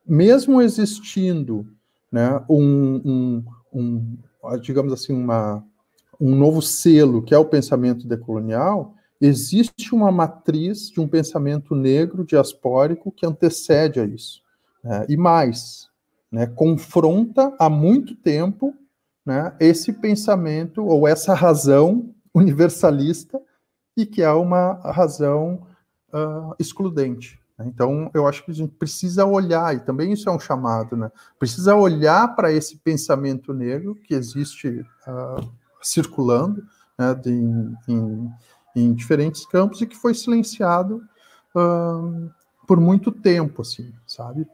mesmo 0.08 0.62
existindo 0.62 1.66
né, 2.12 2.40
um, 2.48 3.02
um, 3.04 3.46
um, 3.74 4.18
digamos 4.62 4.94
assim, 4.94 5.14
uma, 5.14 5.66
um 6.22 6.36
novo 6.36 6.62
selo, 6.62 7.24
que 7.24 7.34
é 7.34 7.38
o 7.40 7.46
pensamento 7.46 8.08
decolonial, 8.08 8.94
existe 9.20 9.96
uma 9.96 10.12
matriz 10.12 10.92
de 10.92 11.00
um 11.00 11.08
pensamento 11.08 11.74
negro 11.74 12.24
diaspórico 12.24 13.12
que 13.12 13.26
antecede 13.26 14.00
a 14.00 14.06
isso. 14.06 14.44
Né? 14.84 15.06
E 15.10 15.18
mais, 15.18 15.90
né, 16.32 16.48
confronta 16.48 17.56
há 17.60 17.70
muito 17.70 18.16
tempo 18.16 18.74
né, 19.26 19.56
esse 19.60 19.94
pensamento 19.94 20.84
ou 20.86 21.08
essa 21.08 21.34
razão 21.34 22.14
universalista 22.34 23.40
e 23.96 24.06
que 24.06 24.22
é 24.22 24.32
uma 24.32 24.74
razão 24.92 25.68
uh, 26.14 26.56
excludente. 26.60 27.40
Né? 27.58 27.66
Então, 27.68 28.10
eu 28.14 28.28
acho 28.28 28.44
que 28.44 28.52
a 28.52 28.54
gente 28.54 28.74
precisa 28.74 29.26
olhar, 29.26 29.76
e 29.76 29.80
também 29.80 30.12
isso 30.12 30.28
é 30.28 30.32
um 30.32 30.40
chamado, 30.40 30.98
né? 30.98 31.12
precisa 31.38 31.76
olhar 31.76 32.36
para 32.36 32.52
esse 32.52 32.78
pensamento 32.78 33.54
negro 33.54 33.96
que 33.96 34.14
existe 34.14 34.86
uh, 35.08 35.52
circulando 35.82 36.64
né, 36.98 37.14
de, 37.14 37.32
em, 37.88 38.32
em, 38.76 38.94
diferentes 38.94 39.46
campos 39.46 39.82
e 39.82 39.86
que 39.86 39.96
foi 39.96 40.14
silenciado 40.14 41.04
uh, 41.56 42.32
por 42.68 42.80
muito 42.80 43.12
tempo, 43.12 43.62
assim, 43.62 43.94
sabe? 44.08 44.48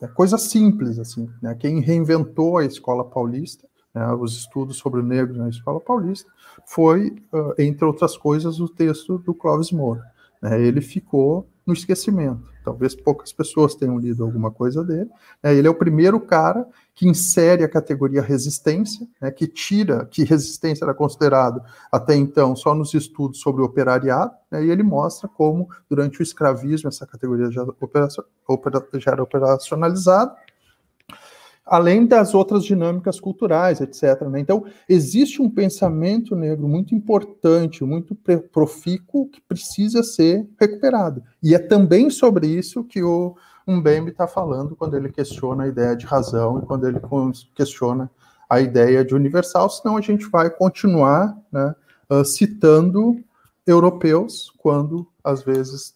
É 0.00 0.08
coisa 0.08 0.36
simples, 0.36 0.98
assim, 0.98 1.28
né? 1.40 1.54
Quem 1.54 1.80
reinventou 1.80 2.58
a 2.58 2.64
escola 2.64 3.04
paulista 3.04 3.66
né, 3.94 4.12
os 4.14 4.36
estudos 4.36 4.78
sobre 4.78 5.00
o 5.00 5.02
negro 5.02 5.36
na 5.36 5.48
Escola 5.48 5.80
Paulista, 5.80 6.30
foi, 6.66 7.10
uh, 7.32 7.54
entre 7.58 7.84
outras 7.84 8.16
coisas, 8.16 8.60
o 8.60 8.68
texto 8.68 9.18
do 9.18 9.34
Clóvis 9.34 9.70
Moura. 9.70 10.02
Né, 10.40 10.60
ele 10.60 10.80
ficou 10.80 11.46
no 11.66 11.72
esquecimento. 11.72 12.50
Talvez 12.64 12.94
poucas 12.94 13.32
pessoas 13.32 13.74
tenham 13.74 13.98
lido 13.98 14.22
alguma 14.24 14.50
coisa 14.50 14.84
dele. 14.84 15.10
Né, 15.42 15.54
ele 15.54 15.66
é 15.66 15.70
o 15.70 15.74
primeiro 15.74 16.20
cara 16.20 16.66
que 16.94 17.08
insere 17.08 17.64
a 17.64 17.68
categoria 17.68 18.22
resistência, 18.22 19.06
né, 19.20 19.30
que 19.30 19.46
tira 19.46 20.06
que 20.06 20.24
resistência 20.24 20.84
era 20.84 20.94
considerado 20.94 21.62
até 21.90 22.14
então 22.14 22.54
só 22.54 22.74
nos 22.74 22.94
estudos 22.94 23.40
sobre 23.40 23.62
o 23.62 23.64
operariado, 23.64 24.32
né, 24.50 24.64
e 24.64 24.70
ele 24.70 24.82
mostra 24.82 25.28
como, 25.28 25.68
durante 25.88 26.20
o 26.20 26.22
escravismo, 26.22 26.88
essa 26.88 27.06
categoria 27.06 27.50
já, 27.50 27.64
já 27.64 29.12
era 29.12 29.22
operacionalizada, 29.22 30.36
além 31.72 32.04
das 32.04 32.34
outras 32.34 32.64
dinâmicas 32.64 33.18
culturais, 33.18 33.80
etc. 33.80 34.20
Né? 34.28 34.40
Então, 34.40 34.62
existe 34.86 35.40
um 35.40 35.48
pensamento 35.48 36.36
negro 36.36 36.68
muito 36.68 36.94
importante, 36.94 37.82
muito 37.82 38.14
profícuo, 38.52 39.30
que 39.30 39.40
precisa 39.40 40.02
ser 40.02 40.46
recuperado. 40.60 41.22
E 41.42 41.54
é 41.54 41.58
também 41.58 42.10
sobre 42.10 42.46
isso 42.46 42.84
que 42.84 43.02
o 43.02 43.34
Mbembe 43.66 44.10
está 44.10 44.28
falando 44.28 44.76
quando 44.76 44.98
ele 44.98 45.10
questiona 45.10 45.64
a 45.64 45.66
ideia 45.66 45.96
de 45.96 46.04
razão 46.04 46.58
e 46.58 46.66
quando 46.66 46.86
ele 46.86 47.00
questiona 47.54 48.10
a 48.50 48.60
ideia 48.60 49.02
de 49.02 49.14
universal, 49.14 49.70
senão 49.70 49.96
a 49.96 50.02
gente 50.02 50.28
vai 50.28 50.50
continuar 50.50 51.34
né, 51.50 51.74
uh, 52.10 52.22
citando 52.22 53.16
europeus 53.66 54.52
quando, 54.58 55.06
às 55.24 55.42
vezes, 55.42 55.94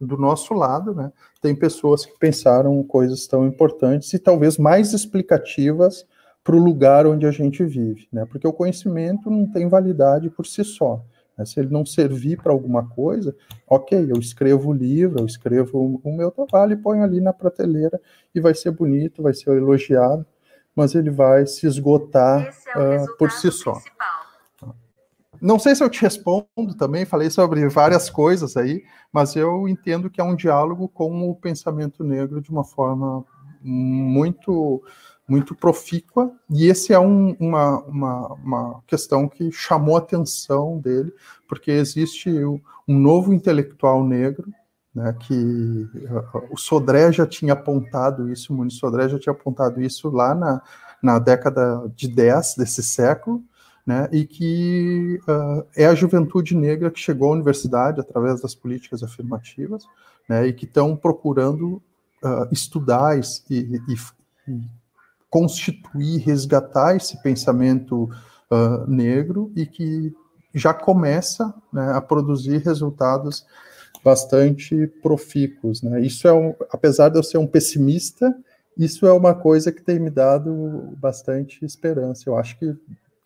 do 0.00 0.16
nosso 0.16 0.52
lado, 0.54 0.94
né, 0.94 1.10
tem 1.40 1.54
pessoas 1.54 2.04
que 2.04 2.18
pensaram 2.18 2.82
coisas 2.82 3.26
tão 3.26 3.46
importantes 3.46 4.12
e 4.12 4.18
talvez 4.18 4.58
mais 4.58 4.92
explicativas 4.92 6.06
para 6.44 6.54
o 6.54 6.62
lugar 6.62 7.06
onde 7.06 7.26
a 7.26 7.30
gente 7.32 7.64
vive, 7.64 8.06
né? 8.12 8.24
Porque 8.24 8.46
o 8.46 8.52
conhecimento 8.52 9.28
não 9.28 9.50
tem 9.50 9.68
validade 9.68 10.30
por 10.30 10.46
si 10.46 10.62
só. 10.62 11.02
Né? 11.36 11.44
Se 11.44 11.58
ele 11.58 11.70
não 11.70 11.84
servir 11.84 12.40
para 12.40 12.52
alguma 12.52 12.88
coisa, 12.88 13.34
ok, 13.66 14.10
eu 14.10 14.20
escrevo 14.20 14.70
o 14.70 14.72
livro, 14.72 15.20
eu 15.20 15.26
escrevo 15.26 16.00
o 16.04 16.16
meu 16.16 16.30
trabalho 16.30 16.74
e 16.74 16.76
ponho 16.76 17.02
ali 17.02 17.20
na 17.20 17.32
prateleira 17.32 18.00
e 18.32 18.40
vai 18.40 18.54
ser 18.54 18.70
bonito, 18.70 19.22
vai 19.22 19.34
ser 19.34 19.50
elogiado, 19.50 20.24
mas 20.74 20.94
ele 20.94 21.10
vai 21.10 21.46
se 21.46 21.66
esgotar 21.66 22.54
é 22.76 23.02
uh, 23.02 23.16
por 23.16 23.32
si 23.32 23.50
só. 23.50 23.72
Principal. 23.72 24.15
Não 25.46 25.60
sei 25.60 25.76
se 25.76 25.84
eu 25.84 25.88
te 25.88 26.02
respondo 26.02 26.74
também, 26.76 27.04
falei 27.04 27.30
sobre 27.30 27.68
várias 27.68 28.10
coisas 28.10 28.56
aí, 28.56 28.82
mas 29.12 29.36
eu 29.36 29.68
entendo 29.68 30.10
que 30.10 30.20
é 30.20 30.24
um 30.24 30.34
diálogo 30.34 30.88
com 30.88 31.30
o 31.30 31.36
pensamento 31.36 32.02
negro 32.02 32.40
de 32.40 32.50
uma 32.50 32.64
forma 32.64 33.24
muito 33.62 34.82
muito 35.28 35.56
profícua, 35.56 36.32
e 36.48 36.66
esse 36.66 36.92
é 36.92 36.98
um, 37.00 37.36
uma, 37.40 37.80
uma, 37.82 38.32
uma, 38.34 38.82
questão 38.86 39.28
que 39.28 39.50
chamou 39.50 39.96
a 39.96 39.98
atenção 39.98 40.78
dele, 40.78 41.12
porque 41.48 41.72
existe 41.72 42.30
um 42.30 42.60
novo 42.88 43.32
intelectual 43.32 44.04
negro, 44.04 44.48
né, 44.94 45.12
que 45.18 45.34
uh, 45.34 46.46
o 46.48 46.56
Sodré 46.56 47.10
já 47.10 47.26
tinha 47.26 47.54
apontado 47.54 48.30
isso, 48.30 48.52
o 48.52 48.56
Muniz 48.56 48.74
Sodré 48.74 49.08
já 49.08 49.18
tinha 49.18 49.32
apontado 49.32 49.82
isso 49.82 50.10
lá 50.10 50.32
na, 50.32 50.62
na 51.02 51.18
década 51.18 51.90
de 51.96 52.06
10 52.06 52.54
desse 52.56 52.82
século, 52.84 53.42
né, 53.86 54.08
e 54.10 54.26
que 54.26 55.20
uh, 55.28 55.64
é 55.76 55.86
a 55.86 55.94
juventude 55.94 56.56
negra 56.56 56.90
que 56.90 56.98
chegou 56.98 57.28
à 57.28 57.32
universidade 57.32 58.00
através 58.00 58.40
das 58.40 58.54
políticas 58.54 59.02
afirmativas, 59.02 59.84
né, 60.28 60.48
e 60.48 60.52
que 60.52 60.64
estão 60.64 60.96
procurando 60.96 61.80
uh, 62.22 62.48
estudar 62.50 63.16
e, 63.16 63.22
e, 63.48 63.80
e, 63.88 64.60
constituir, 65.30 66.18
resgatar 66.18 66.96
esse 66.96 67.22
pensamento 67.22 68.10
uh, 68.50 68.90
negro 68.90 69.52
e 69.54 69.66
que 69.66 70.12
já 70.52 70.74
começa 70.74 71.54
né, 71.72 71.92
a 71.92 72.00
produzir 72.00 72.58
resultados 72.58 73.46
bastante 74.02 74.86
profícuos. 75.02 75.82
Né. 75.82 76.00
Isso 76.00 76.26
é, 76.26 76.32
um, 76.32 76.54
apesar 76.70 77.08
de 77.08 77.18
eu 77.18 77.22
ser 77.22 77.38
um 77.38 77.46
pessimista, 77.46 78.34
isso 78.76 79.06
é 79.06 79.12
uma 79.12 79.34
coisa 79.34 79.70
que 79.70 79.82
tem 79.82 79.98
me 79.98 80.10
dado 80.10 80.94
bastante 80.96 81.64
esperança. 81.64 82.24
Eu 82.26 82.36
acho 82.36 82.58
que 82.58 82.74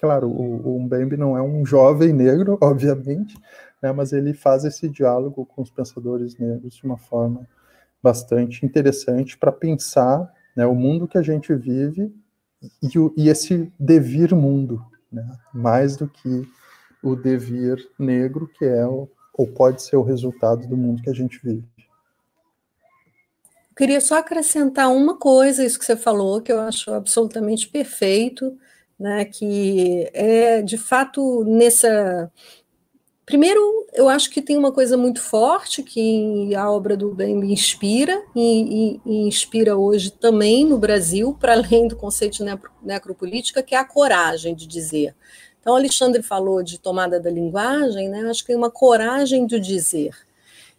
Claro, 0.00 0.28
o, 0.28 0.76
o 0.76 0.80
Mbembe 0.80 1.16
não 1.18 1.36
é 1.36 1.42
um 1.42 1.64
jovem 1.64 2.10
negro, 2.12 2.56
obviamente, 2.62 3.38
né, 3.82 3.92
mas 3.92 4.12
ele 4.12 4.32
faz 4.32 4.64
esse 4.64 4.88
diálogo 4.88 5.44
com 5.44 5.60
os 5.60 5.70
pensadores 5.70 6.38
negros 6.38 6.74
de 6.74 6.84
uma 6.84 6.96
forma 6.96 7.46
bastante 8.02 8.64
interessante 8.64 9.36
para 9.36 9.52
pensar 9.52 10.32
né, 10.56 10.64
o 10.66 10.74
mundo 10.74 11.06
que 11.06 11.18
a 11.18 11.22
gente 11.22 11.54
vive 11.54 12.10
e, 12.82 12.98
o, 12.98 13.12
e 13.14 13.28
esse 13.28 13.70
devir 13.78 14.34
mundo, 14.34 14.82
né, 15.12 15.26
mais 15.52 15.96
do 15.96 16.08
que 16.08 16.48
o 17.02 17.14
devir 17.14 17.86
negro, 17.98 18.48
que 18.48 18.64
é 18.64 18.86
o, 18.86 19.06
ou 19.34 19.46
pode 19.46 19.82
ser 19.82 19.96
o 19.96 20.02
resultado 20.02 20.66
do 20.66 20.76
mundo 20.76 21.02
que 21.02 21.10
a 21.10 21.14
gente 21.14 21.38
vive. 21.42 21.64
queria 23.76 24.00
só 24.00 24.18
acrescentar 24.18 24.90
uma 24.90 25.16
coisa, 25.16 25.64
isso 25.64 25.78
que 25.78 25.84
você 25.84 25.96
falou, 25.96 26.40
que 26.40 26.52
eu 26.52 26.60
acho 26.60 26.90
absolutamente 26.92 27.68
perfeito, 27.68 28.58
né, 29.00 29.24
que 29.24 30.10
é 30.12 30.60
de 30.60 30.76
fato 30.76 31.42
nessa. 31.44 32.30
Primeiro, 33.24 33.86
eu 33.94 34.08
acho 34.08 34.28
que 34.28 34.42
tem 34.42 34.58
uma 34.58 34.72
coisa 34.72 34.96
muito 34.96 35.22
forte 35.22 35.82
que 35.82 36.54
a 36.54 36.70
obra 36.70 36.96
do 36.96 37.14
Ben 37.14 37.34
me 37.34 37.50
inspira, 37.50 38.22
e, 38.36 38.98
e, 39.06 39.10
e 39.10 39.28
inspira 39.28 39.76
hoje 39.76 40.10
também 40.10 40.66
no 40.66 40.76
Brasil, 40.76 41.34
para 41.40 41.54
além 41.54 41.88
do 41.88 41.96
conceito 41.96 42.44
de 42.44 42.44
necropolítica, 42.82 43.62
que 43.62 43.74
é 43.74 43.78
a 43.78 43.84
coragem 43.84 44.54
de 44.54 44.66
dizer. 44.66 45.14
Então, 45.60 45.74
Alexandre 45.74 46.22
falou 46.22 46.62
de 46.62 46.78
tomada 46.78 47.18
da 47.18 47.30
linguagem, 47.30 48.08
né? 48.08 48.28
acho 48.28 48.42
que 48.42 48.48
tem 48.48 48.56
uma 48.56 48.70
coragem 48.70 49.46
de 49.46 49.58
dizer. 49.60 50.14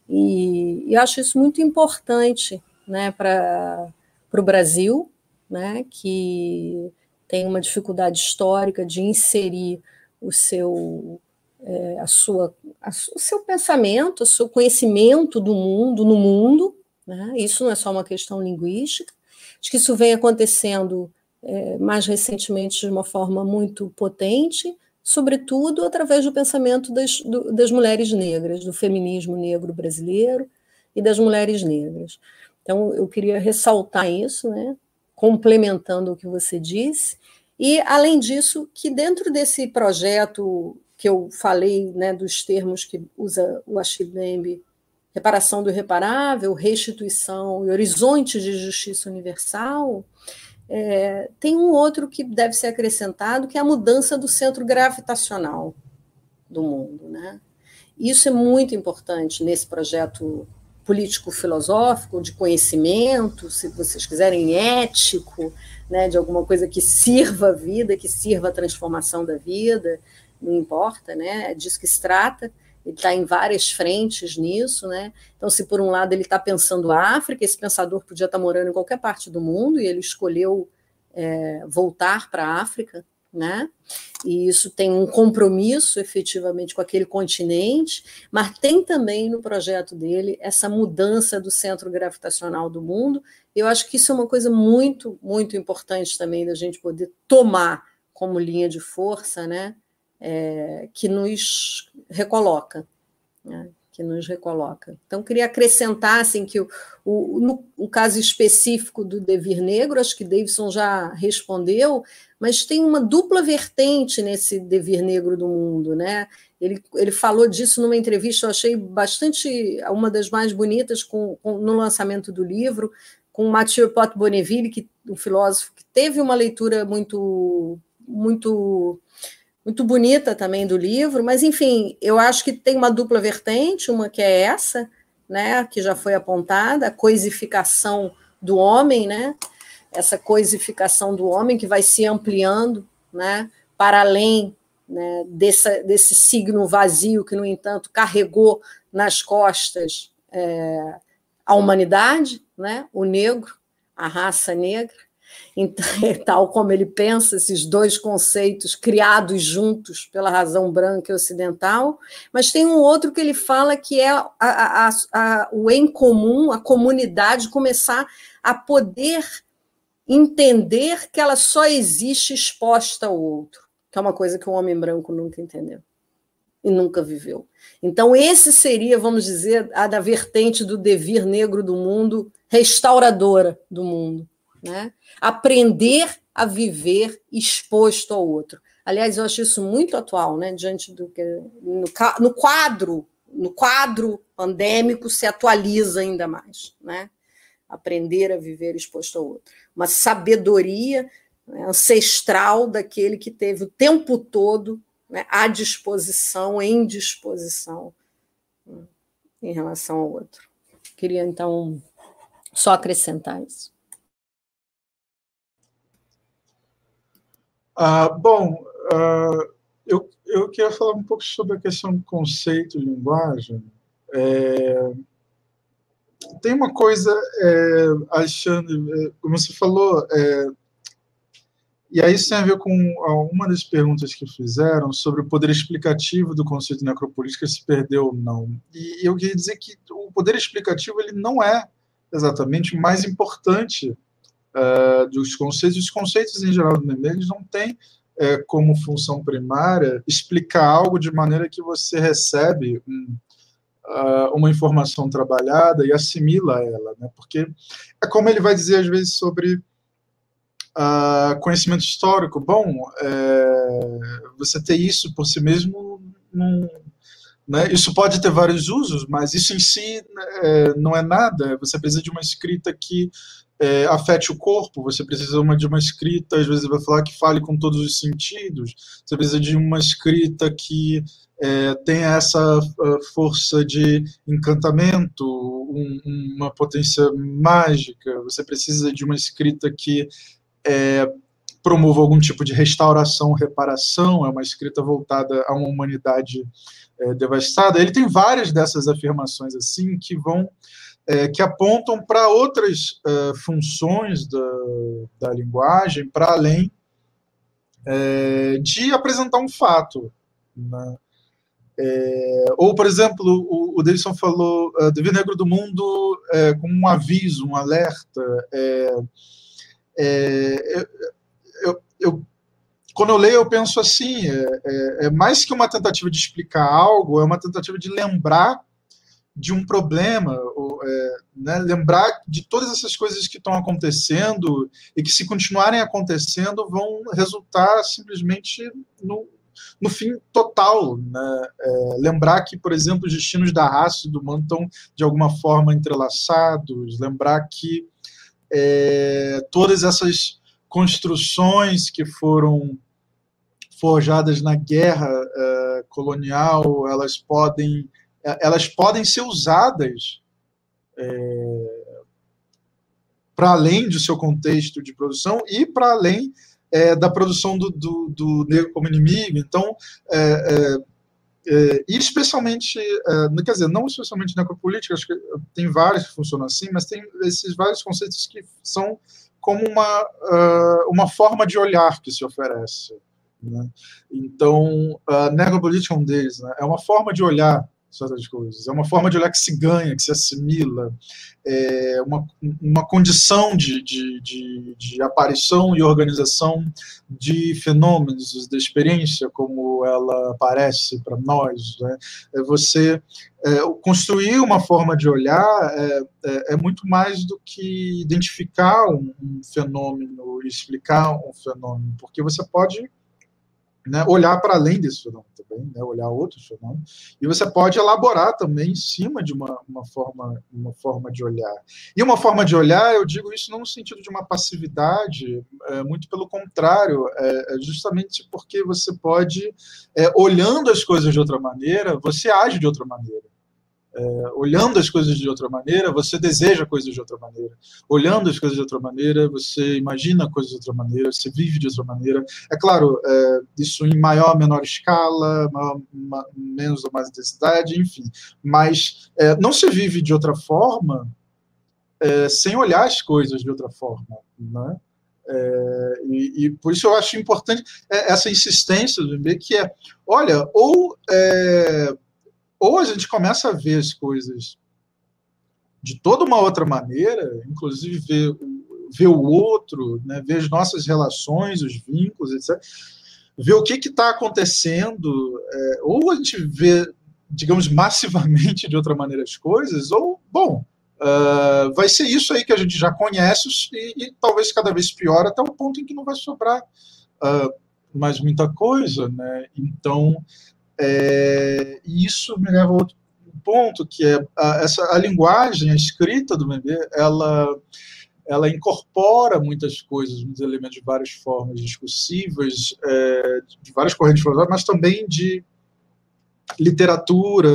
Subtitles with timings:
[0.09, 3.87] E, e acho isso muito importante né, para
[4.33, 5.09] o Brasil,
[5.49, 6.91] né, que
[7.31, 9.81] tem uma dificuldade histórica de inserir
[10.19, 11.17] o seu
[11.63, 16.75] é, a sua, a, o seu pensamento, o seu conhecimento do mundo no mundo.
[17.07, 17.35] Né?
[17.37, 19.13] Isso não é só uma questão linguística.
[19.61, 21.09] Acho que isso vem acontecendo
[21.41, 27.71] é, mais recentemente de uma forma muito potente, sobretudo através do pensamento das, do, das
[27.71, 30.49] mulheres negras, do feminismo negro brasileiro
[30.93, 32.19] e das mulheres negras.
[32.61, 34.75] Então, eu queria ressaltar isso, né?
[35.21, 37.15] Complementando o que você disse,
[37.59, 43.61] e, além disso, que dentro desse projeto que eu falei, né, dos termos que usa
[43.67, 44.63] o Achille Mbembe,
[45.13, 50.03] reparação do irreparável, restituição e horizonte de justiça universal,
[50.67, 55.75] é, tem um outro que deve ser acrescentado, que é a mudança do centro gravitacional
[56.49, 57.09] do mundo.
[57.09, 57.39] Né?
[57.95, 60.47] Isso é muito importante nesse projeto
[60.91, 65.53] político-filosófico, de conhecimento, se vocês quiserem, ético,
[65.89, 70.01] né, de alguma coisa que sirva a vida, que sirva a transformação da vida,
[70.41, 72.51] não importa, né, é disso que se trata.
[72.85, 75.13] Ele está em várias frentes nisso, né?
[75.37, 78.43] Então, se por um lado ele está pensando a África, esse pensador podia estar tá
[78.43, 80.67] morando em qualquer parte do mundo e ele escolheu
[81.13, 83.69] é, voltar para a África, né?
[84.25, 90.37] E isso tem um compromisso efetivamente com aquele continente, mas tem também no projeto dele
[90.41, 93.23] essa mudança do centro gravitacional do mundo.
[93.55, 97.83] Eu acho que isso é uma coisa muito, muito importante também da gente poder tomar
[98.13, 99.75] como linha de força, né?
[100.19, 102.87] É, que nos recoloca.
[103.43, 103.71] Né?
[103.91, 104.97] Que nos recoloca.
[105.05, 106.67] Então, queria acrescentar assim, que o,
[107.03, 112.03] o, no, o caso específico do Devir Negro, acho que Davidson já respondeu,
[112.39, 115.93] mas tem uma dupla vertente nesse Devir Negro do mundo.
[115.93, 116.27] Né?
[116.59, 121.57] Ele, ele falou disso numa entrevista, eu achei bastante, uma das mais bonitas com, com
[121.57, 122.91] no lançamento do livro,
[123.33, 127.77] com Mathieu Pot Bonneville, que, um filósofo que teve uma leitura muito,
[128.07, 128.99] muito
[129.65, 134.09] muito bonita também do livro, mas enfim, eu acho que tem uma dupla vertente, uma
[134.09, 134.89] que é essa,
[135.29, 138.11] né, que já foi apontada, a coisificação
[138.41, 139.35] do homem, né,
[139.91, 144.55] essa coisificação do homem que vai se ampliando né, para além
[144.87, 148.61] né, desse, desse signo vazio que, no entanto, carregou
[148.91, 150.95] nas costas é,
[151.45, 153.55] a humanidade, né, o negro,
[153.95, 154.95] a raça negra.
[155.55, 155.85] Então,
[156.25, 161.99] tal como ele pensa, esses dois conceitos criados juntos pela razão branca e ocidental,
[162.31, 166.51] mas tem um outro que ele fala que é a, a, a, o em comum,
[166.51, 168.07] a comunidade começar
[168.41, 169.25] a poder
[170.07, 174.77] entender que ela só existe exposta ao outro, que é uma coisa que o homem
[174.77, 175.81] branco nunca entendeu
[176.63, 177.47] e nunca viveu.
[177.81, 183.83] Então, esse seria, vamos dizer, a da vertente do devir negro do mundo, restauradora do
[183.83, 184.27] mundo.
[184.61, 184.93] Né?
[185.19, 188.61] Aprender a viver exposto ao outro.
[188.85, 190.53] Aliás, eu acho isso muito atual, né?
[190.53, 191.23] Diante do que
[191.61, 191.83] no,
[192.19, 197.09] no quadro, no quadro pandêmico se atualiza ainda mais, né?
[197.69, 199.53] Aprender a viver exposto ao outro.
[199.75, 201.09] Uma sabedoria
[201.47, 207.93] né, ancestral daquele que teve o tempo todo né, à disposição, em disposição
[208.65, 208.83] né,
[209.41, 210.49] em relação ao outro.
[210.97, 211.81] Queria, então,
[212.53, 213.71] só acrescentar isso.
[217.83, 218.63] Ah, bom,
[218.93, 219.47] ah,
[219.87, 223.63] eu, eu queria falar um pouco sobre a questão do conceito de linguagem.
[224.13, 224.93] É,
[226.43, 230.47] tem uma coisa, é, Alexandre, é, como você falou, é,
[231.89, 232.71] e aí isso tem a ver com
[233.33, 238.05] uma das perguntas que fizeram sobre o poder explicativo do conceito de necropolítica se perdeu
[238.05, 238.61] ou não.
[238.71, 241.67] E eu queria dizer que o poder explicativo ele não é
[242.13, 243.97] exatamente o mais importante
[244.55, 245.77] uh, dos conceitos.
[245.77, 250.99] Os conceitos, em geral, do meme, eles não têm uh, como função primária explicar algo
[250.99, 253.15] de maneira que você recebe um,
[253.87, 257.09] uh, uma informação trabalhada e assimila ela, né?
[257.15, 257.47] Porque
[258.03, 259.61] é como ele vai dizer, às vezes, sobre
[260.73, 263.99] Uh, conhecimento histórico, bom, é,
[264.37, 266.01] você ter isso por si mesmo,
[266.33, 266.69] não,
[267.45, 270.01] né, isso pode ter vários usos, mas isso em si
[270.41, 271.57] é, não é nada.
[271.57, 273.11] Você precisa de uma escrita que
[273.61, 277.39] é, afete o corpo, você precisa de uma escrita, às vezes vai falar que fale
[277.39, 278.73] com todos os sentidos,
[279.05, 281.03] você precisa de uma escrita que
[281.39, 282.59] é, tenha essa
[283.13, 285.99] força de encantamento, um,
[286.35, 290.07] uma potência mágica, você precisa de uma escrita que
[290.65, 291.07] é,
[291.61, 296.43] promova algum tipo de restauração, reparação, é uma escrita voltada a uma humanidade
[296.99, 297.79] é, devastada.
[297.79, 300.49] Ele tem várias dessas afirmações assim que vão
[301.11, 304.51] é, que apontam para outras é, funções da,
[305.19, 306.71] da linguagem, para além
[307.85, 310.11] é, de apresentar um fato.
[310.55, 310.95] Né?
[311.77, 316.73] É, ou, por exemplo, o, o Davidson falou uh, Dever Negro do Mundo é, como
[316.73, 318.47] um aviso, um alerta.
[318.53, 318.95] É,
[319.99, 320.87] é,
[321.63, 322.25] eu, eu,
[322.93, 327.19] quando eu leio, eu penso assim: é, é, mais que uma tentativa de explicar algo,
[327.19, 328.61] é uma tentativa de lembrar
[329.35, 330.37] de um problema,
[330.83, 336.67] é, né, lembrar de todas essas coisas que estão acontecendo e que, se continuarem acontecendo,
[336.69, 338.63] vão resultar simplesmente
[339.01, 339.27] no,
[339.81, 340.97] no fim total.
[340.97, 341.47] Né?
[341.59, 345.29] É, lembrar que, por exemplo, os destinos da raça e do mundo estão, de alguma
[345.37, 347.87] forma, entrelaçados, lembrar que
[348.51, 352.77] é, todas essas construções que foram
[353.79, 357.89] forjadas na guerra é, colonial, elas podem
[358.23, 360.20] é, elas podem ser usadas
[361.01, 362.01] é,
[363.35, 366.33] para além do seu contexto de produção e para além
[366.71, 369.37] é, da produção do, do, do, negro como inimigo.
[369.37, 369.75] Então,
[370.09, 370.77] é,
[371.47, 372.79] é, é especialmente,
[373.43, 375.15] quer dizer, não especialmente necropolítica, acho que
[375.53, 378.99] tem vários que funcionam assim, mas tem esses vários conceitos que são
[379.39, 380.05] como uma,
[380.87, 382.93] uma forma de olhar que se oferece.
[383.41, 383.67] Né?
[384.11, 386.53] Então, a necropolítica é um deles, né?
[386.59, 388.67] é uma forma de olhar certas coisas.
[388.67, 390.93] É uma forma de olhar que se ganha, que se assimila,
[391.45, 392.25] é uma,
[392.61, 396.63] uma condição de, de, de, de aparição e organização
[397.09, 401.77] de fenômenos, da experiência como ela aparece para nós.
[401.79, 401.97] Né?
[402.35, 403.01] É você
[403.43, 409.13] é, construir uma forma de olhar é, é, é, muito mais do que identificar um,
[409.21, 412.89] um fenômeno explicar um fenômeno, porque você pode
[413.85, 418.35] né, olhar para além desse fenômeno também, né, olhar outros fenômenos, e você pode elaborar
[418.37, 421.55] também em cima de uma, uma, forma, uma forma de olhar.
[421.95, 425.83] E uma forma de olhar, eu digo isso não no sentido de uma passividade, é,
[425.83, 429.53] muito pelo contrário, é, é justamente porque você pode,
[429.97, 433.30] é, olhando as coisas de outra maneira, você age de outra maneira.
[433.93, 434.03] É,
[434.35, 437.53] olhando as coisas de outra maneira, você deseja coisas de outra maneira.
[437.89, 441.67] Olhando as coisas de outra maneira, você imagina coisas de outra maneira, você vive de
[441.67, 442.23] outra maneira.
[442.51, 447.79] É claro, é, isso em maior ou menor escala, maior, ma, menos ou mais intensidade,
[447.79, 448.03] enfim.
[448.41, 451.05] Mas é, não se vive de outra forma
[451.99, 454.17] é, sem olhar as coisas de outra forma.
[454.39, 454.75] Né?
[455.27, 459.71] É, e, e, por isso eu acho importante é, essa insistência do MB, que é,
[460.07, 460.97] olha, ou
[462.61, 464.55] ou a gente começa a ver as coisas
[465.81, 468.37] de toda uma outra maneira, inclusive ver,
[468.95, 472.61] ver o outro, né, ver as nossas relações, os vínculos, etc.
[473.35, 476.87] Ver o que está acontecendo, é, ou a gente vê,
[477.27, 480.63] digamos, massivamente de outra maneira as coisas, ou, bom,
[480.99, 484.93] uh, vai ser isso aí que a gente já conhece e, e, talvez cada vez
[484.93, 487.51] pior, até o ponto em que não vai sobrar uh,
[487.91, 489.47] mais muita coisa, né?
[489.57, 490.23] Então,
[490.81, 492.95] é, e isso me leva a outro
[493.43, 497.47] ponto, que é a, essa, a linguagem, a escrita do bebê, ela,
[498.27, 504.57] ela incorpora muitas coisas, muitos elementos de várias formas discursivas, é, de várias correntes filosóficas,
[504.57, 505.43] mas também de
[506.59, 507.51] literatura,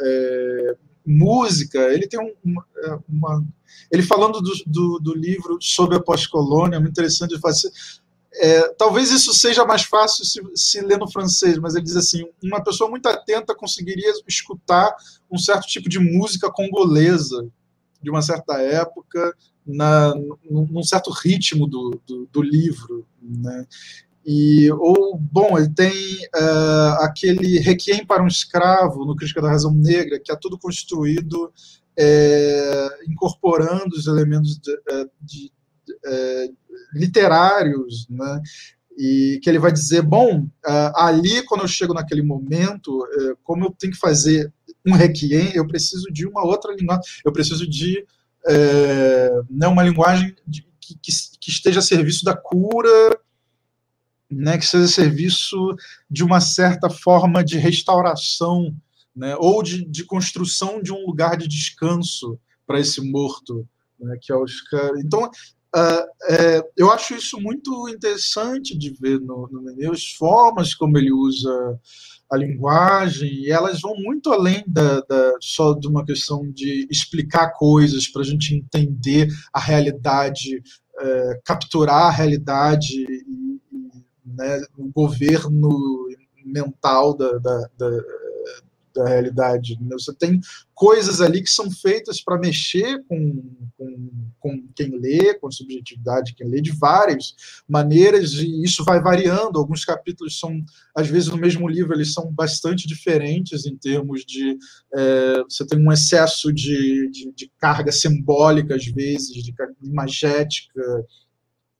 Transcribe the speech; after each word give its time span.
é, 0.00 0.76
música. 1.06 1.78
Ele 1.92 2.06
tem 2.06 2.20
um, 2.20 2.32
uma, 2.44 2.64
é, 2.84 2.98
uma, 3.08 3.44
Ele 3.90 4.02
falando 4.02 4.40
do, 4.40 4.52
do, 4.66 4.98
do 4.98 5.14
livro 5.14 5.58
sobre 5.60 5.96
a 5.96 6.02
pós-colônia, 6.02 6.76
é 6.76 6.78
muito 6.78 6.92
interessante 6.92 7.34
de 7.34 7.40
fazer 7.40 7.70
é, 8.34 8.68
talvez 8.74 9.10
isso 9.10 9.34
seja 9.34 9.64
mais 9.64 9.82
fácil 9.82 10.24
se, 10.24 10.40
se 10.54 10.80
ler 10.80 10.98
no 10.98 11.10
francês, 11.10 11.58
mas 11.58 11.74
ele 11.74 11.84
diz 11.84 11.96
assim: 11.96 12.24
uma 12.42 12.62
pessoa 12.62 12.88
muito 12.88 13.06
atenta 13.08 13.54
conseguiria 13.54 14.12
escutar 14.26 14.94
um 15.30 15.38
certo 15.38 15.66
tipo 15.66 15.88
de 15.88 15.98
música 15.98 16.50
congolesa 16.50 17.48
de 18.02 18.10
uma 18.10 18.22
certa 18.22 18.58
época, 18.60 19.34
na, 19.66 20.14
num 20.48 20.82
certo 20.82 21.10
ritmo 21.10 21.66
do, 21.66 22.00
do, 22.06 22.26
do 22.32 22.42
livro. 22.42 23.06
Né? 23.20 23.66
E, 24.24 24.70
ou, 24.72 25.18
bom, 25.18 25.58
ele 25.58 25.68
tem 25.68 25.92
uh, 26.34 27.02
aquele 27.02 27.58
Requiem 27.58 28.06
para 28.06 28.22
um 28.22 28.26
Escravo, 28.26 29.04
no 29.04 29.16
Crítica 29.16 29.42
da 29.42 29.50
Razão 29.50 29.72
Negra, 29.72 30.18
que 30.18 30.32
é 30.32 30.36
tudo 30.36 30.58
construído 30.58 31.52
é, 31.98 32.88
incorporando 33.08 33.96
os 33.96 34.06
elementos 34.06 34.58
de, 34.58 34.72
é, 34.88 35.04
de, 35.20 35.42
de, 35.44 35.52
é, 36.04 36.48
literários, 36.94 38.06
né? 38.08 38.42
e 39.00 39.40
que 39.42 39.48
ele 39.48 39.58
vai 39.58 39.72
dizer, 39.72 40.02
bom, 40.02 40.42
uh, 40.42 40.92
ali 40.94 41.42
quando 41.44 41.62
eu 41.62 41.68
chego 41.68 41.94
naquele 41.94 42.22
momento, 42.22 43.02
uh, 43.02 43.36
como 43.42 43.64
eu 43.64 43.70
tenho 43.70 43.94
que 43.94 43.98
fazer 43.98 44.52
um 44.86 44.92
requiem, 44.92 45.52
eu 45.54 45.66
preciso 45.66 46.12
de 46.12 46.26
uma 46.26 46.44
outra 46.44 46.74
linguagem, 46.74 47.02
eu 47.24 47.32
preciso 47.32 47.66
de 47.66 48.04
uh, 48.44 49.46
né, 49.48 49.66
uma 49.66 49.82
linguagem 49.82 50.34
de, 50.46 50.66
que, 50.78 50.94
que, 51.40 51.50
esteja 51.50 51.78
a 51.78 51.82
serviço 51.82 52.26
da 52.26 52.36
cura, 52.36 53.18
né, 54.30 54.58
que 54.58 54.66
seja 54.66 54.84
a 54.84 54.88
serviço 54.88 55.56
de 56.10 56.22
uma 56.22 56.40
certa 56.40 56.90
forma 56.90 57.42
de 57.42 57.56
restauração, 57.56 58.74
né, 59.16 59.34
ou 59.38 59.62
de, 59.62 59.82
de 59.84 60.04
construção 60.04 60.82
de 60.82 60.92
um 60.92 61.06
lugar 61.06 61.38
de 61.38 61.48
descanso 61.48 62.38
para 62.66 62.78
esse 62.78 63.00
morto, 63.00 63.66
né, 63.98 64.18
que 64.20 64.30
é 64.30 64.36
Oscar. 64.36 64.90
Então, 64.98 65.30
Uh, 65.74 66.04
é, 66.28 66.62
eu 66.76 66.90
acho 66.90 67.14
isso 67.14 67.40
muito 67.40 67.88
interessante 67.88 68.76
de 68.76 68.92
ver 69.00 69.20
no, 69.20 69.48
no 69.48 69.92
as 69.92 70.10
formas 70.18 70.74
como 70.74 70.98
ele 70.98 71.12
usa 71.12 71.78
a 72.30 72.36
linguagem, 72.36 73.28
e 73.28 73.50
elas 73.50 73.80
vão 73.80 73.94
muito 73.96 74.32
além 74.32 74.64
da, 74.66 75.00
da 75.00 75.32
só 75.40 75.74
de 75.74 75.88
uma 75.88 76.04
questão 76.04 76.48
de 76.50 76.86
explicar 76.90 77.52
coisas 77.52 78.08
para 78.08 78.22
a 78.22 78.24
gente 78.24 78.54
entender 78.54 79.28
a 79.52 79.60
realidade, 79.60 80.62
é, 80.98 81.40
capturar 81.44 82.06
a 82.06 82.10
realidade 82.10 83.04
e 83.04 83.60
né, 84.24 84.60
o 84.76 84.90
governo 84.92 86.08
mental 86.44 87.16
da, 87.16 87.38
da, 87.38 87.68
da 87.76 87.90
da 89.00 89.08
realidade. 89.08 89.78
Né? 89.80 89.88
Você 89.92 90.14
tem 90.14 90.40
coisas 90.74 91.20
ali 91.20 91.42
que 91.42 91.50
são 91.50 91.70
feitas 91.70 92.22
para 92.22 92.38
mexer 92.38 93.02
com, 93.08 93.42
com, 93.76 94.10
com, 94.38 94.68
quem 94.74 94.98
lê, 94.98 95.34
com 95.34 95.48
a 95.48 95.50
subjetividade 95.50 96.30
de 96.30 96.34
quem 96.34 96.48
lê, 96.48 96.60
de 96.60 96.72
várias 96.72 97.34
maneiras, 97.68 98.32
e 98.34 98.62
isso 98.62 98.84
vai 98.84 99.00
variando. 99.00 99.58
Alguns 99.58 99.84
capítulos 99.84 100.38
são, 100.38 100.62
às 100.94 101.08
vezes, 101.08 101.28
no 101.28 101.36
mesmo 101.36 101.68
livro, 101.68 101.94
eles 101.94 102.12
são 102.12 102.30
bastante 102.32 102.86
diferentes 102.86 103.66
em 103.66 103.76
termos 103.76 104.24
de. 104.24 104.56
É, 104.94 105.42
você 105.48 105.66
tem 105.66 105.78
um 105.78 105.92
excesso 105.92 106.52
de, 106.52 107.10
de, 107.10 107.32
de, 107.34 107.52
carga 107.58 107.92
simbólica, 107.92 108.74
às 108.74 108.86
vezes, 108.86 109.42
de 109.42 109.54
imagética. 109.82 110.82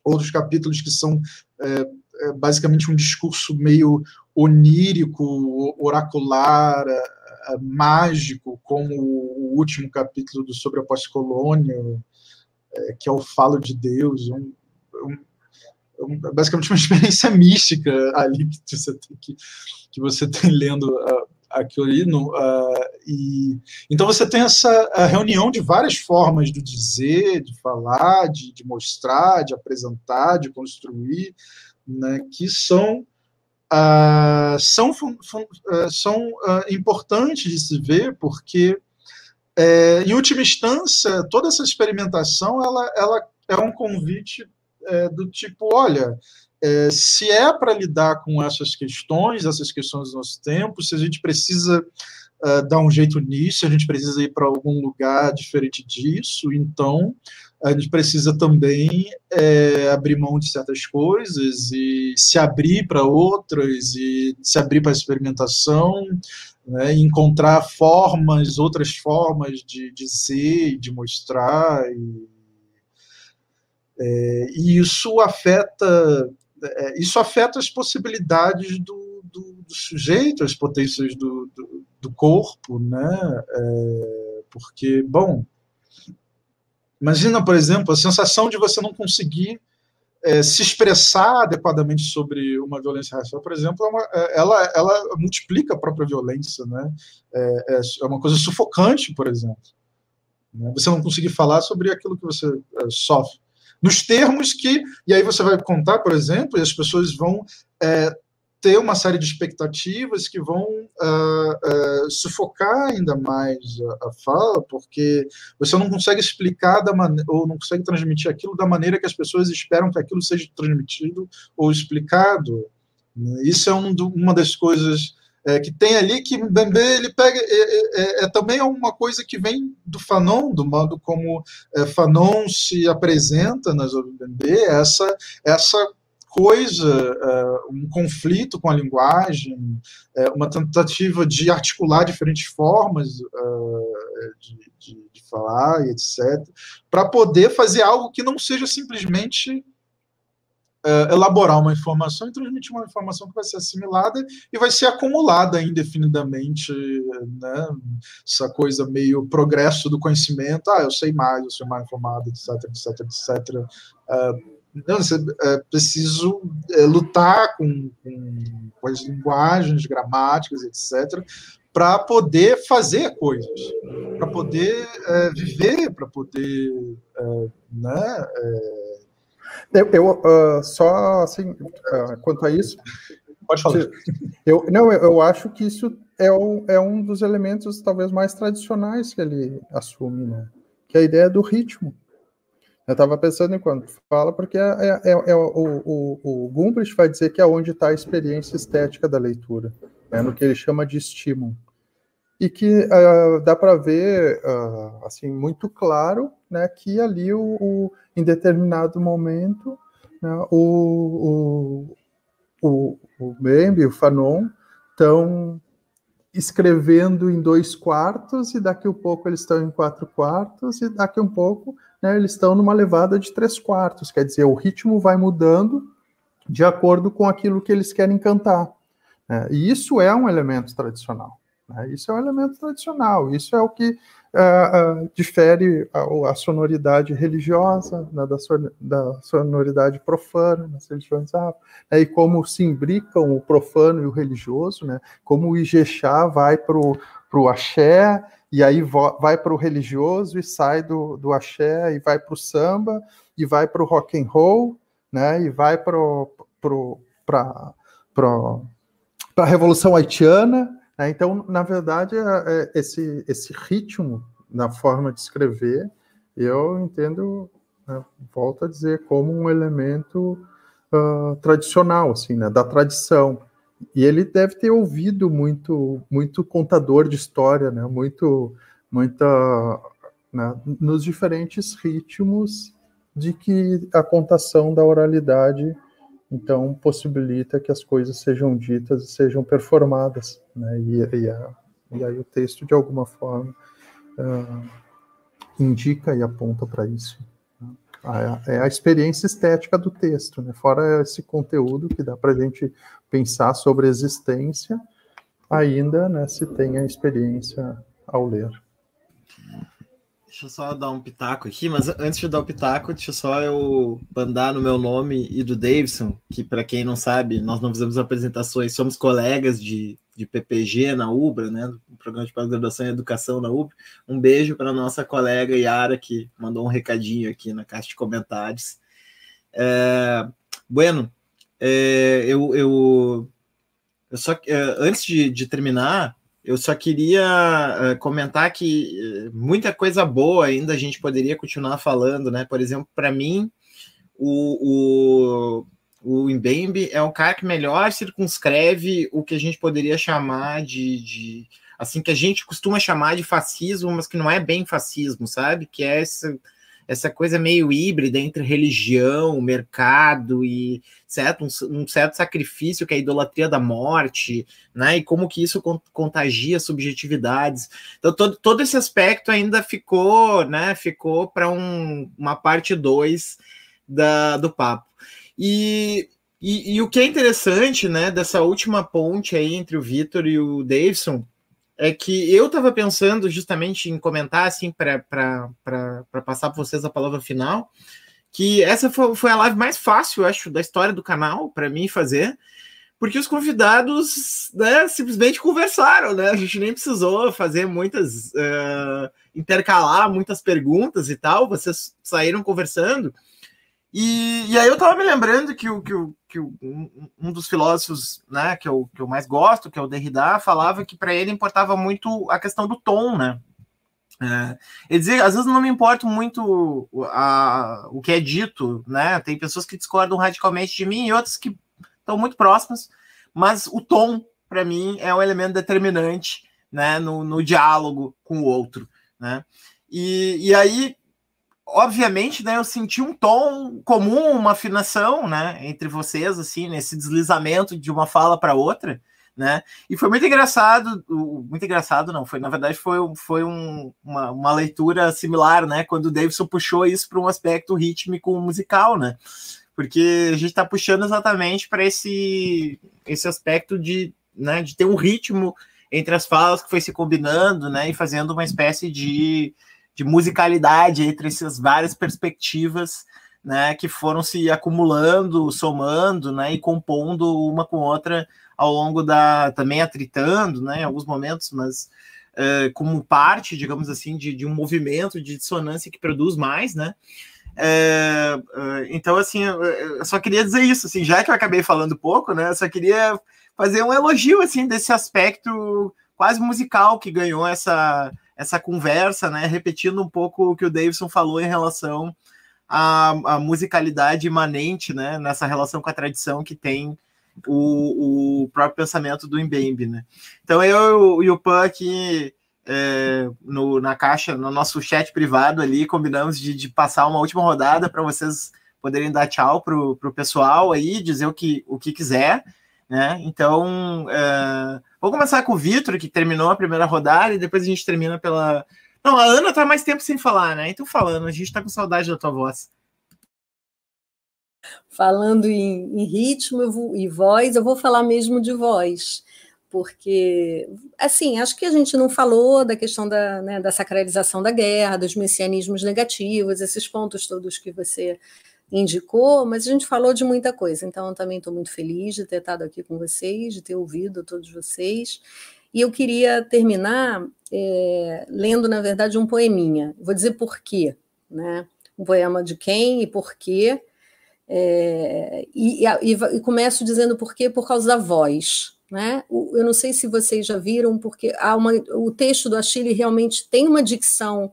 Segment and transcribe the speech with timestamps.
[0.02, 1.20] Outros capítulos que são.
[1.60, 1.86] É,
[2.22, 4.02] é basicamente um discurso meio
[4.42, 7.04] onírico, oracular, eh,
[7.48, 11.76] eh, mágico, como o último capítulo do Sobre a Pós-Colônia,
[12.72, 14.52] eh, que é o Falo de Deus, um,
[16.00, 19.36] um, basicamente uma experiência mística ali que você tem, que,
[19.92, 22.06] que você tem lendo uh, aquilo ali.
[22.06, 23.58] No, uh, e,
[23.90, 29.42] então você tem essa reunião de várias formas de dizer, de falar, de, de mostrar,
[29.42, 31.34] de apresentar, de construir,
[31.86, 33.06] né, que são
[33.72, 38.80] uh, são, uh, são uh, importantes de se ver, porque,
[39.56, 44.48] é, em última instância, toda essa experimentação ela, ela é um convite
[44.86, 46.18] é, do tipo: olha,
[46.62, 50.98] é, se é para lidar com essas questões, essas questões do nosso tempo, se a
[50.98, 51.84] gente precisa
[52.44, 57.14] uh, dar um jeito nisso, a gente precisa ir para algum lugar diferente disso, então
[57.62, 63.94] a gente precisa também é, abrir mão de certas coisas e se abrir para outras
[63.94, 65.92] e se abrir para a experimentação,
[66.66, 71.84] né, encontrar formas, outras formas de dizer de mostrar.
[71.92, 72.28] E,
[74.00, 76.30] é, e isso afeta
[76.62, 82.78] é, isso afeta as possibilidades do, do, do sujeito, as potências do, do, do corpo,
[82.78, 83.42] né?
[83.50, 85.44] É, porque, bom,
[87.00, 89.60] Imagina, por exemplo, a sensação de você não conseguir
[90.22, 95.16] é, se expressar adequadamente sobre uma violência racial, por exemplo, é uma, é, ela, ela
[95.16, 96.92] multiplica a própria violência, né?
[97.32, 99.56] É, é, é, uma coisa sufocante, por exemplo.
[100.52, 100.70] Né?
[100.74, 103.40] Você não conseguir falar sobre aquilo que você é, sofre.
[103.82, 107.46] Nos termos que, e aí você vai contar, por exemplo, e as pessoas vão
[108.60, 114.62] ter uma série de expectativas que vão uh, uh, sufocar ainda mais a, a, fala,
[114.62, 115.26] porque
[115.58, 116.92] você não consegue explicar da
[117.28, 121.28] ou não consegue transmitir aquilo da maneira que as pessoas esperam que aquilo seja transmitido
[121.56, 122.66] ou explicado.
[123.42, 125.14] Isso é um do, uma das coisas
[125.46, 128.92] é, que tem ali que o Bembe ele pega é, é, é, é, também uma
[128.92, 131.42] coisa que vem do Fanon, do modo como
[131.74, 135.78] é, Fanon se apresenta nas obras do Bembe, essa essa
[136.30, 139.56] coisa, uh, um conflito com a linguagem,
[140.16, 143.94] uh, uma tentativa de articular diferentes formas uh,
[144.40, 146.48] de, de, de, falar e etc.,
[146.88, 149.64] para poder fazer algo que não seja simplesmente
[151.10, 154.18] elaborar uma informação e transmitir uma informação que vai ser assimilada
[154.50, 156.72] e vai ser acumulada indefinidamente,
[157.38, 157.68] né?
[158.26, 162.48] essa coisa meio progresso do conhecimento, ah, eu sei mais, eu sou mais informado, etc,
[162.64, 163.56] etc, etc.
[164.08, 168.44] Uh, não, é preciso é, lutar com, com,
[168.80, 171.24] com, as linguagens, gramáticas, etc.,
[171.72, 173.60] para poder fazer coisas,
[174.18, 176.96] para poder é, viver, para poder.
[177.16, 179.80] É, né, é.
[179.80, 182.76] eu, eu uh, só assim, uh, quanto a isso.
[183.46, 183.86] Pode falar.
[184.46, 188.32] Eu, não, eu, eu acho que isso é, o, é um dos elementos talvez mais
[188.32, 190.48] tradicionais que ele assume, né?
[190.88, 191.94] Que é a ideia do ritmo.
[192.90, 197.08] Eu estava pensando enquanto fala, porque é, é, é, é o, o, o Gumbrich vai
[197.08, 199.72] dizer que é onde está a experiência estética da leitura,
[200.10, 201.56] é no que ele chama de estímulo.
[202.40, 207.92] E que uh, dá para ver, uh, assim, muito claro, né, que ali, o, o
[208.16, 209.78] em determinado momento,
[210.20, 211.86] né, o,
[212.60, 214.48] o, o, o Bembe, o Fanon,
[214.90, 215.60] estão
[216.34, 220.88] escrevendo em dois quartos, e daqui a um pouco eles estão em quatro quartos, e
[220.88, 224.54] daqui a um pouco né, eles estão numa levada de três quartos, quer dizer, o
[224.54, 225.82] ritmo vai mudando
[226.48, 228.70] de acordo com aquilo que eles querem cantar.
[229.28, 231.38] Né, e isso é um elemento tradicional.
[231.68, 233.90] Né, isso é um elemento tradicional, isso é o que
[234.34, 241.34] uh, uh, difere a, a, sonoridade religiosa né, da, son, da, sonoridade profana nas religiões
[241.34, 241.60] afro,
[241.92, 246.76] e como se imbricam o profano e o religioso, né, como o Ijexá vai para
[246.76, 252.18] o axé, e aí vai para o religioso e sai do, do axé e vai
[252.18, 253.00] para o samba
[253.38, 254.78] e vai para o rock and roll,
[255.12, 255.40] né?
[255.42, 255.96] E vai para
[259.36, 260.68] a revolução haitiana.
[260.98, 261.10] Né?
[261.10, 265.88] Então, na verdade, é, é, esse esse ritmo na forma de escrever,
[266.36, 267.48] eu entendo,
[267.86, 268.04] né,
[268.34, 270.36] volto a dizer, como um elemento
[270.92, 272.50] uh, tradicional, assim, né?
[272.50, 273.42] Da tradição.
[273.94, 277.82] E ele deve ter ouvido muito, muito contador de história, né?
[277.86, 278.54] Muito,
[278.90, 279.26] muita,
[280.32, 280.54] né?
[280.80, 282.74] nos diferentes ritmos
[283.16, 285.76] de que a contação da oralidade
[286.30, 290.80] então possibilita que as coisas sejam ditas e sejam performadas, né?
[290.80, 291.50] E, e, a,
[291.92, 293.52] e aí o texto de alguma forma
[294.16, 294.70] uh,
[295.58, 297.18] indica e aponta para isso
[298.46, 300.52] é a experiência estética do texto, né?
[300.52, 302.72] Fora esse conteúdo que dá para a gente
[303.10, 304.80] pensar sobre a existência,
[305.50, 308.50] ainda né, se tem a experiência ao ler.
[310.26, 313.42] Deixa eu só dar um pitaco aqui, mas antes de dar o pitaco, deixa só
[313.42, 317.72] eu bandar no meu nome e do Davidson, que para quem não sabe, nós não
[317.74, 322.90] fizemos apresentações, somos colegas de de PPG na UBRA, né, do Programa de Pós-Graduação em
[322.90, 323.74] Educação na UBRA.
[324.06, 328.78] Um beijo para nossa colega Yara, que mandou um recadinho aqui na caixa de comentários.
[329.52, 330.28] É,
[330.68, 331.10] bueno,
[331.58, 333.30] é, eu, eu,
[334.10, 336.14] eu, só é, antes de, de, terminar,
[336.44, 341.78] eu só queria é, comentar que é, muita coisa boa ainda a gente poderia continuar
[341.78, 342.44] falando, né?
[342.44, 343.50] Por exemplo, para mim,
[344.18, 345.66] o, o
[346.02, 350.98] o Mbembe é um cara que melhor circunscreve o que a gente poderia chamar de,
[351.02, 351.48] de,
[351.78, 355.66] assim que a gente costuma chamar de fascismo, mas que não é bem fascismo, sabe?
[355.66, 356.38] Que é essa,
[356.88, 362.96] essa coisa meio híbrida entre religião, mercado e certo um, um, certo sacrifício que é
[362.96, 364.96] a idolatria da morte, né?
[364.96, 365.62] E como que isso
[365.92, 367.68] contagia subjetividades.
[367.98, 370.74] Então todo, todo esse aspecto ainda ficou, né?
[370.74, 373.38] Ficou para um, uma parte 2
[373.86, 374.89] da, do papo.
[375.42, 380.26] E, e, e, o que é interessante, né, dessa última ponte aí entre o Vitor
[380.26, 381.24] e o Davidson,
[381.78, 385.02] é que eu estava pensando justamente em comentar, assim, para
[386.26, 387.70] passar para vocês a palavra final,
[388.30, 391.70] que essa foi, foi a live mais fácil, eu acho, da história do canal, para
[391.70, 392.38] mim fazer,
[392.98, 396.28] porque os convidados né, simplesmente conversaram, né?
[396.28, 398.26] A gente nem precisou fazer muitas.
[398.34, 403.14] Uh, intercalar muitas perguntas e tal, vocês saíram conversando.
[403.92, 406.54] E, e aí eu estava me lembrando que, o, que, o, que o,
[407.18, 410.84] um dos filósofos né, que, eu, que eu mais gosto, que é o Derrida, falava
[410.84, 413.40] que para ele importava muito a questão do tom, né?
[414.22, 414.58] É,
[414.90, 419.18] ele dizia, às vezes não me importa muito a, o que é dito, né?
[419.20, 421.58] Tem pessoas que discordam radicalmente de mim e outras que
[421.98, 422.90] estão muito próximas,
[423.32, 428.44] mas o tom, para mim, é um elemento determinante né, no, no diálogo com o
[428.44, 428.88] outro.
[429.18, 429.44] Né?
[429.90, 430.96] E, e aí,
[431.72, 437.78] obviamente, né, eu senti um tom comum, uma afinação né, entre vocês, assim, nesse deslizamento
[437.78, 439.00] de uma fala para outra.
[439.36, 439.62] Né?
[439.88, 444.52] E foi muito engraçado, muito engraçado, não, foi na verdade foi, foi um, uma, uma
[444.52, 445.82] leitura similar, né?
[445.82, 449.16] Quando o Davidson puxou isso para um aspecto rítmico musical, né?
[449.74, 454.96] Porque a gente está puxando exatamente para esse, esse aspecto de, né, de ter um
[454.96, 455.54] ritmo
[455.90, 457.88] entre as falas que foi se combinando, né?
[457.88, 459.54] E fazendo uma espécie de,
[459.94, 463.04] de musicalidade entre essas várias perspectivas
[463.42, 469.50] né, que foram se acumulando, somando, né, e compondo uma com outra ao longo da
[469.52, 471.88] também atritando, né, em alguns momentos, mas
[472.34, 476.94] uh, como parte, digamos assim, de, de, um movimento de dissonância que produz mais, né?
[477.56, 481.96] Uh, uh, então, assim, eu só queria dizer isso, assim, já que eu acabei falando
[481.96, 482.50] pouco, né?
[482.50, 483.18] Eu só queria
[483.56, 489.44] fazer um elogio, assim, desse aspecto quase musical que ganhou essa essa conversa, né?
[489.44, 492.16] Repetindo um pouco o que o Davidson falou em relação
[492.66, 495.18] à, à musicalidade imanente, né?
[495.18, 496.96] Nessa relação com a tradição que tem
[497.46, 500.06] o, o próprio pensamento do Mbembe, né?
[500.42, 502.34] Então eu e o Pan aqui
[502.64, 507.42] é, no, na caixa, no nosso chat privado ali, combinamos de, de passar uma última
[507.42, 511.92] rodada para vocês poderem dar tchau para o pessoal aí, dizer o que, o que
[511.92, 512.42] quiser,
[512.88, 513.20] né?
[513.20, 517.66] Então, é, vou começar com o Vitor, que terminou a primeira rodada, e depois a
[517.66, 518.66] gente termina pela.
[519.02, 520.68] Não, a Ana tá mais tempo sem falar, né?
[520.68, 522.70] Então, falando, a gente tá com saudade da tua voz.
[524.88, 529.24] Falando em, em ritmo e voz, eu vou falar mesmo de voz,
[529.70, 530.68] porque,
[530.98, 534.98] assim, acho que a gente não falou da questão da, né, da sacralização da guerra,
[534.98, 538.18] dos messianismos negativos, esses pontos todos que você
[538.70, 542.24] indicou, mas a gente falou de muita coisa, então eu também estou muito feliz de
[542.24, 545.20] ter estado aqui com vocês, de ter ouvido todos vocês.
[545.72, 549.94] E eu queria terminar é, lendo, na verdade, um poeminha.
[549.98, 550.96] Vou dizer por quê,
[551.30, 551.66] né?
[551.98, 553.80] Um poema de quem e por quê,
[554.52, 558.74] é, e, e, e, começo dizendo por quê, por causa da voz.
[558.90, 559.22] Né?
[559.30, 563.48] Eu não sei se vocês já viram, porque há uma, o texto do Achille realmente
[563.48, 564.50] tem uma dicção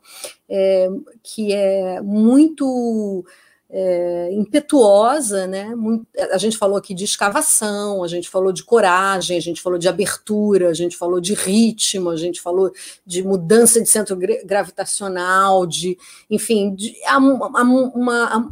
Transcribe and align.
é, 0.47 0.87
que 1.23 1.51
é 1.51 1.99
muito 2.01 3.25
é, 3.69 4.29
impetuosa, 4.31 5.45
né? 5.45 5.75
Muito, 5.75 6.07
a 6.31 6.37
gente 6.37 6.57
falou 6.57 6.77
aqui 6.77 6.93
de 6.93 7.03
escavação, 7.03 8.03
a 8.03 8.07
gente 8.07 8.29
falou 8.29 8.51
de 8.53 8.63
coragem, 8.63 9.37
a 9.37 9.41
gente 9.41 9.61
falou 9.61 9.77
de 9.77 9.89
abertura, 9.89 10.69
a 10.69 10.73
gente 10.73 10.95
falou 10.95 11.19
de 11.19 11.33
ritmo, 11.33 12.09
a 12.09 12.17
gente 12.17 12.41
falou 12.41 12.71
de 13.05 13.23
mudança 13.23 13.81
de 13.81 13.89
centro 13.89 14.17
gravitacional, 14.45 15.65
de, 15.65 15.97
enfim, 16.29 16.73
de, 16.73 16.95
há 17.05 17.17
uma, 17.17 17.61
uma 17.93 18.49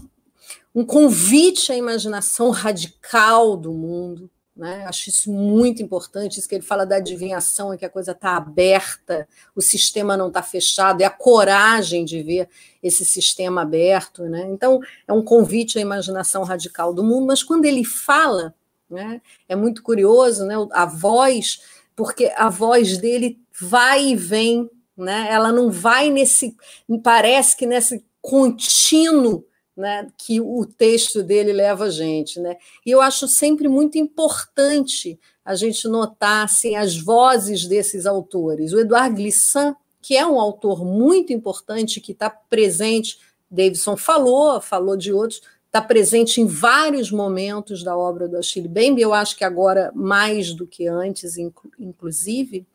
um 0.76 0.84
convite 0.84 1.72
à 1.72 1.78
imaginação 1.78 2.50
radical 2.50 3.56
do 3.56 3.72
mundo. 3.72 4.30
Né? 4.56 4.86
Acho 4.88 5.10
isso 5.10 5.30
muito 5.32 5.84
importante, 5.84 6.40
isso 6.40 6.48
que 6.48 6.56
ele 6.56 6.64
fala 6.64 6.86
da 6.86 6.96
adivinhação, 6.96 7.74
é 7.74 7.78
que 7.78 7.86
a 7.86 7.90
coisa 7.90 8.14
está 8.14 8.38
aberta, 8.38 9.28
o 9.54 9.62
sistema 9.62 10.16
não 10.16 10.30
está 10.30 10.42
fechado, 10.42 11.02
é 11.02 11.06
a 11.06 11.10
coragem 11.10 12.06
de 12.06 12.24
ver 12.24 12.48
esse 12.82 13.04
sistema 13.04 13.64
aberto. 13.64 14.24
Né? 14.24 14.48
Então, 14.50 14.80
é 15.06 15.12
um 15.12 15.22
convite 15.22 15.78
à 15.78 15.82
imaginação 15.82 16.44
radical 16.44 16.94
do 16.94 17.04
mundo, 17.04 17.28
mas 17.28 17.44
quando 17.44 17.66
ele 17.66 17.84
fala, 17.84 18.56
né, 18.90 19.22
é 19.50 19.56
muito 19.56 19.84
curioso, 19.84 20.46
né, 20.46 20.56
a 20.72 20.86
voz, 20.86 21.60
porque 21.96 22.32
a 22.38 22.50
voz 22.50 22.98
dele 22.98 23.40
vai 23.60 24.10
e 24.10 24.16
vem, 24.16 24.70
né? 24.98 25.28
ela 25.30 25.52
não 25.52 25.70
vai 25.70 26.10
nesse, 26.10 26.56
parece 27.04 27.58
que 27.58 27.66
nesse 27.66 28.06
contínuo 28.22 29.46
né, 29.76 30.08
que 30.18 30.40
o 30.40 30.66
texto 30.66 31.22
dele 31.22 31.52
leva 31.52 31.86
a 31.86 31.90
gente. 31.90 32.40
Né? 32.40 32.58
E 32.86 32.92
eu 32.92 33.02
acho 33.02 33.28
sempre 33.28 33.68
muito 33.68 33.98
importante 33.98 35.20
a 35.44 35.54
gente 35.54 35.88
notar 35.88 36.46
assim, 36.46 36.76
as 36.76 36.98
vozes 36.98 37.68
desses 37.68 38.06
autores. 38.06 38.74
O 38.74 38.80
Eduardo 38.80 39.16
Glissant, 39.16 39.76
que 40.02 40.16
é 40.16 40.26
um 40.26 40.40
autor 40.40 40.84
muito 40.84 41.34
importante, 41.34 42.02
que 42.02 42.14
está 42.14 42.30
presente, 42.30 43.20
Davidson 43.50 43.96
falou, 43.96 44.60
falou 44.60 44.98
de 44.98 45.14
outros, 45.14 45.42
está 45.66 45.82
presente 45.82 46.40
em 46.40 46.46
vários 46.46 47.12
momentos 47.12 47.84
da 47.84 47.98
obra 47.98 48.30
do 48.30 48.38
Achille 48.38 48.70
Mbembe, 48.70 49.02
eu 49.02 49.14
acho 49.14 49.36
que 49.36 49.44
agora 49.44 49.92
mais 49.94 50.54
do 50.54 50.66
que 50.66 50.88
antes, 50.88 51.36
inclusive, 51.78 52.66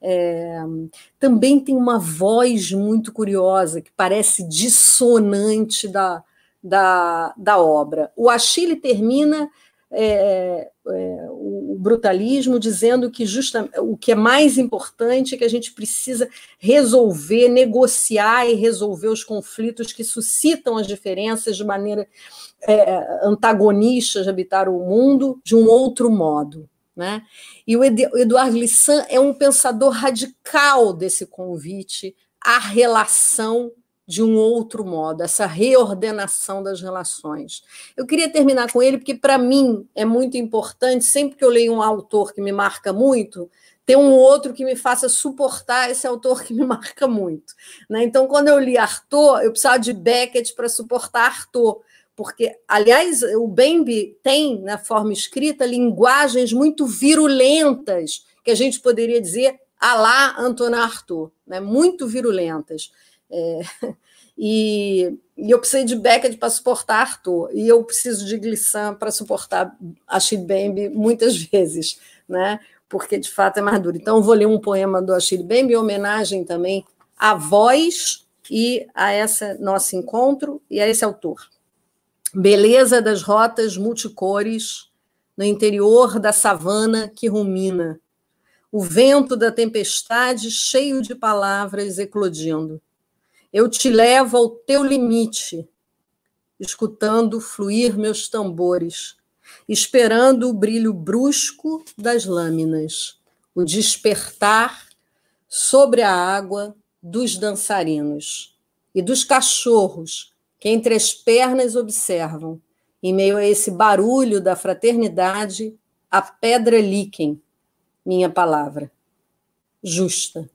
é, 0.00 0.60
também 1.18 1.58
tem 1.58 1.74
uma 1.74 1.98
voz 1.98 2.70
muito 2.70 3.10
curiosa, 3.10 3.80
que 3.80 3.90
parece 3.96 4.46
dissonante 4.46 5.88
da, 5.88 6.22
da, 6.62 7.34
da 7.36 7.58
obra. 7.58 8.12
O 8.16 8.30
Achille 8.30 8.76
termina 8.76 9.50
é, 9.94 10.70
é, 10.88 11.26
o 11.30 11.76
brutalismo 11.78 12.58
dizendo 12.58 13.10
que 13.10 13.26
justa, 13.26 13.68
o 13.78 13.96
que 13.96 14.12
é 14.12 14.14
mais 14.14 14.56
importante 14.56 15.34
é 15.34 15.38
que 15.38 15.44
a 15.44 15.50
gente 15.50 15.72
precisa 15.72 16.28
resolver, 16.58 17.48
negociar 17.48 18.48
e 18.48 18.54
resolver 18.54 19.08
os 19.08 19.22
conflitos 19.22 19.92
que 19.92 20.02
suscitam 20.02 20.78
as 20.78 20.86
diferenças 20.86 21.56
de 21.56 21.64
maneira 21.64 22.08
é, 22.62 23.26
antagonista 23.26 24.22
de 24.22 24.30
habitar 24.30 24.68
o 24.68 24.78
mundo 24.78 25.38
de 25.44 25.54
um 25.54 25.66
outro 25.66 26.10
modo. 26.10 26.68
Né? 26.96 27.22
E 27.66 27.76
o 27.76 27.84
Eduardo 27.84 28.52
Glissant 28.52 29.06
é 29.08 29.18
um 29.18 29.34
pensador 29.34 29.90
radical 29.90 30.92
desse 30.92 31.26
convite 31.26 32.14
à 32.40 32.58
relação 32.58 33.72
de 34.06 34.22
um 34.22 34.36
outro 34.36 34.84
modo, 34.84 35.22
essa 35.22 35.46
reordenação 35.46 36.62
das 36.62 36.80
relações. 36.80 37.62
Eu 37.96 38.06
queria 38.06 38.28
terminar 38.30 38.70
com 38.72 38.82
ele, 38.82 38.98
porque 38.98 39.14
para 39.14 39.38
mim 39.38 39.86
é 39.94 40.04
muito 40.04 40.36
importante, 40.36 41.04
sempre 41.04 41.36
que 41.36 41.44
eu 41.44 41.48
leio 41.48 41.72
um 41.72 41.82
autor 41.82 42.32
que 42.34 42.40
me 42.40 42.52
marca 42.52 42.92
muito, 42.92 43.48
ter 43.86 43.96
um 43.96 44.12
outro 44.12 44.52
que 44.52 44.64
me 44.64 44.76
faça 44.76 45.08
suportar 45.08 45.90
esse 45.90 46.06
autor 46.06 46.42
que 46.42 46.54
me 46.54 46.64
marca 46.66 47.06
muito. 47.06 47.54
Né? 47.88 48.02
Então, 48.02 48.26
quando 48.26 48.48
eu 48.48 48.58
li 48.58 48.76
Arthur, 48.76 49.42
eu 49.42 49.50
precisava 49.50 49.78
de 49.78 49.92
Beckett 49.92 50.54
para 50.54 50.68
suportar 50.68 51.26
Arthur, 51.26 51.80
porque, 52.14 52.54
aliás, 52.68 53.22
o 53.22 53.48
Bembe 53.48 54.18
tem, 54.22 54.60
na 54.60 54.78
forma 54.78 55.12
escrita, 55.12 55.64
linguagens 55.64 56.52
muito 56.52 56.86
virulentas, 56.86 58.26
que 58.44 58.50
a 58.50 58.54
gente 58.54 58.80
poderia 58.80 59.20
dizer, 59.20 59.58
a 59.80 59.94
lá 59.94 60.34
Antonin 60.38 60.76
Arthur, 60.76 61.32
né? 61.46 61.58
muito 61.58 62.06
virulentas. 62.06 62.92
É, 63.32 63.62
E, 64.44 65.18
e 65.36 65.50
eu 65.50 65.58
precisei 65.58 65.84
de 65.84 65.94
Beckett 65.94 66.38
para 66.38 66.48
suportar 66.48 67.00
Arthur, 67.00 67.50
e 67.52 67.68
eu 67.68 67.84
preciso 67.84 68.26
de 68.26 68.38
Glissant 68.38 68.96
para 68.96 69.10
suportar 69.10 69.76
Achille 70.08 70.42
Bembe 70.42 70.88
muitas 70.88 71.36
vezes, 71.52 72.00
né? 72.28 72.58
porque 72.92 73.16
de 73.16 73.30
fato 73.30 73.56
é 73.56 73.62
mais 73.62 73.80
duro. 73.80 73.96
Então, 73.96 74.18
eu 74.18 74.22
vou 74.22 74.34
ler 74.34 74.46
um 74.46 74.60
poema 74.60 75.00
do 75.00 75.14
Achille 75.14 75.42
Bembe, 75.42 75.72
em 75.72 75.76
homenagem 75.76 76.44
também 76.44 76.84
à 77.16 77.34
voz 77.34 78.26
e 78.50 78.86
a 78.94 79.14
esse 79.14 79.54
nosso 79.54 79.96
encontro 79.96 80.60
e 80.68 80.78
a 80.78 80.86
esse 80.86 81.02
autor. 81.02 81.40
Beleza 82.34 83.00
das 83.00 83.22
rotas 83.22 83.78
multicores 83.78 84.90
no 85.34 85.42
interior 85.42 86.18
da 86.18 86.34
savana 86.34 87.08
que 87.08 87.28
rumina, 87.28 87.98
o 88.70 88.82
vento 88.82 89.38
da 89.38 89.50
tempestade 89.50 90.50
cheio 90.50 91.00
de 91.00 91.14
palavras 91.14 91.98
eclodindo. 91.98 92.78
Eu 93.52 93.68
te 93.68 93.90
levo 93.90 94.38
ao 94.38 94.48
teu 94.48 94.82
limite, 94.82 95.68
escutando 96.58 97.38
fluir 97.38 97.98
meus 97.98 98.28
tambores, 98.28 99.16
esperando 99.68 100.48
o 100.48 100.54
brilho 100.54 100.94
brusco 100.94 101.84
das 101.98 102.24
lâminas, 102.24 103.20
o 103.54 103.62
despertar 103.62 104.88
sobre 105.46 106.00
a 106.00 106.10
água 106.10 106.74
dos 107.02 107.36
dançarinos 107.36 108.56
e 108.94 109.02
dos 109.02 109.22
cachorros 109.22 110.32
que 110.58 110.68
entre 110.68 110.94
as 110.94 111.12
pernas 111.12 111.76
observam, 111.76 112.58
em 113.02 113.12
meio 113.12 113.36
a 113.36 113.44
esse 113.44 113.70
barulho 113.70 114.40
da 114.40 114.56
fraternidade, 114.56 115.76
a 116.10 116.22
pedra 116.22 116.80
líquen, 116.80 117.42
minha 118.06 118.30
palavra. 118.30 118.90
Justa, 119.82 120.48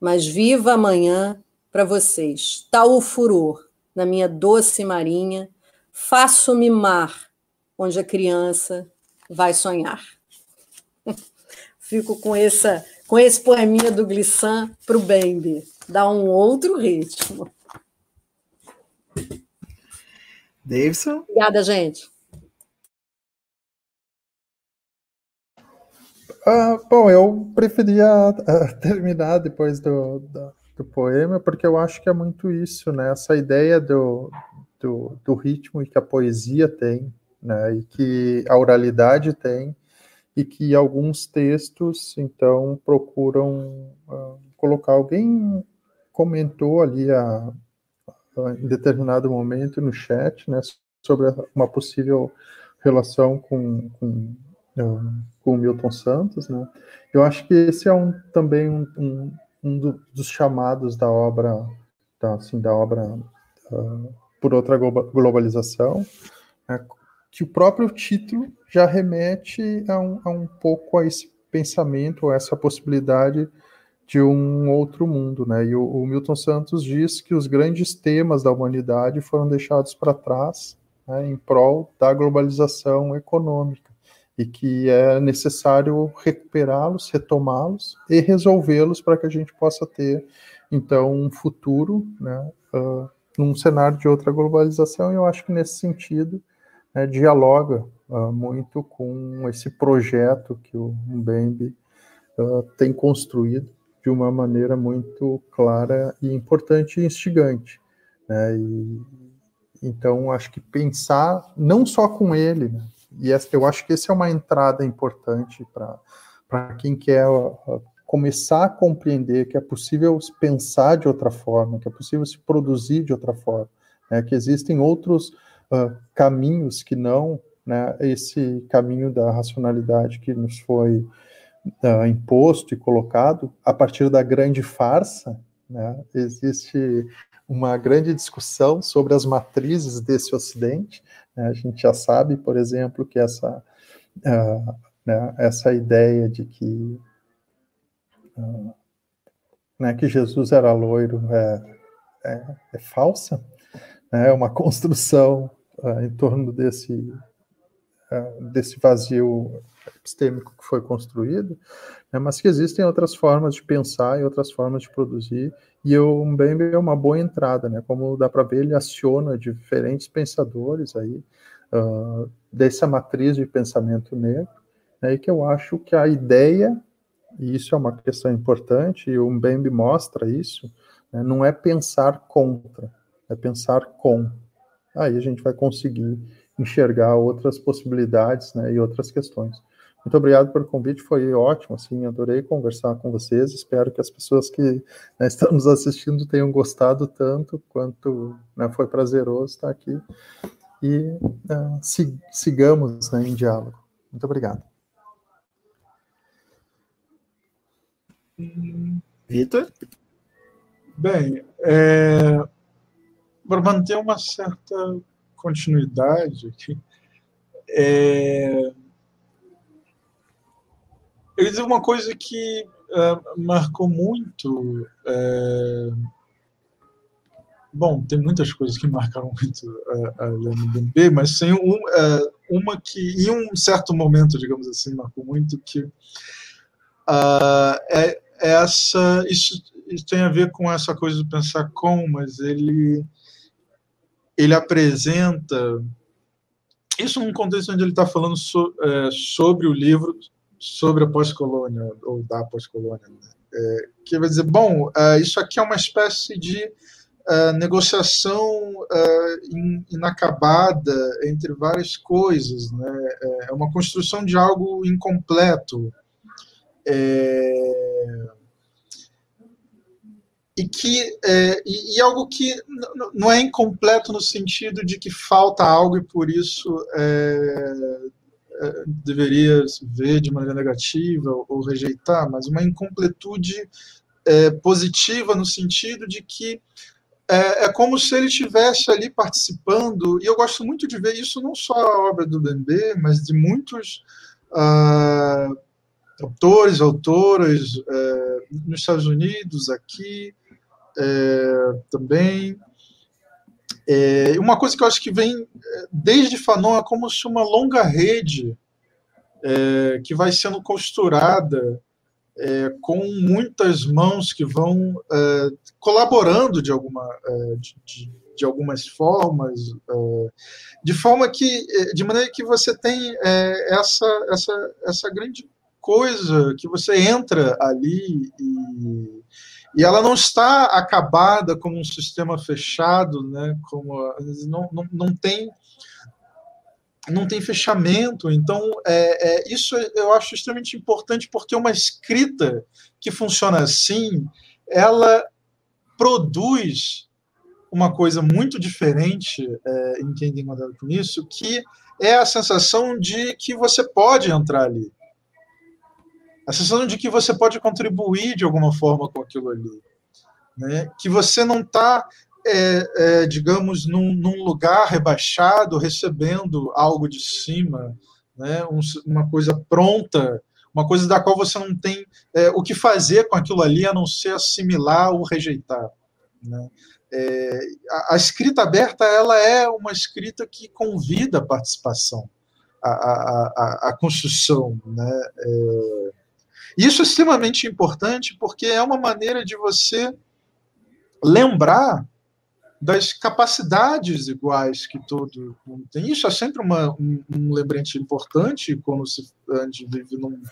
mas 0.00 0.26
viva 0.26 0.72
amanhã 0.72 1.40
para 1.70 1.84
vocês. 1.84 2.66
Tal 2.70 2.96
o 2.96 3.00
furor 3.00 3.68
na 3.94 4.06
minha 4.06 4.28
doce 4.28 4.84
marinha, 4.84 5.48
faço-me 5.92 6.70
mar, 6.70 7.30
onde 7.76 7.98
a 7.98 8.04
criança 8.04 8.90
vai 9.28 9.54
sonhar. 9.54 10.02
Fico 11.78 12.20
com 12.20 12.34
essa 12.34 12.84
com 13.06 13.18
esse 13.18 13.40
poeminha 13.40 13.90
do 13.90 14.06
Glissant 14.06 14.70
para 14.86 14.96
o 14.96 15.00
Bembe. 15.00 15.64
Dá 15.88 16.08
um 16.08 16.28
outro 16.28 16.76
ritmo. 16.76 17.52
Davidson? 20.64 21.24
Obrigada, 21.28 21.64
gente. 21.64 22.08
Ah, 26.46 26.78
bom, 26.88 27.10
eu 27.10 27.50
preferia 27.54 28.06
uh, 28.30 28.80
terminar 28.80 29.38
depois 29.38 29.80
do, 29.80 30.20
do, 30.20 30.52
do, 30.80 30.84
poema, 30.84 31.38
porque 31.38 31.66
eu 31.66 31.76
acho 31.76 32.02
que 32.02 32.08
é 32.08 32.12
muito 32.12 32.50
isso, 32.50 32.92
né? 32.92 33.10
Essa 33.10 33.36
ideia 33.36 33.80
do, 33.80 34.30
do, 34.78 35.18
do 35.24 35.34
ritmo 35.34 35.84
que 35.84 35.98
a 35.98 36.02
poesia 36.02 36.68
tem, 36.68 37.12
né? 37.42 37.76
E 37.76 37.82
que 37.84 38.44
a 38.48 38.56
oralidade 38.56 39.32
tem, 39.34 39.76
e 40.36 40.44
que 40.44 40.74
alguns 40.74 41.26
textos, 41.26 42.16
então, 42.16 42.80
procuram 42.84 43.92
uh, 44.08 44.38
colocar. 44.56 44.92
Alguém 44.92 45.64
comentou 46.12 46.82
ali 46.82 47.10
a, 47.10 47.52
a, 48.38 48.50
em 48.58 48.66
determinado 48.66 49.30
momento 49.30 49.80
no 49.80 49.92
chat, 49.92 50.50
né, 50.50 50.60
sobre 51.02 51.26
uma 51.54 51.68
possível 51.68 52.30
relação 52.82 53.38
com, 53.38 53.90
com, 53.98 54.34
uh, 54.78 55.12
com 55.42 55.54
o 55.54 55.58
Milton 55.58 55.90
Santos, 55.90 56.48
né? 56.48 56.66
Eu 57.12 57.24
acho 57.24 57.46
que 57.46 57.54
esse 57.54 57.88
é 57.88 57.92
um, 57.92 58.12
também 58.32 58.68
um, 58.68 58.86
um, 58.96 59.32
um 59.62 59.78
dos 60.12 60.26
chamados 60.26 60.96
da 60.96 61.10
obra, 61.10 61.66
da, 62.20 62.34
assim, 62.34 62.60
da 62.60 62.74
obra 62.74 63.18
uh, 63.70 64.14
por 64.40 64.54
outra 64.54 64.78
globalização, 64.78 66.04
né, 66.68 66.84
que 67.30 67.44
o 67.44 67.46
próprio 67.46 67.88
título 67.90 68.48
já 68.68 68.86
remete 68.86 69.84
a 69.88 69.98
um, 69.98 70.20
a 70.24 70.30
um 70.30 70.46
pouco 70.46 70.98
a 70.98 71.06
esse 71.06 71.30
pensamento, 71.50 72.30
a 72.30 72.34
essa 72.34 72.56
possibilidade 72.56 73.48
de 74.06 74.20
um 74.20 74.68
outro 74.70 75.06
mundo, 75.06 75.46
né? 75.46 75.64
E 75.64 75.76
o, 75.76 75.84
o, 75.84 76.04
Milton 76.04 76.34
Santos 76.34 76.82
diz 76.82 77.20
que 77.20 77.32
os 77.32 77.46
grandes 77.46 77.94
temas 77.94 78.42
da 78.42 78.50
humanidade 78.50 79.20
foram 79.20 79.46
deixados 79.46 79.94
para 79.94 80.12
trás 80.12 80.76
né, 81.06 81.28
em 81.28 81.36
prol 81.36 81.92
da 81.98 82.12
globalização 82.12 83.14
econômica 83.14 83.89
e 84.40 84.46
que 84.46 84.88
é 84.88 85.20
necessário 85.20 86.10
recuperá-los, 86.24 87.10
retomá-los 87.10 87.94
e 88.08 88.20
resolvê-los 88.20 89.02
para 89.02 89.18
que 89.18 89.26
a 89.26 89.28
gente 89.28 89.52
possa 89.52 89.86
ter 89.86 90.26
então 90.72 91.12
um 91.12 91.30
futuro, 91.30 92.06
né, 92.18 92.50
uh, 92.74 93.06
num 93.36 93.54
cenário 93.54 93.98
de 93.98 94.08
outra 94.08 94.32
globalização. 94.32 95.12
E 95.12 95.16
eu 95.16 95.26
acho 95.26 95.44
que 95.44 95.52
nesse 95.52 95.74
sentido 95.74 96.42
né, 96.94 97.06
dialoga 97.06 97.84
uh, 98.08 98.32
muito 98.32 98.82
com 98.82 99.46
esse 99.46 99.68
projeto 99.68 100.58
que 100.64 100.74
o 100.74 100.94
Mbembe 101.06 101.76
uh, 102.38 102.62
tem 102.78 102.94
construído 102.94 103.70
de 104.02 104.08
uma 104.08 104.32
maneira 104.32 104.74
muito 104.74 105.42
clara 105.50 106.14
e 106.22 106.32
importante 106.32 106.98
e 106.98 107.04
instigante. 107.04 107.78
Né, 108.26 108.56
e, 108.56 109.00
então, 109.82 110.32
acho 110.32 110.50
que 110.50 110.60
pensar 110.60 111.52
não 111.58 111.84
só 111.84 112.08
com 112.08 112.34
ele, 112.34 112.70
né, 112.70 112.82
e 113.18 113.32
essa, 113.32 113.48
eu 113.52 113.66
acho 113.66 113.86
que 113.86 113.92
essa 113.92 114.12
é 114.12 114.14
uma 114.14 114.30
entrada 114.30 114.84
importante 114.84 115.66
para 116.48 116.74
quem 116.74 116.96
quer 116.96 117.26
começar 118.06 118.64
a 118.64 118.68
compreender 118.68 119.46
que 119.46 119.56
é 119.56 119.60
possível 119.60 120.18
pensar 120.40 120.96
de 120.96 121.08
outra 121.08 121.30
forma, 121.30 121.78
que 121.78 121.88
é 121.88 121.90
possível 121.90 122.26
se 122.26 122.38
produzir 122.38 123.04
de 123.04 123.12
outra 123.12 123.32
forma, 123.32 123.68
né, 124.10 124.20
que 124.22 124.34
existem 124.34 124.80
outros 124.80 125.28
uh, 125.70 125.96
caminhos 126.14 126.82
que 126.82 126.96
não 126.96 127.40
né, 127.64 127.96
esse 128.00 128.66
caminho 128.68 129.12
da 129.12 129.30
racionalidade 129.30 130.18
que 130.18 130.34
nos 130.34 130.58
foi 130.58 131.06
uh, 131.84 132.06
imposto 132.06 132.74
e 132.74 132.76
colocado 132.76 133.52
a 133.64 133.72
partir 133.72 134.10
da 134.10 134.22
grande 134.22 134.62
farsa. 134.62 135.38
Né, 135.68 135.96
existe 136.12 137.06
uma 137.48 137.76
grande 137.76 138.14
discussão 138.14 138.82
sobre 138.82 139.14
as 139.14 139.24
matrizes 139.24 140.00
desse 140.00 140.34
Ocidente. 140.34 141.02
Né, 141.40 141.48
a 141.48 141.52
gente 141.54 141.80
já 141.80 141.94
sabe, 141.94 142.36
por 142.36 142.58
exemplo, 142.58 143.06
que 143.06 143.18
essa, 143.18 143.64
uh, 144.18 144.74
né, 145.06 145.34
essa 145.38 145.72
ideia 145.72 146.28
de 146.28 146.44
que, 146.44 147.00
uh, 148.36 148.74
né, 149.78 149.94
que 149.94 150.06
Jesus 150.06 150.52
era 150.52 150.70
loiro 150.74 151.22
é, 151.32 151.62
é, 152.26 152.56
é 152.74 152.78
falsa, 152.78 153.42
né, 154.12 154.28
é 154.28 154.32
uma 154.32 154.50
construção 154.52 155.50
uh, 155.78 156.00
em 156.00 156.10
torno 156.10 156.52
desse, 156.52 156.92
uh, 156.92 158.44
desse 158.52 158.78
vazio 158.78 159.62
epistêmico 159.96 160.54
que 160.58 160.64
foi 160.64 160.80
construído, 160.80 161.58
né, 162.12 162.18
mas 162.18 162.40
que 162.40 162.48
existem 162.48 162.84
outras 162.84 163.14
formas 163.14 163.54
de 163.54 163.62
pensar 163.62 164.20
e 164.20 164.24
outras 164.24 164.50
formas 164.50 164.82
de 164.82 164.90
produzir, 164.90 165.52
e 165.84 165.96
o 165.98 166.24
Mbembe 166.24 166.72
é 166.72 166.78
uma 166.78 166.96
boa 166.96 167.18
entrada, 167.18 167.68
né, 167.68 167.82
como 167.86 168.16
dá 168.16 168.28
para 168.28 168.42
ver, 168.42 168.64
ele 168.64 168.74
aciona 168.74 169.38
diferentes 169.38 170.08
pensadores 170.08 170.96
aí, 170.96 171.22
uh, 171.72 172.30
dessa 172.52 172.86
matriz 172.86 173.36
de 173.36 173.46
pensamento 173.46 174.14
negro, 174.16 174.48
né, 175.00 175.14
e 175.14 175.18
que 175.18 175.30
eu 175.30 175.44
acho 175.44 175.78
que 175.78 175.96
a 175.96 176.06
ideia, 176.06 176.76
e 177.38 177.54
isso 177.54 177.74
é 177.74 177.78
uma 177.78 177.96
questão 177.96 178.32
importante, 178.32 179.10
e 179.10 179.18
o 179.18 179.30
Mbembe 179.30 179.70
mostra 179.70 180.28
isso, 180.28 180.70
né, 181.12 181.22
não 181.22 181.44
é 181.44 181.52
pensar 181.52 182.26
contra, 182.28 182.90
é 183.28 183.34
pensar 183.34 183.86
com, 183.98 184.30
aí 184.96 185.16
a 185.16 185.20
gente 185.20 185.42
vai 185.42 185.52
conseguir 185.52 186.18
enxergar 186.58 187.14
outras 187.16 187.58
possibilidades 187.58 188.52
né, 188.54 188.72
e 188.72 188.78
outras 188.78 189.10
questões. 189.10 189.56
Muito 190.04 190.16
obrigado 190.16 190.50
pelo 190.52 190.64
convite, 190.64 191.02
foi 191.02 191.32
ótimo, 191.34 191.76
assim, 191.76 192.06
adorei 192.06 192.42
conversar 192.42 192.94
com 192.96 193.10
vocês, 193.10 193.52
espero 193.52 193.90
que 193.90 194.00
as 194.00 194.08
pessoas 194.08 194.48
que 194.48 194.62
né, 195.18 195.26
estão 195.28 195.52
nos 195.52 195.66
assistindo 195.66 196.26
tenham 196.26 196.50
gostado 196.50 197.06
tanto 197.06 197.62
quanto 197.68 198.34
né, 198.56 198.70
foi 198.70 198.86
prazeroso 198.86 199.54
estar 199.54 199.70
aqui 199.70 200.00
e 200.82 200.96
uh, 201.22 201.78
sig 201.82 202.18
sigamos 202.32 203.10
né, 203.12 203.28
em 203.28 203.34
diálogo. 203.34 203.78
Muito 204.10 204.24
obrigado. 204.24 204.62
Vitor? 209.28 209.70
Bem, 210.96 211.44
é, 211.60 212.38
para 213.46 213.60
manter 213.60 213.96
uma 213.96 214.18
certa 214.18 215.00
continuidade 215.36 216.48
aqui, 216.48 216.78
é, 217.68 218.72
ele 221.40 221.50
dizer 221.50 221.62
uma 221.62 221.80
coisa 221.80 222.14
que 222.14 222.66
uh, 222.90 223.40
marcou 223.40 223.88
muito. 223.88 224.86
Uh, 225.06 225.96
bom, 227.72 228.02
tem 228.02 228.20
muitas 228.20 228.52
coisas 228.52 228.76
que 228.78 228.86
marcaram 228.86 229.32
muito 229.40 229.82
a, 230.18 230.24
a 230.24 230.30
Bembe, 230.72 231.10
mas 231.10 231.38
tem 231.38 231.52
um, 231.52 231.74
uh, 231.74 232.32
uma 232.50 232.80
que, 232.80 233.00
em 233.22 233.30
um 233.30 233.56
certo 233.56 233.94
momento, 233.94 234.38
digamos 234.38 234.68
assim, 234.68 234.94
marcou 234.94 235.24
muito, 235.24 235.58
que 235.58 235.88
é 237.90 238.20
essa. 238.40 239.24
Isso, 239.28 239.62
isso 239.88 240.06
tem 240.06 240.20
a 240.20 240.28
ver 240.28 240.50
com 240.50 240.70
essa 240.70 240.94
coisa 240.94 241.22
de 241.22 241.28
pensar 241.28 241.70
com, 241.72 242.06
mas 242.08 242.38
ele 242.38 243.04
ele 244.36 244.54
apresenta 244.54 245.84
isso 246.98 247.20
num 247.20 247.32
contexto 247.32 247.72
onde 247.72 247.82
ele 247.82 247.90
está 247.90 248.06
falando 248.06 248.36
so, 248.36 248.74
é, 248.82 249.10
sobre 249.10 249.66
o 249.66 249.72
livro 249.72 250.18
sobre 250.60 251.04
a 251.04 251.06
pós-colônia 251.08 251.90
ou 252.02 252.22
da 252.22 252.44
pós-colônia, 252.44 253.08
né? 253.08 253.30
é, 253.52 253.88
que 254.04 254.18
vai 254.18 254.28
dizer, 254.28 254.42
bom, 254.42 254.88
uh, 254.88 255.20
isso 255.20 255.40
aqui 255.40 255.58
é 255.58 255.62
uma 255.62 255.74
espécie 255.74 256.38
de 256.38 256.70
uh, 257.28 257.52
negociação 257.54 258.40
uh, 258.42 259.56
in, 259.56 259.84
inacabada 259.90 261.18
entre 261.24 261.54
várias 261.54 261.96
coisas, 261.96 262.70
né? 262.72 263.08
É, 263.22 263.52
uma 263.52 263.72
construção 263.72 264.24
de 264.24 264.36
algo 264.36 264.84
incompleto. 264.86 265.92
É, 266.86 268.30
e 270.56 270.68
que 270.68 271.18
é, 271.24 271.62
e, 271.64 271.96
e, 271.96 272.00
algo 272.00 272.26
que 272.26 272.54
não 273.14 273.30
é 273.30 273.40
incompleto 273.40 274.12
no 274.12 274.20
sentido 274.20 274.84
de 274.84 274.98
que 274.98 275.10
falta 275.10 275.64
algo 275.64 275.96
e 275.96 276.02
por 276.02 276.28
isso 276.28 276.74
é, 276.94 277.72
deveria 278.86 279.64
ver 279.82 280.20
de 280.20 280.30
maneira 280.30 280.54
negativa 280.54 281.30
ou, 281.48 281.62
rejeitar, 281.62 282.30
mas 282.30 282.46
uma 282.46 282.62
incompletude 282.62 283.68
é, 284.26 284.50
positiva 284.50 285.34
no 285.34 285.46
sentido 285.46 286.06
de 286.06 286.22
que 286.22 286.60
é, 287.28 287.64
é, 287.64 287.72
como 287.72 287.98
se 287.98 288.14
ele 288.14 288.26
estivesse 288.26 288.90
ali 288.90 289.08
participando, 289.08 290.18
e 290.20 290.26
eu 290.26 290.34
gosto 290.34 290.64
muito 290.64 290.86
de 290.86 291.00
ver 291.00 291.14
isso 291.14 291.40
não 291.40 291.54
só 291.54 291.74
a 291.74 292.10
obra 292.10 292.26
do 292.26 292.40
Bembe, 292.40 292.94
mas 293.00 293.22
de 293.22 293.32
muitos 293.32 294.02
uh, 294.50 295.56
autores, 296.20 296.80
autoras 296.80 297.80
nos 298.66 298.80
Estados 298.80 299.06
Unidos, 299.06 299.70
aqui 299.70 300.34
também. 301.88 302.58
É, 303.92 304.38
uma 304.38 304.56
coisa 304.56 304.76
que 304.76 304.82
eu 304.82 304.86
acho 304.86 305.02
que 305.02 305.10
vem 305.10 305.48
desde 305.90 306.38
Fanon 306.38 306.78
é 306.78 306.82
como 306.82 307.10
se 307.10 307.26
uma 307.26 307.42
longa 307.42 307.82
rede 307.82 308.56
que 310.04 310.14
vai 310.14 310.30
sendo 310.30 310.62
costurada 310.62 311.82
é, 312.40 312.74
com 312.80 313.04
muitas 313.20 313.84
mãos 313.84 314.32
que 314.32 314.44
vão 314.44 314.94
é, 315.12 315.48
colaborando 315.78 316.62
de, 316.62 316.70
alguma, 316.70 317.06
é, 317.24 317.56
de, 317.56 317.76
de, 317.84 318.12
de, 318.36 318.44
algumas 318.44 318.86
formas, 318.86 319.60
é, 319.88 320.28
de 320.82 320.94
forma 320.94 321.28
que, 321.28 321.66
é, 321.70 321.92
de 321.92 322.02
maneira 322.02 322.30
que 322.32 322.44
você 322.44 322.76
tem 322.76 323.14
é, 323.22 323.78
essa, 323.78 324.26
essa, 324.30 324.74
essa 324.86 325.10
grande 325.10 325.48
coisa 325.80 326.54
que 326.58 326.68
você 326.68 326.96
entra 326.96 327.56
ali 327.60 328.30
e, 328.38 329.22
e 329.76 329.84
ela 329.84 330.02
não 330.02 330.14
está 330.14 330.64
acabada 330.64 331.56
como 331.56 331.78
um 331.78 331.84
sistema 331.84 332.38
fechado, 332.38 333.22
né? 333.28 333.56
Como 333.68 334.14
não, 334.46 334.68
não, 334.72 334.84
não 334.92 335.14
tem 335.14 335.50
não 337.08 337.26
tem 337.26 337.40
fechamento. 337.40 338.30
Então, 338.30 338.70
é, 338.86 339.48
é, 339.48 339.52
isso 339.52 339.76
eu 339.94 340.12
acho 340.12 340.34
extremamente 340.34 340.76
importante, 340.76 341.28
porque 341.30 341.56
uma 341.56 341.70
escrita 341.70 342.64
que 343.00 343.10
funciona 343.10 343.58
assim, 343.60 344.26
ela 344.68 345.24
produz 345.96 347.08
uma 347.72 347.92
coisa 347.92 348.20
muito 348.20 348.58
diferente 348.58 349.46
é, 349.64 350.00
em 350.02 350.12
quem 350.14 350.32
tem 350.32 350.44
contato 350.44 350.74
com 350.78 350.88
isso, 350.88 351.26
que 351.26 351.62
é 352.00 352.14
a 352.14 352.26
sensação 352.26 352.98
de 352.98 353.34
que 353.36 353.54
você 353.54 353.86
pode 353.88 354.30
entrar 354.30 354.64
ali. 354.64 354.92
A 356.50 356.52
sensação 356.52 356.84
de 356.84 356.98
que 356.98 357.08
você 357.08 357.32
pode 357.32 357.60
contribuir 357.60 358.34
de 358.34 358.44
alguma 358.44 358.72
forma 358.72 359.08
com 359.08 359.22
aquilo 359.22 359.50
ali. 359.50 359.80
Né? 360.58 360.90
Que 360.98 361.08
você 361.08 361.44
não 361.44 361.60
está 361.60 362.04
é, 362.44 362.88
é, 362.96 363.26
digamos, 363.26 363.86
num, 363.86 364.12
num, 364.12 364.42
lugar 364.42 364.88
rebaixado, 364.88 365.78
recebendo 365.78 366.72
algo 366.74 367.08
de 367.08 367.20
cima, 367.20 367.96
né, 368.36 368.64
um, 368.64 368.80
uma 369.06 369.30
coisa 369.30 369.64
pronta, 369.68 370.42
uma 370.74 370.88
coisa 370.88 371.06
da 371.06 371.20
qual 371.20 371.36
você 371.36 371.56
não 371.56 371.72
tem 371.72 372.04
é, 372.34 372.48
o 372.48 372.64
que 372.64 372.74
fazer 372.74 373.28
com 373.28 373.36
aquilo 373.36 373.62
ali, 373.62 373.86
a 373.86 373.94
não 373.94 374.04
ser 374.04 374.34
assimilar 374.34 375.12
ou 375.12 375.22
rejeitar. 375.22 375.88
Né? 376.42 376.68
É, 377.12 377.60
a, 377.90 378.14
a, 378.14 378.16
escrita 378.16 378.62
aberta 378.62 379.04
ela 379.04 379.38
é 379.38 379.68
uma 379.68 379.92
escrita 379.92 380.44
que 380.48 380.68
convida 380.68 381.38
a 381.38 381.46
participação, 381.46 382.28
a, 382.82 382.90
a, 382.90 383.52
a, 383.56 383.88
a 383.90 383.96
construção. 383.96 384.80
Né? 384.84 385.22
É, 385.38 386.19
isso 386.76 387.02
é 387.02 387.04
extremamente 387.04 387.66
importante 387.66 388.36
porque 388.38 388.66
é 388.66 388.82
uma 388.82 388.98
maneira 388.98 389.44
de 389.44 389.56
você 389.56 390.14
lembrar 391.22 392.06
das 392.80 393.12
capacidades 393.12 394.28
iguais 394.28 394.86
que 394.86 394.98
todo 395.06 395.56
mundo 395.66 395.84
tem. 395.92 396.10
Isso 396.10 396.26
é 396.26 396.30
sempre 396.30 396.62
uma, 396.62 396.90
um, 396.92 397.22
um 397.30 397.52
lembrete 397.52 397.98
importante 397.98 398.74
quando 398.76 399.06
se, 399.06 399.30
a 399.50 399.64
gente 399.64 399.86
vive 399.86 400.16
num 400.16 400.42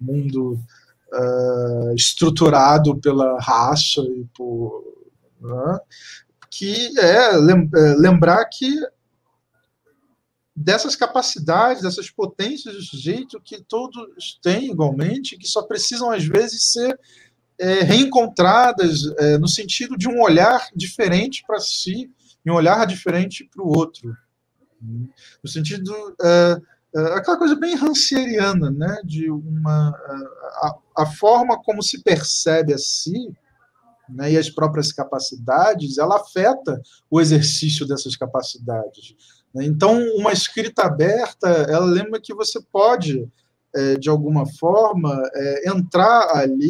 mundo 0.00 0.60
uh, 1.12 1.94
estruturado 1.94 2.96
pela 2.98 3.38
raça 3.40 4.00
e 4.00 4.24
por. 4.34 4.84
Né, 5.40 5.78
que 6.48 6.98
é, 7.00 7.34
é 7.34 7.94
lembrar 7.96 8.44
que 8.44 8.78
dessas 10.54 10.94
capacidades, 10.94 11.82
dessas 11.82 12.10
potências 12.10 12.74
do 12.74 12.82
sujeito 12.82 13.40
que 13.40 13.62
todos 13.62 14.38
têm 14.42 14.70
igualmente, 14.70 15.38
que 15.38 15.48
só 15.48 15.62
precisam 15.62 16.10
às 16.10 16.24
vezes 16.24 16.72
ser 16.72 16.98
é, 17.58 17.82
reencontradas 17.82 19.06
é, 19.18 19.38
no 19.38 19.48
sentido 19.48 19.96
de 19.96 20.08
um 20.08 20.20
olhar 20.20 20.68
diferente 20.74 21.42
para 21.46 21.58
si 21.58 22.10
e 22.44 22.50
um 22.50 22.54
olhar 22.54 22.86
diferente 22.86 23.48
para 23.52 23.62
o 23.62 23.68
outro. 23.68 24.14
No 25.42 25.48
sentido. 25.48 25.94
É, 26.20 26.60
é, 26.94 27.00
aquela 27.14 27.38
coisa 27.38 27.54
bem 27.54 27.74
rancieriana, 27.74 28.70
né? 28.70 29.00
de 29.04 29.30
uma. 29.30 29.90
A, 30.60 30.78
a, 30.98 31.06
forma 31.06 31.62
como 31.62 31.82
se 31.82 32.02
percebe 32.02 32.74
a 32.74 32.78
si 32.78 33.32
né, 34.08 34.32
e 34.32 34.36
as 34.36 34.50
próprias 34.50 34.92
capacidades, 34.92 35.98
ela 35.98 36.16
afeta 36.16 36.82
o 37.10 37.20
exercício 37.20 37.86
dessas 37.86 38.16
capacidades. 38.16 39.14
Né. 39.54 39.64
Então, 39.64 39.98
uma 40.16 40.32
escrita 40.32 40.82
aberta, 40.82 41.48
ela 41.48 41.86
lembra 41.86 42.20
que 42.20 42.34
você 42.34 42.60
pode 42.72 43.28
é, 43.74 43.96
de 43.96 44.10
alguma 44.10 44.44
forma, 44.46 45.18
é, 45.34 45.70
entrar 45.70 46.36
ali 46.36 46.68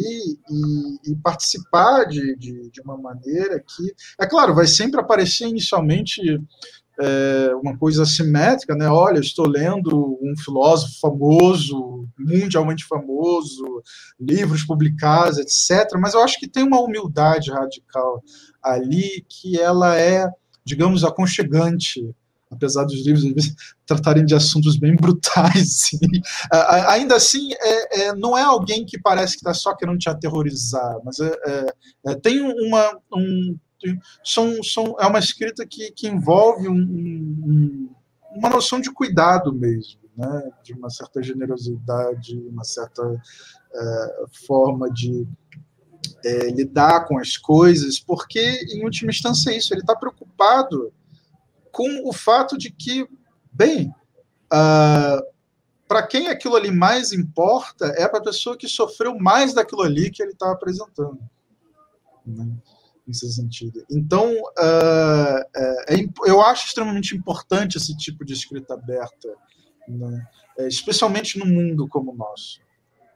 e, 0.49 1.11
e 1.11 1.15
participar 1.17 2.05
de, 2.05 2.35
de, 2.37 2.69
de, 2.69 2.81
uma 2.81 2.97
maneira 2.97 3.59
que, 3.59 3.93
é 4.19 4.25
claro, 4.25 4.55
vai 4.55 4.65
sempre 4.65 5.01
aparecer 5.01 5.47
inicialmente 5.47 6.21
é, 6.99 7.51
uma 7.55 7.77
coisa 7.77 8.03
assimétrica, 8.03 8.75
né? 8.75 8.87
Olha, 8.87 9.19
estou 9.19 9.47
lendo 9.47 10.17
um 10.21 10.33
filósofo 10.37 10.99
famoso, 10.99 12.07
mundialmente 12.17 12.85
famoso, 12.85 13.81
livros 14.19 14.63
publicados, 14.63 15.39
etc. 15.39 15.97
Mas 15.99 16.13
eu 16.13 16.21
acho 16.21 16.39
que 16.39 16.47
tem 16.47 16.63
uma 16.63 16.79
humildade 16.79 17.51
radical 17.51 18.23
ali 18.61 19.25
que 19.27 19.59
ela 19.59 19.99
é, 19.99 20.29
digamos, 20.63 21.03
aconchegante 21.03 22.15
apesar 22.53 22.85
dos 22.85 23.05
livros 23.05 23.23
tratarem 23.85 24.25
de 24.25 24.33
assuntos 24.33 24.77
bem 24.77 24.95
brutais. 24.95 25.91
Ainda 26.89 27.15
assim, 27.15 27.49
é, 27.53 28.01
é, 28.01 28.15
não 28.15 28.37
é 28.37 28.43
alguém 28.43 28.85
que 28.85 28.99
parece 28.99 29.33
que 29.33 29.39
está 29.39 29.53
só 29.53 29.75
querendo 29.75 29.97
te 29.97 30.09
aterrorizar, 30.09 30.99
mas 31.03 31.19
é, 31.19 31.35
é, 31.45 31.65
é 32.07 32.15
tem 32.15 32.41
uma. 32.41 32.99
Um, 33.13 33.57
são, 34.23 34.63
são, 34.63 34.95
é 34.97 35.05
uma 35.05 35.19
escrita 35.19 35.65
que, 35.65 35.91
que 35.91 36.07
envolve 36.07 36.69
um, 36.69 36.73
um, 36.73 37.89
uma 38.33 38.49
noção 38.49 38.79
de 38.79 38.89
cuidado 38.89 39.53
mesmo, 39.53 39.99
né? 40.15 40.51
de 40.63 40.71
uma 40.71 40.89
certa 40.89 41.21
generosidade, 41.21 42.39
uma 42.47 42.63
certa 42.63 43.03
é, 43.75 44.25
forma 44.47 44.89
de 44.89 45.27
lidar 46.55 47.05
com 47.05 47.19
as 47.19 47.35
coisas, 47.35 47.99
porque, 47.99 48.39
em 48.71 48.85
última 48.85 49.11
instância, 49.11 49.51
é 49.51 49.57
isso, 49.57 49.73
ele 49.73 49.81
está 49.81 49.93
preocupado 49.93 50.93
com 51.73 52.07
o 52.07 52.13
fato 52.13 52.55
de 52.55 52.69
que, 52.71 53.05
bem, 53.51 53.87
uh, 53.87 53.93
ah, 54.51 55.21
para 55.87 56.05
quem 56.05 56.27
aquilo 56.27 56.55
ali 56.55 56.71
mais 56.71 57.11
importa 57.11 57.87
é 57.97 58.07
para 58.07 58.19
a 58.19 58.23
pessoa 58.23 58.55
que 58.55 58.67
sofreu 58.67 59.17
mais 59.17 59.55
daquilo 59.55 59.81
ali 59.81 60.11
que 60.11 60.21
ele 60.21 60.33
está 60.33 60.51
apresentando. 60.51 61.19
Né? 62.25 62.47
Nesse 63.05 63.29
sentido. 63.33 63.83
Então, 63.91 64.31
uh, 64.31 65.43
é, 65.55 65.95
é, 65.95 66.09
eu 66.25 66.41
acho 66.41 66.67
extremamente 66.67 67.17
importante 67.17 67.77
esse 67.77 67.97
tipo 67.97 68.23
de 68.23 68.33
escrita 68.33 68.75
aberta, 68.75 69.35
né? 69.87 70.25
é, 70.59 70.67
especialmente 70.67 71.37
num 71.39 71.47
mundo 71.47 71.87
como 71.87 72.13
o 72.13 72.15
nosso. 72.15 72.61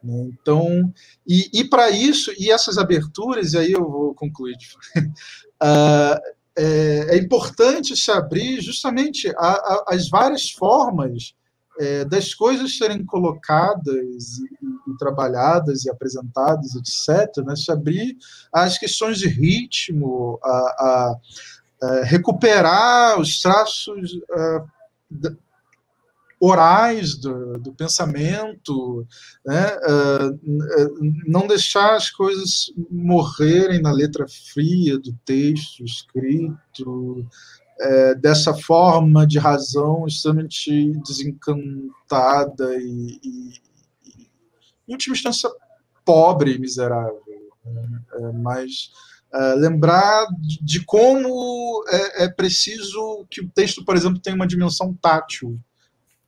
Né? 0.04 0.30
Então, 0.34 0.92
e, 1.26 1.50
e 1.54 1.64
para 1.64 1.92
isso, 1.92 2.34
e 2.38 2.52
essas 2.52 2.78
aberturas, 2.78 3.54
e 3.54 3.58
aí 3.60 3.72
eu 3.72 3.90
vou 3.90 4.16
concluir, 4.16 4.58
uh, 4.98 6.20
é, 6.58 7.16
é 7.16 7.18
importante 7.18 7.96
se 7.96 8.12
abrir 8.12 8.62
justamente 8.62 9.30
a, 9.38 9.48
a, 9.48 9.86
as 9.90 10.10
várias 10.10 10.50
formas 10.50 11.36
é, 11.80 12.04
das 12.06 12.34
coisas 12.34 12.78
serem 12.78 13.06
colocadas 13.06 14.40
e, 14.40 14.92
e, 14.92 14.98
trabalhadas 14.98 15.86
e 15.86 15.90
apresentadas, 15.92 16.74
etc., 16.76 17.46
né? 17.46 17.56
se 17.56 17.72
abrir 17.72 18.18
às 18.52 18.78
questões 18.78 19.20
de 19.20 19.28
ritmo, 19.28 20.40
a, 20.44 20.50
a, 20.50 21.16
é, 21.84 22.04
recuperar 22.04 23.20
os 23.20 23.40
traços 23.40 24.20
é, 24.32 24.62
orais 26.40 27.16
do, 27.16 27.58
do 27.58 27.74
pensamento, 27.74 29.06
né? 29.46 29.76
uh, 29.78 30.40
não 31.26 31.48
deixar 31.48 31.96
as 31.96 32.12
coisas 32.12 32.72
morrerem 32.92 33.82
na 33.82 33.92
letra 33.92 34.26
fria 34.28 35.00
do 35.00 35.14
texto 35.26 35.84
escrito, 35.84 37.28
é, 37.80 38.16
dessa 38.16 38.54
forma 38.54 39.26
de 39.26 39.38
razão 39.38 40.06
extremamente 40.08 40.94
desencantada 41.06 42.76
e, 42.78 43.20
e, 43.24 43.54
e 44.06 44.28
em 44.88 44.94
última 44.94 45.16
instância, 45.16 45.50
pobre 46.04 46.56
e 46.56 46.60
miserável. 46.60 47.22
Né? 47.66 48.02
É, 48.14 48.32
mas 48.32 48.90
é, 49.34 49.56
lembrar 49.56 50.26
de, 50.40 50.64
de 50.64 50.86
como 50.86 51.84
é, 51.90 52.26
é 52.26 52.30
preciso 52.30 53.26
que 53.30 53.42
o 53.42 53.50
texto, 53.50 53.84
por 53.84 53.96
exemplo, 53.96 54.20
tenha 54.20 54.36
uma 54.36 54.48
dimensão 54.48 54.94
tátil, 54.94 55.60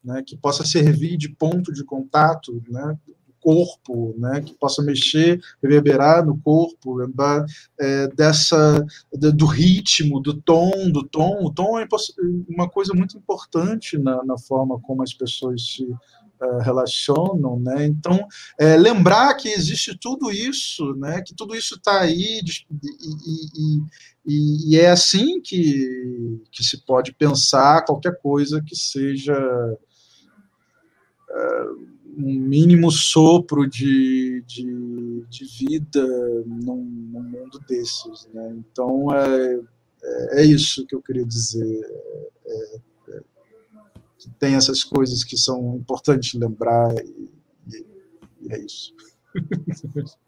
né, 0.04 0.24
que 0.26 0.38
possa 0.38 0.66
servir 0.66 1.18
de 1.18 1.30
ponto 1.30 1.74
de 1.74 1.84
contato, 1.84 2.64
né, 2.70 2.98
corpo, 3.42 4.16
né, 4.18 4.42
que 4.42 4.54
possa 4.54 4.82
mexer, 4.82 5.40
reverberar 5.62 6.26
no 6.26 6.38
corpo, 6.40 6.96
lembrar 6.96 7.46
é, 7.80 8.08
dessa 8.10 8.86
do 9.12 9.46
ritmo, 9.46 10.20
do 10.20 10.40
tom, 10.42 10.92
do 10.92 11.04
tom. 11.04 11.46
O 11.46 11.52
tom 11.52 11.80
é 11.80 11.88
uma 12.48 12.70
coisa 12.70 12.94
muito 12.94 13.18
importante 13.18 13.98
na, 13.98 14.24
na 14.24 14.38
forma 14.38 14.80
como 14.82 15.02
as 15.02 15.14
pessoas 15.14 15.62
se 15.62 15.84
uh, 15.84 16.60
relacionam, 16.62 17.60
né? 17.60 17.86
Então, 17.86 18.28
é, 18.60 18.78
lembrar 18.78 19.34
que 19.36 19.50
existe 19.50 19.98
tudo 19.98 20.32
isso, 20.32 20.94
né? 20.96 21.22
Que 21.22 21.34
tudo 21.34 21.56
isso 21.56 21.76
está 21.76 22.02
aí 22.02 22.42
e, 22.44 23.82
e, 24.26 24.74
e, 24.74 24.78
é 24.78 24.90
assim 24.92 25.42
que, 25.42 26.42
que 26.52 26.64
se 26.64 26.86
pode 26.86 27.14
pensar 27.14 27.86
qualquer 27.86 28.20
coisa 28.20 28.62
que 28.62 28.76
seja 28.76 29.36
um 32.18 32.34
mínimo 32.34 32.92
sopro 32.92 33.68
de, 33.68 34.44
de, 34.46 35.24
de 35.30 35.46
vida 35.46 36.06
num, 36.46 36.84
num, 36.84 37.24
mundo 37.24 37.60
desses. 37.68 38.28
Né? 38.34 38.58
Então, 38.58 39.14
é, 39.14 39.60
é, 40.04 40.42
é 40.42 40.46
isso 40.46 40.86
que 40.86 40.96
eu 40.96 41.02
queria 41.02 41.26
dizer. 41.26 41.82
É, 42.46 42.80
é, 43.10 43.22
que 44.18 44.30
tem 44.32 44.56
essas 44.56 44.84
coisas 44.84 45.24
que 45.24 45.38
são 45.38 45.78
importantes 45.78 46.34
lembrar, 46.34 46.94
e, 47.06 47.30
e, 47.72 47.86
e 48.42 48.54
é 48.54 48.60
isso. 48.60 48.94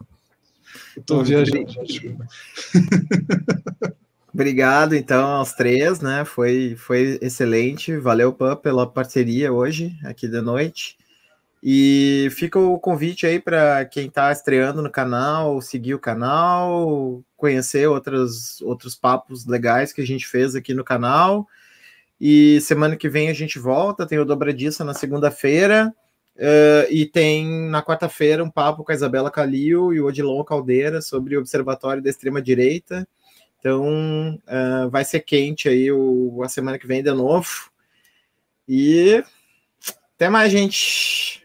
Estou 0.95 1.23
viajando. 1.23 1.67
Obrigado, 4.33 4.95
então, 4.95 5.27
aos 5.27 5.53
três, 5.53 5.99
né? 5.99 6.23
Foi, 6.23 6.75
foi 6.77 7.19
excelente. 7.21 7.97
Valeu, 7.97 8.31
Pan, 8.31 8.55
pela 8.55 8.87
parceria 8.87 9.51
hoje, 9.51 9.97
aqui 10.05 10.25
da 10.25 10.41
noite. 10.41 10.97
E 11.61 12.29
fica 12.31 12.57
o 12.57 12.79
convite 12.79 13.27
aí 13.27 13.39
para 13.39 13.85
quem 13.85 14.07
está 14.07 14.31
estreando 14.31 14.81
no 14.81 14.89
canal, 14.89 15.61
seguir 15.61 15.93
o 15.93 15.99
canal, 15.99 17.21
conhecer 17.35 17.87
outros, 17.87 18.61
outros 18.61 18.95
papos 18.95 19.45
legais 19.45 19.93
que 19.93 20.01
a 20.01 20.07
gente 20.07 20.25
fez 20.25 20.55
aqui 20.55 20.73
no 20.73 20.83
canal. 20.83 21.45
E 22.19 22.59
semana 22.61 22.95
que 22.95 23.09
vem 23.09 23.29
a 23.29 23.33
gente 23.33 23.59
volta, 23.59 24.07
tem 24.07 24.17
o 24.17 24.25
Dobradiça 24.25 24.83
na 24.83 24.93
segunda-feira. 24.93 25.93
Uh, 26.37 26.87
e 26.89 27.05
tem 27.05 27.69
na 27.69 27.83
quarta-feira 27.83 28.43
um 28.43 28.49
papo 28.49 28.83
com 28.83 28.91
a 28.91 28.95
Isabela 28.95 29.29
Calil 29.29 29.93
e 29.93 29.99
o 29.99 30.05
Odilon 30.05 30.43
Caldeira 30.43 31.01
sobre 31.01 31.35
o 31.35 31.39
Observatório 31.39 32.01
da 32.01 32.09
Extrema-Direita. 32.09 33.07
Então 33.61 34.41
uh, 34.47 34.89
vai 34.89 35.05
ser 35.05 35.19
quente 35.19 35.69
aí 35.69 35.91
o, 35.91 36.41
a 36.43 36.49
semana 36.49 36.79
que 36.79 36.87
vem 36.87 37.03
de 37.03 37.11
novo. 37.13 37.69
E 38.67 39.23
até 40.15 40.29
mais, 40.29 40.51
gente. 40.51 41.40